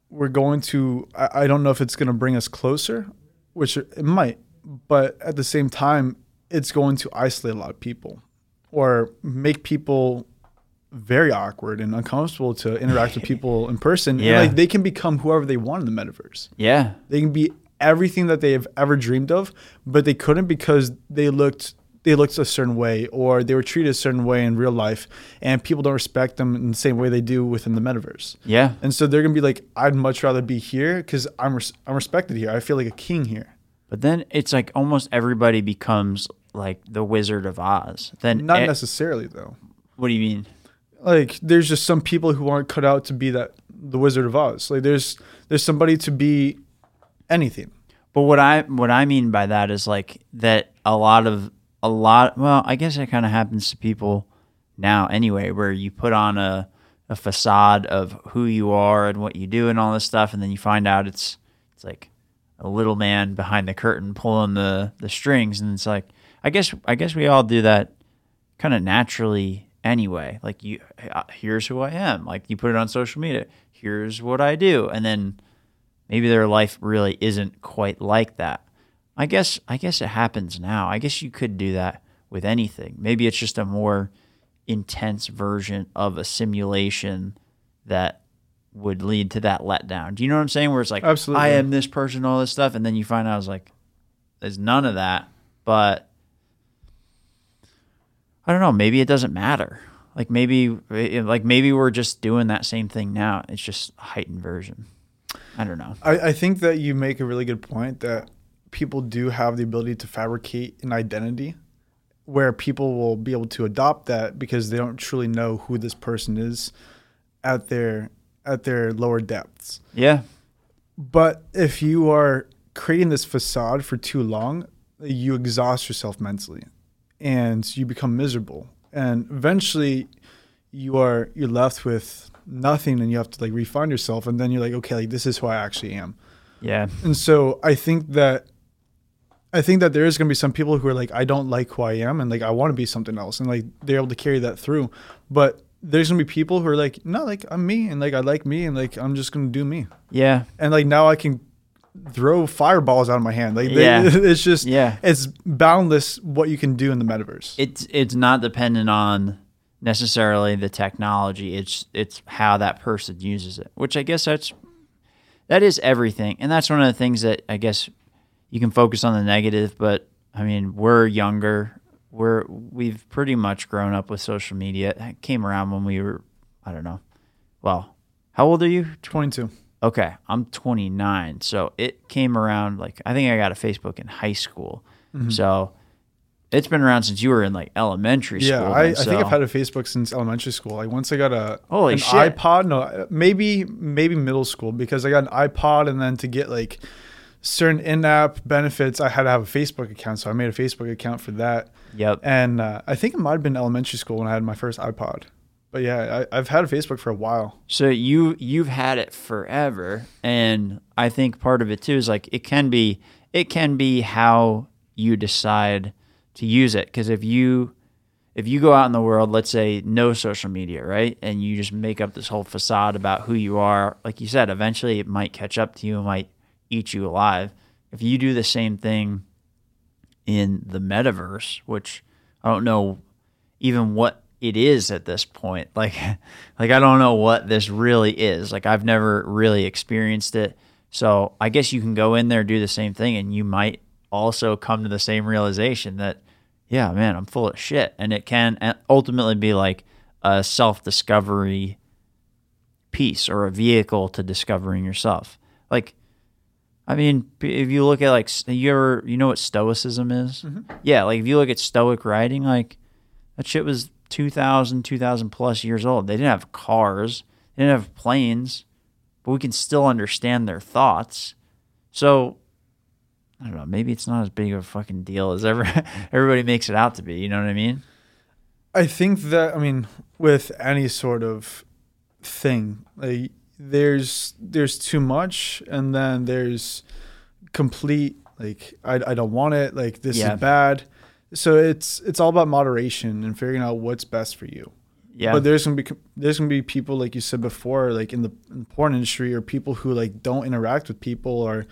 we're 0.08 0.28
going 0.28 0.60
to. 0.60 1.08
I, 1.14 1.42
I 1.42 1.46
don't 1.48 1.64
know 1.64 1.70
if 1.70 1.80
it's 1.80 1.96
going 1.96 2.06
to 2.06 2.12
bring 2.12 2.36
us 2.36 2.46
closer, 2.46 3.08
which 3.52 3.76
it 3.76 4.04
might, 4.04 4.38
but 4.64 5.20
at 5.20 5.34
the 5.34 5.44
same 5.44 5.68
time, 5.68 6.16
it's 6.50 6.70
going 6.70 6.96
to 6.98 7.10
isolate 7.12 7.56
a 7.56 7.58
lot 7.58 7.70
of 7.70 7.80
people, 7.80 8.22
or 8.70 9.10
make 9.24 9.64
people 9.64 10.28
very 10.92 11.30
awkward 11.32 11.80
and 11.80 11.94
uncomfortable 11.94 12.54
to 12.54 12.76
interact 12.76 13.14
with 13.14 13.24
people 13.24 13.68
in 13.70 13.78
person. 13.78 14.18
Yeah. 14.18 14.40
And 14.40 14.48
like 14.48 14.56
they 14.56 14.66
can 14.66 14.82
become 14.82 15.18
whoever 15.18 15.44
they 15.44 15.56
want 15.56 15.86
in 15.86 15.94
the 15.94 16.02
metaverse. 16.02 16.48
yeah, 16.56 16.92
They 17.08 17.20
can 17.20 17.32
be 17.32 17.52
everything 17.80 18.26
that 18.28 18.40
they 18.40 18.52
have 18.52 18.66
ever 18.76 18.96
dreamed 18.96 19.30
of, 19.30 19.52
but 19.86 20.04
they 20.04 20.14
couldn't 20.14 20.46
because 20.46 20.92
they 21.10 21.28
looked 21.30 21.74
they 22.04 22.14
looked 22.14 22.38
a 22.38 22.44
certain 22.44 22.76
way 22.76 23.08
or 23.08 23.42
they 23.42 23.52
were 23.52 23.64
treated 23.64 23.90
a 23.90 23.94
certain 23.94 24.24
way 24.24 24.44
in 24.44 24.54
real 24.56 24.70
life 24.70 25.08
and 25.42 25.64
people 25.64 25.82
don't 25.82 25.92
respect 25.92 26.36
them 26.36 26.54
in 26.54 26.68
the 26.70 26.76
same 26.76 26.96
way 26.98 27.08
they 27.08 27.20
do 27.20 27.44
within 27.44 27.74
the 27.74 27.80
metaverse. 27.80 28.36
yeah. 28.44 28.74
And 28.80 28.94
so 28.94 29.08
they're 29.08 29.22
going 29.22 29.34
to 29.34 29.40
be 29.40 29.44
like 29.44 29.64
I'd 29.74 29.96
much 29.96 30.22
rather 30.22 30.40
be 30.40 30.58
here 30.58 31.02
cuz 31.02 31.26
I'm 31.38 31.56
res- 31.56 31.72
I'm 31.86 31.94
respected 31.96 32.36
here. 32.36 32.50
I 32.50 32.60
feel 32.60 32.76
like 32.76 32.86
a 32.86 32.90
king 32.92 33.24
here. 33.24 33.56
But 33.88 34.00
then 34.02 34.24
it's 34.30 34.52
like 34.52 34.70
almost 34.74 35.08
everybody 35.10 35.60
becomes 35.60 36.28
like 36.54 36.80
the 36.88 37.02
Wizard 37.04 37.44
of 37.44 37.58
Oz. 37.58 38.12
Then 38.20 38.46
Not 38.46 38.62
necessarily 38.66 39.26
though. 39.26 39.56
what 39.96 40.08
do 40.08 40.14
you 40.14 40.20
mean? 40.20 40.46
Like 41.06 41.38
there's 41.40 41.68
just 41.68 41.84
some 41.84 42.00
people 42.00 42.34
who 42.34 42.48
aren't 42.48 42.68
cut 42.68 42.84
out 42.84 43.04
to 43.06 43.12
be 43.12 43.30
that 43.30 43.52
the 43.70 43.98
Wizard 43.98 44.26
of 44.26 44.36
Oz. 44.36 44.70
Like 44.70 44.82
there's 44.82 45.16
there's 45.48 45.62
somebody 45.62 45.96
to 45.98 46.10
be 46.10 46.58
anything. 47.30 47.70
But 48.12 48.22
what 48.22 48.38
I 48.38 48.62
what 48.62 48.90
I 48.90 49.04
mean 49.04 49.30
by 49.30 49.46
that 49.46 49.70
is 49.70 49.86
like 49.86 50.22
that 50.34 50.72
a 50.84 50.96
lot 50.96 51.26
of 51.26 51.50
a 51.82 51.88
lot 51.88 52.36
well, 52.36 52.62
I 52.66 52.76
guess 52.76 52.96
it 52.96 53.06
kind 53.06 53.24
of 53.24 53.32
happens 53.32 53.70
to 53.70 53.76
people 53.76 54.26
now 54.76 55.06
anyway 55.06 55.50
where 55.52 55.72
you 55.72 55.90
put 55.90 56.12
on 56.12 56.36
a 56.36 56.68
a 57.08 57.16
facade 57.16 57.86
of 57.86 58.20
who 58.30 58.46
you 58.46 58.72
are 58.72 59.08
and 59.08 59.18
what 59.18 59.36
you 59.36 59.46
do 59.46 59.68
and 59.68 59.78
all 59.78 59.92
this 59.92 60.04
stuff 60.04 60.34
and 60.34 60.42
then 60.42 60.50
you 60.50 60.58
find 60.58 60.88
out 60.88 61.06
it's 61.06 61.38
it's 61.72 61.84
like 61.84 62.10
a 62.58 62.68
little 62.68 62.96
man 62.96 63.34
behind 63.34 63.68
the 63.68 63.74
curtain 63.74 64.14
pulling 64.14 64.54
the 64.54 64.92
the 64.98 65.08
strings, 65.08 65.60
and 65.60 65.74
it's 65.74 65.86
like 65.86 66.08
I 66.42 66.50
guess 66.50 66.74
I 66.84 66.94
guess 66.94 67.14
we 67.14 67.26
all 67.26 67.42
do 67.42 67.62
that 67.62 67.92
kind 68.58 68.74
of 68.74 68.82
naturally 68.82 69.65
anyway. 69.86 70.38
Like 70.42 70.64
you, 70.64 70.80
uh, 71.10 71.22
here's 71.32 71.66
who 71.66 71.80
I 71.80 71.90
am. 71.90 72.24
Like 72.26 72.44
you 72.48 72.56
put 72.56 72.70
it 72.70 72.76
on 72.76 72.88
social 72.88 73.20
media. 73.20 73.46
Here's 73.70 74.20
what 74.20 74.40
I 74.40 74.56
do, 74.56 74.88
and 74.88 75.04
then 75.04 75.40
maybe 76.08 76.28
their 76.28 76.46
life 76.46 76.78
really 76.80 77.16
isn't 77.20 77.62
quite 77.62 78.00
like 78.00 78.36
that. 78.36 78.66
I 79.16 79.26
guess 79.26 79.60
I 79.68 79.76
guess 79.76 80.00
it 80.00 80.08
happens 80.08 80.60
now. 80.60 80.88
I 80.88 80.98
guess 80.98 81.22
you 81.22 81.30
could 81.30 81.56
do 81.56 81.72
that 81.74 82.02
with 82.28 82.44
anything. 82.44 82.96
Maybe 82.98 83.26
it's 83.26 83.36
just 83.36 83.58
a 83.58 83.64
more 83.64 84.10
intense 84.66 85.28
version 85.28 85.86
of 85.94 86.18
a 86.18 86.24
simulation 86.24 87.38
that 87.86 88.22
would 88.74 89.02
lead 89.02 89.30
to 89.30 89.40
that 89.40 89.60
letdown. 89.60 90.14
Do 90.14 90.22
you 90.22 90.28
know 90.28 90.36
what 90.36 90.42
I'm 90.42 90.48
saying? 90.48 90.70
Where 90.70 90.82
it's 90.82 90.90
like, 90.90 91.04
Absolutely. 91.04 91.44
I 91.44 91.48
am 91.50 91.70
this 91.70 91.86
person, 91.86 92.24
all 92.24 92.40
this 92.40 92.50
stuff, 92.50 92.74
and 92.74 92.84
then 92.84 92.96
you 92.96 93.04
find 93.04 93.26
out 93.26 93.34
I 93.34 93.36
was 93.36 93.48
like, 93.48 93.70
there's 94.40 94.58
none 94.58 94.84
of 94.84 94.96
that. 94.96 95.28
But 95.64 96.10
I 98.46 98.52
don't 98.52 98.60
know. 98.60 98.72
Maybe 98.72 99.00
it 99.00 99.08
doesn't 99.08 99.32
matter. 99.32 99.80
Like 100.14 100.30
maybe, 100.30 100.78
eh, 100.90 101.20
like 101.22 101.44
maybe 101.44 101.72
we're 101.72 101.90
just 101.90 102.20
doing 102.20 102.46
that 102.46 102.64
same 102.64 102.88
thing 102.88 103.12
now. 103.12 103.44
It's 103.48 103.62
just 103.62 103.92
a 103.98 104.02
heightened 104.02 104.40
version. 104.40 104.86
I 105.58 105.64
don't 105.64 105.78
know. 105.78 105.94
I, 106.02 106.18
I 106.18 106.32
think 106.32 106.60
that 106.60 106.78
you 106.78 106.94
make 106.94 107.20
a 107.20 107.24
really 107.24 107.44
good 107.44 107.60
point 107.60 108.00
that 108.00 108.30
people 108.70 109.00
do 109.00 109.30
have 109.30 109.56
the 109.56 109.62
ability 109.62 109.96
to 109.96 110.06
fabricate 110.06 110.82
an 110.82 110.92
identity 110.92 111.54
where 112.24 112.52
people 112.52 112.96
will 112.96 113.16
be 113.16 113.32
able 113.32 113.46
to 113.46 113.64
adopt 113.64 114.06
that 114.06 114.38
because 114.38 114.70
they 114.70 114.76
don't 114.76 114.96
truly 114.96 115.28
know 115.28 115.58
who 115.58 115.78
this 115.78 115.94
person 115.94 116.36
is 116.36 116.72
at 117.44 117.68
their 117.68 118.10
at 118.44 118.62
their 118.62 118.92
lower 118.92 119.20
depths. 119.20 119.80
Yeah. 119.92 120.22
But 120.96 121.42
if 121.52 121.82
you 121.82 122.10
are 122.10 122.46
creating 122.74 123.10
this 123.10 123.24
facade 123.24 123.84
for 123.84 123.96
too 123.96 124.22
long, 124.22 124.66
you 125.02 125.34
exhaust 125.34 125.88
yourself 125.88 126.20
mentally 126.20 126.62
and 127.20 127.76
you 127.76 127.86
become 127.86 128.16
miserable. 128.16 128.68
And 128.92 129.26
eventually 129.30 130.08
you 130.70 130.96
are 130.98 131.30
you're 131.34 131.48
left 131.48 131.84
with 131.84 132.30
nothing 132.46 133.00
and 133.00 133.10
you 133.10 133.16
have 133.18 133.30
to 133.30 133.42
like 133.42 133.52
refine 133.52 133.90
yourself 133.90 134.26
and 134.26 134.38
then 134.38 134.50
you're 134.50 134.60
like, 134.60 134.72
okay, 134.74 134.94
like 134.94 135.10
this 135.10 135.26
is 135.26 135.38
who 135.38 135.46
I 135.46 135.56
actually 135.56 135.92
am. 135.94 136.14
Yeah. 136.60 136.88
And 137.04 137.16
so 137.16 137.60
I 137.62 137.74
think 137.74 138.08
that 138.12 138.46
I 139.52 139.62
think 139.62 139.80
that 139.80 139.92
there 139.92 140.04
is 140.04 140.18
going 140.18 140.26
to 140.26 140.30
be 140.30 140.34
some 140.34 140.52
people 140.52 140.76
who 140.78 140.88
are 140.88 140.94
like, 140.94 141.10
I 141.12 141.24
don't 141.24 141.48
like 141.48 141.70
who 141.70 141.82
I 141.82 141.94
am, 141.94 142.20
and 142.20 142.30
like 142.30 142.42
I 142.42 142.50
want 142.50 142.70
to 142.70 142.74
be 142.74 142.84
something 142.84 143.16
else, 143.16 143.40
and 143.40 143.48
like 143.48 143.64
they're 143.82 143.96
able 143.96 144.08
to 144.08 144.14
carry 144.14 144.38
that 144.40 144.58
through. 144.58 144.90
But 145.30 145.62
there's 145.82 146.08
going 146.10 146.18
to 146.18 146.24
be 146.24 146.30
people 146.30 146.60
who 146.60 146.68
are 146.68 146.76
like, 146.76 147.06
no, 147.06 147.24
like 147.24 147.44
I'm 147.50 147.64
me, 147.64 147.88
and 147.88 147.98
like 148.00 148.12
I 148.12 148.20
like 148.20 148.44
me, 148.44 148.66
and 148.66 148.76
like 148.76 148.98
I'm 148.98 149.14
just 149.14 149.32
going 149.32 149.46
to 149.46 149.52
do 149.52 149.64
me, 149.64 149.86
Yeah. 150.10 150.44
and 150.58 150.72
like 150.72 150.84
now 150.86 151.08
I 151.08 151.16
can 151.16 151.40
throw 152.12 152.46
fireballs 152.46 153.08
out 153.10 153.16
of 153.16 153.22
my 153.22 153.32
hand. 153.32 153.56
Like 153.56 153.68
they, 153.68 153.82
Yeah. 153.84 154.02
it's 154.06 154.42
just 154.42 154.66
Yeah. 154.66 154.96
it's 155.02 155.26
boundless 155.44 156.16
what 156.20 156.48
you 156.48 156.56
can 156.58 156.74
do 156.74 156.92
in 156.92 156.98
the 156.98 157.04
metaverse. 157.04 157.54
it's 157.58 157.86
it's 157.90 158.14
not 158.14 158.40
dependent 158.40 158.88
on 158.90 159.38
necessarily 159.82 160.56
the 160.56 160.70
technology 160.70 161.54
it's 161.56 161.84
it's 161.92 162.22
how 162.26 162.56
that 162.56 162.80
person 162.80 163.20
uses 163.20 163.58
it 163.58 163.70
which 163.74 163.94
i 163.96 164.02
guess 164.02 164.24
that's 164.24 164.52
that 165.48 165.62
is 165.62 165.78
everything 165.80 166.34
and 166.40 166.50
that's 166.50 166.70
one 166.70 166.80
of 166.80 166.86
the 166.86 166.92
things 166.98 167.20
that 167.20 167.42
i 167.48 167.58
guess 167.58 167.88
you 168.50 168.58
can 168.58 168.70
focus 168.70 169.04
on 169.04 169.12
the 169.12 169.22
negative 169.22 169.76
but 169.76 170.08
i 170.34 170.42
mean 170.42 170.74
we're 170.74 171.06
younger 171.06 171.78
we're 172.10 172.44
we've 172.48 173.06
pretty 173.10 173.36
much 173.36 173.68
grown 173.68 173.92
up 173.92 174.08
with 174.08 174.20
social 174.20 174.56
media 174.56 174.94
it 174.98 175.20
came 175.20 175.44
around 175.46 175.70
when 175.70 175.84
we 175.84 176.00
were 176.00 176.22
i 176.64 176.72
don't 176.72 176.82
know 176.84 176.98
well 177.60 177.94
how 178.32 178.46
old 178.46 178.62
are 178.62 178.68
you 178.68 178.86
22. 179.02 179.50
Okay, 179.82 180.14
I'm 180.28 180.46
29. 180.46 181.40
So 181.42 181.72
it 181.76 182.08
came 182.08 182.36
around 182.36 182.78
like 182.78 183.00
I 183.04 183.12
think 183.12 183.30
I 183.30 183.36
got 183.36 183.52
a 183.52 183.54
Facebook 183.54 183.98
in 183.98 184.06
high 184.06 184.32
school. 184.32 184.84
Mm-hmm. 185.14 185.30
So 185.30 185.72
it's 186.52 186.68
been 186.68 186.80
around 186.80 187.02
since 187.02 187.22
you 187.22 187.30
were 187.30 187.42
in 187.42 187.52
like 187.52 187.72
elementary 187.76 188.40
school. 188.40 188.60
Yeah, 188.60 188.70
I, 188.70 188.92
then, 188.92 188.96
I 188.96 189.04
think 189.04 189.24
I've 189.24 189.30
had 189.30 189.42
a 189.42 189.46
Facebook 189.46 189.86
since 189.86 190.12
elementary 190.12 190.52
school. 190.52 190.76
Like 190.76 190.90
once 190.90 191.12
I 191.12 191.16
got 191.16 191.32
a 191.32 191.60
Holy 191.68 191.94
an 191.94 191.98
shit. 191.98 192.36
iPod, 192.36 192.66
no, 192.66 193.06
maybe 193.10 193.64
maybe 193.64 194.14
middle 194.14 194.44
school 194.44 194.72
because 194.72 195.04
I 195.04 195.10
got 195.10 195.24
an 195.24 195.30
iPod 195.30 195.88
and 195.88 196.00
then 196.00 196.16
to 196.18 196.28
get 196.28 196.48
like 196.48 196.78
certain 197.42 197.80
in-app 197.80 198.40
benefits, 198.46 199.00
I 199.00 199.08
had 199.08 199.24
to 199.24 199.30
have 199.30 199.42
a 199.42 199.58
Facebook 199.58 199.90
account. 199.90 200.20
So 200.20 200.30
I 200.30 200.32
made 200.32 200.48
a 200.48 200.52
Facebook 200.52 200.90
account 200.90 201.20
for 201.20 201.32
that. 201.32 201.70
Yep. 201.96 202.20
And 202.22 202.60
uh, 202.60 202.82
I 202.86 202.94
think 202.94 203.14
it 203.14 203.20
might 203.20 203.32
have 203.32 203.42
been 203.42 203.56
elementary 203.56 203.98
school 203.98 204.18
when 204.18 204.28
I 204.28 204.32
had 204.32 204.42
my 204.42 204.54
first 204.54 204.78
iPod. 204.78 205.24
But 205.76 205.82
yeah, 205.82 206.24
I, 206.32 206.38
I've 206.38 206.48
had 206.48 206.64
Facebook 206.64 206.98
for 206.98 207.10
a 207.10 207.14
while. 207.14 207.60
So 207.66 207.90
you 207.90 208.34
you've 208.38 208.66
had 208.66 208.96
it 208.96 209.12
forever, 209.12 210.06
and 210.22 210.80
I 210.96 211.10
think 211.10 211.38
part 211.38 211.60
of 211.60 211.70
it 211.70 211.82
too 211.82 211.96
is 211.96 212.08
like 212.08 212.30
it 212.32 212.38
can 212.38 212.70
be 212.70 213.02
it 213.34 213.50
can 213.50 213.76
be 213.76 214.00
how 214.00 214.68
you 214.94 215.18
decide 215.18 215.92
to 216.36 216.46
use 216.46 216.74
it. 216.74 216.86
Because 216.86 217.10
if 217.10 217.22
you 217.22 217.74
if 218.34 218.48
you 218.48 218.58
go 218.58 218.72
out 218.72 218.86
in 218.86 218.92
the 218.92 219.02
world, 219.02 219.30
let's 219.30 219.50
say 219.50 219.82
no 219.84 220.14
social 220.14 220.48
media, 220.48 220.82
right, 220.82 221.18
and 221.20 221.44
you 221.44 221.56
just 221.56 221.72
make 221.72 222.00
up 222.00 222.14
this 222.14 222.28
whole 222.28 222.44
facade 222.44 222.96
about 222.96 223.26
who 223.26 223.34
you 223.34 223.58
are, 223.58 223.98
like 224.02 224.22
you 224.22 224.28
said, 224.28 224.48
eventually 224.48 224.98
it 224.98 225.06
might 225.06 225.34
catch 225.34 225.58
up 225.58 225.74
to 225.74 225.86
you, 225.86 225.98
it 225.98 226.04
might 226.04 226.30
eat 226.70 226.94
you 226.94 227.06
alive. 227.06 227.52
If 227.92 228.00
you 228.00 228.16
do 228.16 228.32
the 228.32 228.42
same 228.42 228.78
thing 228.78 229.24
in 230.24 230.62
the 230.64 230.80
metaverse, 230.80 231.60
which 231.66 232.02
I 232.42 232.50
don't 232.50 232.64
know 232.64 233.02
even 233.60 233.94
what 233.94 234.22
it 234.40 234.56
is 234.56 234.90
at 234.90 235.04
this 235.04 235.24
point. 235.24 235.68
Like 235.76 235.94
like 236.58 236.70
I 236.70 236.78
don't 236.78 236.98
know 236.98 237.14
what 237.14 237.48
this 237.48 237.68
really 237.68 238.12
is. 238.12 238.52
Like 238.52 238.66
I've 238.66 238.84
never 238.84 239.22
really 239.26 239.64
experienced 239.64 240.34
it. 240.34 240.56
So 240.90 241.32
I 241.40 241.48
guess 241.48 241.72
you 241.72 241.80
can 241.80 241.94
go 241.94 242.14
in 242.14 242.28
there 242.28 242.44
do 242.44 242.60
the 242.60 242.68
same 242.68 242.94
thing 242.94 243.16
and 243.16 243.34
you 243.34 243.44
might 243.44 243.82
also 244.10 244.56
come 244.56 244.82
to 244.82 244.88
the 244.88 244.98
same 244.98 245.26
realization 245.26 245.98
that 245.98 246.22
yeah, 246.68 246.90
man, 246.92 247.14
I'm 247.14 247.26
full 247.26 247.48
of 247.48 247.58
shit 247.58 247.94
and 247.98 248.12
it 248.12 248.26
can 248.26 248.58
ultimately 248.88 249.34
be 249.34 249.54
like 249.54 249.84
a 250.22 250.42
self-discovery 250.42 251.78
piece 252.90 253.28
or 253.28 253.44
a 253.44 253.50
vehicle 253.50 254.08
to 254.08 254.22
discovering 254.22 254.84
yourself. 254.84 255.38
Like 255.70 255.94
I 256.88 256.94
mean, 256.94 257.30
if 257.40 257.70
you 257.70 257.84
look 257.84 258.00
at 258.00 258.10
like 258.10 258.30
you 258.46 258.70
ever 258.70 259.02
you 259.04 259.16
know 259.16 259.26
what 259.26 259.38
stoicism 259.38 260.10
is? 260.10 260.42
Mm-hmm. 260.42 260.72
Yeah, 260.82 261.02
like 261.02 261.20
if 261.20 261.26
you 261.26 261.36
look 261.36 261.50
at 261.50 261.58
stoic 261.58 262.04
writing, 262.04 262.42
like 262.42 262.78
that 263.36 263.46
shit 263.46 263.64
was 263.64 263.90
2000, 264.08 264.84
2000 264.84 265.30
plus 265.30 265.64
years 265.64 265.84
old. 265.86 266.06
They 266.06 266.14
didn't 266.14 266.28
have 266.30 266.52
cars, 266.52 267.24
they 267.56 267.64
didn't 267.64 267.80
have 267.80 267.94
planes, 267.94 268.64
but 269.22 269.32
we 269.32 269.38
can 269.38 269.52
still 269.52 269.86
understand 269.86 270.48
their 270.48 270.60
thoughts. 270.60 271.34
So 271.90 272.36
I 273.40 273.44
don't 273.48 273.56
know, 273.56 273.66
maybe 273.66 273.92
it's 273.92 274.06
not 274.06 274.22
as 274.22 274.30
big 274.30 274.52
of 274.52 274.60
a 274.60 274.62
fucking 274.62 275.02
deal 275.02 275.32
as 275.32 275.44
ever 275.44 275.64
everybody 276.12 276.42
makes 276.42 276.68
it 276.68 276.76
out 276.76 276.94
to 276.96 277.02
be, 277.02 277.14
you 277.20 277.28
know 277.28 277.40
what 277.40 277.48
I 277.48 277.52
mean? 277.54 277.82
I 278.74 278.86
think 278.86 279.20
that 279.22 279.54
I 279.54 279.58
mean 279.58 279.86
with 280.18 280.52
any 280.60 280.88
sort 280.88 281.22
of 281.22 281.64
thing, 282.22 282.84
like 282.96 283.32
there's 283.58 284.34
there's 284.38 284.78
too 284.78 285.00
much 285.00 285.62
and 285.70 285.94
then 285.94 286.26
there's 286.26 286.82
complete 287.52 288.16
like 288.38 288.74
I, 288.84 289.00
I 289.06 289.14
don't 289.14 289.32
want 289.32 289.54
it, 289.54 289.74
like 289.74 290.02
this 290.02 290.16
Yeah. 290.18 290.34
is 290.34 290.40
bad. 290.40 290.82
So 291.34 291.56
it's 291.56 292.00
it's 292.00 292.20
all 292.20 292.28
about 292.28 292.48
moderation 292.48 293.24
and 293.24 293.38
figuring 293.38 293.62
out 293.62 293.78
what's 293.78 294.04
best 294.04 294.36
for 294.36 294.46
you. 294.46 294.70
Yeah. 295.16 295.32
But 295.32 295.44
there's 295.44 295.64
gonna 295.64 295.76
be 295.76 295.86
there's 296.16 296.38
gonna 296.38 296.48
be 296.48 296.62
people 296.62 296.96
like 296.96 297.14
you 297.14 297.20
said 297.20 297.40
before, 297.40 297.92
like 297.92 298.12
in 298.12 298.22
the, 298.22 298.30
in 298.50 298.60
the 298.60 298.64
porn 298.66 298.94
industry, 298.94 299.34
or 299.34 299.40
people 299.40 299.74
who 299.74 299.92
like 299.92 300.22
don't 300.22 300.46
interact 300.46 300.88
with 300.88 301.00
people, 301.00 301.32
or 301.32 301.66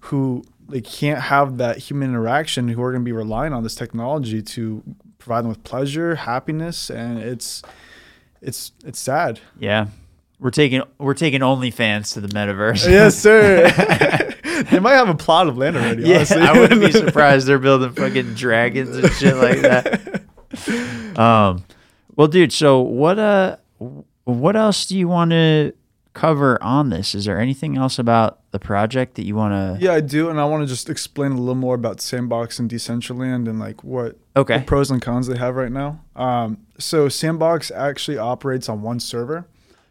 who 0.00 0.44
like 0.68 0.84
can't 0.84 1.20
have 1.20 1.58
that 1.58 1.78
human 1.78 2.08
interaction, 2.10 2.68
who 2.68 2.82
are 2.82 2.92
gonna 2.92 3.04
be 3.04 3.12
relying 3.12 3.52
on 3.52 3.62
this 3.62 3.74
technology 3.74 4.42
to 4.42 4.82
provide 5.18 5.42
them 5.42 5.48
with 5.50 5.62
pleasure, 5.62 6.14
happiness, 6.14 6.90
and 6.90 7.18
it's 7.18 7.62
it's 8.40 8.72
it's 8.84 8.98
sad. 8.98 9.40
yeah. 9.58 9.88
We're 10.38 10.50
taking 10.50 10.82
we're 10.98 11.14
taking 11.14 11.40
OnlyFans 11.40 12.12
to 12.12 12.20
the 12.20 12.28
metaverse. 12.28 12.86
yes, 12.86 13.16
sir. 13.16 13.72
they 14.70 14.78
might 14.80 14.94
have 14.94 15.08
a 15.08 15.14
plot 15.14 15.48
of 15.48 15.56
land 15.58 15.76
already. 15.76 16.02
Yeah, 16.04 16.16
honestly. 16.16 16.40
I 16.42 16.58
wouldn't 16.58 16.80
be 16.80 16.92
surprised 17.06 17.46
they're 17.46 17.58
building 17.58 17.92
fucking 17.92 18.34
dragons 18.34 18.96
and 18.96 19.10
shit 19.12 19.36
like 19.36 19.60
that. 19.60 20.22
Um, 21.16 21.64
well, 22.14 22.28
dude. 22.28 22.52
So 22.52 22.80
what? 22.80 23.18
Uh, 23.18 23.56
what 24.24 24.56
else 24.56 24.86
do 24.86 24.96
you 24.98 25.08
want 25.08 25.30
to 25.30 25.72
cover 26.12 26.62
on 26.62 26.90
this? 26.90 27.14
Is 27.14 27.24
there 27.26 27.38
anything 27.38 27.76
else 27.76 27.98
about 27.98 28.40
the 28.50 28.58
project 28.58 29.14
that 29.16 29.24
you 29.24 29.34
want 29.34 29.52
to? 29.52 29.84
Yeah, 29.84 29.92
I 29.92 30.00
do, 30.00 30.28
and 30.30 30.40
I 30.40 30.44
want 30.44 30.62
to 30.62 30.66
just 30.66 30.88
explain 30.90 31.32
a 31.32 31.36
little 31.38 31.54
more 31.54 31.74
about 31.74 32.00
Sandbox 32.00 32.58
and 32.58 32.70
Decentraland 32.70 33.48
and 33.48 33.58
like 33.58 33.84
what 33.84 34.16
Okay. 34.36 34.58
what 34.58 34.66
pros 34.66 34.90
and 34.90 35.00
cons 35.00 35.26
they 35.26 35.36
have 35.38 35.56
right 35.56 35.72
now. 35.72 36.00
Um, 36.14 36.58
so 36.78 37.08
Sandbox 37.08 37.70
actually 37.70 38.18
operates 38.18 38.68
on 38.68 38.82
one 38.82 39.00
server. 39.00 39.46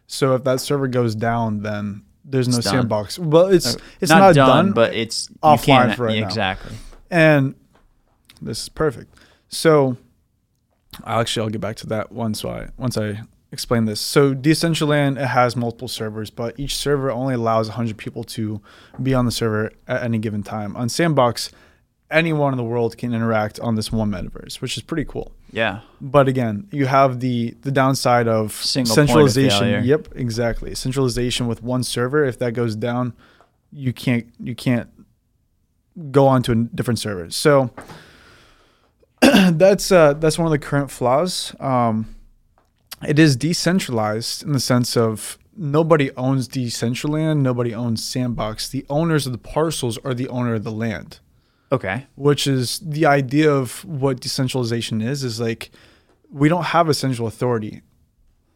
So 0.06 0.34
if 0.34 0.44
that 0.44 0.60
server 0.60 0.86
goes 0.88 1.14
down, 1.14 1.62
then 1.62 2.02
there's 2.26 2.48
no 2.48 2.58
It's 2.58 2.66
done. 2.66 2.74
Sandbox. 2.74 3.18
Well, 3.18 3.46
it's 3.46 3.76
uh, 3.76 3.78
it's 4.00 4.10
not, 4.10 4.18
not, 4.18 4.34
done, 4.34 4.48
done, 4.48 4.72
but 4.72 4.94
it's 4.94 5.28
offline 5.42 5.94
for 5.94 6.04
right 6.04 6.16
yeah, 6.16 6.20
now. 6.22 6.26
Exactly. 6.26 6.76
and 7.10 7.54
this 8.42 8.62
is 8.62 8.68
perfect. 8.68 9.14
So 9.48 9.96
actually, 11.04 11.44
I'll 11.44 11.50
get 11.50 11.60
back 11.60 11.76
to 11.76 11.86
that 11.88 12.12
once 12.12 12.44
I 12.44 12.68
once 12.76 12.98
I 12.98 13.22
explain 13.52 13.84
this. 13.84 14.00
So 14.00 14.34
Decentraland 14.34 15.20
it 15.20 15.26
has 15.26 15.56
multiple 15.56 15.88
servers, 15.88 16.30
but 16.30 16.58
each 16.58 16.76
server 16.76 17.10
only 17.10 17.34
allows 17.34 17.68
100 17.68 17.96
people 17.96 18.24
to 18.24 18.60
be 19.02 19.14
on 19.14 19.24
the 19.24 19.30
server 19.30 19.72
at 19.86 20.02
any 20.02 20.18
given 20.18 20.42
time. 20.42 20.76
On 20.76 20.88
Sandbox, 20.88 21.50
anyone 22.10 22.52
in 22.52 22.56
the 22.56 22.64
world 22.64 22.96
can 22.98 23.14
interact 23.14 23.60
on 23.60 23.76
this 23.76 23.92
one 23.92 24.10
metaverse, 24.10 24.60
which 24.60 24.76
is 24.76 24.82
pretty 24.82 25.04
cool. 25.04 25.32
Yeah. 25.56 25.80
But 26.02 26.28
again, 26.28 26.68
you 26.70 26.84
have 26.84 27.20
the 27.20 27.56
the 27.62 27.72
downside 27.72 28.28
of 28.28 28.52
Single 28.52 28.94
point 28.94 28.98
of 29.00 29.08
centralization. 29.08 29.84
Yep, 29.84 30.08
exactly. 30.14 30.74
Centralization 30.74 31.46
with 31.46 31.62
one 31.62 31.82
server. 31.82 32.26
If 32.26 32.38
that 32.40 32.52
goes 32.52 32.76
down, 32.76 33.14
you 33.72 33.94
can't 33.94 34.26
you 34.38 34.54
can't 34.54 34.90
go 36.10 36.26
on 36.26 36.42
to 36.42 36.52
a 36.52 36.54
different 36.56 36.98
server. 36.98 37.30
So 37.30 37.70
that's 39.22 39.90
uh, 39.90 40.12
that's 40.12 40.36
one 40.36 40.44
of 40.44 40.52
the 40.52 40.58
current 40.58 40.90
flaws. 40.90 41.54
Um, 41.58 42.14
it 43.08 43.18
is 43.18 43.34
decentralized 43.34 44.42
in 44.42 44.52
the 44.52 44.60
sense 44.60 44.94
of 44.94 45.38
nobody 45.56 46.10
owns 46.18 46.48
Decentraland, 46.48 47.38
nobody 47.38 47.74
owns 47.74 48.04
Sandbox. 48.04 48.68
The 48.68 48.84
owners 48.90 49.24
of 49.24 49.32
the 49.32 49.38
parcels 49.38 49.96
are 50.04 50.12
the 50.12 50.28
owner 50.28 50.56
of 50.56 50.64
the 50.64 50.70
land 50.70 51.20
Okay. 51.72 52.06
which 52.14 52.46
is 52.46 52.78
the 52.80 53.06
idea 53.06 53.50
of 53.52 53.84
what 53.84 54.20
decentralization 54.20 55.00
is 55.02 55.24
is 55.24 55.40
like 55.40 55.70
we 56.30 56.48
don't 56.48 56.64
have 56.66 56.88
a 56.88 56.94
central 56.94 57.26
authority 57.28 57.82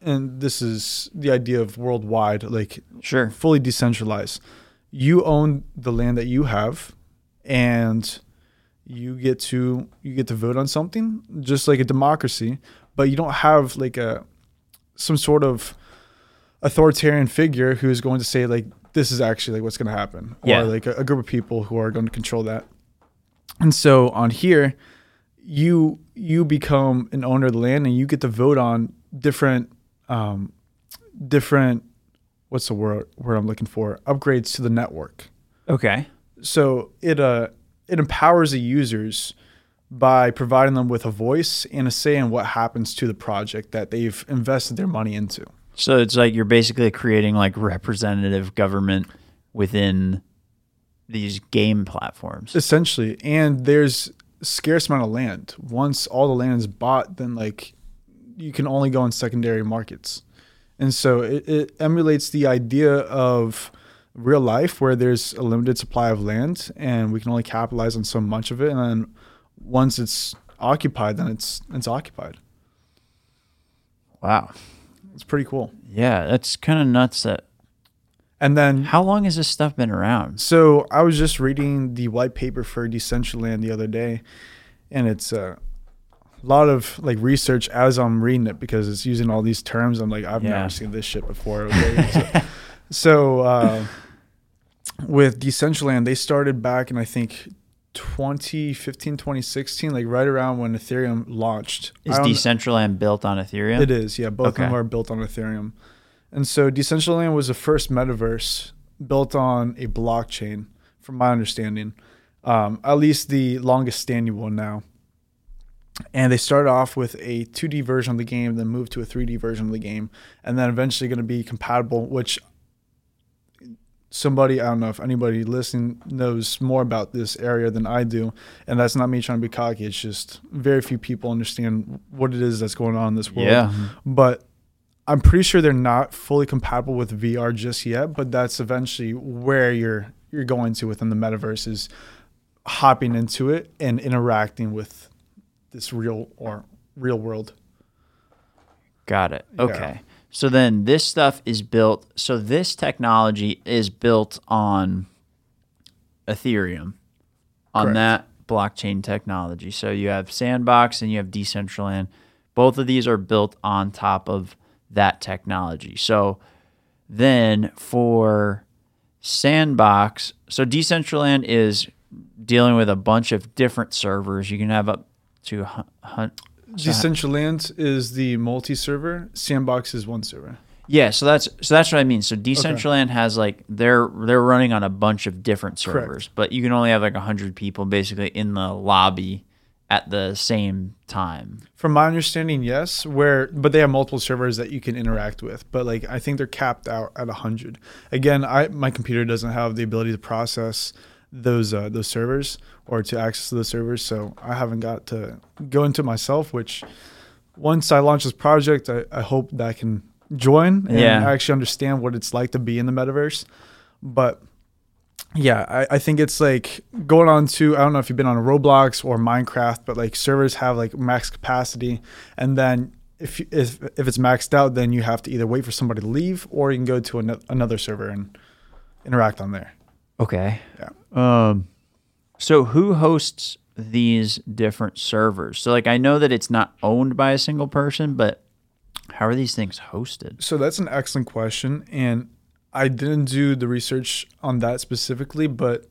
and 0.01 0.41
this 0.41 0.62
is 0.62 1.11
the 1.15 1.31
idea 1.31 1.61
of 1.61 1.77
worldwide 1.77 2.43
like 2.45 2.82
Sure. 3.01 3.31
fully 3.31 3.59
decentralized 3.59 4.41
you 4.91 5.23
own 5.24 5.65
the 5.77 5.93
land 5.93 6.16
that 6.19 6.27
you 6.27 6.45
have 6.45 6.93
and 7.45 8.20
you 8.87 9.16
get 9.16 9.39
to 9.39 9.89
you 10.03 10.15
get 10.15 10.27
to 10.28 10.35
vote 10.35 10.57
on 10.57 10.66
something 10.66 11.23
just 11.41 11.66
like 11.69 11.81
a 11.81 11.85
democracy 11.85 12.59
but 12.97 13.11
you 13.11 13.16
don't 13.16 13.35
have 13.35 13.77
like 13.77 13.97
a 13.97 14.24
some 14.97 15.16
sort 15.16 15.43
of 15.45 15.74
authoritarian 16.62 17.27
figure 17.27 17.74
who 17.77 17.89
is 17.91 18.01
going 18.01 18.19
to 18.19 18.24
say 18.24 18.47
like 18.47 18.66
this 18.93 19.11
is 19.12 19.20
actually 19.20 19.55
like 19.59 19.62
what's 19.65 19.77
going 19.77 19.91
to 19.93 19.97
happen 19.99 20.37
Yeah. 20.45 20.61
or 20.61 20.65
like 20.65 20.87
a, 20.87 20.93
a 20.95 21.05
group 21.05 21.20
of 21.20 21.27
people 21.27 21.65
who 21.65 21.78
are 21.78 21.91
going 21.91 22.07
to 22.07 22.12
control 22.12 22.43
that 22.45 22.66
and 23.59 23.75
so 23.75 24.09
on 24.11 24.31
here 24.31 24.75
you 25.43 25.99
you 26.15 26.45
become 26.45 27.09
an 27.13 27.25
owner 27.25 27.47
of 27.47 27.53
the 27.53 27.59
land 27.59 27.87
and 27.87 27.97
you 27.97 28.07
get 28.07 28.21
to 28.21 28.29
vote 28.29 28.59
on 28.59 28.93
different 29.19 29.73
um 30.09 30.53
different 31.27 31.83
what's 32.51 32.69
the 32.69 32.75
word 32.75 33.09
word 33.17 33.37
I'm 33.37 33.47
looking 33.47 33.67
for 33.67 33.99
upgrades 34.07 34.55
to 34.57 34.63
the 34.63 34.71
network 34.71 35.29
Okay. 35.69 36.07
so 36.43 36.93
it 37.01 37.19
uh 37.21 37.49
it 37.89 37.99
empowers 37.99 38.53
the 38.53 38.61
users 38.61 39.35
by 39.91 40.31
providing 40.31 40.75
them 40.75 40.89
with 40.89 41.05
a 41.05 41.11
voice 41.11 41.65
and 41.73 41.89
a 41.89 41.91
say 41.91 42.17
in 42.17 42.31
what 42.31 42.47
happens 42.47 42.95
to 42.95 43.09
the 43.09 43.15
project 43.15 43.73
that 43.73 43.91
they've 43.91 44.25
invested 44.29 44.77
their 44.77 44.87
money 44.87 45.17
into. 45.17 45.45
So 45.75 45.99
it's 45.99 46.15
like 46.15 46.33
you're 46.33 46.45
basically 46.45 46.93
creating 46.93 47.35
like 47.35 47.57
representative 47.57 48.55
government 48.55 49.09
within 49.53 50.23
these 51.11 51.41
game 51.51 51.85
platforms. 51.85 52.55
Essentially, 52.55 53.19
and 53.23 53.65
there's 53.66 54.12
scarce 54.43 54.89
amount 54.89 55.05
of 55.05 55.11
land. 55.11 55.55
Once 55.59 56.07
all 56.07 56.28
the 56.28 56.35
land 56.35 56.59
is 56.59 56.66
bought, 56.66 57.16
then 57.16 57.35
like 57.35 57.74
you 58.37 58.53
can 58.53 58.66
only 58.66 58.91
go 58.91 59.05
in 59.05 59.12
secondary 59.12 59.62
markets. 59.62 60.23
And 60.78 60.95
so 60.95 61.20
it, 61.20 61.47
it 61.49 61.73
emulates 61.78 62.31
the 62.31 62.47
idea 62.47 63.01
of 63.01 63.70
real 64.15 64.41
life 64.41 64.81
where 64.81 64.97
there's 64.97 65.35
a 65.35 65.43
limited 65.43 65.78
supply 65.78 66.11
of 66.11 66.23
land 66.23 66.70
and 66.77 67.12
we 67.12 67.20
can 67.20 67.31
only 67.31 67.43
capitalize 67.43 67.97
on 67.97 68.05
so 68.05 68.20
much 68.20 68.51
of 68.51 68.61
it 68.61 68.69
and 68.70 68.78
then 68.78 69.15
once 69.62 70.01
it's 70.01 70.35
occupied 70.59 71.16
then 71.16 71.28
it's 71.28 71.61
it's 71.73 71.87
occupied. 71.87 72.39
Wow. 74.23 74.53
It's 75.15 75.24
pretty 75.24 75.45
cool. 75.45 75.73
Yeah, 75.87 76.27
that's 76.27 76.57
kind 76.57 76.81
of 76.81 76.87
nuts 76.87 77.23
that 77.24 77.47
And 78.41 78.57
then 78.57 78.85
How 78.85 79.03
long 79.03 79.25
has 79.25 79.37
this 79.37 79.49
stuff 79.49 79.77
been 79.77 79.91
around? 79.91 80.41
So 80.41 80.87
I 80.91 81.03
was 81.03 81.19
just 81.19 81.39
reading 81.41 81.95
the 81.95 82.09
white 82.09 82.35
paper 82.35 82.65
for 82.65 82.89
Decentraland 82.89 83.61
the 83.61 83.71
other 83.71 83.87
day, 83.87 84.23
and 84.91 85.07
it's 85.07 85.31
a 85.33 85.59
lot 86.43 86.69
of 86.71 86.99
like 87.03 87.19
research 87.21 87.69
as 87.69 87.99
I'm 87.99 88.25
reading 88.25 88.47
it 88.47 88.59
because 88.59 88.89
it's 88.89 89.05
using 89.05 89.29
all 89.29 89.43
these 89.43 89.62
terms. 89.62 90.01
I'm 90.01 90.09
like, 90.09 90.25
I've 90.25 90.43
Yeah. 90.43 90.51
never 90.51 90.71
seen 90.71 90.91
this 90.91 91.05
shit 91.05 91.27
before. 91.27 91.65
Okay? 91.65 92.11
so 92.11 92.41
so 92.91 93.41
uh, 93.41 93.85
with 95.07 95.39
Decentraland, 95.39 96.07
they 96.07 96.15
started 96.15 96.62
back 96.62 96.91
in 96.91 96.97
I 96.97 97.05
think 97.05 97.49
2015, 97.93 99.17
2016, 99.19 99.93
like 99.93 100.07
right 100.07 100.27
around 100.27 100.59
when 100.59 100.75
Ethereum 100.77 101.25
launched. 101.29 101.93
Is 102.05 102.17
Decentraland 102.19 102.99
built 102.99 103.25
on 103.25 103.37
Ethereum? 103.37 103.81
it 103.81 103.91
is, 103.91 104.19
yeah. 104.19 104.31
Both 104.31 104.49
of 104.49 104.55
them 104.55 104.75
are 104.75 104.85
built 104.85 105.11
on 105.11 105.19
Ethereum. 105.19 105.73
And 106.32 106.47
so 106.47 106.70
Decentraland 106.70 107.35
was 107.35 107.48
the 107.48 107.55
first 107.55 107.90
metaverse 107.90 108.73
built 109.05 109.35
on 109.35 109.74
a 109.78 109.86
blockchain, 109.86 110.66
from 111.01 111.16
my 111.16 111.31
understanding. 111.32 111.94
Um, 112.44 112.81
at 112.85 112.94
least 112.94 113.28
the 113.28 113.59
longest 113.59 114.01
standing 114.01 114.36
one 114.36 114.55
now. 114.55 114.82
And 116.15 116.32
they 116.32 116.39
started 116.39 116.70
off 116.70 116.97
with 116.97 117.15
a 117.20 117.44
2D 117.47 117.82
version 117.85 118.12
of 118.12 118.19
the 118.19 118.24
game, 118.24 118.55
then 118.55 118.69
moved 118.69 118.93
to 118.93 119.02
a 119.02 119.05
3D 119.05 119.39
version 119.39 119.66
of 119.66 119.73
the 119.73 119.78
game, 119.78 120.09
and 120.43 120.59
then 120.59 120.70
eventually 120.70 121.09
going 121.09 121.19
to 121.19 121.23
be 121.23 121.43
compatible, 121.44 122.07
which 122.07 122.39
somebody, 124.11 124.61
I 124.61 124.66
don't 124.66 124.81
know 124.81 124.89
if 124.89 124.98
anybody 125.01 125.44
listening 125.44 126.02
knows 126.07 126.61
more 126.61 126.82
about 126.82 127.12
this 127.12 127.36
area 127.36 127.70
than 127.70 127.86
I 127.86 128.05
do. 128.05 128.32
And 128.66 128.81
that's 128.81 128.97
not 128.97 129.09
me 129.09 129.20
trying 129.23 129.39
to 129.39 129.43
be 129.43 129.48
cocky. 129.48 129.85
It's 129.85 130.01
just 130.01 130.40
very 130.51 130.81
few 130.81 130.98
people 130.98 131.31
understand 131.31 132.01
what 132.11 132.35
it 132.35 132.43
is 132.43 132.61
that's 132.61 132.74
going 132.74 132.97
on 132.97 133.09
in 133.09 133.15
this 133.15 133.31
world 133.32 133.48
Yeah. 133.48 133.73
but 134.05 134.44
I'm 135.07 135.21
pretty 135.21 135.43
sure 135.43 135.61
they're 135.61 135.73
not 135.73 136.15
fully 136.15 136.47
compatible 136.47 136.95
with 136.95 137.21
VR 137.21 137.55
just 137.55 137.85
yet. 137.85 138.13
But 138.13 138.31
that's 138.31 138.61
eventually 138.61 139.15
where 139.15 139.73
you're 139.73 140.13
you're 140.31 140.45
going 140.45 140.75
to 140.75 140.87
within 140.87 141.09
the 141.09 141.17
metaverse 141.17 141.67
is 141.67 141.89
hopping 142.67 143.15
into 143.15 143.51
it 143.51 143.73
and 143.81 143.99
interacting 143.99 144.73
with 144.73 145.09
this 145.73 145.93
real 145.93 146.29
or 146.37 146.65
real 146.97 147.19
world. 147.19 147.55
Got 149.07 149.33
it. 149.33 149.45
Yeah. 149.57 149.65
Okay. 149.65 150.01
So 150.31 150.49
then 150.49 150.85
this 150.85 151.05
stuff 151.05 151.43
is 151.45 151.63
built. 151.63 152.07
So 152.15 152.39
this 152.39 152.77
technology 152.77 153.61
is 153.65 153.91
built 153.91 154.39
on 154.47 155.07
Ethereum, 156.29 156.95
on 157.75 157.87
Correct. 157.87 157.95
that 157.95 158.27
blockchain 158.47 159.03
technology. 159.03 159.71
So 159.73 159.91
you 159.91 160.09
have 160.09 160.31
Sandbox 160.31 161.03
and 161.03 161.11
you 161.11 161.17
have 161.17 161.29
Decentraland. 161.29 162.07
Both 162.55 162.79
of 162.79 162.87
these 162.87 163.09
are 163.09 163.17
built 163.17 163.57
on 163.65 163.91
top 163.91 164.29
of 164.29 164.57
that 164.91 165.21
technology. 165.21 165.97
So 165.97 166.39
then 167.09 167.71
for 167.77 168.65
Sandbox, 169.21 170.33
so 170.49 170.65
Decentraland 170.65 171.45
is 171.45 171.89
dealing 172.45 172.77
with 172.77 172.89
a 172.89 172.97
bunch 172.97 173.33
of 173.33 173.55
different 173.55 173.95
servers. 173.95 174.51
You 174.51 174.59
can 174.59 174.71
have 174.71 174.89
up 174.89 175.09
to 175.45 175.65
hun- 175.65 175.85
hun- 176.03 176.33
Decentraland 176.73 177.79
is 177.79 178.12
the 178.12 178.37
multi-server. 178.37 179.29
Sandbox 179.35 179.95
is 179.95 180.07
one 180.07 180.23
server. 180.23 180.59
Yeah, 180.87 181.11
so 181.11 181.25
that's 181.25 181.49
so 181.61 181.75
that's 181.75 181.93
what 181.93 181.99
I 181.99 182.05
mean. 182.05 182.21
So 182.21 182.35
Decentraland 182.35 183.11
has 183.11 183.39
like 183.39 183.62
they're 183.69 184.09
they're 184.12 184.43
running 184.43 184.73
on 184.73 184.83
a 184.83 184.89
bunch 184.89 185.29
of 185.29 185.43
different 185.43 185.81
Correct. 185.81 186.05
servers, 186.07 186.31
but 186.35 186.51
you 186.51 186.62
can 186.62 186.73
only 186.73 186.91
have 186.91 187.01
like 187.03 187.15
hundred 187.15 187.55
people 187.55 187.85
basically 187.85 188.27
in 188.29 188.55
the 188.55 188.73
lobby 188.73 189.45
at 189.91 190.09
the 190.09 190.35
same 190.35 190.95
time. 191.09 191.59
From 191.75 191.93
my 191.93 192.07
understanding, 192.07 192.62
yes. 192.62 193.05
Where, 193.05 193.49
but 193.53 193.73
they 193.73 193.81
have 193.81 193.91
multiple 193.91 194.21
servers 194.21 194.57
that 194.57 194.71
you 194.71 194.81
can 194.81 194.97
interact 194.97 195.43
with. 195.43 195.71
But 195.73 195.85
like, 195.85 196.09
I 196.09 196.19
think 196.21 196.39
they're 196.39 196.47
capped 196.47 196.87
out 196.89 197.11
at 197.17 197.29
hundred. 197.29 197.79
Again, 198.12 198.45
I 198.45 198.69
my 198.69 198.91
computer 198.91 199.25
doesn't 199.25 199.51
have 199.51 199.77
the 199.77 199.83
ability 199.83 200.12
to 200.12 200.19
process 200.19 200.93
those 201.33 201.75
uh, 201.75 201.89
those 201.89 202.07
servers 202.07 202.59
or 202.87 203.03
to 203.03 203.19
access 203.19 203.51
those 203.51 203.69
servers, 203.69 204.03
so 204.03 204.35
I 204.43 204.55
haven't 204.55 204.81
got 204.81 205.07
to 205.07 205.39
go 205.69 205.85
into 205.85 206.03
myself. 206.03 206.53
Which, 206.53 206.85
once 207.57 207.91
I 207.93 207.99
launch 207.99 208.25
this 208.25 208.33
project, 208.33 208.89
I, 208.89 209.05
I 209.11 209.23
hope 209.23 209.51
that 209.53 209.67
I 209.67 209.73
can 209.73 210.03
join 210.37 210.87
and 210.89 210.99
Yeah. 211.01 211.29
actually 211.29 211.55
understand 211.55 212.01
what 212.01 212.15
it's 212.15 212.33
like 212.33 212.53
to 212.53 212.59
be 212.61 212.79
in 212.79 212.87
the 212.87 212.93
metaverse. 212.93 213.45
But 214.03 214.41
yeah, 215.35 215.65
I, 215.69 215.94
I 215.97 215.98
think 215.98 216.19
it's 216.20 216.40
like 216.40 216.81
going 217.07 217.28
on 217.28 217.47
to 217.48 217.77
I 217.77 217.81
don't 217.81 217.93
know 217.93 217.98
if 218.01 218.09
you've 218.09 218.16
been 218.16 218.27
on 218.27 218.36
Roblox 218.36 219.05
or 219.05 219.19
Minecraft, 219.19 219.85
but 219.85 219.97
like 219.97 220.16
servers 220.16 220.55
have 220.57 220.77
like 220.77 220.97
max 220.97 221.31
capacity, 221.31 222.01
and 222.36 222.57
then 222.59 222.94
if 223.19 223.39
you- 223.40 223.47
if 223.51 223.82
if 223.98 224.09
it's 224.09 224.19
maxed 224.19 224.55
out, 224.55 224.74
then 224.74 224.93
you 224.93 225.02
have 225.02 225.23
to 225.23 225.31
either 225.31 225.47
wait 225.47 225.65
for 225.65 225.70
somebody 225.73 226.01
to 226.01 226.07
leave 226.07 226.47
or 226.51 226.73
you 226.73 226.78
can 226.78 226.85
go 226.85 227.01
to 227.01 227.19
ano- 227.19 227.40
another 227.48 227.78
server 227.78 228.09
and 228.09 228.36
interact 229.05 229.40
on 229.40 229.52
there. 229.52 229.74
Okay. 230.19 230.61
Yeah. 230.78 230.90
Um 231.12 231.69
so 232.39 232.65
who 232.65 232.94
hosts 232.94 233.57
these 233.77 234.36
different 234.39 234.98
servers? 234.98 235.61
So 235.61 235.70
like 235.70 235.86
I 235.86 235.97
know 235.98 236.19
that 236.19 236.32
it's 236.32 236.51
not 236.51 236.74
owned 236.82 237.16
by 237.16 237.32
a 237.32 237.39
single 237.39 237.69
person, 237.69 238.15
but 238.15 238.43
how 239.12 239.27
are 239.27 239.35
these 239.35 239.55
things 239.55 239.81
hosted? 239.93 240.43
So 240.43 240.57
that's 240.57 240.78
an 240.78 240.89
excellent 240.89 241.27
question, 241.27 241.85
and 241.90 242.28
I 242.73 242.89
didn't 242.89 243.25
do 243.27 243.55
the 243.57 243.67
research 243.69 244.27
on 244.43 244.61
that 244.61 244.81
specifically, 244.81 245.47
but 245.47 245.87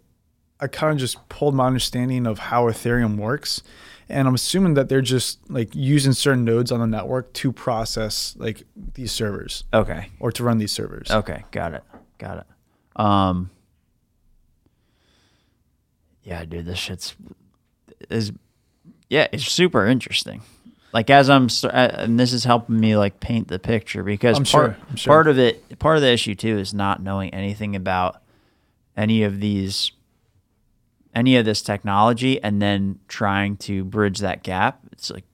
I 0.60 0.68
kind 0.68 0.93
of 0.93 0.97
just 0.99 1.27
pulled 1.30 1.56
my 1.56 1.68
understanding 1.68 2.26
of 2.26 2.39
how 2.39 2.65
Ethereum 2.65 3.18
works, 3.18 3.64
and 4.07 4.27
I'm 4.27 4.34
assuming 4.35 4.73
that 4.76 4.89
they're 4.89 5.01
just 5.01 5.39
like 5.49 5.73
using 5.76 6.14
certain 6.14 6.43
nodes 6.45 6.72
on 6.72 6.80
the 6.80 6.88
network 6.88 7.34
to 7.34 7.51
process 7.51 8.35
like 8.38 8.64
these 8.93 9.11
servers 9.11 9.64
Okay. 9.73 10.10
or 10.19 10.31
to 10.31 10.43
run 10.43 10.57
these 10.57 10.72
servers. 10.72 11.10
Okay. 11.11 11.43
Got 11.51 11.73
it. 11.76 11.84
Got 12.18 12.39
it. 12.39 13.01
Um. 13.01 13.49
Yeah, 16.23 16.45
dude, 16.45 16.65
this 16.65 16.77
shit's 16.77 17.15
is 18.10 18.31
yeah, 19.10 19.27
it's 19.31 19.45
super 19.45 19.85
interesting. 19.88 20.41
Like 20.91 21.09
as 21.09 21.29
I'm, 21.29 21.47
uh, 21.63 21.67
and 21.67 22.19
this 22.19 22.33
is 22.33 22.43
helping 22.43 22.79
me 22.79 22.97
like 22.97 23.19
paint 23.19 23.47
the 23.47 23.59
picture 23.59 24.03
because 24.03 24.37
I'm 24.37 24.45
part 24.45 24.75
sure, 24.75 24.97
sure. 24.97 25.11
part 25.11 25.27
of 25.27 25.37
it, 25.37 25.77
part 25.79 25.97
of 25.97 26.01
the 26.01 26.11
issue 26.11 26.35
too 26.35 26.57
is 26.57 26.73
not 26.73 27.01
knowing 27.01 27.33
anything 27.33 27.75
about 27.75 28.21
any 28.97 29.23
of 29.23 29.39
these, 29.39 29.91
any 31.13 31.35
of 31.35 31.45
this 31.45 31.61
technology, 31.61 32.41
and 32.41 32.61
then 32.61 32.99
trying 33.07 33.57
to 33.57 33.83
bridge 33.83 34.19
that 34.19 34.41
gap. 34.41 34.79
It's 34.91 35.11
like 35.11 35.25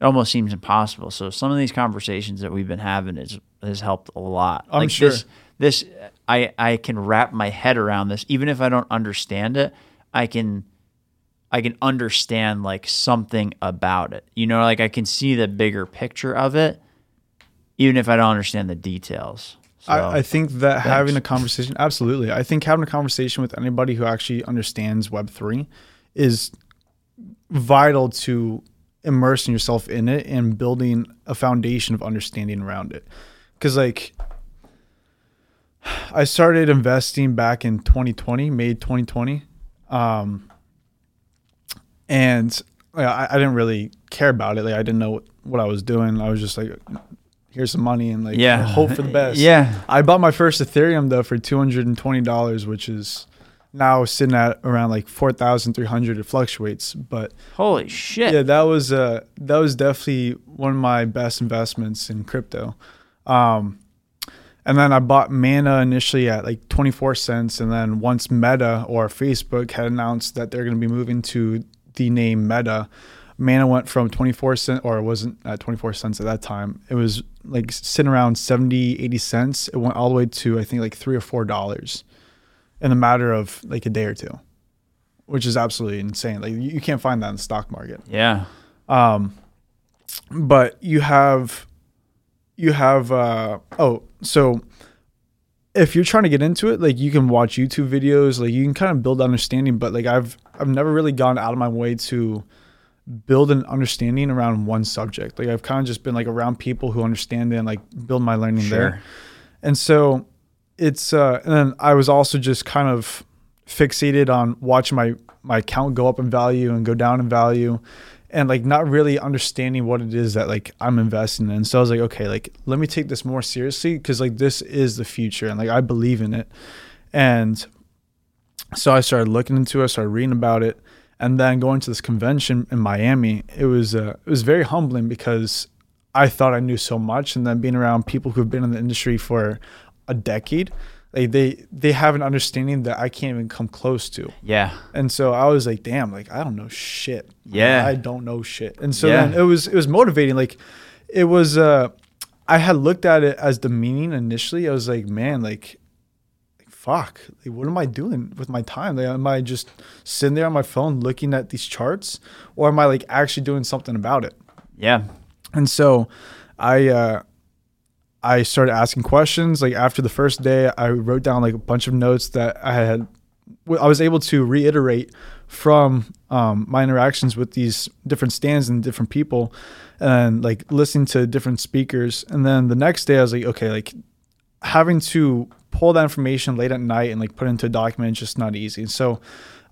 it 0.00 0.04
almost 0.04 0.32
seems 0.32 0.52
impossible. 0.52 1.10
So 1.10 1.30
some 1.30 1.52
of 1.52 1.58
these 1.58 1.72
conversations 1.72 2.40
that 2.40 2.52
we've 2.52 2.68
been 2.68 2.78
having 2.80 3.16
is 3.16 3.38
has 3.62 3.80
helped 3.80 4.10
a 4.16 4.20
lot. 4.20 4.66
I'm 4.70 4.80
like 4.80 4.90
sure. 4.90 5.10
This, 5.10 5.24
this 5.58 5.84
I 6.26 6.52
I 6.58 6.76
can 6.76 6.98
wrap 6.98 7.32
my 7.32 7.50
head 7.50 7.76
around 7.76 8.08
this, 8.08 8.24
even 8.28 8.48
if 8.48 8.60
I 8.60 8.68
don't 8.68 8.86
understand 8.90 9.56
it. 9.56 9.72
I 10.12 10.26
can 10.26 10.64
I 11.50 11.62
can 11.62 11.76
understand 11.80 12.62
like 12.62 12.86
something 12.86 13.54
about 13.62 14.12
it. 14.12 14.24
You 14.34 14.46
know, 14.46 14.60
like 14.60 14.80
I 14.80 14.88
can 14.88 15.06
see 15.06 15.34
the 15.34 15.48
bigger 15.48 15.86
picture 15.86 16.34
of 16.34 16.54
it, 16.54 16.80
even 17.78 17.96
if 17.96 18.08
I 18.08 18.16
don't 18.16 18.30
understand 18.30 18.68
the 18.68 18.74
details. 18.74 19.56
So, 19.80 19.92
I, 19.92 20.18
I 20.18 20.22
think 20.22 20.50
that 20.52 20.82
having 20.82 21.16
a 21.16 21.20
conversation, 21.20 21.76
absolutely. 21.78 22.32
I 22.32 22.42
think 22.42 22.64
having 22.64 22.82
a 22.82 22.86
conversation 22.86 23.42
with 23.42 23.56
anybody 23.56 23.94
who 23.94 24.04
actually 24.04 24.44
understands 24.44 25.08
Web3 25.08 25.66
is 26.14 26.50
vital 27.48 28.08
to 28.10 28.62
immersing 29.04 29.52
yourself 29.52 29.88
in 29.88 30.08
it 30.08 30.26
and 30.26 30.58
building 30.58 31.06
a 31.26 31.34
foundation 31.34 31.94
of 31.94 32.02
understanding 32.02 32.60
around 32.60 32.92
it. 32.92 33.06
Because, 33.54 33.76
like, 33.76 34.12
I 36.12 36.24
started 36.24 36.68
investing 36.68 37.34
back 37.34 37.64
in 37.64 37.78
2020, 37.78 38.50
May 38.50 38.74
2020. 38.74 39.44
Um, 39.88 40.47
and 42.08 42.60
like, 42.92 43.06
I, 43.06 43.28
I 43.30 43.34
didn't 43.34 43.54
really 43.54 43.90
care 44.10 44.28
about 44.28 44.58
it. 44.58 44.62
Like, 44.62 44.74
I 44.74 44.82
didn't 44.82 44.98
know 44.98 45.10
what, 45.10 45.24
what 45.44 45.60
I 45.60 45.64
was 45.64 45.82
doing. 45.82 46.20
I 46.20 46.30
was 46.30 46.40
just 46.40 46.58
like, 46.58 46.70
here's 47.50 47.72
some 47.72 47.82
money 47.82 48.10
and 48.10 48.24
like, 48.24 48.38
yeah, 48.38 48.62
hope 48.62 48.90
for 48.90 49.02
the 49.02 49.12
best. 49.12 49.38
Yeah, 49.38 49.82
I 49.88 50.02
bought 50.02 50.20
my 50.20 50.30
first 50.30 50.60
Ethereum 50.60 51.08
though 51.08 51.22
for 51.22 51.38
two 51.38 51.58
hundred 51.58 51.86
and 51.86 51.96
twenty 51.96 52.20
dollars, 52.20 52.66
which 52.66 52.88
is 52.88 53.26
now 53.72 54.04
sitting 54.04 54.34
at 54.34 54.60
around 54.64 54.90
like 54.90 55.08
four 55.08 55.32
thousand 55.32 55.74
three 55.74 55.86
hundred. 55.86 56.18
It 56.18 56.24
fluctuates, 56.24 56.94
but 56.94 57.32
holy 57.54 57.88
shit. 57.88 58.32
yeah, 58.32 58.42
that 58.42 58.62
was 58.62 58.92
uh 58.92 59.24
that 59.40 59.58
was 59.58 59.74
definitely 59.74 60.32
one 60.46 60.70
of 60.70 60.78
my 60.78 61.04
best 61.04 61.40
investments 61.40 62.10
in 62.10 62.24
crypto. 62.24 62.74
Um, 63.26 63.78
and 64.64 64.76
then 64.76 64.92
I 64.92 64.98
bought 64.98 65.30
Mana 65.30 65.80
initially 65.80 66.28
at 66.28 66.44
like 66.44 66.68
twenty 66.68 66.90
four 66.90 67.14
cents, 67.14 67.60
and 67.60 67.72
then 67.72 68.00
once 68.00 68.30
Meta 68.30 68.84
or 68.88 69.08
Facebook 69.08 69.72
had 69.72 69.86
announced 69.86 70.34
that 70.34 70.50
they're 70.50 70.64
going 70.64 70.78
to 70.78 70.80
be 70.80 70.92
moving 70.92 71.22
to 71.22 71.64
the 71.98 72.10
name 72.10 72.48
Meta. 72.48 72.88
Mana 73.40 73.66
went 73.68 73.88
from 73.88 74.10
24 74.10 74.56
cents, 74.56 74.80
or 74.82 74.98
it 74.98 75.02
wasn't 75.02 75.38
at 75.44 75.60
24 75.60 75.92
cents 75.92 76.18
at 76.18 76.26
that 76.26 76.42
time. 76.42 76.80
It 76.88 76.94
was 76.94 77.22
like 77.44 77.70
sitting 77.70 78.10
around 78.10 78.36
70, 78.36 79.00
80 79.00 79.18
cents. 79.18 79.68
It 79.68 79.76
went 79.76 79.94
all 79.94 80.08
the 80.08 80.14
way 80.14 80.26
to, 80.26 80.58
I 80.58 80.64
think, 80.64 80.82
like 80.82 80.96
three 80.96 81.14
or 81.14 81.20
four 81.20 81.44
dollars 81.44 82.02
in 82.80 82.90
a 82.90 82.96
matter 82.96 83.32
of 83.32 83.62
like 83.64 83.86
a 83.86 83.90
day 83.90 84.04
or 84.04 84.14
two, 84.14 84.40
which 85.26 85.46
is 85.46 85.56
absolutely 85.56 86.00
insane. 86.00 86.40
Like, 86.40 86.52
you, 86.52 86.80
can't 86.80 87.00
find 87.00 87.22
that 87.22 87.28
in 87.28 87.36
the 87.36 87.42
stock 87.42 87.70
market. 87.70 88.00
Yeah. 88.08 88.46
Um, 88.88 89.34
but 90.30 90.82
you 90.82 91.00
have, 91.00 91.66
you 92.56 92.72
have, 92.72 93.12
uh, 93.12 93.60
oh, 93.78 94.02
so 94.20 94.60
if 95.74 95.94
you're 95.94 96.04
trying 96.04 96.24
to 96.24 96.28
get 96.28 96.42
into 96.42 96.70
it, 96.70 96.80
like 96.80 96.98
you 96.98 97.12
can 97.12 97.28
watch 97.28 97.56
YouTube 97.56 97.88
videos, 97.88 98.40
like 98.40 98.50
you 98.50 98.64
can 98.64 98.74
kind 98.74 98.90
of 98.90 99.02
build 99.02 99.20
understanding, 99.20 99.78
but 99.78 99.92
like 99.92 100.06
I've, 100.06 100.36
I've 100.58 100.68
never 100.68 100.92
really 100.92 101.12
gone 101.12 101.38
out 101.38 101.52
of 101.52 101.58
my 101.58 101.68
way 101.68 101.94
to 101.94 102.44
build 103.26 103.50
an 103.50 103.64
understanding 103.66 104.30
around 104.30 104.66
one 104.66 104.84
subject. 104.84 105.38
Like 105.38 105.48
I've 105.48 105.62
kind 105.62 105.80
of 105.80 105.86
just 105.86 106.02
been 106.02 106.14
like 106.14 106.26
around 106.26 106.58
people 106.58 106.92
who 106.92 107.02
understand 107.02 107.52
it 107.52 107.56
and 107.56 107.66
like 107.66 107.80
build 108.06 108.22
my 108.22 108.34
learning 108.34 108.64
Sure. 108.64 108.78
there. 108.78 109.02
And 109.62 109.76
so 109.78 110.26
it's 110.76 111.12
uh 111.12 111.40
and 111.44 111.52
then 111.52 111.74
I 111.78 111.94
was 111.94 112.08
also 112.08 112.38
just 112.38 112.64
kind 112.64 112.88
of 112.88 113.24
fixated 113.66 114.28
on 114.28 114.56
watching 114.60 114.96
my 114.96 115.14
my 115.42 115.58
account 115.58 115.94
go 115.94 116.06
up 116.06 116.18
in 116.18 116.28
value 116.30 116.74
and 116.74 116.84
go 116.84 116.94
down 116.94 117.20
in 117.20 117.28
value 117.28 117.78
and 118.30 118.46
like 118.48 118.64
not 118.64 118.86
really 118.86 119.18
understanding 119.18 119.86
what 119.86 120.02
it 120.02 120.12
is 120.12 120.34
that 120.34 120.46
like 120.48 120.72
I'm 120.80 120.98
investing 120.98 121.50
in. 121.50 121.64
So 121.64 121.78
I 121.78 121.80
was 121.80 121.90
like, 121.90 122.00
okay, 122.00 122.28
like 122.28 122.52
let 122.66 122.78
me 122.78 122.86
take 122.86 123.08
this 123.08 123.24
more 123.24 123.40
seriously 123.40 123.96
because 123.96 124.20
like 124.20 124.36
this 124.36 124.60
is 124.60 124.96
the 124.98 125.04
future 125.06 125.48
and 125.48 125.58
like 125.58 125.70
I 125.70 125.80
believe 125.80 126.20
in 126.20 126.34
it. 126.34 126.46
And 127.12 127.64
so 128.74 128.92
I 128.92 129.00
started 129.00 129.28
looking 129.28 129.56
into 129.56 129.82
it, 129.82 129.88
started 129.88 130.10
reading 130.10 130.32
about 130.32 130.62
it, 130.62 130.78
and 131.20 131.38
then 131.40 131.58
going 131.60 131.80
to 131.80 131.90
this 131.90 132.00
convention 132.00 132.66
in 132.70 132.78
Miami. 132.78 133.42
It 133.56 133.66
was 133.66 133.94
uh, 133.94 134.16
it 134.24 134.30
was 134.30 134.42
very 134.42 134.62
humbling 134.64 135.08
because 135.08 135.68
I 136.14 136.28
thought 136.28 136.54
I 136.54 136.60
knew 136.60 136.76
so 136.76 136.98
much, 136.98 137.36
and 137.36 137.46
then 137.46 137.60
being 137.60 137.74
around 137.76 138.06
people 138.06 138.32
who've 138.32 138.50
been 138.50 138.64
in 138.64 138.70
the 138.72 138.78
industry 138.78 139.16
for 139.16 139.58
a 140.06 140.14
decade, 140.14 140.70
like 141.12 141.30
they 141.32 141.64
they 141.72 141.92
have 141.92 142.14
an 142.14 142.22
understanding 142.22 142.82
that 142.84 142.98
I 142.98 143.08
can't 143.08 143.34
even 143.34 143.48
come 143.48 143.68
close 143.68 144.08
to. 144.10 144.30
Yeah. 144.42 144.76
And 144.94 145.10
so 145.10 145.32
I 145.32 145.46
was 145.46 145.66
like, 145.66 145.82
damn, 145.82 146.12
like 146.12 146.30
I 146.30 146.44
don't 146.44 146.56
know 146.56 146.68
shit. 146.68 147.30
Yeah. 147.44 147.84
I 147.86 147.94
don't 147.94 148.24
know 148.24 148.42
shit. 148.42 148.78
And 148.80 148.94
so 148.94 149.06
Yeah. 149.08 149.26
then 149.26 149.34
it 149.40 149.42
was 149.42 149.66
it 149.66 149.74
was 149.74 149.88
motivating. 149.88 150.34
Like 150.36 150.56
it 151.08 151.24
was 151.24 151.56
uh 151.58 151.88
I 152.46 152.58
had 152.58 152.76
looked 152.76 153.04
at 153.04 153.22
it 153.24 153.36
as 153.38 153.58
demeaning 153.58 154.12
initially. 154.12 154.68
I 154.68 154.72
was 154.72 154.88
like, 154.88 155.06
man, 155.06 155.42
like 155.42 155.48
like, 155.50 155.78
fuck. 156.88 157.20
Like 157.44 157.54
what 157.54 157.66
am 157.66 157.76
I 157.76 157.84
doing 157.84 158.32
with 158.38 158.48
my 158.48 158.62
time? 158.62 158.96
Like 158.96 159.06
am 159.06 159.26
I 159.26 159.42
just 159.42 159.68
sitting 160.04 160.34
there 160.34 160.46
on 160.46 160.54
my 160.54 160.62
phone 160.62 161.00
looking 161.00 161.34
at 161.34 161.50
these 161.50 161.66
charts? 161.66 162.18
Or 162.56 162.68
am 162.68 162.78
I 162.78 162.86
like 162.86 163.04
actually 163.10 163.42
doing 163.42 163.62
something 163.62 163.94
about 163.94 164.24
it? 164.24 164.34
Yeah. 164.78 165.02
And 165.52 165.68
so 165.68 166.08
I 166.58 166.88
uh 166.88 167.22
I 168.22 168.42
started 168.42 168.72
asking 168.72 169.02
questions. 169.02 169.60
Like 169.60 169.74
after 169.74 170.00
the 170.00 170.08
first 170.08 170.40
day, 170.40 170.70
I 170.78 170.88
wrote 170.88 171.22
down 171.22 171.42
like 171.42 171.52
a 171.52 171.58
bunch 171.58 171.88
of 171.88 171.94
notes 171.94 172.30
that 172.30 172.56
I 172.64 172.72
had 172.72 173.06
I 173.66 173.86
was 173.86 174.00
able 174.00 174.20
to 174.20 174.46
reiterate 174.46 175.14
from 175.46 176.06
um, 176.30 176.64
my 176.68 176.82
interactions 176.82 177.36
with 177.36 177.52
these 177.52 177.88
different 178.06 178.32
stands 178.32 178.70
and 178.70 178.82
different 178.82 179.10
people 179.10 179.52
and 180.00 180.42
like 180.42 180.70
listening 180.72 181.04
to 181.06 181.26
different 181.26 181.60
speakers. 181.60 182.24
And 182.30 182.46
then 182.46 182.68
the 182.68 182.74
next 182.74 183.04
day 183.04 183.18
I 183.18 183.22
was 183.22 183.34
like, 183.34 183.44
okay, 183.44 183.68
like 183.70 183.92
having 184.62 185.00
to 185.00 185.48
pull 185.70 185.92
that 185.92 186.02
information 186.02 186.56
late 186.56 186.72
at 186.72 186.80
night 186.80 187.10
and 187.10 187.20
like 187.20 187.36
put 187.36 187.46
it 187.46 187.50
into 187.50 187.66
a 187.66 187.68
document 187.68 188.12
is 188.16 188.18
just 188.20 188.38
not 188.38 188.56
easy. 188.56 188.86
So 188.86 189.20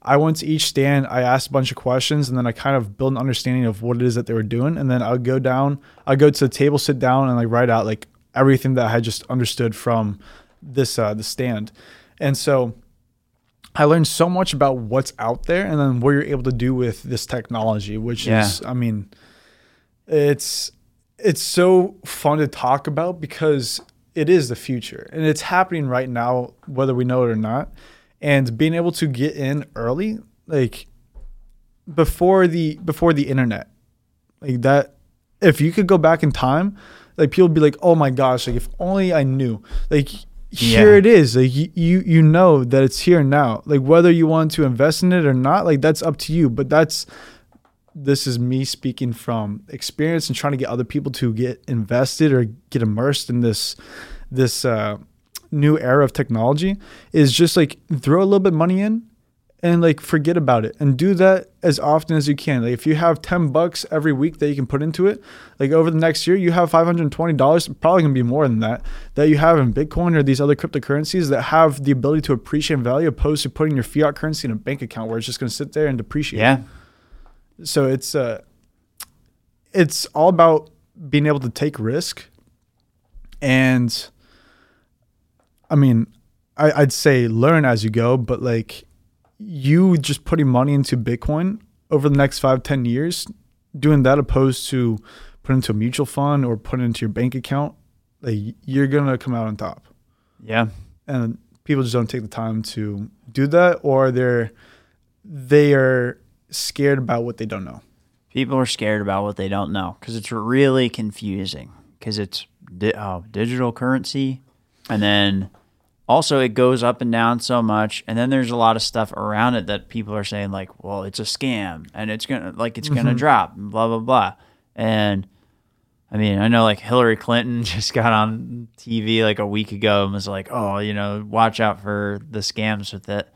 I 0.03 0.17
went 0.17 0.37
to 0.39 0.47
each 0.47 0.67
stand, 0.67 1.07
I 1.09 1.23
asked 1.23 1.49
a 1.49 1.53
bunch 1.53 1.71
of 1.73 1.77
questions, 1.77 2.29
and 2.29 2.39
then 2.39 2.47
I 2.47 2.53
kind 2.53 2.77
of 2.77 2.97
built 2.97 3.13
an 3.13 3.19
understanding 3.19 3.65
of 3.65 3.83
what 3.83 3.97
it 3.97 4.03
is 4.03 4.15
that 4.15 4.27
they 4.27 4.35
were 4.35 4.43
doing. 4.45 4.77
And 4.79 4.89
then 4.91 5.03
I 5.03 5.11
would 5.11 5.25
go 5.25 5.39
down, 5.41 5.81
I'd 6.07 6.19
go 6.21 6.31
to 6.31 6.45
the 6.45 6.49
table, 6.49 6.79
sit 6.79 6.99
down, 6.99 7.29
and 7.29 7.37
like 7.37 7.49
write 7.51 7.71
out 7.71 7.87
like 7.87 8.07
everything 8.35 8.75
that 8.75 8.87
I 8.87 8.91
had 8.91 9.03
just 9.03 9.25
understood 9.29 9.75
from 9.75 10.21
this 10.63 10.99
uh 10.99 11.15
the 11.15 11.23
stand. 11.23 11.73
And 12.21 12.37
so 12.37 12.75
I 13.75 13.85
learned 13.85 14.07
so 14.07 14.29
much 14.29 14.53
about 14.53 14.79
what's 14.79 15.13
out 15.19 15.45
there 15.47 15.67
and 15.67 15.79
then 15.79 16.01
what 16.01 16.11
you're 16.13 16.23
able 16.23 16.43
to 16.45 16.53
do 16.53 16.75
with 16.75 17.03
this 17.03 17.27
technology, 17.27 17.97
which 17.99 18.27
Yeah. 18.27 18.41
is 18.45 18.63
I 18.65 18.75
mean 18.75 19.11
it's 20.07 20.71
it's 21.19 21.41
so 21.43 21.97
fun 22.05 22.39
to 22.39 22.47
talk 22.47 22.87
about 22.87 23.21
because 23.21 23.81
it 24.17 24.29
is 24.29 24.49
the 24.49 24.57
future 24.57 25.09
and 25.13 25.25
it's 25.25 25.43
happening 25.43 25.87
right 25.87 26.09
now 26.09 26.55
whether 26.67 26.95
we 26.95 27.05
know 27.05 27.23
it 27.25 27.31
or 27.31 27.37
not. 27.37 27.73
And 28.21 28.57
being 28.57 28.75
able 28.75 28.93
to 28.93 29.07
get 29.07 29.37
in 29.37 29.67
early 29.77 30.19
like 30.47 30.87
before 31.93 32.47
the 32.49 32.77
before 32.85 33.13
the 33.13 33.29
internet 33.29 33.69
like 34.41 34.63
that 34.63 34.97
if 35.41 35.61
you 35.61 35.71
could 35.71 35.87
go 35.87 35.99
back 35.99 36.23
in 36.23 36.33
time 36.33 36.77
like 37.17 37.31
people 37.31 37.45
would 37.49 37.55
be 37.55 37.61
like 37.61 37.77
oh 37.83 37.95
my 37.95 38.11
gosh 38.11 38.47
like 38.47 38.57
if 38.57 38.69
only 38.81 39.13
i 39.13 39.23
knew. 39.23 39.63
Like 39.91 40.09
here 40.51 40.93
Yeah. 40.93 40.99
it 40.99 41.07
is. 41.07 41.37
Like 41.37 41.55
you, 41.55 41.71
you 41.75 42.03
you 42.07 42.23
know 42.23 42.65
that 42.65 42.83
it's 42.83 43.01
here 43.01 43.23
now. 43.23 43.63
Like 43.67 43.81
whether 43.83 44.11
you 44.11 44.27
want 44.27 44.51
to 44.53 44.65
invest 44.65 45.03
in 45.03 45.13
it 45.13 45.27
or 45.27 45.35
not 45.35 45.65
like 45.67 45.81
that's 45.83 46.03
up 46.03 46.17
to 46.19 46.33
you 46.33 46.49
but 46.49 46.69
that's 46.69 47.05
this 47.99 48.27
is 48.27 48.39
me 48.39 48.63
speaking 48.65 49.13
from 49.15 49.63
experience 49.69 50.29
and 50.29 50.37
trying 50.37 50.53
to 50.53 50.59
get 50.59 50.69
other 50.69 50.85
people 50.85 51.11
to 51.11 51.33
get 51.33 51.65
invested 51.67 52.31
or 52.31 52.45
get 52.69 52.83
immersed 52.83 53.31
in 53.31 53.41
this 53.41 53.75
this 54.31 54.65
uh, 54.67 54.99
new 55.51 55.79
era 55.79 56.05
of 56.05 56.13
technology 56.13 56.77
is 57.13 57.33
just 57.33 57.57
like 57.57 57.79
throw 58.01 58.21
a 58.21 58.25
little 58.25 58.39
bit 58.41 58.53
of 58.53 58.59
money 58.59 58.83
in 58.83 59.03
and 59.63 59.81
like 59.81 60.01
forget 60.01 60.37
about 60.37 60.67
it 60.67 60.77
and 60.79 60.99
do 60.99 61.15
that 61.15 61.47
as 61.63 61.79
often 61.81 62.15
as 62.15 62.29
you 62.29 62.37
can 62.37 62.63
like 62.63 62.73
if 62.73 62.87
you 62.87 62.95
have 62.97 63.23
10 63.23 63.49
bucks 63.49 63.87
every 63.91 64.13
week 64.13 64.39
that 64.41 64.49
you 64.49 64.55
can 64.55 64.67
put 64.67 64.83
into 64.83 65.07
it 65.07 65.23
like 65.59 65.71
over 65.71 65.91
the 65.91 65.99
next 65.99 66.27
year 66.27 66.37
you 66.37 66.53
have 66.53 66.71
$520 66.71 67.81
probably 67.81 68.03
gonna 68.03 68.13
be 68.13 68.23
more 68.23 68.47
than 68.47 68.61
that 68.61 68.83
that 69.15 69.29
you 69.31 69.39
have 69.39 69.59
in 69.59 69.73
bitcoin 69.73 70.15
or 70.15 70.23
these 70.23 70.43
other 70.43 70.55
cryptocurrencies 70.55 71.31
that 71.31 71.43
have 71.43 71.85
the 71.85 71.93
ability 71.93 72.21
to 72.21 72.35
appreciate 72.35 72.81
value 72.81 73.09
opposed 73.09 73.43
to 73.45 73.49
putting 73.49 73.75
your 73.75 73.85
fiat 73.85 74.15
currency 74.15 74.47
in 74.47 74.53
a 74.53 74.57
bank 74.57 74.83
account 74.83 75.09
where 75.09 75.17
it's 75.17 75.27
just 75.27 75.41
gonna 75.41 75.49
sit 75.49 75.73
there 75.73 75.87
and 75.87 75.97
depreciate 75.97 76.41
Yeah. 76.41 76.61
So 77.63 77.87
it's 77.87 78.15
uh, 78.15 78.43
it's 79.73 80.07
all 80.07 80.29
about 80.29 80.71
being 81.09 81.27
able 81.27 81.41
to 81.41 81.51
take 81.51 81.79
risk, 81.79 82.29
and 83.41 84.09
I 85.71 85.75
mean, 85.75 86.07
I, 86.57 86.73
I'd 86.73 86.93
say 86.93 87.29
learn 87.29 87.65
as 87.65 87.85
you 87.85 87.91
go, 87.91 88.17
but 88.17 88.43
like 88.43 88.85
you 89.39 89.97
just 89.99 90.25
putting 90.25 90.49
money 90.49 90.75
into 90.75 90.97
Bitcoin 90.97 91.61
over 91.91 92.09
the 92.09 92.17
next 92.17 92.39
five 92.41 92.63
ten 92.63 92.85
years, 92.85 93.27
doing 93.79 94.03
that 94.03 94.19
opposed 94.19 94.69
to 94.71 94.99
put 95.43 95.55
into 95.55 95.73
a 95.73 95.75
mutual 95.75 96.07
fund 96.07 96.45
or 96.45 96.57
put 96.57 96.81
into 96.81 97.01
your 97.03 97.09
bank 97.09 97.35
account, 97.35 97.75
like 98.21 98.39
you're 98.65 98.87
gonna 98.87 99.17
come 99.17 99.35
out 99.35 99.47
on 99.47 99.57
top. 99.57 99.87
Yeah. 100.43 100.69
And 101.07 101.39
people 101.65 101.83
just 101.83 101.95
don't 101.95 102.09
take 102.09 102.23
the 102.23 102.29
time 102.29 102.63
to 102.63 103.11
do 103.31 103.47
that, 103.49 103.81
or 103.83 104.11
they're 104.11 104.53
they 105.25 105.75
are 105.75 106.21
scared 106.57 106.99
about 106.99 107.25
what 107.25 107.37
they 107.37 107.47
don't 107.47 107.65
know. 107.65 107.83
People 108.31 108.59
are 108.59 108.67
scared 108.67 109.01
about 109.01 109.23
what 109.23 109.37
they 109.37 109.49
don't 109.49 109.73
know 109.73 109.97
because 109.99 110.17
it's 110.17 110.31
really 110.31 110.89
confusing 110.89 111.73
because 111.99 112.19
it's 112.19 112.47
di- 112.77 112.93
oh, 112.95 113.25
digital 113.31 113.73
currency, 113.73 114.43
and 114.91 115.03
then 115.03 115.51
also 116.09 116.41
it 116.41 116.51
goes 116.51 116.83
up 116.83 117.01
and 117.01 117.11
down 117.11 117.41
so 117.41 117.63
much, 117.63 118.05
and 118.07 118.19
then 118.19 118.31
there's 118.31 118.51
a 118.51 118.57
lot 118.57 118.77
of 118.77 118.83
stuff 118.83 119.13
around 119.13 119.55
it 119.55 119.67
that 119.69 119.89
people 119.89 120.15
are 120.15 120.25
saying 120.25 120.51
like, 120.51 120.85
well, 120.85 121.05
it's 121.05 121.19
a 121.19 121.23
scam 121.23 121.89
and 121.95 122.11
it's 122.11 122.27
gonna 122.27 122.53
like 122.55 122.77
it's 122.77 122.89
gonna 122.89 123.11
mm-hmm. 123.11 123.17
drop, 123.17 123.57
and 123.57 123.71
blah 123.71 123.89
blah 123.89 124.01
blah, 124.01 124.35
and 124.75 125.27
I 126.11 126.19
mean, 126.19 126.39
I 126.39 126.49
know 126.49 126.63
like 126.63 126.81
Hillary 126.81 127.17
Clinton 127.17 127.65
just 127.65 127.93
got 127.93 128.13
on 128.13 128.69
TV 128.79 129.23
like 129.23 129.39
a 129.39 129.47
week 129.47 129.73
ago 129.73 130.05
and 130.05 130.13
was 130.13 130.29
like, 130.29 130.49
"Oh, 130.51 130.79
you 130.79 130.95
know, 130.95 131.25
watch 131.29 131.61
out 131.61 131.81
for 131.81 132.21
the 132.31 132.41
scams 132.41 132.93
with 132.93 133.09
it," 133.09 133.29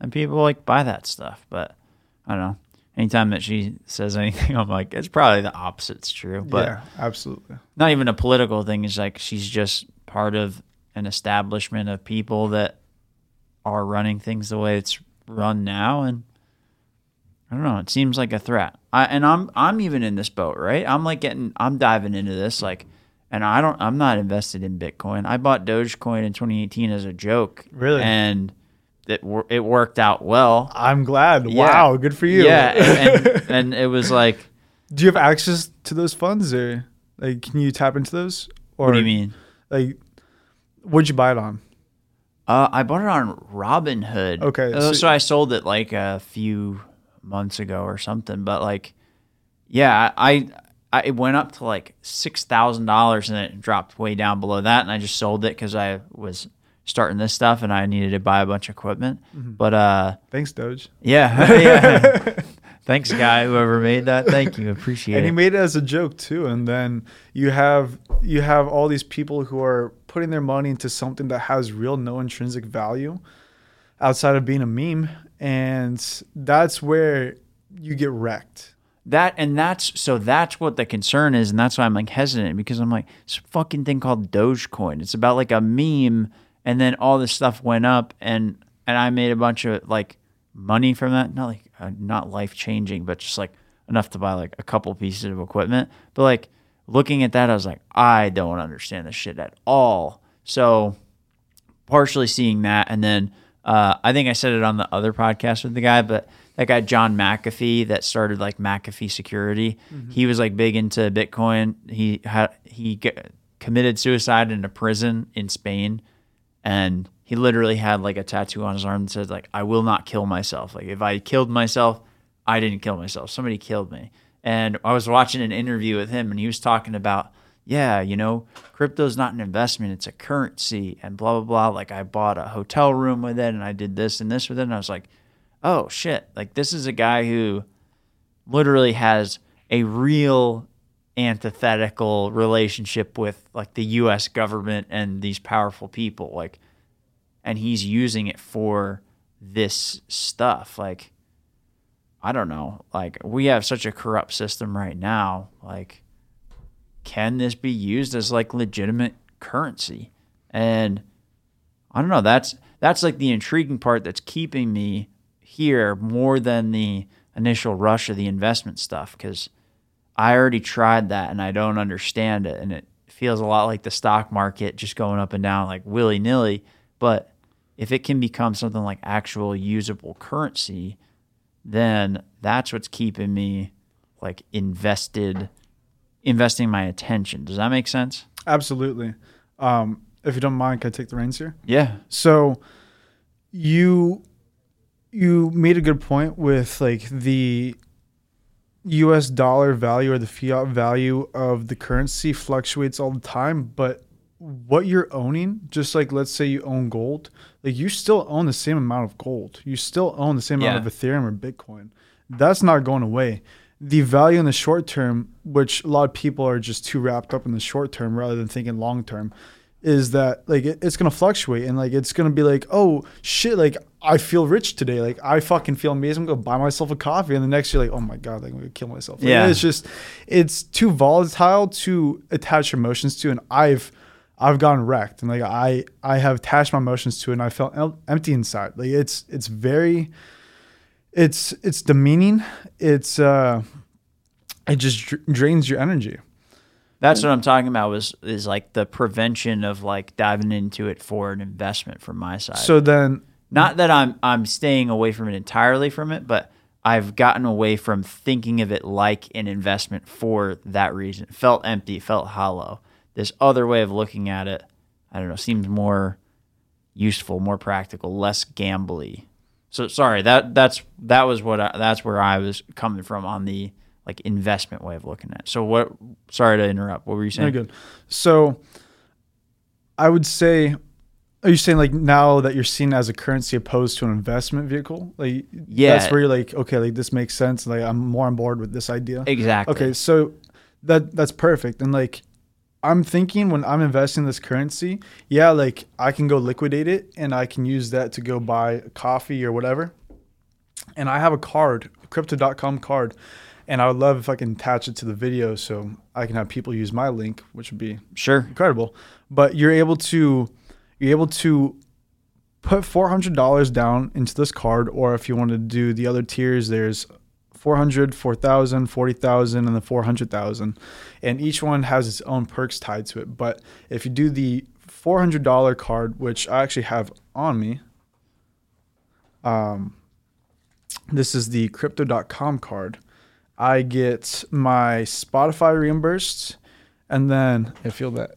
and 0.00 0.12
people 0.12 0.36
like 0.36 0.64
buy 0.64 0.82
that 0.82 1.06
stuff. 1.06 1.46
But 1.48 1.76
I 2.26 2.34
don't 2.34 2.40
know. 2.40 2.56
Anytime 2.98 3.30
that 3.30 3.42
she 3.42 3.76
says 3.86 4.16
anything, 4.16 4.56
I'm 4.58 4.68
like, 4.68 4.92
it's 4.92 5.08
probably 5.08 5.40
the 5.42 5.54
opposite's 5.56 6.10
true. 6.10 6.42
But 6.42 6.66
yeah, 6.66 6.80
absolutely. 6.98 7.56
not 7.76 7.90
even 7.92 8.08
a 8.08 8.12
political 8.12 8.64
thing. 8.64 8.84
It's 8.84 8.98
like 8.98 9.18
she's 9.18 9.48
just 9.48 9.86
part 10.06 10.34
of 10.34 10.60
an 10.94 11.06
establishment 11.06 11.88
of 11.88 12.04
people 12.04 12.48
that 12.48 12.80
are 13.64 13.86
running 13.86 14.18
things 14.18 14.48
the 14.48 14.58
way 14.58 14.76
it's 14.78 14.98
run 15.28 15.62
now, 15.62 16.02
and 16.02 16.24
I 17.50 17.54
don't 17.54 17.62
know. 17.64 17.78
It 17.78 17.88
seems 17.88 18.18
like 18.18 18.32
a 18.32 18.38
threat. 18.38 18.74
I 18.92 19.04
and 19.04 19.24
I'm 19.24 19.50
I'm 19.54 19.80
even 19.80 20.02
in 20.02 20.16
this 20.16 20.28
boat, 20.28 20.56
right? 20.56 20.86
I'm 20.86 21.04
like 21.04 21.20
getting 21.20 21.52
I'm 21.56 21.78
diving 21.78 22.14
into 22.14 22.34
this 22.34 22.62
like, 22.62 22.86
and 23.30 23.44
I 23.44 23.60
don't 23.60 23.80
I'm 23.80 23.96
not 23.96 24.18
invested 24.18 24.62
in 24.64 24.78
Bitcoin. 24.78 25.24
I 25.24 25.36
bought 25.36 25.64
Dogecoin 25.64 26.24
in 26.24 26.32
2018 26.32 26.90
as 26.90 27.04
a 27.04 27.12
joke, 27.12 27.64
Really? 27.70 28.02
and 28.02 28.52
it 29.08 29.22
it 29.48 29.60
worked 29.60 29.98
out 29.98 30.24
well. 30.24 30.70
I'm 30.74 31.04
glad. 31.04 31.50
Yeah. 31.50 31.64
Wow, 31.66 31.96
good 31.96 32.16
for 32.16 32.26
you. 32.26 32.44
Yeah, 32.44 32.68
and, 32.74 33.26
and, 33.26 33.44
and 33.50 33.74
it 33.74 33.86
was 33.86 34.10
like, 34.10 34.38
do 34.92 35.04
you 35.04 35.08
have 35.08 35.16
access 35.16 35.70
to 35.84 35.94
those 35.94 36.14
funds, 36.14 36.52
or 36.54 36.86
like, 37.18 37.42
can 37.42 37.60
you 37.60 37.70
tap 37.72 37.96
into 37.96 38.10
those? 38.12 38.48
Or 38.76 38.86
what 38.88 38.92
do 38.92 38.98
you 38.98 39.04
mean? 39.04 39.34
Like, 39.70 39.96
what'd 40.82 41.08
you 41.08 41.14
buy 41.14 41.32
it 41.32 41.38
on? 41.38 41.60
Uh, 42.46 42.68
I 42.72 42.82
bought 42.82 43.02
it 43.02 43.08
on 43.08 43.36
Robinhood. 43.52 44.42
Okay, 44.42 44.72
so- 44.72 44.92
so, 44.92 45.08
I 45.08 45.18
sold 45.18 45.52
it 45.52 45.64
like 45.64 45.92
a 45.92 46.20
few 46.20 46.80
months 47.22 47.60
ago 47.60 47.82
or 47.82 47.98
something. 47.98 48.44
But 48.44 48.62
like, 48.62 48.94
yeah, 49.66 50.12
I, 50.16 50.48
I 50.92 51.02
it 51.02 51.16
went 51.16 51.36
up 51.36 51.52
to 51.52 51.64
like 51.64 51.94
six 52.00 52.44
thousand 52.44 52.86
dollars 52.86 53.28
and 53.28 53.38
it 53.38 53.60
dropped 53.60 53.98
way 53.98 54.14
down 54.14 54.40
below 54.40 54.60
that, 54.62 54.80
and 54.82 54.90
I 54.90 54.96
just 54.98 55.16
sold 55.16 55.44
it 55.44 55.48
because 55.50 55.74
I 55.74 56.00
was 56.10 56.48
starting 56.88 57.18
this 57.18 57.32
stuff 57.32 57.62
and 57.62 57.72
I 57.72 57.86
needed 57.86 58.10
to 58.10 58.20
buy 58.20 58.40
a 58.40 58.46
bunch 58.46 58.68
of 58.68 58.74
equipment. 58.74 59.20
Mm-hmm. 59.36 59.52
But 59.52 59.74
uh, 59.74 60.16
Thanks, 60.30 60.52
Doge. 60.52 60.88
yeah, 61.02 61.52
yeah. 61.60 62.40
Thanks, 62.84 63.12
guy, 63.12 63.44
whoever 63.44 63.80
made 63.80 64.06
that. 64.06 64.26
Thank 64.28 64.56
you, 64.56 64.70
appreciate 64.70 65.16
it. 65.16 65.18
and 65.18 65.26
he 65.26 65.30
made 65.30 65.52
it 65.54 65.58
as 65.58 65.76
a 65.76 65.82
joke 65.82 66.16
too 66.16 66.46
and 66.46 66.66
then 66.66 67.04
you 67.34 67.50
have 67.50 67.98
you 68.22 68.40
have 68.40 68.66
all 68.66 68.88
these 68.88 69.02
people 69.02 69.44
who 69.44 69.62
are 69.62 69.92
putting 70.06 70.30
their 70.30 70.40
money 70.40 70.70
into 70.70 70.88
something 70.88 71.28
that 71.28 71.40
has 71.40 71.70
real 71.70 71.98
no 71.98 72.18
intrinsic 72.18 72.64
value 72.64 73.18
outside 74.00 74.36
of 74.36 74.44
being 74.46 74.62
a 74.62 74.66
meme 74.66 75.08
and 75.38 76.22
that's 76.34 76.82
where 76.82 77.36
you 77.78 77.94
get 77.94 78.10
wrecked 78.10 78.74
That 79.04 79.34
and 79.36 79.56
that's 79.58 80.00
so 80.00 80.16
that's 80.16 80.58
what 80.58 80.76
the 80.76 80.86
concern 80.86 81.34
is, 81.34 81.50
and 81.50 81.58
that's 81.58 81.76
why 81.76 81.84
I'm 81.84 81.92
like 81.94 82.08
hesitant 82.08 82.56
because 82.56 82.78
I'm 82.80 82.90
like 82.90 83.06
this 83.26 83.36
fucking 83.36 83.84
thing 83.84 84.00
called 84.00 84.30
Dogecoin. 84.30 85.02
It's 85.02 85.12
about 85.14 85.36
like 85.36 85.52
a 85.52 85.60
meme, 85.60 86.32
and 86.68 86.78
then 86.78 86.96
all 86.96 87.16
this 87.18 87.32
stuff 87.32 87.62
went 87.64 87.86
up, 87.86 88.12
and 88.20 88.62
and 88.86 88.98
I 88.98 89.08
made 89.08 89.30
a 89.32 89.36
bunch 89.36 89.64
of 89.64 89.88
like 89.88 90.18
money 90.52 90.92
from 90.92 91.12
that. 91.12 91.34
Not 91.34 91.46
like 91.46 91.64
uh, 91.80 91.90
not 91.98 92.28
life 92.28 92.54
changing, 92.54 93.06
but 93.06 93.20
just 93.20 93.38
like 93.38 93.52
enough 93.88 94.10
to 94.10 94.18
buy 94.18 94.34
like 94.34 94.54
a 94.58 94.62
couple 94.62 94.94
pieces 94.94 95.24
of 95.24 95.40
equipment. 95.40 95.88
But 96.12 96.24
like 96.24 96.48
looking 96.86 97.22
at 97.22 97.32
that, 97.32 97.48
I 97.48 97.54
was 97.54 97.64
like, 97.64 97.80
I 97.90 98.28
don't 98.28 98.58
understand 98.58 99.06
this 99.06 99.14
shit 99.14 99.38
at 99.38 99.54
all. 99.66 100.22
So 100.44 100.94
partially 101.86 102.26
seeing 102.26 102.60
that, 102.62 102.88
and 102.90 103.02
then 103.02 103.32
uh, 103.64 103.94
I 104.04 104.12
think 104.12 104.28
I 104.28 104.34
said 104.34 104.52
it 104.52 104.62
on 104.62 104.76
the 104.76 104.94
other 104.94 105.14
podcast 105.14 105.64
with 105.64 105.72
the 105.72 105.80
guy, 105.80 106.02
but 106.02 106.28
that 106.56 106.68
guy 106.68 106.82
John 106.82 107.16
McAfee 107.16 107.88
that 107.88 108.04
started 108.04 108.40
like 108.40 108.58
McAfee 108.58 109.10
Security, 109.10 109.78
he 110.10 110.26
was 110.26 110.38
like 110.38 110.54
big 110.54 110.76
into 110.76 111.10
Bitcoin. 111.10 111.76
He 111.90 112.20
had 112.24 112.48
he 112.64 112.96
g- 112.96 113.12
committed 113.58 113.98
suicide 113.98 114.52
in 114.52 114.66
a 114.66 114.68
prison 114.68 115.30
in 115.32 115.48
Spain, 115.48 116.02
and 116.68 117.08
he 117.24 117.34
literally 117.34 117.76
had 117.76 118.02
like 118.02 118.18
a 118.18 118.22
tattoo 118.22 118.62
on 118.62 118.74
his 118.74 118.84
arm 118.84 119.06
that 119.06 119.10
says 119.10 119.30
like 119.30 119.48
I 119.54 119.62
will 119.62 119.82
not 119.82 120.04
kill 120.04 120.26
myself. 120.26 120.74
Like 120.74 120.84
if 120.84 121.00
I 121.00 121.18
killed 121.18 121.48
myself, 121.48 122.02
I 122.46 122.60
didn't 122.60 122.80
kill 122.80 122.98
myself. 122.98 123.30
Somebody 123.30 123.56
killed 123.56 123.90
me. 123.90 124.10
And 124.44 124.76
I 124.84 124.92
was 124.92 125.08
watching 125.08 125.40
an 125.40 125.50
interview 125.50 125.96
with 125.96 126.10
him, 126.10 126.30
and 126.30 126.38
he 126.38 126.46
was 126.46 126.60
talking 126.60 126.94
about 126.94 127.32
yeah, 127.64 128.00
you 128.02 128.16
know, 128.18 128.46
crypto's 128.72 129.16
not 129.16 129.32
an 129.32 129.40
investment, 129.40 129.92
it's 129.92 130.06
a 130.06 130.12
currency 130.12 130.98
and 131.02 131.16
blah 131.16 131.40
blah 131.40 131.68
blah. 131.68 131.68
Like 131.68 131.90
I 131.90 132.02
bought 132.02 132.36
a 132.36 132.48
hotel 132.48 132.92
room 132.92 133.22
with 133.22 133.38
it 133.38 133.54
and 133.54 133.64
I 133.64 133.72
did 133.72 133.96
this 133.96 134.20
and 134.20 134.30
this 134.30 134.50
with 134.50 134.58
it 134.58 134.62
and 134.62 134.74
I 134.74 134.76
was 134.76 134.90
like, 134.90 135.04
"Oh 135.64 135.88
shit. 135.88 136.28
Like 136.36 136.52
this 136.52 136.74
is 136.74 136.86
a 136.86 136.92
guy 136.92 137.24
who 137.24 137.64
literally 138.46 138.92
has 138.92 139.38
a 139.70 139.84
real 139.84 140.67
antithetical 141.18 142.30
relationship 142.30 143.18
with 143.18 143.44
like 143.52 143.74
the 143.74 143.84
US 143.84 144.28
government 144.28 144.86
and 144.88 145.20
these 145.20 145.40
powerful 145.40 145.88
people 145.88 146.30
like 146.32 146.60
and 147.42 147.58
he's 147.58 147.84
using 147.84 148.28
it 148.28 148.38
for 148.38 149.02
this 149.40 150.00
stuff. 150.06 150.78
Like 150.78 151.12
I 152.22 152.32
don't 152.32 152.48
know. 152.48 152.84
Like 152.94 153.18
we 153.24 153.46
have 153.46 153.66
such 153.66 153.84
a 153.84 153.92
corrupt 153.92 154.32
system 154.32 154.76
right 154.76 154.96
now. 154.96 155.48
Like 155.62 156.02
can 157.02 157.38
this 157.38 157.56
be 157.56 157.70
used 157.70 158.14
as 158.14 158.30
like 158.30 158.54
legitimate 158.54 159.14
currency? 159.40 160.12
And 160.50 161.02
I 161.90 162.00
don't 162.00 162.10
know. 162.10 162.20
That's 162.20 162.54
that's 162.78 163.02
like 163.02 163.18
the 163.18 163.32
intriguing 163.32 163.78
part 163.78 164.04
that's 164.04 164.20
keeping 164.20 164.72
me 164.72 165.08
here 165.40 165.96
more 165.96 166.38
than 166.38 166.70
the 166.70 167.08
initial 167.34 167.74
rush 167.74 168.08
of 168.08 168.16
the 168.16 168.26
investment 168.26 168.78
stuff 168.78 169.16
because 169.16 169.48
I 170.18 170.34
already 170.34 170.60
tried 170.60 171.08
that 171.10 171.30
and 171.30 171.40
I 171.40 171.52
don't 171.52 171.78
understand 171.78 172.46
it, 172.46 172.60
and 172.60 172.72
it 172.72 172.86
feels 173.06 173.40
a 173.40 173.46
lot 173.46 173.64
like 173.64 173.84
the 173.84 173.90
stock 173.90 174.30
market 174.30 174.76
just 174.76 174.96
going 174.96 175.18
up 175.18 175.32
and 175.32 175.42
down 175.42 175.66
like 175.68 175.82
willy 175.86 176.18
nilly. 176.18 176.64
But 176.98 177.32
if 177.76 177.92
it 177.92 178.04
can 178.04 178.20
become 178.20 178.54
something 178.54 178.82
like 178.82 178.98
actual 179.02 179.56
usable 179.56 180.16
currency, 180.18 180.98
then 181.64 182.22
that's 182.42 182.72
what's 182.72 182.88
keeping 182.88 183.32
me 183.32 183.72
like 184.20 184.42
invested 184.52 185.48
investing 186.22 186.68
my 186.68 186.82
attention. 186.82 187.44
Does 187.44 187.56
that 187.56 187.68
make 187.70 187.88
sense? 187.88 188.26
absolutely 188.48 189.14
um, 189.58 190.02
if 190.24 190.34
you 190.34 190.40
don't 190.40 190.54
mind 190.54 190.80
can 190.80 190.88
i 190.88 190.90
take 190.90 191.08
the 191.08 191.16
reins 191.16 191.38
here 191.38 191.54
Yeah. 191.64 191.96
So 192.08 192.60
you 193.52 194.22
you 195.10 195.50
made 195.50 195.76
a 195.76 195.80
good 195.80 196.00
point 196.00 196.38
with 196.38 196.80
like 196.80 197.08
the 197.08 197.74
US 198.90 199.28
dollar 199.28 199.72
value 199.74 200.12
or 200.12 200.18
the 200.18 200.26
fiat 200.26 200.68
value 200.68 201.28
of 201.34 201.68
the 201.68 201.76
currency 201.76 202.32
fluctuates 202.32 202.98
all 202.98 203.10
the 203.10 203.20
time, 203.20 203.72
but 203.74 204.04
what 204.38 204.86
you're 204.86 205.08
owning, 205.12 205.60
just 205.68 205.94
like 205.94 206.12
let's 206.12 206.30
say 206.30 206.46
you 206.46 206.62
own 206.62 206.88
gold, 206.88 207.30
like 207.62 207.76
you 207.76 207.88
still 207.88 208.26
own 208.28 208.46
the 208.46 208.52
same 208.52 208.76
amount 208.76 209.10
of 209.10 209.18
gold. 209.18 209.60
You 209.64 209.76
still 209.76 210.14
own 210.16 210.36
the 210.36 210.42
same 210.42 210.60
amount 210.62 210.86
of 210.86 210.92
Ethereum 210.92 211.24
or 211.24 211.32
Bitcoin. 211.32 211.90
That's 212.30 212.62
not 212.62 212.84
going 212.84 213.02
away. 213.02 213.42
The 213.80 214.00
value 214.00 214.38
in 214.38 214.44
the 214.44 214.52
short 214.52 214.86
term, 214.86 215.28
which 215.44 215.84
a 215.84 215.88
lot 215.88 216.04
of 216.04 216.12
people 216.12 216.46
are 216.46 216.58
just 216.58 216.84
too 216.84 217.00
wrapped 217.00 217.32
up 217.32 217.46
in 217.46 217.52
the 217.52 217.60
short 217.60 217.92
term 217.92 218.16
rather 218.16 218.36
than 218.36 218.48
thinking 218.48 218.78
long 218.78 219.04
term, 219.04 219.32
is 219.82 220.10
that 220.10 220.48
like 220.48 220.64
it, 220.64 220.78
it's 220.82 220.96
gonna 220.96 221.10
fluctuate 221.10 221.64
and 221.64 221.76
like 221.78 221.92
it's 221.92 222.12
gonna 222.12 222.30
be 222.30 222.42
like 222.42 222.66
oh 222.70 223.04
shit 223.22 223.56
like 223.56 223.76
I 224.02 224.18
feel 224.18 224.46
rich 224.46 224.74
today. 224.76 225.00
Like 225.00 225.18
I 225.24 225.40
fucking 225.40 225.76
feel 225.76 225.92
amazing. 225.92 226.22
I'm 226.22 226.26
gonna 226.26 226.42
buy 226.42 226.56
myself 226.58 226.90
a 226.90 226.96
coffee. 226.96 227.34
And 227.34 227.42
the 227.44 227.48
next 227.48 227.72
year 227.72 227.82
like 227.84 227.92
oh 227.92 228.00
my 228.00 228.16
god 228.16 228.42
like 228.42 228.52
I'm 228.52 228.58
gonna 228.58 228.70
kill 228.70 228.88
myself. 228.88 229.20
Like, 229.20 229.28
Yeah. 229.28 229.46
it's 229.48 229.60
just 229.60 229.86
it's 230.26 230.62
too 230.64 230.90
volatile 230.90 231.68
to 231.68 232.22
attach 232.30 232.72
emotions 232.74 233.16
to. 233.18 233.30
And 233.30 233.40
I've 233.50 233.92
I've 234.38 234.58
gotten 234.58 234.84
wrecked. 234.86 235.22
And 235.22 235.30
like 235.30 235.42
I 235.42 235.84
I 236.02 236.18
have 236.18 236.36
attached 236.36 236.72
my 236.72 236.78
emotions 236.78 237.20
to 237.22 237.30
it 237.30 237.34
and 237.34 237.42
I 237.42 237.48
felt 237.50 237.76
em- 237.76 237.98
empty 238.08 238.32
inside. 238.32 238.72
Like 238.76 238.88
it's 238.90 239.24
it's 239.28 239.46
very 239.46 240.10
it's 241.12 241.52
it's 241.62 241.82
demeaning. 241.82 242.42
It's 242.78 243.18
uh, 243.18 243.62
it 244.68 244.76
just 244.76 245.06
dr- 245.06 245.24
drains 245.26 245.68
your 245.68 245.80
energy. 245.80 246.18
That's 247.00 247.22
what 247.22 247.30
I'm 247.30 247.40
talking 247.40 247.68
about. 247.68 247.90
Was 247.90 248.14
is 248.22 248.46
like 248.46 248.72
the 248.72 248.84
prevention 248.84 249.64
of 249.64 249.82
like 249.82 250.16
diving 250.16 250.52
into 250.52 250.88
it 250.88 251.02
for 251.02 251.32
an 251.32 251.40
investment 251.40 252.00
from 252.00 252.16
my 252.16 252.38
side. 252.38 252.58
So 252.58 252.80
then, 252.80 253.22
Not 253.50 253.76
that 253.76 253.90
I'm 253.90 254.18
I'm 254.22 254.46
staying 254.46 254.90
away 254.90 255.12
from 255.12 255.28
it 255.28 255.34
entirely 255.34 255.90
from 255.90 256.10
it, 256.10 256.26
but 256.26 256.50
I've 256.84 257.14
gotten 257.16 257.44
away 257.44 257.76
from 257.76 258.02
thinking 258.02 258.60
of 258.60 258.72
it 258.72 258.84
like 258.84 259.28
an 259.34 259.46
investment 259.46 260.08
for 260.08 260.58
that 260.64 260.94
reason. 260.94 261.26
It 261.28 261.34
felt 261.34 261.66
empty, 261.66 262.00
felt 262.00 262.28
hollow. 262.28 262.80
This 263.14 263.32
other 263.40 263.66
way 263.66 263.82
of 263.82 263.90
looking 263.90 264.28
at 264.28 264.48
it, 264.48 264.62
I 265.12 265.18
don't 265.18 265.28
know, 265.28 265.36
seems 265.36 265.68
more 265.68 266.18
useful, 266.94 267.40
more 267.40 267.58
practical, 267.58 268.16
less 268.16 268.44
gambly. 268.44 269.26
So 269.70 269.86
sorry, 269.86 270.22
that 270.22 270.54
that's 270.54 270.82
that 271.00 271.24
was 271.24 271.42
what 271.42 271.60
I, 271.60 271.72
that's 271.76 272.04
where 272.04 272.20
I 272.20 272.38
was 272.38 272.62
coming 272.74 273.02
from 273.02 273.24
on 273.24 273.44
the 273.44 273.72
like 274.08 274.20
investment 274.22 274.82
way 274.82 274.96
of 274.96 275.04
looking 275.04 275.30
at. 275.32 275.40
It. 275.40 275.48
So 275.48 275.62
what? 275.62 275.92
Sorry 276.30 276.56
to 276.56 276.64
interrupt. 276.68 277.06
What 277.06 277.16
were 277.16 277.24
you 277.24 277.30
saying? 277.30 277.52
very 277.52 277.64
good. 277.64 277.72
So 278.08 278.58
I 279.96 280.08
would 280.08 280.26
say, 280.26 280.74
are 281.42 281.50
you 281.50 281.56
saying 281.56 281.78
like 281.78 281.92
now 281.92 282.40
that 282.40 282.54
you're 282.54 282.64
seen 282.64 282.92
as 282.94 283.08
a 283.08 283.12
currency 283.12 283.56
opposed 283.56 283.98
to 283.98 284.06
an 284.06 284.10
investment 284.12 284.68
vehicle? 284.68 285.12
Like, 285.18 285.46
Yeah. 285.68 285.96
that's 285.98 286.10
where 286.10 286.20
you're 286.20 286.28
like, 286.28 286.54
okay, 286.54 286.78
like 286.78 286.94
this 286.94 287.12
makes 287.12 287.34
sense. 287.34 287.66
Like 287.66 287.82
I'm 287.82 287.98
more 287.98 288.26
on 288.26 288.34
board 288.34 288.60
with 288.60 288.72
this 288.72 288.88
idea. 288.90 289.24
Exactly. 289.26 289.74
Okay, 289.74 289.92
so 289.92 290.32
that 290.82 291.14
that's 291.14 291.32
perfect. 291.32 291.82
And 291.82 291.92
like 291.92 292.22
I'm 292.82 293.02
thinking 293.04 293.50
when 293.50 293.64
I'm 293.64 293.80
investing 293.82 294.24
this 294.24 294.38
currency, 294.40 295.00
yeah, 295.28 295.50
like 295.50 295.84
I 295.98 296.12
can 296.12 296.28
go 296.28 296.38
liquidate 296.38 296.88
it 296.88 297.12
and 297.16 297.34
I 297.34 297.44
can 297.46 297.66
use 297.66 297.90
that 297.90 298.12
to 298.12 298.20
go 298.20 298.40
buy 298.40 298.82
coffee 298.94 299.44
or 299.44 299.52
whatever. 299.52 299.92
And 300.96 301.08
I 301.08 301.18
have 301.18 301.32
a 301.32 301.38
card, 301.38 301.90
a 302.02 302.06
crypto.com 302.06 302.78
card, 302.78 303.14
and 303.68 303.80
I 303.80 303.86
would 303.86 303.98
love 303.98 304.18
if 304.18 304.28
I 304.28 304.34
can 304.34 304.52
attach 304.52 304.88
it 304.88 304.96
to 304.96 305.04
the 305.04 305.14
video 305.14 305.54
so 305.54 305.90
I 306.14 306.26
can 306.26 306.34
have 306.34 306.48
people 306.48 306.74
use 306.74 306.92
my 306.92 307.08
link, 307.10 307.44
which 307.52 307.70
would 307.70 307.78
be 307.78 308.00
Sure. 308.14 308.40
incredible. 308.48 308.94
But 309.30 309.54
you're 309.54 309.70
able 309.70 309.96
to 309.96 310.48
you're 310.98 311.10
able 311.12 311.28
to 311.28 311.76
put 312.62 312.84
four 312.84 313.08
hundred 313.10 313.34
dollars 313.34 313.70
down 313.70 314.10
into 314.14 314.34
this 314.34 314.50
card, 314.50 314.88
or 314.88 315.14
if 315.14 315.28
you 315.28 315.36
want 315.36 315.50
to 315.50 315.58
do 315.58 315.92
the 315.92 316.06
other 316.08 316.22
tiers, 316.22 316.68
there's 316.68 317.06
400, 317.54 318.14
4,000, 318.14 318.86
40,000, 318.86 319.66
and 319.66 319.74
the 319.76 319.80
400,000. 319.80 320.78
And 321.22 321.40
each 321.40 321.60
one 321.60 321.82
has 321.84 322.06
its 322.06 322.20
own 322.20 322.46
perks 322.46 322.78
tied 322.78 323.04
to 323.06 323.18
it. 323.20 323.36
But 323.36 323.60
if 323.90 324.04
you 324.04 324.12
do 324.12 324.30
the 324.30 324.64
$400 324.86 325.76
card, 325.76 326.20
which 326.20 326.48
I 326.48 326.62
actually 326.62 326.84
have 326.84 327.12
on 327.34 327.58
me, 327.58 327.80
um, 329.42 329.96
this 331.12 331.34
is 331.34 331.50
the 331.50 331.68
crypto.com 331.70 332.60
card. 332.60 332.98
I 333.58 333.82
get 333.82 334.44
my 334.52 335.02
Spotify 335.02 335.78
reimbursed, 335.78 336.56
and 337.10 337.28
then 337.30 337.72
I 337.84 337.90
feel 337.90 338.12
that. 338.12 338.36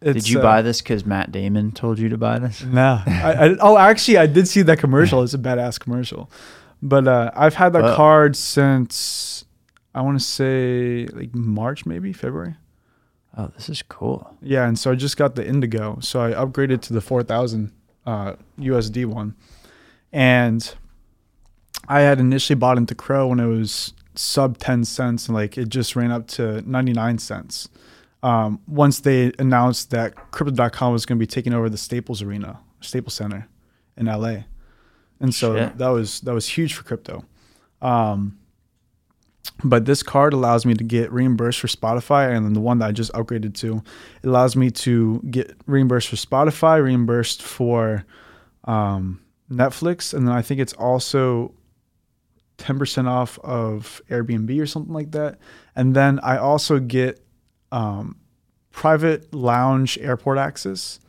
Did 0.00 0.28
you 0.28 0.40
uh, 0.40 0.42
buy 0.42 0.62
this 0.62 0.82
because 0.82 1.06
Matt 1.06 1.30
Damon 1.30 1.70
told 1.70 2.00
you 2.00 2.08
to 2.08 2.18
buy 2.18 2.40
this? 2.40 2.62
no. 2.64 3.00
I, 3.06 3.32
I, 3.32 3.56
oh, 3.60 3.78
actually, 3.78 4.18
I 4.18 4.26
did 4.26 4.48
see 4.48 4.62
that 4.62 4.80
commercial. 4.80 5.22
It's 5.22 5.32
a 5.32 5.38
badass 5.38 5.78
commercial. 5.78 6.28
But 6.82 7.06
uh, 7.06 7.30
I've 7.36 7.54
had 7.54 7.72
that 7.74 7.82
Wow. 7.84 7.94
card 7.96 8.34
since 8.34 9.44
I 9.94 10.00
want 10.02 10.18
to 10.18 10.24
say 10.24 11.06
like 11.12 11.32
March, 11.32 11.86
maybe 11.86 12.12
February. 12.12 12.56
Oh, 13.36 13.52
this 13.54 13.68
is 13.68 13.80
cool. 13.82 14.36
Yeah, 14.42 14.66
and 14.66 14.76
so 14.76 14.90
I 14.90 14.96
just 14.96 15.16
got 15.16 15.36
the 15.36 15.46
Indigo. 15.46 15.98
So 16.00 16.20
I 16.20 16.32
upgraded 16.32 16.80
to 16.82 16.92
the 16.92 17.00
4000 17.00 17.72
uh, 18.04 18.34
USD 18.58 19.06
one. 19.06 19.36
And 20.12 20.74
I 21.88 22.00
had 22.00 22.20
initially 22.20 22.56
bought 22.56 22.78
into 22.78 22.94
CRO 22.94 23.28
when 23.28 23.40
it 23.40 23.46
was 23.46 23.92
sub 24.14 24.58
10 24.58 24.84
cents 24.84 25.26
and 25.26 25.34
like 25.34 25.56
it 25.56 25.68
just 25.68 25.96
ran 25.96 26.10
up 26.10 26.26
to 26.28 26.62
99 26.68 27.18
cents. 27.18 27.68
Um, 28.22 28.60
once 28.68 29.00
they 29.00 29.32
announced 29.38 29.90
that 29.90 30.14
crypto.com 30.30 30.92
was 30.92 31.06
going 31.06 31.18
to 31.18 31.22
be 31.22 31.26
taking 31.26 31.52
over 31.52 31.68
the 31.68 31.78
Staples 31.78 32.22
Arena, 32.22 32.60
Staples 32.80 33.14
Center 33.14 33.48
in 33.96 34.06
LA. 34.06 34.44
And 35.20 35.34
so 35.34 35.56
Shit. 35.56 35.78
that 35.78 35.88
was 35.88 36.20
that 36.20 36.34
was 36.34 36.48
huge 36.48 36.74
for 36.74 36.82
crypto. 36.84 37.24
Um, 37.80 38.38
but 39.64 39.84
this 39.84 40.02
card 40.02 40.32
allows 40.32 40.64
me 40.66 40.74
to 40.74 40.84
get 40.84 41.12
reimbursed 41.12 41.60
for 41.60 41.68
Spotify, 41.68 42.34
and 42.34 42.44
then 42.44 42.52
the 42.52 42.60
one 42.60 42.78
that 42.78 42.86
I 42.88 42.92
just 42.92 43.12
upgraded 43.12 43.54
to, 43.56 43.82
it 44.22 44.26
allows 44.26 44.56
me 44.56 44.70
to 44.70 45.20
get 45.30 45.56
reimbursed 45.66 46.08
for 46.08 46.16
Spotify, 46.16 46.82
reimbursed 46.82 47.42
for 47.42 48.04
um, 48.64 49.20
Netflix, 49.50 50.14
and 50.14 50.26
then 50.26 50.34
I 50.34 50.42
think 50.42 50.60
it's 50.60 50.72
also 50.72 51.54
ten 52.62 52.78
percent 52.78 53.08
off 53.08 53.38
of 53.40 54.00
Airbnb 54.08 54.60
or 54.60 54.66
something 54.66 54.94
like 54.94 55.10
that. 55.12 55.38
And 55.74 55.94
then 55.94 56.20
I 56.20 56.38
also 56.38 56.78
get 56.78 57.20
um, 57.70 58.16
private 58.70 59.34
lounge 59.34 59.98
airport 59.98 60.38
access, 60.38 61.00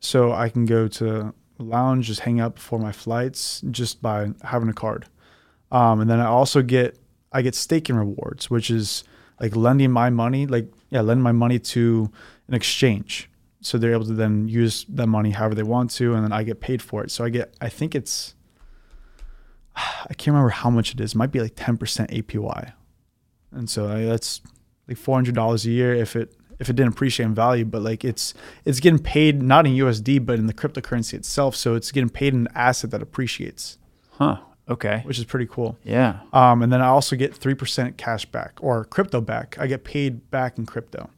so 0.00 0.32
I 0.32 0.48
can 0.48 0.66
go 0.66 0.88
to 0.88 1.34
lounge, 1.58 2.06
just 2.06 2.20
hang 2.20 2.40
out 2.40 2.54
before 2.56 2.78
my 2.78 2.92
flights, 2.92 3.62
just 3.70 4.02
by 4.02 4.32
having 4.42 4.68
a 4.68 4.74
card. 4.74 5.06
Um, 5.70 6.00
and 6.00 6.10
then 6.10 6.20
I 6.20 6.26
also 6.26 6.62
get 6.62 6.98
I 7.32 7.42
get 7.42 7.54
staking 7.54 7.96
rewards, 7.96 8.50
which 8.50 8.70
is 8.70 9.04
like 9.40 9.56
lending 9.56 9.90
my 9.90 10.10
money, 10.10 10.46
like 10.46 10.70
yeah, 10.90 11.00
lend 11.00 11.22
my 11.22 11.32
money 11.32 11.58
to 11.58 12.10
an 12.48 12.54
exchange. 12.54 13.30
So 13.64 13.78
they're 13.78 13.92
able 13.92 14.06
to 14.06 14.12
then 14.12 14.48
use 14.48 14.84
that 14.88 15.06
money 15.06 15.30
however 15.30 15.54
they 15.54 15.62
want 15.62 15.90
to, 15.92 16.14
and 16.14 16.24
then 16.24 16.32
I 16.32 16.42
get 16.42 16.60
paid 16.60 16.82
for 16.82 17.04
it. 17.04 17.10
So 17.10 17.24
I 17.24 17.30
get, 17.30 17.54
I 17.60 17.68
think 17.68 17.94
it's, 17.94 18.34
I 19.76 20.14
can't 20.14 20.28
remember 20.28 20.50
how 20.50 20.70
much 20.70 20.92
it 20.94 21.00
is. 21.00 21.12
It 21.14 21.18
might 21.18 21.32
be 21.32 21.40
like 21.40 21.54
ten 21.56 21.76
percent 21.76 22.10
APY, 22.10 22.72
and 23.52 23.68
so 23.68 23.88
I, 23.88 24.04
that's 24.04 24.40
like 24.88 24.96
four 24.98 25.16
hundred 25.16 25.34
dollars 25.34 25.64
a 25.66 25.70
year 25.70 25.94
if 25.94 26.16
it 26.16 26.34
if 26.58 26.68
it 26.70 26.76
didn't 26.76 26.92
appreciate 26.92 27.26
in 27.26 27.34
value. 27.34 27.64
But 27.64 27.82
like 27.82 28.04
it's 28.04 28.34
it's 28.64 28.80
getting 28.80 28.98
paid 28.98 29.42
not 29.42 29.66
in 29.66 29.72
USD 29.74 30.24
but 30.26 30.38
in 30.38 30.46
the 30.46 30.54
cryptocurrency 30.54 31.14
itself. 31.14 31.56
So 31.56 31.74
it's 31.74 31.90
getting 31.92 32.10
paid 32.10 32.34
in 32.34 32.40
an 32.46 32.48
asset 32.54 32.90
that 32.90 33.02
appreciates, 33.02 33.78
Huh. 34.12 34.38
Okay. 34.68 35.00
which 35.04 35.18
is 35.18 35.24
pretty 35.24 35.46
cool. 35.46 35.76
Yeah. 35.84 36.20
Um, 36.32 36.62
and 36.62 36.72
then 36.72 36.80
I 36.80 36.86
also 36.86 37.16
get 37.16 37.34
3% 37.34 37.96
cash 37.96 38.24
back 38.26 38.52
or 38.60 38.84
crypto 38.84 39.20
back. 39.20 39.56
I 39.58 39.66
get 39.66 39.82
paid 39.82 40.30
back 40.30 40.56
in 40.56 40.66
crypto. 40.66 41.10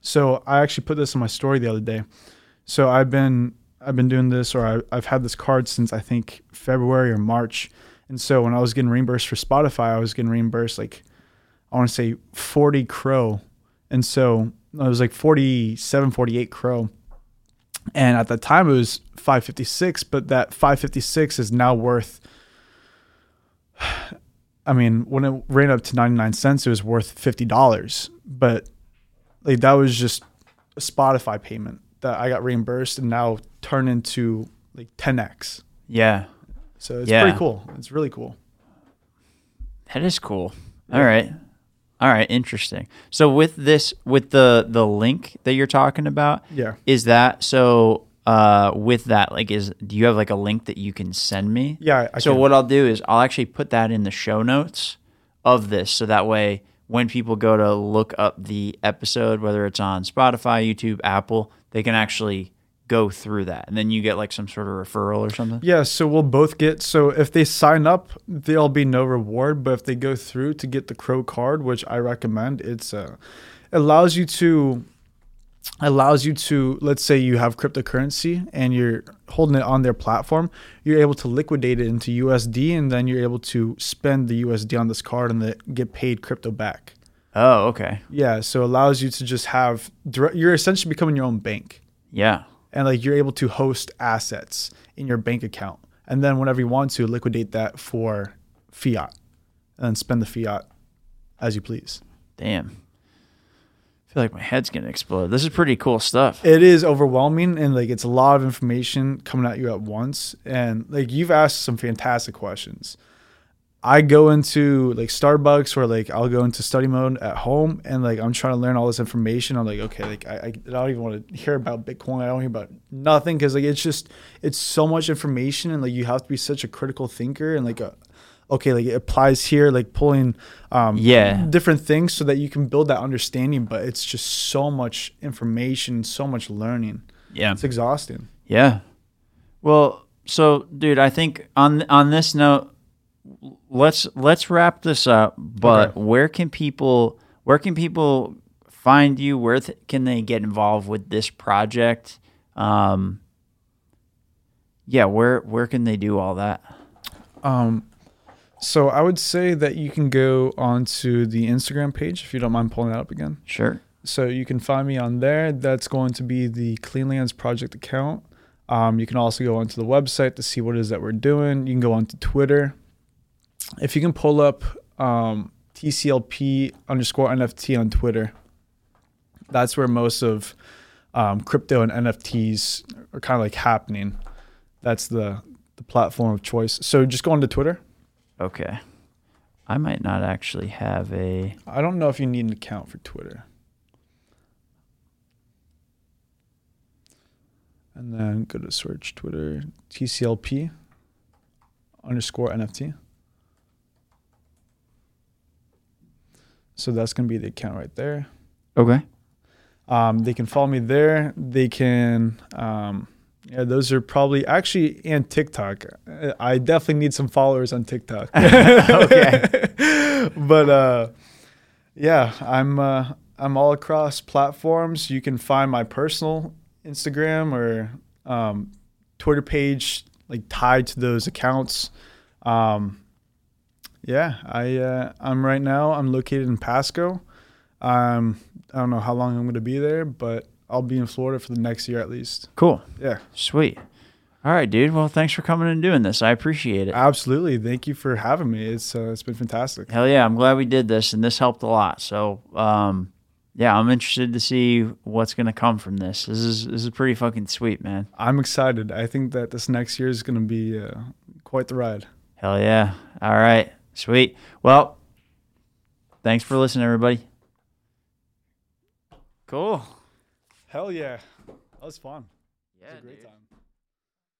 So 0.00 0.42
I 0.48 0.60
actually 0.60 0.84
put 0.84 0.96
this 0.96 1.14
in 1.14 1.20
my 1.20 1.28
story 1.28 1.58
the 1.60 1.68
other 1.68 1.80
day. 1.80 2.02
So 2.64 2.88
I've 2.88 3.08
been 3.10 3.54
I've 3.80 3.94
been 3.94 4.08
doing 4.08 4.30
this 4.30 4.54
or 4.54 4.66
I, 4.66 4.96
I've 4.96 5.06
had 5.06 5.22
this 5.22 5.36
card 5.36 5.68
since 5.68 5.92
I 5.92 6.00
think 6.00 6.42
February 6.52 7.12
or 7.12 7.18
March. 7.18 7.70
And 8.08 8.20
so 8.20 8.42
when 8.42 8.54
I 8.54 8.60
was 8.60 8.74
getting 8.74 8.90
reimbursed 8.90 9.28
for 9.28 9.36
Spotify, 9.36 9.94
I 9.94 9.98
was 9.98 10.14
getting 10.14 10.30
reimbursed 10.30 10.78
like 10.78 11.02
I 11.70 11.76
want 11.76 11.88
to 11.88 11.94
say 11.94 12.16
40 12.32 12.84
CRO. 12.84 13.40
And 13.90 14.04
so 14.04 14.52
it 14.72 14.78
was 14.78 15.00
like 15.00 15.12
47, 15.12 16.10
48 16.10 16.50
CRO. 16.50 16.88
And 17.94 18.16
at 18.16 18.28
that 18.28 18.42
time 18.42 18.68
it 18.68 18.72
was 18.72 19.00
556, 19.16 20.04
but 20.04 20.28
that 20.28 20.54
556 20.54 21.38
is 21.38 21.52
now 21.52 21.74
worth 21.74 22.20
I 24.66 24.74
mean, 24.74 25.06
when 25.08 25.24
it 25.24 25.42
ran 25.48 25.70
up 25.70 25.80
to 25.84 25.96
99 25.96 26.34
cents, 26.34 26.66
it 26.66 26.70
was 26.70 26.84
worth 26.84 27.18
$50. 27.18 28.10
But 28.26 28.68
like 29.42 29.60
that 29.60 29.72
was 29.72 29.96
just 29.96 30.22
a 30.76 30.80
Spotify 30.80 31.40
payment 31.40 31.80
that 32.00 32.18
I 32.18 32.28
got 32.28 32.44
reimbursed 32.44 32.98
and 32.98 33.08
now 33.08 33.38
turned 33.62 33.88
into 33.88 34.48
like 34.74 34.94
10x. 34.96 35.62
Yeah. 35.86 36.26
So 36.78 37.00
it's 37.00 37.10
Yeah. 37.10 37.22
pretty 37.22 37.38
cool. 37.38 37.62
It's 37.76 37.90
really 37.92 38.10
cool. 38.10 38.36
That 39.92 40.02
is 40.02 40.18
cool. 40.18 40.52
All 40.92 41.02
right. 41.02 41.32
All 42.00 42.08
right, 42.08 42.26
interesting. 42.30 42.86
So 43.10 43.28
with 43.28 43.56
this 43.56 43.92
with 44.04 44.30
the 44.30 44.64
the 44.68 44.86
link 44.86 45.36
that 45.44 45.54
you're 45.54 45.66
talking 45.66 46.06
about, 46.06 46.44
Yeah. 46.50 46.74
is 46.86 47.04
that 47.04 47.42
so 47.42 48.04
uh 48.26 48.72
with 48.74 49.04
that 49.04 49.32
like 49.32 49.50
is 49.50 49.72
do 49.84 49.96
you 49.96 50.04
have 50.04 50.14
like 50.16 50.30
a 50.30 50.34
link 50.36 50.66
that 50.66 50.78
you 50.78 50.92
can 50.92 51.12
send 51.12 51.52
me? 51.52 51.76
Yeah. 51.80 52.08
I 52.14 52.18
so 52.20 52.32
can- 52.32 52.40
what 52.40 52.52
I'll 52.52 52.62
do 52.62 52.86
is 52.86 53.02
I'll 53.08 53.20
actually 53.20 53.46
put 53.46 53.70
that 53.70 53.90
in 53.90 54.04
the 54.04 54.10
show 54.10 54.42
notes 54.42 54.96
of 55.44 55.70
this 55.70 55.90
so 55.90 56.06
that 56.06 56.26
way 56.26 56.62
when 56.86 57.08
people 57.08 57.36
go 57.36 57.56
to 57.56 57.74
look 57.74 58.14
up 58.18 58.42
the 58.42 58.78
episode 58.82 59.40
whether 59.40 59.66
it's 59.66 59.80
on 59.80 60.04
Spotify, 60.04 60.62
YouTube, 60.72 61.00
Apple, 61.02 61.50
they 61.72 61.82
can 61.82 61.94
actually 61.94 62.52
go 62.88 63.10
through 63.10 63.44
that. 63.44 63.66
And 63.68 63.76
then 63.76 63.90
you 63.90 64.02
get 64.02 64.16
like 64.16 64.32
some 64.32 64.48
sort 64.48 64.66
of 64.66 64.72
referral 64.72 65.20
or 65.20 65.30
something. 65.30 65.60
Yeah, 65.62 65.82
so 65.82 66.06
we'll 66.06 66.22
both 66.22 66.58
get 66.58 66.82
so 66.82 67.10
if 67.10 67.30
they 67.30 67.44
sign 67.44 67.86
up, 67.86 68.10
there'll 68.26 68.68
be 68.68 68.84
no 68.84 69.04
reward, 69.04 69.62
but 69.62 69.74
if 69.74 69.84
they 69.84 69.94
go 69.94 70.16
through 70.16 70.54
to 70.54 70.66
get 70.66 70.88
the 70.88 70.94
CRO 70.94 71.22
card, 71.22 71.62
which 71.62 71.84
I 71.86 71.98
recommend, 71.98 72.60
it's 72.62 72.92
uh 72.92 73.16
allows 73.70 74.16
you 74.16 74.24
to 74.24 74.84
allows 75.80 76.24
you 76.24 76.32
to 76.32 76.78
let's 76.80 77.04
say 77.04 77.16
you 77.18 77.36
have 77.36 77.56
cryptocurrency 77.56 78.48
and 78.52 78.72
you're 78.72 79.04
holding 79.28 79.56
it 79.56 79.62
on 79.62 79.82
their 79.82 79.94
platform, 79.94 80.50
you're 80.82 81.00
able 81.00 81.14
to 81.14 81.28
liquidate 81.28 81.80
it 81.80 81.86
into 81.86 82.10
USD 82.24 82.76
and 82.76 82.90
then 82.90 83.06
you're 83.06 83.22
able 83.22 83.38
to 83.38 83.76
spend 83.78 84.28
the 84.28 84.42
USD 84.44 84.78
on 84.80 84.88
this 84.88 85.02
card 85.02 85.30
and 85.30 85.42
then 85.42 85.54
get 85.74 85.92
paid 85.92 86.22
crypto 86.22 86.50
back. 86.50 86.94
Oh, 87.34 87.66
okay. 87.68 88.00
Yeah, 88.10 88.40
so 88.40 88.62
it 88.62 88.64
allows 88.64 89.02
you 89.02 89.10
to 89.10 89.24
just 89.24 89.46
have 89.46 89.90
direct, 90.08 90.34
you're 90.34 90.54
essentially 90.54 90.88
becoming 90.88 91.14
your 91.14 91.26
own 91.26 91.38
bank 91.38 91.82
Yeah. 92.10 92.44
And 92.72 92.86
like 92.86 93.04
you're 93.04 93.16
able 93.16 93.32
to 93.32 93.48
host 93.48 93.90
assets 93.98 94.70
in 94.96 95.06
your 95.06 95.16
bank 95.16 95.42
account 95.42 95.80
and 96.08 96.24
then 96.24 96.38
whenever 96.38 96.60
you 96.60 96.66
want 96.66 96.90
to 96.92 97.06
liquidate 97.06 97.52
that 97.52 97.78
for 97.78 98.34
fiat, 98.72 99.14
and 99.76 99.86
then 99.86 99.94
spend 99.94 100.22
the 100.22 100.26
fiat 100.26 100.64
as 101.40 101.54
you 101.54 101.60
please. 101.60 102.00
Damn. 102.36 102.82
I 104.08 104.14
feel 104.14 104.22
like 104.22 104.32
my 104.32 104.40
head's 104.40 104.70
gonna 104.70 104.88
explode. 104.88 105.28
This 105.28 105.42
is 105.42 105.50
pretty 105.50 105.76
cool 105.76 106.00
stuff. 106.00 106.44
It 106.44 106.62
is 106.62 106.82
overwhelming 106.82 107.58
and 107.58 107.74
like 107.74 107.90
it's 107.90 108.04
a 108.04 108.08
lot 108.08 108.36
of 108.36 108.44
information 108.44 109.20
coming 109.20 109.50
at 109.50 109.58
you 109.58 109.70
at 109.70 109.82
once. 109.82 110.34
And 110.46 110.86
like 110.88 111.12
you've 111.12 111.30
asked 111.30 111.60
some 111.60 111.76
fantastic 111.76 112.34
questions. 112.34 112.96
I 113.82 114.02
go 114.02 114.30
into 114.30 114.92
like 114.94 115.08
Starbucks 115.08 115.76
or 115.76 115.86
like 115.86 116.10
I'll 116.10 116.28
go 116.28 116.42
into 116.44 116.62
study 116.64 116.88
mode 116.88 117.16
at 117.18 117.36
home 117.36 117.80
and 117.84 118.02
like 118.02 118.18
I'm 118.18 118.32
trying 118.32 118.54
to 118.54 118.56
learn 118.56 118.76
all 118.76 118.88
this 118.88 118.98
information. 118.98 119.56
I'm 119.56 119.66
like, 119.66 119.78
okay, 119.78 120.04
like 120.04 120.26
I, 120.26 120.36
I 120.46 120.50
don't 120.50 120.90
even 120.90 121.02
want 121.02 121.28
to 121.28 121.34
hear 121.36 121.54
about 121.54 121.86
Bitcoin. 121.86 122.20
I 122.22 122.26
don't 122.26 122.40
hear 122.40 122.48
about 122.48 122.70
nothing 122.90 123.38
because 123.38 123.54
like 123.54 123.62
it's 123.64 123.80
just 123.80 124.08
it's 124.42 124.58
so 124.58 124.86
much 124.88 125.08
information 125.08 125.70
and 125.70 125.80
like 125.80 125.92
you 125.92 126.06
have 126.06 126.22
to 126.22 126.28
be 126.28 126.36
such 126.36 126.64
a 126.64 126.68
critical 126.68 127.06
thinker 127.06 127.54
and 127.54 127.64
like 127.64 127.78
a 127.80 127.94
okay, 128.50 128.72
like 128.72 128.86
it 128.86 128.94
applies 128.94 129.44
here, 129.44 129.70
like 129.70 129.92
pulling 129.92 130.34
um, 130.72 130.96
Yeah. 130.96 131.46
different 131.48 131.80
things 131.80 132.14
so 132.14 132.24
that 132.24 132.38
you 132.38 132.48
can 132.48 132.66
build 132.66 132.88
that 132.88 132.98
understanding. 132.98 133.64
But 133.66 133.84
it's 133.84 134.04
just 134.04 134.26
so 134.26 134.70
much 134.72 135.14
information, 135.22 136.02
so 136.02 136.26
much 136.26 136.50
learning. 136.50 137.02
Yeah. 137.32 137.52
It's 137.52 137.62
exhausting. 137.62 138.26
Yeah. 138.46 138.80
Well, 139.62 140.06
so 140.24 140.66
dude, 140.76 140.98
I 140.98 141.10
think 141.10 141.46
on 141.56 141.84
on 141.88 142.10
this 142.10 142.34
note, 142.34 142.74
let's 143.70 144.06
let's 144.14 144.50
wrap 144.50 144.82
this 144.82 145.06
up. 145.06 145.34
But 145.38 145.90
Okay. 145.90 146.00
where 146.00 146.28
can 146.28 146.50
people 146.50 147.18
where 147.44 147.58
can 147.58 147.74
people 147.74 148.36
find 148.68 149.18
you? 149.18 149.36
Where 149.38 149.60
th- 149.60 149.78
can 149.88 150.04
they 150.04 150.22
get 150.22 150.42
involved 150.42 150.88
with 150.88 151.10
this 151.10 151.30
project? 151.30 152.18
Um, 152.56 153.20
yeah, 154.86 155.04
where 155.04 155.40
where 155.40 155.66
can 155.66 155.84
they 155.84 155.96
do 155.96 156.18
all 156.18 156.34
that? 156.36 156.62
Um, 157.42 157.84
so 158.60 158.88
I 158.88 159.00
would 159.02 159.18
say 159.18 159.54
that 159.54 159.76
you 159.76 159.90
can 159.90 160.10
go 160.10 160.52
onto 160.58 161.26
the 161.26 161.46
Instagram 161.48 161.94
page 161.94 162.22
if 162.24 162.34
you 162.34 162.40
don't 162.40 162.52
mind 162.52 162.72
pulling 162.72 162.90
that 162.90 162.98
up 162.98 163.10
again. 163.10 163.38
Sure. 163.44 163.80
So 164.04 164.24
you 164.26 164.44
can 164.44 164.58
find 164.58 164.88
me 164.88 164.96
on 164.96 165.20
there. 165.20 165.52
That's 165.52 165.86
going 165.86 166.12
to 166.14 166.22
be 166.22 166.46
the 166.46 166.76
Cleanlands 166.78 167.36
Project 167.36 167.74
account. 167.74 168.24
Um, 168.68 168.98
you 168.98 169.06
can 169.06 169.16
also 169.16 169.44
go 169.44 169.56
onto 169.56 169.80
the 169.80 169.86
website 169.86 170.34
to 170.36 170.42
see 170.42 170.60
what 170.60 170.76
it 170.76 170.80
is 170.80 170.88
that 170.88 171.00
we're 171.02 171.12
doing. 171.12 171.66
You 171.66 171.74
can 171.74 171.80
go 171.80 171.92
onto 171.92 172.16
Twitter. 172.18 172.74
If 173.80 173.94
you 173.94 174.02
can 174.02 174.12
pull 174.12 174.40
up 174.40 174.64
um, 174.98 175.52
TCLP 175.74 176.72
underscore 176.88 177.28
NFT 177.28 177.78
on 177.78 177.90
Twitter, 177.90 178.32
that's 179.50 179.76
where 179.76 179.88
most 179.88 180.22
of 180.22 180.54
um, 181.14 181.40
crypto 181.40 181.82
and 181.82 181.92
NFTs 181.92 182.84
are 183.12 183.20
kind 183.20 183.36
of 183.36 183.44
like 183.44 183.54
happening. 183.54 184.18
That's 184.82 185.08
the 185.08 185.42
the 185.76 185.84
platform 185.84 186.34
of 186.34 186.42
choice. 186.42 186.78
So 186.82 187.06
just 187.06 187.22
go 187.22 187.32
onto 187.32 187.46
Twitter. 187.46 187.80
Okay. 188.40 188.80
I 189.66 189.78
might 189.78 190.02
not 190.02 190.22
actually 190.22 190.68
have 190.68 191.12
a 191.12 191.54
I 191.66 191.80
don't 191.80 191.98
know 191.98 192.08
if 192.08 192.18
you 192.18 192.26
need 192.26 192.46
an 192.46 192.52
account 192.52 192.88
for 192.88 192.98
Twitter. 192.98 193.44
And 197.94 198.14
then 198.14 198.44
go 198.44 198.60
to 198.60 198.70
search 198.70 199.14
Twitter 199.14 199.62
TCLP 199.90 200.70
underscore 202.04 202.48
NFT. 202.48 202.94
So 206.78 206.92
that's 206.92 207.12
going 207.12 207.28
to 207.28 207.32
be 207.32 207.38
the 207.38 207.48
account 207.48 207.76
right 207.76 207.94
there. 207.96 208.26
Okay. 208.76 209.02
Um, 209.88 210.20
they 210.20 210.32
can 210.32 210.46
follow 210.46 210.68
me 210.68 210.78
there. 210.78 211.34
They 211.36 211.68
can, 211.68 212.40
um, 212.54 213.08
yeah, 213.44 213.64
those 213.64 213.92
are 213.92 214.00
probably 214.00 214.46
actually, 214.46 215.00
and 215.04 215.28
TikTok. 215.28 215.84
I 216.38 216.58
definitely 216.58 217.00
need 217.00 217.14
some 217.14 217.28
followers 217.28 217.72
on 217.72 217.84
TikTok. 217.84 218.30
Okay. 218.34 220.28
but 220.36 220.68
uh, 220.68 221.08
yeah, 221.94 222.32
I'm 222.40 222.78
uh, 222.78 223.12
I'm 223.38 223.56
all 223.56 223.72
across 223.72 224.20
platforms. 224.20 225.10
You 225.10 225.20
can 225.20 225.38
find 225.38 225.70
my 225.70 225.84
personal 225.84 226.54
Instagram 226.84 227.52
or 227.52 227.90
um, 228.30 228.72
Twitter 229.18 229.42
page 229.42 230.04
like 230.28 230.42
tied 230.48 230.86
to 230.88 231.00
those 231.00 231.26
accounts. 231.26 231.90
Um, 232.42 233.00
yeah, 234.08 234.36
I 234.46 234.78
uh, 234.78 235.12
I'm 235.20 235.44
right 235.44 235.60
now. 235.60 235.92
I'm 235.92 236.10
located 236.10 236.48
in 236.48 236.56
Pasco. 236.56 237.20
Um, 237.82 238.40
I 238.72 238.78
don't 238.78 238.88
know 238.90 239.00
how 239.00 239.12
long 239.12 239.36
I'm 239.36 239.42
going 239.42 239.54
to 239.54 239.60
be 239.60 239.78
there, 239.78 240.06
but 240.06 240.46
I'll 240.70 240.82
be 240.82 240.96
in 240.96 241.06
Florida 241.06 241.38
for 241.38 241.52
the 241.52 241.60
next 241.60 241.88
year 241.88 242.00
at 242.00 242.08
least. 242.08 242.48
Cool. 242.56 242.80
Yeah, 242.98 243.18
Sweet. 243.34 243.78
All 244.44 244.52
right, 244.52 244.70
dude. 244.70 244.94
Well, 244.94 245.08
thanks 245.08 245.34
for 245.34 245.42
coming 245.42 245.68
and 245.68 245.82
doing 245.82 246.02
this. 246.02 246.22
I 246.22 246.30
appreciate 246.30 246.88
it. 246.88 246.94
absolutely. 246.94 247.58
Thank 247.58 247.86
you 247.86 247.92
for 247.92 248.16
having 248.16 248.50
me. 248.50 248.66
It's 248.66 248.94
uh, 248.94 249.10
it's 249.10 249.22
been 249.22 249.34
fantastic. 249.34 249.90
Hell 249.90 250.08
yeah, 250.08 250.24
I'm 250.24 250.36
glad 250.36 250.56
we 250.56 250.64
did 250.64 250.88
this, 250.88 251.12
and 251.12 251.22
this 251.22 251.38
helped 251.38 251.62
a 251.62 251.66
lot. 251.66 252.00
So, 252.00 252.40
um, 252.54 253.12
yeah, 253.54 253.78
I'm 253.78 253.90
interested 253.90 254.32
to 254.32 254.40
see 254.40 254.84
what's 255.04 255.34
gonna 255.34 255.52
come 255.52 255.76
from 255.76 255.98
this. 255.98 256.24
This 256.24 256.38
is 256.38 256.66
this 256.66 256.82
is 256.84 256.90
pretty 256.90 257.14
fucking 257.14 257.48
sweet, 257.48 257.84
man. 257.84 258.06
I'm 258.16 258.38
excited. 258.38 258.90
I 258.90 259.06
think 259.06 259.32
that 259.32 259.50
this 259.50 259.68
next 259.68 259.98
year 259.98 260.08
is 260.08 260.22
going 260.22 260.40
to 260.40 260.46
be 260.46 260.78
uh, 260.78 260.92
quite 261.44 261.68
the 261.68 261.74
ride. 261.74 262.06
Hell 262.36 262.58
yeah. 262.58 262.94
All 263.20 263.34
right, 263.36 263.70
sweet. 263.98 264.36
Well, 264.62 264.96
thanks 266.22 266.44
for 266.44 266.56
listening, 266.56 266.84
everybody. 266.84 267.20
Cool. 269.46 269.82
Hell 270.66 270.92
yeah, 270.92 271.18
that 271.46 271.82
was 271.86 271.96
fun. 271.98 272.26
Yeah, 272.80 272.88
It 272.88 272.94
was 272.96 272.98
a 273.02 273.06
great 273.06 273.24
time. 273.24 273.32